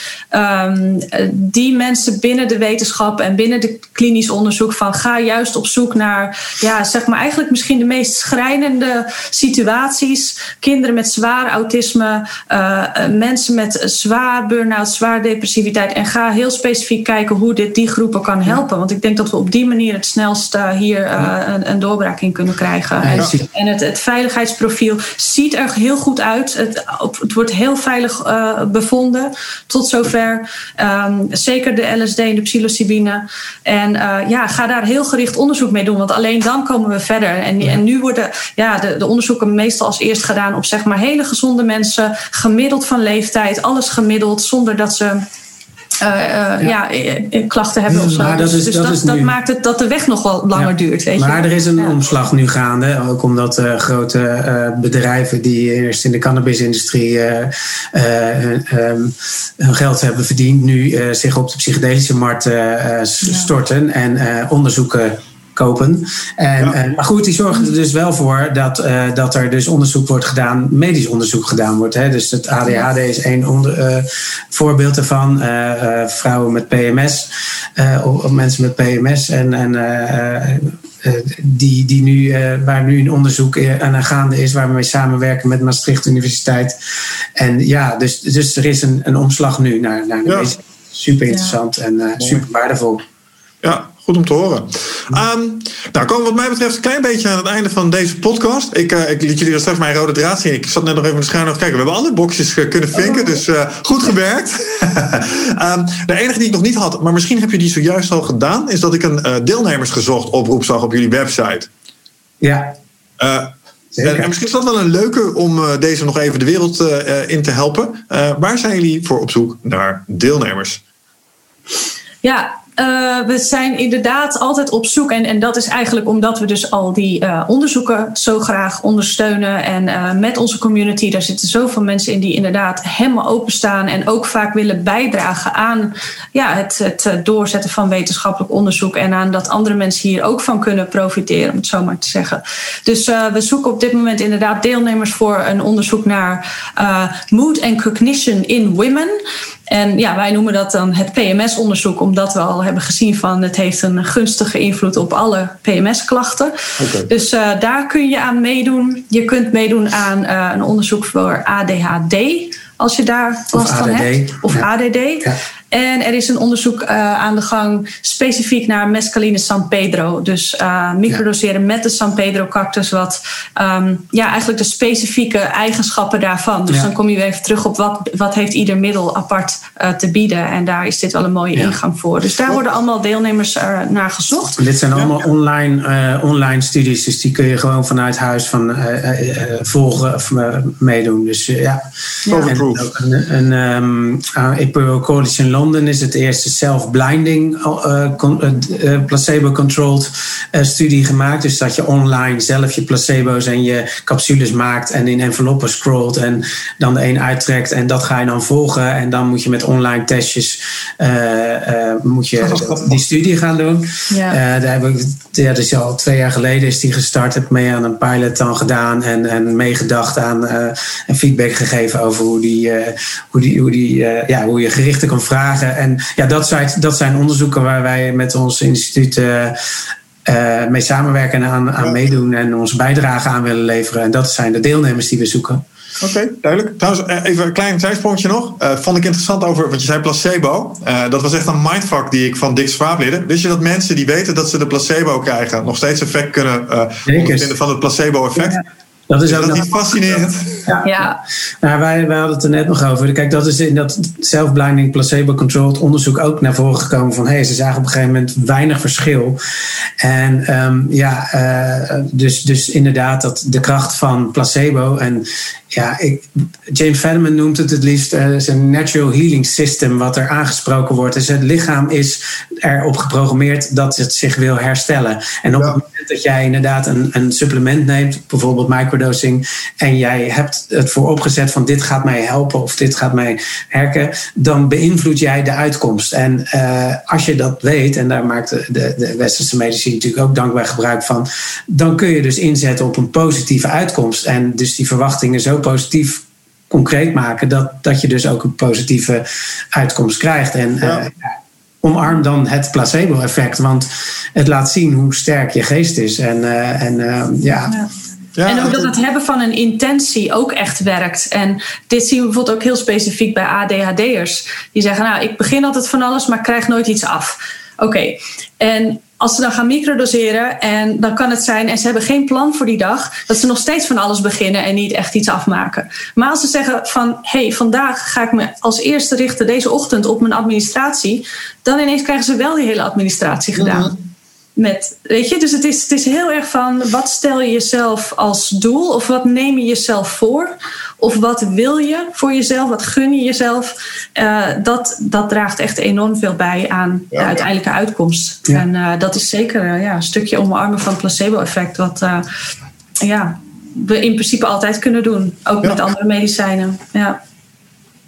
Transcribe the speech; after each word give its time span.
um, 0.71 0.99
die 1.33 1.77
mensen 1.77 2.21
binnen 2.21 2.49
de 2.49 2.59
wetenschap 2.59 3.21
en 3.21 3.37
binnen 3.37 3.61
de 3.61 3.79
klinisch 3.93 4.31
onderzoek 4.31 4.73
van 4.73 4.95
ga 4.95 5.21
juist 5.21 5.57
op 5.57 5.67
zoek 5.67 5.95
naar, 5.95 6.57
ja, 6.61 6.85
zeg 6.85 7.07
maar 7.07 7.19
eigenlijk 7.19 7.51
misschien 7.51 7.79
de 7.79 7.85
meest 7.85 8.15
schrijnende 8.15 9.13
situaties. 9.31 10.57
Kinderen 10.61 10.95
met 10.95 11.09
zwaar 11.11 11.51
autisme, 11.51 12.27
uh, 12.53 12.85
mensen 13.11 13.55
met 13.55 13.83
zwaar 13.85 14.47
burn-out, 14.47 14.89
zwaar 14.89 15.23
depressiviteit. 15.23 15.93
En 15.93 16.07
ga 16.07 16.31
heel 16.31 16.51
specifiek 16.51 17.05
kijken 17.05 17.37
hoe 17.37 17.55
dit 17.55 17.75
die 17.75 17.89
groepen 17.89 18.23
kan 18.23 18.43
helpen. 18.43 18.79
Want 18.79 18.91
ik 18.91 19.03
denk 19.03 19.17
dat 19.17 19.31
we 19.31 19.37
op 19.37 19.51
die 19.51 19.67
manier 19.67 19.93
het 19.93 20.07
snelst 20.07 20.55
uh, 20.55 20.71
hier 20.71 21.05
uh, 21.05 21.39
een, 21.47 21.71
een 21.71 21.79
doorbraak 21.79 22.21
in 22.21 22.33
kunnen 22.33 22.55
krijgen. 22.55 23.18
En 23.53 23.67
het, 23.67 23.81
het, 23.81 24.01
veiligheidsprofiel 24.01 24.97
ziet 25.17 25.55
er 25.55 25.73
heel 25.75 25.97
goed 25.97 26.21
uit. 26.21 26.55
Het, 26.55 26.85
het 27.21 27.33
wordt 27.33 27.53
heel 27.53 27.77
veilig 27.77 28.27
uh, 28.27 28.63
bevonden 28.63 29.33
tot 29.67 29.89
zover. 29.89 30.51
Um, 30.81 31.27
zeker 31.31 31.75
de 31.75 32.03
LSD 32.03 32.19
en 32.19 32.35
de 32.35 32.43
psilocybine. 32.43 33.29
En 33.63 33.95
uh, 33.95 34.19
ja, 34.29 34.47
ga 34.47 34.67
daar 34.67 34.85
heel 34.85 35.05
gericht 35.05 35.37
onderzoek 35.37 35.71
mee 35.71 35.85
doen. 35.85 35.97
Want 35.97 36.11
alleen 36.11 36.41
dan 36.41 36.65
komen 36.65 36.91
we 36.91 37.01
verder. 37.01 37.39
En, 37.39 37.61
en 37.61 37.85
nu 37.85 38.01
worden 38.01 38.31
ja, 38.55 38.79
de, 38.79 38.97
de, 38.97 39.07
onderzoeken 39.07 39.55
meestal 39.55 39.87
als 39.87 39.99
eerst 39.99 40.25
gedaan 40.25 40.55
op 40.55 40.65
zeg 40.65 40.85
maar 40.85 40.99
hele 40.99 41.25
gezonde 41.25 41.63
mensen. 41.63 42.17
Gemiddeld 42.31 42.87
van 42.87 43.03
leeftijd. 43.03 43.63
Alles 43.63 43.89
gemiddeld 43.89 44.43
zonder 44.43 44.77
dat 44.77 44.97
ze 44.97 45.17
ja, 46.61 46.89
klachten 47.49 47.83
hebben 47.83 48.03
of 48.03 48.11
zo. 48.11 48.23
Maar 48.23 48.37
dat 48.37 48.53
is, 48.53 48.65
dus 48.65 48.75
dat, 48.75 49.03
dat, 49.05 49.21
maakt 49.21 49.49
het 49.49 49.63
dat 49.63 49.79
de 49.79 49.87
weg 49.87 50.07
nog 50.07 50.23
wel 50.23 50.47
langer 50.47 50.77
duurt. 50.77 51.03
Weet 51.03 51.19
maar 51.19 51.45
er 51.45 51.53
is 51.53 51.67
een 51.67 51.87
omslag 51.87 52.33
nu 52.33 52.49
gaande. 52.49 53.01
Ook 53.09 53.23
omdat 53.23 53.63
grote 53.77 54.75
bedrijven 54.81 55.43
die 55.43 55.75
eerst 55.75 56.05
in 56.05 56.11
de 56.13 56.19
cannabisindustrie 56.19 57.19
hun 59.57 59.75
geld 59.75 60.01
hebben 60.01 60.25
verdiend, 60.25 60.63
nu 60.63 61.15
zich 61.15 61.37
op 61.37 61.51
de 61.51 61.57
psychedelische 61.57 62.17
markt 62.17 62.49
storten 63.03 63.93
en 63.93 64.47
onderzoeken 64.51 65.19
kopen. 65.59 66.05
En, 66.37 66.73
en, 66.73 66.95
maar 66.95 67.05
goed, 67.05 67.25
die 67.25 67.35
zorgen 67.35 67.67
er 67.67 67.73
dus 67.73 67.93
wel 67.93 68.13
voor 68.13 68.51
dat, 68.53 68.79
uh, 68.79 69.15
dat 69.15 69.35
er 69.35 69.51
dus 69.51 69.69
onderzoek 69.69 70.09
wordt 70.09 70.25
gedaan, 70.25 70.69
medisch 70.71 71.07
onderzoek 71.07 71.47
gedaan 71.47 71.79
wordt. 71.79 71.95
Hè. 71.95 72.09
Dus 72.11 72.31
het 72.31 72.49
ADHD 72.49 72.97
is 72.97 73.19
één 73.19 73.49
onder, 73.49 73.79
uh, 73.79 73.97
voorbeeld 74.49 74.97
ervan. 74.97 75.43
Uh, 75.43 76.07
vrouwen 76.07 76.53
met 76.53 76.69
PMS, 76.69 77.31
of 78.05 78.31
mensen 78.31 78.63
met 78.63 78.75
PMS 78.75 79.29
en, 79.29 79.55
en 79.55 79.73
die, 81.43 81.85
die 81.85 82.03
nu, 82.03 82.35
waar 82.65 82.85
nu 82.85 83.01
een 83.01 83.13
onderzoek 83.13 83.59
aan 83.81 84.05
gaande 84.05 84.43
is, 84.43 84.53
waar 84.53 84.69
we 84.69 84.75
mee 84.75 84.83
samenwerken 84.83 85.49
met 85.49 85.61
Maastricht 85.61 86.07
Universiteit. 86.07 86.81
En 87.33 87.67
ja, 87.67 87.97
dus, 87.97 88.21
dus 88.21 88.57
er 88.57 88.65
is 88.65 88.83
een, 88.83 89.01
een 89.05 89.17
omslag 89.17 89.59
nu 89.59 89.81
naar, 89.81 90.07
naar 90.07 90.23
de 90.25 90.31
ja. 90.31 90.43
Super 90.91 91.27
interessant 91.27 91.77
en 91.77 92.15
super 92.17 92.49
waardevol. 92.51 93.01
Ja, 93.61 93.91
Goed 94.09 94.17
om 94.17 94.25
te 94.25 94.33
horen. 94.33 94.63
Um, 95.11 95.57
nou, 95.93 96.07
komen 96.07 96.25
wat 96.25 96.35
mij 96.35 96.49
betreft 96.49 96.75
een 96.75 96.81
klein 96.81 97.03
beetje 97.03 97.29
aan 97.29 97.37
het 97.37 97.47
einde 97.47 97.71
van 97.71 97.91
deze 97.91 98.19
podcast. 98.19 98.77
Ik, 98.77 98.93
uh, 98.93 99.11
ik 99.11 99.23
liet 99.23 99.39
jullie 99.39 99.55
er 99.55 99.61
straks 99.61 99.79
mijn 99.79 99.95
rode 99.95 100.13
draad 100.13 100.41
zien. 100.41 100.53
Ik 100.53 100.67
zat 100.67 100.85
net 100.85 100.95
nog 100.95 101.05
even 101.05 101.15
in 101.15 101.21
de 101.21 101.27
scherm 101.27 101.53
te 101.53 101.59
kijken. 101.59 101.71
We 101.71 101.77
hebben 101.77 101.95
alle 101.95 102.13
boxjes 102.13 102.57
uh, 102.57 102.69
kunnen 102.69 102.89
vinken, 102.89 103.25
dus 103.25 103.47
uh, 103.47 103.71
goed 103.83 104.03
gewerkt. 104.03 104.53
um, 105.63 105.85
de 106.07 106.15
enige 106.19 106.39
die 106.39 106.47
ik 106.47 106.53
nog 106.53 106.63
niet 106.63 106.75
had, 106.75 107.03
maar 107.03 107.13
misschien 107.13 107.41
heb 107.41 107.51
je 107.51 107.59
die 107.59 107.71
zojuist 107.71 108.11
al 108.11 108.23
gedaan, 108.23 108.71
is 108.71 108.81
dat 108.81 108.95
ik 108.95 109.03
een 109.03 109.45
deelnemersgezocht 109.45 110.31
oproep 110.31 110.65
zag 110.65 110.83
op 110.83 110.93
jullie 110.93 111.11
website. 111.11 111.67
Ja. 112.37 112.77
En, 113.17 113.55
en, 113.95 114.27
misschien 114.27 114.47
is 114.47 114.53
dat 114.53 114.65
wel 114.65 114.81
een 114.81 114.91
leuke 114.91 115.35
om 115.35 115.61
deze 115.81 116.05
nog 116.05 116.19
even 116.19 116.39
de 116.39 116.45
wereld 116.45 116.81
in 117.27 117.43
te 117.43 117.51
helpen. 117.51 118.05
waar 118.39 118.59
zijn 118.59 118.75
jullie 118.75 119.07
voor 119.07 119.21
op 119.21 119.31
zoek 119.31 119.57
naar 119.63 120.05
deelnemers? 120.07 120.85
Ja, 122.21 122.67
uh, 122.81 123.27
we 123.27 123.39
zijn 123.39 123.79
inderdaad 123.79 124.39
altijd 124.39 124.71
op 124.71 124.87
zoek. 124.87 125.11
En, 125.11 125.25
en 125.25 125.39
dat 125.41 125.57
is 125.57 125.67
eigenlijk 125.67 126.09
omdat 126.09 126.39
we 126.39 126.47
dus 126.47 126.71
al 126.71 126.93
die 126.93 127.25
uh, 127.25 127.45
onderzoeken 127.47 128.11
zo 128.13 128.41
graag 128.41 128.83
ondersteunen. 128.83 129.65
En 129.65 129.87
uh, 129.87 130.13
met 130.13 130.37
onze 130.37 130.59
community, 130.59 131.11
daar 131.11 131.23
zitten 131.23 131.49
zoveel 131.49 131.83
mensen 131.83 132.13
in 132.13 132.21
die 132.21 132.35
inderdaad 132.35 132.83
helemaal 132.83 133.29
openstaan. 133.29 133.87
En 133.87 134.09
ook 134.09 134.27
vaak 134.27 134.55
willen 134.55 134.85
bijdragen 134.85 135.55
aan 135.55 135.95
ja, 136.33 136.55
het, 136.55 136.79
het 136.79 137.21
doorzetten 137.25 137.71
van 137.71 137.89
wetenschappelijk 137.89 138.53
onderzoek. 138.53 138.97
En 138.97 139.13
aan 139.13 139.31
dat 139.31 139.49
andere 139.49 139.75
mensen 139.75 140.09
hier 140.09 140.23
ook 140.23 140.41
van 140.41 140.61
kunnen 140.61 140.89
profiteren, 140.89 141.51
om 141.51 141.57
het 141.57 141.67
zo 141.67 141.85
maar 141.85 141.99
te 141.99 142.09
zeggen. 142.09 142.43
Dus 142.83 143.07
we 143.07 143.41
zoeken 143.41 143.71
op 143.71 143.81
dit 143.81 143.93
moment 143.93 144.21
inderdaad 144.21 144.63
deelnemers 144.63 145.13
voor 145.13 145.45
een 145.47 145.63
onderzoek 145.63 146.05
naar 146.05 146.63
mood 147.29 147.63
and 147.63 147.83
cognition 147.83 148.45
in 148.45 148.75
women. 148.75 149.09
En 149.69 149.99
ja, 149.99 150.17
wij 150.17 150.31
noemen 150.31 150.53
dat 150.53 150.73
dan 150.73 150.95
het 150.95 151.13
PMS-onderzoek, 151.13 152.01
omdat 152.01 152.33
we 152.33 152.41
al 152.41 152.65
hebben 152.65 152.83
gezien 152.83 153.17
van 153.17 153.43
het 153.43 153.57
heeft 153.57 153.83
een 153.83 154.05
gunstige 154.05 154.59
invloed 154.59 154.97
op 154.97 155.13
alle 155.13 155.49
PMS-klachten. 155.63 156.53
Dus 157.09 157.33
uh, 157.33 157.61
daar 157.61 157.87
kun 157.87 158.09
je 158.09 158.21
aan 158.21 158.41
meedoen. 158.41 159.05
Je 159.09 159.25
kunt 159.25 159.53
meedoen 159.53 159.93
aan 159.93 160.25
uh, 160.25 160.51
een 160.55 160.63
onderzoek 160.63 161.05
voor 161.05 161.45
ADHD, 161.45 162.17
als 162.77 162.97
je 162.97 163.03
daar 163.03 163.47
last 163.51 163.73
van 163.73 163.89
hebt. 163.89 164.35
Of 164.41 164.61
ADD. 164.61 165.23
Ja. 165.23 165.35
En 165.69 166.05
er 166.05 166.15
is 166.15 166.29
een 166.29 166.39
onderzoek 166.39 166.83
uh, 166.83 166.89
aan 167.15 167.35
de 167.35 167.43
gang 167.43 167.99
specifiek 168.01 168.67
naar 168.67 168.89
mescaline 168.89 169.39
San 169.39 169.69
Pedro. 169.69 170.23
Dus 170.23 170.59
uh, 170.61 170.95
microdoseren 170.95 171.61
ja. 171.61 171.67
met 171.67 171.83
de 171.83 171.89
San 171.89 172.15
Pedro 172.15 172.47
cactus. 172.47 172.91
Wat 172.91 173.23
um, 173.63 174.07
ja, 174.11 174.29
eigenlijk 174.29 174.59
de 174.59 174.65
specifieke 174.65 175.39
eigenschappen 175.39 176.21
daarvan. 176.21 176.67
Dus 176.67 176.77
ja. 176.77 176.83
dan 176.83 176.93
kom 176.93 177.09
je 177.09 177.17
weer 177.17 177.25
even 177.25 177.43
terug 177.43 177.65
op 177.65 177.77
wat, 177.77 178.11
wat 178.17 178.35
heeft 178.35 178.53
ieder 178.53 178.77
middel 178.77 179.17
apart 179.17 179.59
uh, 179.83 179.91
te 179.91 180.11
bieden. 180.11 180.49
En 180.49 180.65
daar 180.65 180.87
is 180.87 180.99
dit 180.99 181.13
wel 181.13 181.25
een 181.25 181.33
mooie 181.33 181.57
ja. 181.57 181.65
ingang 181.65 182.01
voor. 182.01 182.21
Dus 182.21 182.37
daar 182.37 182.53
worden 182.53 182.73
allemaal 182.73 183.01
deelnemers 183.01 183.59
naar 183.89 184.11
gezocht. 184.11 184.65
Dit 184.65 184.79
zijn 184.79 184.93
allemaal 184.93 185.23
online, 185.27 186.21
online 186.23 186.61
studies. 186.61 187.05
Dus 187.05 187.21
die 187.21 187.33
kun 187.33 187.45
je 187.45 187.57
gewoon 187.57 187.87
vanuit 187.87 188.19
huis 188.19 188.47
van, 188.47 188.77
volgen 189.63 190.15
of 190.15 190.33
meedoen. 190.79 191.25
Dus 191.25 191.47
ja. 191.47 191.83
En 192.25 192.61
ook 192.61 192.99
een, 192.99 193.53
een 193.53 193.53
um, 193.53 194.21
College 195.01 195.43
in 195.43 195.51
Londen 195.59 195.89
is 195.89 196.01
het 196.01 196.15
eerste 196.15 196.51
self-blinding 196.51 197.67
uh, 197.67 198.11
uh, 198.85 199.05
placebo-controlled 199.07 200.11
uh, 200.53 200.63
studie 200.63 201.05
gemaakt. 201.05 201.43
Dus 201.43 201.59
dat 201.59 201.75
je 201.75 201.87
online 201.87 202.41
zelf 202.41 202.73
je 202.73 202.83
placebo's 202.83 203.47
en 203.47 203.63
je 203.63 204.01
capsules 204.05 204.53
maakt 204.53 204.91
en 204.91 205.09
in 205.09 205.21
enveloppen 205.21 205.69
scrolt 205.69 206.17
en 206.17 206.45
dan 206.79 206.95
de 206.95 207.05
een 207.05 207.21
uittrekt 207.21 207.73
en 207.73 207.87
dat 207.87 208.03
ga 208.03 208.21
je 208.21 208.27
dan 208.27 208.43
volgen. 208.43 208.95
En 208.95 209.11
dan 209.11 209.29
moet 209.29 209.43
je 209.43 209.51
met 209.51 209.65
online 209.65 210.05
testjes 210.05 210.63
moet 212.03 212.29
je 212.29 212.85
die 212.89 212.99
studie 212.99 213.37
gaan 213.37 213.57
doen. 213.57 213.85
Ja. 214.09 214.59
daar 214.59 214.73
heb 214.73 214.85
ik, 214.85 215.05
ja, 215.33 215.53
dus 215.53 215.75
al 215.75 215.95
twee 215.95 216.17
jaar 216.17 216.33
geleden 216.33 216.69
is 216.69 216.81
die 216.81 216.93
gestart. 216.93 217.35
Heb 217.35 217.51
mee 217.51 217.73
aan 217.73 217.85
een 217.85 217.99
pilot 217.99 218.37
dan 218.37 218.57
gedaan 218.57 219.03
en, 219.03 219.27
en 219.27 219.57
meegedacht 219.57 220.19
aan 220.19 220.47
en 220.47 221.17
feedback 221.17 221.53
gegeven 221.53 222.01
over 222.01 222.25
hoe 222.25 222.41
die, 222.41 222.71
hoe 223.31 223.41
die, 223.41 223.61
hoe 223.61 223.71
die 223.71 223.97
ja, 224.27 224.45
hoe 224.45 224.61
je 224.61 224.71
gerichten 224.71 225.09
kan 225.09 225.23
vragen 225.23 225.48
en 225.57 226.03
ja, 226.17 226.27
dat 226.27 226.49
zijn, 226.49 226.71
dat 226.81 226.97
zijn 226.97 227.17
onderzoeken 227.17 227.63
waar 227.63 227.83
wij 227.83 228.13
met 228.13 228.35
ons 228.35 228.61
instituut 228.61 229.17
uh, 229.17 229.45
uh, 230.29 230.67
mee 230.67 230.81
samenwerken 230.81 231.43
en 231.43 231.49
aan, 231.49 231.73
aan 231.73 231.93
meedoen 231.93 232.33
en 232.33 232.55
onze 232.55 232.77
bijdrage 232.77 233.29
aan 233.29 233.43
willen 233.43 233.65
leveren. 233.65 234.03
En 234.03 234.11
dat 234.11 234.33
zijn 234.33 234.53
de 234.53 234.61
deelnemers 234.61 235.09
die 235.09 235.19
we 235.19 235.27
zoeken. 235.27 235.65
Oké, 236.03 236.05
okay, 236.05 236.31
duidelijk. 236.41 236.79
Trouwens, 236.79 237.07
eh, 237.07 237.25
even 237.25 237.47
een 237.47 237.53
klein 237.53 237.81
zijsprongetje 237.81 238.29
nog. 238.29 238.55
Uh, 238.63 238.77
vond 238.77 238.97
ik 238.97 239.05
interessant 239.05 239.45
over 239.45 239.71
wat 239.71 239.81
je 239.81 239.87
zei, 239.87 240.01
placebo. 240.01 240.77
Uh, 240.87 241.11
dat 241.11 241.23
was 241.23 241.35
echt 241.35 241.47
een 241.47 241.63
mindfuck 241.63 242.11
die 242.11 242.27
ik 242.27 242.37
van 242.37 242.55
Dick 242.55 242.69
Swaap 242.69 242.99
leerde. 242.99 243.27
Wist 243.27 243.43
je 243.43 243.49
dat 243.49 243.61
mensen 243.61 243.97
die 243.97 244.07
weten 244.07 244.35
dat 244.35 244.51
ze 244.51 244.59
de 244.59 244.67
placebo 244.67 245.19
krijgen... 245.19 245.65
nog 245.65 245.77
steeds 245.77 246.01
effect 246.01 246.31
kunnen 246.31 246.67
uh, 246.71 247.19
ondervinden 247.19 247.57
van 247.57 247.69
het 247.69 247.79
placebo-effect? 247.79 248.53
Ja. 248.53 248.65
Dat 249.09 249.23
is, 249.23 249.35
ook 249.35 249.47
dat 249.47 249.55
niet 249.55 249.69
fascinerend? 249.69 250.37
Ja. 250.67 250.83
ja. 250.85 251.21
Nou, 251.61 251.81
wij, 251.81 252.07
wij 252.07 252.17
hadden 252.17 252.35
het 252.35 252.45
er 252.45 252.51
net 252.51 252.67
nog 252.67 252.85
over. 252.85 253.13
Kijk, 253.13 253.31
dat 253.31 253.47
is 253.47 253.61
in 253.61 253.75
dat 253.75 253.99
self-blinding 254.19 254.93
placebo-controlled 254.93 255.79
onderzoek 255.79 256.19
ook 256.19 256.41
naar 256.41 256.55
voren 256.55 256.81
gekomen 256.81 257.15
van 257.15 257.27
hé, 257.27 257.33
hey, 257.33 257.45
ze 257.45 257.55
zagen 257.55 257.79
op 257.79 257.83
een 257.85 257.91
gegeven 257.91 258.13
moment 258.13 258.35
weinig 258.45 258.81
verschil. 258.81 259.41
En 259.97 260.61
um, 260.65 260.87
ja, 260.91 261.29
uh, 261.35 262.01
dus, 262.11 262.43
dus 262.43 262.69
inderdaad 262.69 263.23
dat 263.23 263.45
de 263.47 263.61
kracht 263.61 263.95
van 263.95 264.31
placebo 264.31 264.97
en 264.97 265.27
ja, 265.67 265.99
ik, 265.99 266.29
James 266.73 266.99
Fadiman 266.99 267.35
noemt 267.35 267.57
het 267.57 267.71
het 267.71 267.83
liefst 267.83 268.15
uh, 268.15 268.47
een 268.47 268.71
natural 268.71 269.11
healing 269.11 269.47
system 269.47 269.99
wat 269.99 270.17
er 270.17 270.29
aangesproken 270.29 270.95
wordt. 270.95 271.15
Dus 271.15 271.29
het 271.29 271.43
lichaam 271.43 271.91
is 271.91 272.23
erop 272.55 272.97
geprogrammeerd 272.97 273.77
dat 273.77 273.97
het 273.97 274.13
zich 274.13 274.37
wil 274.37 274.59
herstellen. 274.59 275.19
En 275.43 275.57
op 275.57 275.63
ja. 275.63 275.98
Dat 276.09 276.23
jij 276.23 276.45
inderdaad 276.45 276.87
een, 276.87 277.09
een 277.13 277.33
supplement 277.33 277.87
neemt, 277.87 278.21
bijvoorbeeld 278.27 278.69
microdosing, 278.69 279.49
en 279.77 279.97
jij 279.97 280.29
hebt 280.31 280.67
het 280.69 280.91
voor 280.91 281.09
opgezet 281.09 281.51
van 281.51 281.65
dit 281.65 281.83
gaat 281.83 282.05
mij 282.05 282.23
helpen 282.23 282.63
of 282.63 282.77
dit 282.77 282.97
gaat 282.97 283.13
mij 283.13 283.41
herken, 283.69 284.11
dan 284.35 284.69
beïnvloed 284.69 285.19
jij 285.19 285.43
de 285.43 285.51
uitkomst. 285.51 286.13
En 286.13 286.49
uh, 286.55 286.95
als 287.05 287.27
je 287.27 287.35
dat 287.35 287.63
weet, 287.63 287.97
en 287.97 288.09
daar 288.09 288.27
maakt 288.27 288.51
de, 288.51 288.67
de, 288.69 288.95
de 288.99 289.17
westerse 289.17 289.57
medici 289.57 289.93
natuurlijk 289.93 290.23
ook 290.23 290.35
dankbaar 290.35 290.67
gebruik 290.67 291.03
van, 291.03 291.27
dan 291.67 291.97
kun 291.97 292.09
je 292.09 292.23
dus 292.23 292.39
inzetten 292.39 292.87
op 292.87 292.97
een 292.97 293.11
positieve 293.11 293.69
uitkomst. 293.69 294.25
En 294.25 294.57
dus 294.57 294.77
die 294.77 294.87
verwachtingen 294.87 295.41
zo 295.41 295.59
positief 295.59 296.23
concreet 296.69 297.15
maken 297.15 297.49
dat, 297.49 297.73
dat 297.83 298.01
je 298.01 298.09
dus 298.09 298.27
ook 298.27 298.45
een 298.45 298.55
positieve 298.55 299.27
uitkomst 299.71 300.19
krijgt. 300.19 300.55
En 300.55 300.75
ja. 300.75 301.01
uh, 301.01 301.07
omarm 301.81 302.23
dan 302.23 302.47
het 302.47 302.71
placebo-effect, 302.71 303.59
want 303.59 303.89
het 304.33 304.49
laat 304.49 304.71
zien 304.71 304.93
hoe 304.93 305.15
sterk 305.15 305.51
je 305.51 305.63
geest 305.63 305.99
is. 305.99 306.19
En, 306.19 306.37
uh, 306.37 306.83
en 306.83 306.95
uh, 306.95 307.25
ja. 307.41 307.69
ja. 307.73 307.89
Ja, 308.33 308.49
en 308.49 308.65
ook 308.65 308.73
dat 308.73 308.83
het 308.83 308.97
hebben 308.97 309.23
van 309.23 309.41
een 309.41 309.53
intentie 309.53 310.33
ook 310.33 310.53
echt 310.53 310.83
werkt. 310.83 311.29
En 311.29 311.63
dit 311.87 312.07
zien 312.07 312.19
we 312.19 312.25
bijvoorbeeld 312.25 312.57
ook 312.57 312.63
heel 312.63 312.77
specifiek 312.77 313.35
bij 313.35 313.45
ADHD'ers. 313.45 314.67
Die 314.73 314.83
zeggen, 314.83 315.05
nou, 315.05 315.23
ik 315.23 315.37
begin 315.37 315.65
altijd 315.65 315.89
van 315.89 316.03
alles, 316.03 316.27
maar 316.27 316.41
krijg 316.41 316.69
nooit 316.69 316.87
iets 316.87 317.05
af. 317.05 317.55
Oké, 317.77 317.87
okay. 317.87 318.21
en 318.57 319.01
als 319.19 319.35
ze 319.35 319.41
dan 319.41 319.53
gaan 319.53 319.67
microdoseren 319.67 320.61
en 320.61 321.01
dan 321.01 321.15
kan 321.15 321.31
het 321.31 321.43
zijn 321.43 321.69
en 321.69 321.79
ze 321.79 321.85
hebben 321.85 322.03
geen 322.03 322.25
plan 322.25 322.55
voor 322.55 322.67
die 322.67 322.79
dag, 322.79 323.25
dat 323.27 323.37
ze 323.37 323.47
nog 323.47 323.59
steeds 323.59 323.87
van 323.87 323.99
alles 323.99 324.21
beginnen 324.21 324.65
en 324.65 324.75
niet 324.75 324.93
echt 324.93 325.15
iets 325.15 325.29
afmaken. 325.29 325.89
Maar 326.15 326.31
als 326.31 326.41
ze 326.41 326.47
zeggen 326.47 326.81
van 326.87 327.19
hé, 327.23 327.41
hey, 327.41 327.53
vandaag 327.53 328.13
ga 328.13 328.23
ik 328.23 328.33
me 328.33 328.49
als 328.59 328.81
eerste 328.81 329.17
richten 329.17 329.47
deze 329.47 329.71
ochtend 329.71 330.07
op 330.07 330.21
mijn 330.21 330.33
administratie, 330.33 331.27
dan 331.63 331.79
ineens 331.79 332.03
krijgen 332.03 332.25
ze 332.25 332.37
wel 332.37 332.55
die 332.55 332.67
hele 332.67 332.83
administratie 332.83 333.55
gedaan. 333.55 333.83
-hmm. 333.83 334.07
Met, 334.59 334.99
weet 335.03 335.29
je, 335.29 335.39
dus 335.39 335.53
het 335.53 335.65
is, 335.65 335.83
het 335.83 335.91
is 335.91 336.05
heel 336.05 336.33
erg 336.33 336.49
van 336.49 336.91
wat 336.91 337.09
stel 337.09 337.41
je 337.41 337.53
jezelf 337.53 338.13
als 338.17 338.49
doel 338.49 338.95
of 338.95 339.07
wat 339.07 339.25
neem 339.25 339.59
je 339.59 339.65
jezelf 339.65 340.09
voor 340.09 340.57
of 340.97 341.17
wat 341.17 341.41
wil 341.41 341.77
je 341.77 342.07
voor 342.13 342.33
jezelf, 342.33 342.69
wat 342.69 342.83
gun 342.83 343.13
je 343.13 343.25
jezelf. 343.25 343.75
Uh, 344.15 344.47
dat, 344.63 344.99
dat 345.01 345.29
draagt 345.29 345.59
echt 345.59 345.79
enorm 345.79 346.17
veel 346.17 346.35
bij 346.35 346.69
aan 346.69 347.03
de 347.11 347.19
uiteindelijke 347.19 347.71
uitkomst. 347.71 348.49
En 348.49 348.75
uh, 348.75 348.99
dat 348.99 349.15
is 349.15 349.29
zeker 349.29 349.65
uh, 349.65 349.83
ja, 349.83 349.95
een 349.95 350.03
stukje 350.03 350.39
omarmen 350.39 350.81
van 350.81 350.93
het 350.93 351.01
placebo-effect, 351.01 351.77
wat 351.77 352.07
ja, 352.93 353.41
we 353.87 354.05
in 354.05 354.15
principe 354.15 354.47
altijd 354.47 354.79
kunnen 354.79 355.03
doen, 355.03 355.37
ook 355.45 355.63
met 355.63 355.81
andere 355.81 356.05
medicijnen. 356.05 356.79
Ja. 356.93 357.23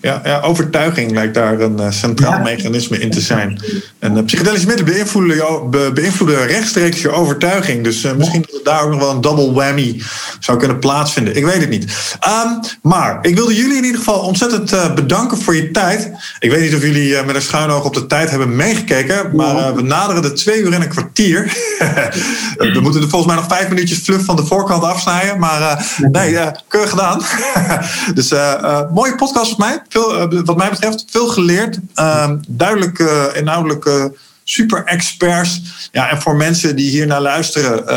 Ja, 0.01 0.20
ja, 0.24 0.40
overtuiging 0.40 1.10
lijkt 1.10 1.35
daar 1.35 1.60
een 1.60 1.81
uh, 1.81 1.90
centraal 1.90 2.40
mechanisme 2.40 2.98
in 2.98 3.10
te 3.10 3.20
zijn. 3.20 3.60
En 3.98 4.16
uh, 4.16 4.24
psychedelische 4.24 4.66
middelen 4.66 4.93
beïnvloeden, 4.93 5.36
jou, 5.36 5.68
be, 5.68 5.90
beïnvloeden 5.94 6.47
rechtstreeks 6.47 7.01
je 7.01 7.10
overtuiging. 7.10 7.85
Dus 7.85 8.05
uh, 8.05 8.12
misschien 8.12 8.47
dat 8.51 8.64
daar 8.64 8.82
ook 8.82 8.90
nog 8.90 9.01
wel 9.01 9.10
een 9.10 9.20
double 9.20 9.52
whammy 9.52 10.02
zou 10.39 10.59
kunnen 10.59 10.78
plaatsvinden. 10.78 11.36
Ik 11.36 11.44
weet 11.44 11.60
het 11.60 11.68
niet. 11.68 12.16
Um, 12.44 12.60
maar 12.82 13.18
ik 13.22 13.35
wilde 13.35 13.55
jullie 13.55 13.77
in 13.77 13.85
ieder 13.85 13.98
geval 13.98 14.18
ontzettend 14.18 14.94
bedanken 14.94 15.39
voor 15.39 15.56
je 15.56 15.70
tijd. 15.70 16.10
Ik 16.39 16.51
weet 16.51 16.60
niet 16.60 16.74
of 16.74 16.82
jullie 16.82 17.22
met 17.22 17.35
een 17.35 17.43
schuin 17.43 17.70
oog 17.70 17.85
op 17.85 17.94
de 17.94 18.06
tijd 18.06 18.31
hebben 18.31 18.56
meegekeken. 18.56 19.36
Maar 19.36 19.74
we 19.74 19.82
naderen 19.82 20.22
de 20.22 20.32
twee 20.32 20.60
uur 20.60 20.72
en 20.72 20.82
een 20.82 20.89
kwartier. 20.89 21.43
we 22.74 22.78
moeten 22.82 23.02
er 23.02 23.09
volgens 23.09 23.32
mij 23.32 23.43
nog 23.43 23.56
vijf 23.56 23.68
minuutjes 23.68 23.98
fluff 23.98 24.24
van 24.24 24.36
de 24.36 24.47
voorkant 24.47 24.82
afsnijden. 24.82 25.39
Maar 25.39 25.86
nee, 26.10 26.39
keurig 26.68 26.90
gedaan. 26.90 27.22
dus 28.14 28.35
mooie 28.93 29.14
podcast 29.14 29.48
voor 29.48 29.59
mij 29.59 29.82
veel, 29.92 30.18
eh, 30.18 30.40
wat 30.44 30.56
mij 30.56 30.70
betreft 30.70 31.04
veel 31.10 31.28
geleerd. 31.28 31.78
Uh, 31.96 32.30
duidelijk 32.48 32.98
uh, 32.98 33.24
inhoudelijke 33.34 34.16
super 34.44 34.84
experts. 34.84 35.62
Ja, 35.92 36.10
en 36.10 36.20
voor 36.20 36.36
mensen 36.36 36.76
die 36.76 36.90
hier 36.90 37.06
naar 37.06 37.20
luisteren, 37.20 37.82
uh, 37.82 37.88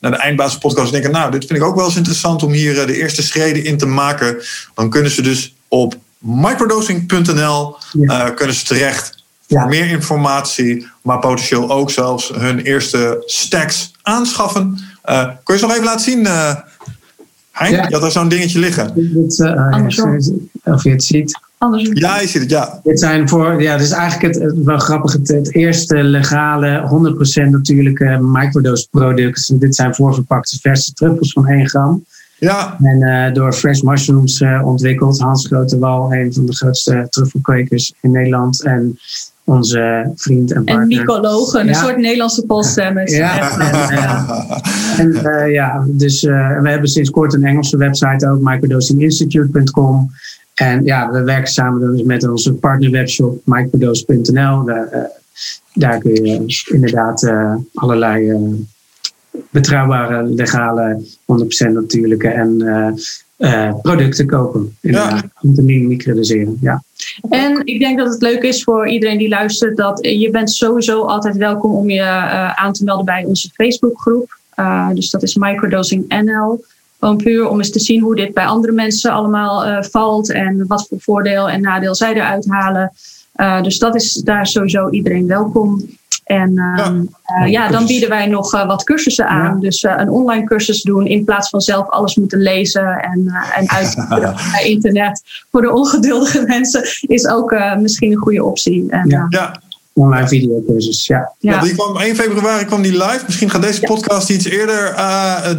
naar 0.00 0.10
de 0.10 0.16
eindbasispodcast, 0.16 0.92
denken: 0.92 1.10
Nou, 1.10 1.30
dit 1.30 1.44
vind 1.44 1.58
ik 1.58 1.64
ook 1.64 1.76
wel 1.76 1.84
eens 1.84 1.96
interessant 1.96 2.42
om 2.42 2.52
hier 2.52 2.86
de 2.86 2.96
eerste 2.96 3.22
schreden 3.22 3.64
in 3.64 3.78
te 3.78 3.86
maken. 3.86 4.42
Dan 4.74 4.90
kunnen 4.90 5.10
ze 5.10 5.22
dus 5.22 5.54
op 5.68 5.94
microdosing.nl 6.18 7.76
ja. 7.92 8.30
kunnen 8.30 8.54
ze 8.54 8.64
terecht 8.64 9.24
voor 9.48 9.66
meer 9.66 9.86
informatie, 9.86 10.86
maar 11.02 11.18
potentieel 11.18 11.70
ook 11.70 11.90
zelfs 11.90 12.28
hun 12.34 12.60
eerste 12.60 13.22
stacks 13.26 13.92
aanschaffen. 14.02 14.78
kun 15.44 15.54
je 15.54 15.58
ze 15.58 15.66
nog 15.66 15.72
even 15.72 15.84
laten 15.84 16.04
zien? 16.04 16.28
Hein, 17.60 17.72
ja. 17.72 17.86
je 17.88 17.94
had 17.94 18.02
er 18.04 18.10
zo'n 18.10 18.28
dingetje 18.28 18.58
liggen. 18.58 18.92
Dit, 18.94 19.38
uh, 19.38 19.86
of 20.64 20.84
je 20.84 20.90
het 20.90 21.04
ziet. 21.04 21.40
Andersom. 21.58 21.96
Ja, 21.96 22.20
je 22.20 22.26
ziet 22.26 22.40
het, 22.40 22.50
ja. 22.50 22.80
Dit 22.82 23.00
zijn 23.00 23.28
voor, 23.28 23.62
ja, 23.62 23.76
dit 23.76 23.86
is 23.86 23.92
eigenlijk 23.92 24.34
het, 24.34 24.64
wel 24.64 24.78
grappig, 24.78 25.12
het, 25.12 25.28
het 25.28 25.54
eerste 25.54 26.02
legale, 26.02 27.14
100% 27.46 27.50
natuurlijke 27.50 28.18
microdose 28.22 28.86
product. 28.90 29.60
Dit 29.60 29.74
zijn 29.74 29.94
voorverpakte 29.94 30.58
verse 30.60 30.92
truffels 30.92 31.32
van 31.32 31.46
1 31.46 31.68
gram. 31.68 32.04
Ja. 32.38 32.76
En 32.82 33.00
uh, 33.00 33.34
door 33.34 33.52
Fresh 33.52 33.80
Mushrooms 33.80 34.40
uh, 34.40 34.66
ontwikkeld. 34.66 35.20
Hans 35.20 35.46
Grotewal, 35.46 36.12
een 36.12 36.32
van 36.32 36.46
de 36.46 36.54
grootste 36.54 37.06
truffelkwekers 37.10 37.92
in 38.00 38.10
Nederland. 38.10 38.62
En 38.62 38.98
onze 39.50 40.12
vriend 40.14 40.52
en 40.52 40.64
partner. 40.64 40.98
En 40.98 40.98
mycologen, 40.98 41.68
een 41.68 41.74
soort 41.74 41.96
Nederlandse 41.96 42.46
polstemmers. 42.46 43.16
Ja, 43.16 43.58
en, 44.98 45.14
en 45.14 45.22
uh, 45.24 45.52
ja, 45.52 45.84
dus 45.88 46.22
uh, 46.22 46.60
we 46.60 46.68
hebben 46.68 46.88
sinds 46.88 47.10
kort 47.10 47.34
een 47.34 47.44
Engelse 47.44 47.76
website 47.76 48.28
ook, 48.28 48.40
microdosinginstitute.com. 48.40 50.10
En 50.54 50.84
ja, 50.84 51.10
we 51.10 51.22
werken 51.22 51.52
samen 51.52 51.92
dus 51.92 52.02
met 52.02 52.28
onze 52.28 52.52
partnerwebshop 52.52 53.40
microdose.nl. 53.44 54.64
Daar, 54.64 54.88
uh, 54.92 54.98
daar 55.74 55.98
kun 55.98 56.24
je 56.24 56.62
inderdaad 56.72 57.32
allerlei 57.74 58.42
betrouwbare, 59.50 60.22
legale, 60.22 61.04
100% 61.66 61.72
natuurlijke 61.72 62.28
en 62.28 62.58
uh, 63.40 63.74
producten 63.82 64.26
kopen. 64.26 64.76
Ja. 64.80 65.22
Om 65.40 65.54
te 65.54 65.62
microdoseren. 65.62 66.58
Ja. 66.60 66.82
En 67.28 67.60
ik 67.64 67.78
denk 67.80 67.98
dat 67.98 68.12
het 68.12 68.22
leuk 68.22 68.42
is 68.42 68.62
voor 68.62 68.88
iedereen 68.88 69.18
die 69.18 69.28
luistert 69.28 69.76
dat 69.76 69.98
je 70.02 70.30
bent 70.30 70.50
sowieso 70.50 71.02
altijd 71.02 71.36
welkom 71.36 71.74
om 71.74 71.90
je 71.90 72.00
uh, 72.00 72.52
aan 72.52 72.72
te 72.72 72.84
melden 72.84 73.04
bij 73.04 73.24
onze 73.24 73.50
Facebookgroep. 73.52 74.38
Uh, 74.56 74.88
dus 74.94 75.10
dat 75.10 75.22
is 75.22 75.34
Microdosing 75.34 76.08
NL. 76.08 76.64
Gewoon 76.98 77.16
puur 77.16 77.48
om 77.48 77.58
eens 77.58 77.70
te 77.70 77.80
zien 77.80 78.00
hoe 78.00 78.16
dit 78.16 78.34
bij 78.34 78.46
andere 78.46 78.72
mensen 78.72 79.12
allemaal 79.12 79.82
valt 79.82 80.30
en 80.30 80.66
wat 80.66 80.86
voor 80.88 81.00
voordeel 81.00 81.48
en 81.48 81.60
nadeel 81.60 81.94
zij 81.94 82.14
eruit 82.14 82.46
halen. 82.48 82.92
Dus 83.62 83.78
dat 83.78 83.94
is 83.94 84.12
daar 84.12 84.46
sowieso 84.46 84.90
iedereen 84.90 85.26
welkom. 85.26 85.98
En 86.30 86.52
ja. 86.54 86.94
Uh, 87.42 87.50
ja, 87.50 87.68
dan 87.68 87.86
bieden 87.86 88.08
wij 88.08 88.26
nog 88.26 88.54
uh, 88.54 88.66
wat 88.66 88.84
cursussen 88.84 89.28
aan. 89.28 89.54
Ja. 89.54 89.60
Dus 89.60 89.82
uh, 89.82 89.94
een 89.96 90.10
online 90.10 90.44
cursus 90.44 90.82
doen 90.82 91.06
in 91.06 91.24
plaats 91.24 91.48
van 91.48 91.60
zelf 91.60 91.88
alles 91.88 92.16
moeten 92.16 92.38
lezen 92.38 92.86
en, 92.86 93.32
en 93.54 93.66
bij 93.66 94.64
internet. 94.74 95.22
Voor 95.50 95.60
de 95.60 95.72
ongeduldige 95.72 96.42
mensen 96.56 96.82
is 97.00 97.26
ook 97.26 97.54
misschien 97.78 98.12
een 98.12 98.18
goede 98.18 98.44
optie. 98.44 98.90
En, 98.90 99.08
ja. 99.08 99.26
ja. 99.28 99.60
Online 99.92 100.28
videocursus, 100.28 101.06
ja. 101.06 101.32
ja. 101.38 101.52
ja. 101.52 101.60
die 101.60 101.74
kwam 101.74 101.96
1 101.96 102.16
februari 102.16 102.64
kwam 102.64 102.82
die 102.82 102.92
live. 102.92 103.22
Misschien 103.26 103.50
gaat 103.50 103.62
deze 103.62 103.80
podcast 103.80 104.30
iets 104.30 104.44
eerder 104.44 104.94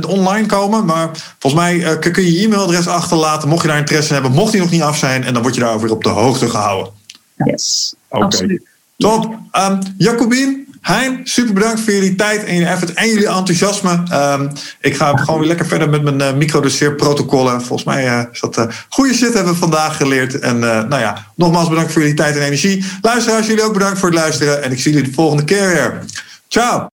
online 0.07 0.45
komen. 0.45 0.85
Maar 0.85 1.09
volgens 1.39 1.63
mij 1.63 1.99
kun 1.99 2.23
je 2.23 2.33
je 2.33 2.45
e-mailadres 2.45 2.87
achterlaten. 2.87 3.49
Mocht 3.49 3.61
je 3.61 3.67
daar 3.67 3.77
interesse 3.77 4.07
in 4.07 4.21
hebben, 4.21 4.39
mocht 4.39 4.51
die 4.51 4.61
nog 4.61 4.71
niet 4.71 4.81
af 4.81 4.97
zijn. 4.97 5.23
En 5.23 5.33
dan 5.33 5.41
word 5.41 5.55
je 5.55 5.61
daar 5.61 5.79
weer 5.79 5.91
op 5.91 6.03
de 6.03 6.09
hoogte 6.09 6.49
gehouden. 6.49 7.00
Yes, 7.45 7.95
okay. 8.09 8.25
absoluut. 8.25 8.69
Top. 8.97 9.37
Um, 9.51 9.79
Jacobien, 9.97 10.61
Hein, 10.81 11.19
super 11.23 11.53
bedankt 11.53 11.79
voor 11.79 11.93
jullie 11.93 12.15
tijd 12.15 12.43
en 12.43 12.53
jullie 12.53 12.69
effort 12.69 12.93
en 12.93 13.07
jullie 13.07 13.27
enthousiasme. 13.27 14.03
Um, 14.13 14.51
ik 14.79 14.95
ga 14.95 15.17
gewoon 15.17 15.39
weer 15.39 15.47
lekker 15.47 15.65
verder 15.65 15.89
met 15.89 16.03
mijn 16.03 16.19
uh, 16.19 16.33
microdoseerprotocollen. 16.33 17.61
Volgens 17.61 17.83
mij 17.83 18.05
uh, 18.05 18.23
is 18.31 18.39
dat 18.39 18.57
uh, 18.57 18.65
goede 18.89 19.13
shit 19.13 19.33
hebben 19.33 19.53
we 19.53 19.59
vandaag 19.59 19.97
geleerd. 19.97 20.39
En 20.39 20.59
nou 20.59 20.99
ja, 20.99 21.25
nogmaals 21.35 21.69
bedankt 21.69 21.91
voor 21.91 22.01
jullie 22.01 22.15
tijd 22.15 22.35
en 22.35 22.41
energie. 22.41 22.85
Luisteraars, 23.01 23.47
jullie 23.47 23.63
ook 23.63 23.73
bedankt 23.73 23.99
voor 23.99 24.09
het 24.09 24.17
luisteren. 24.17 24.63
En 24.63 24.71
ik 24.71 24.79
zie 24.79 24.93
jullie 24.93 25.07
de 25.07 25.13
volgende 25.13 25.43
keer 25.43 25.67
weer. 25.67 26.03
Ciao! 26.47 26.89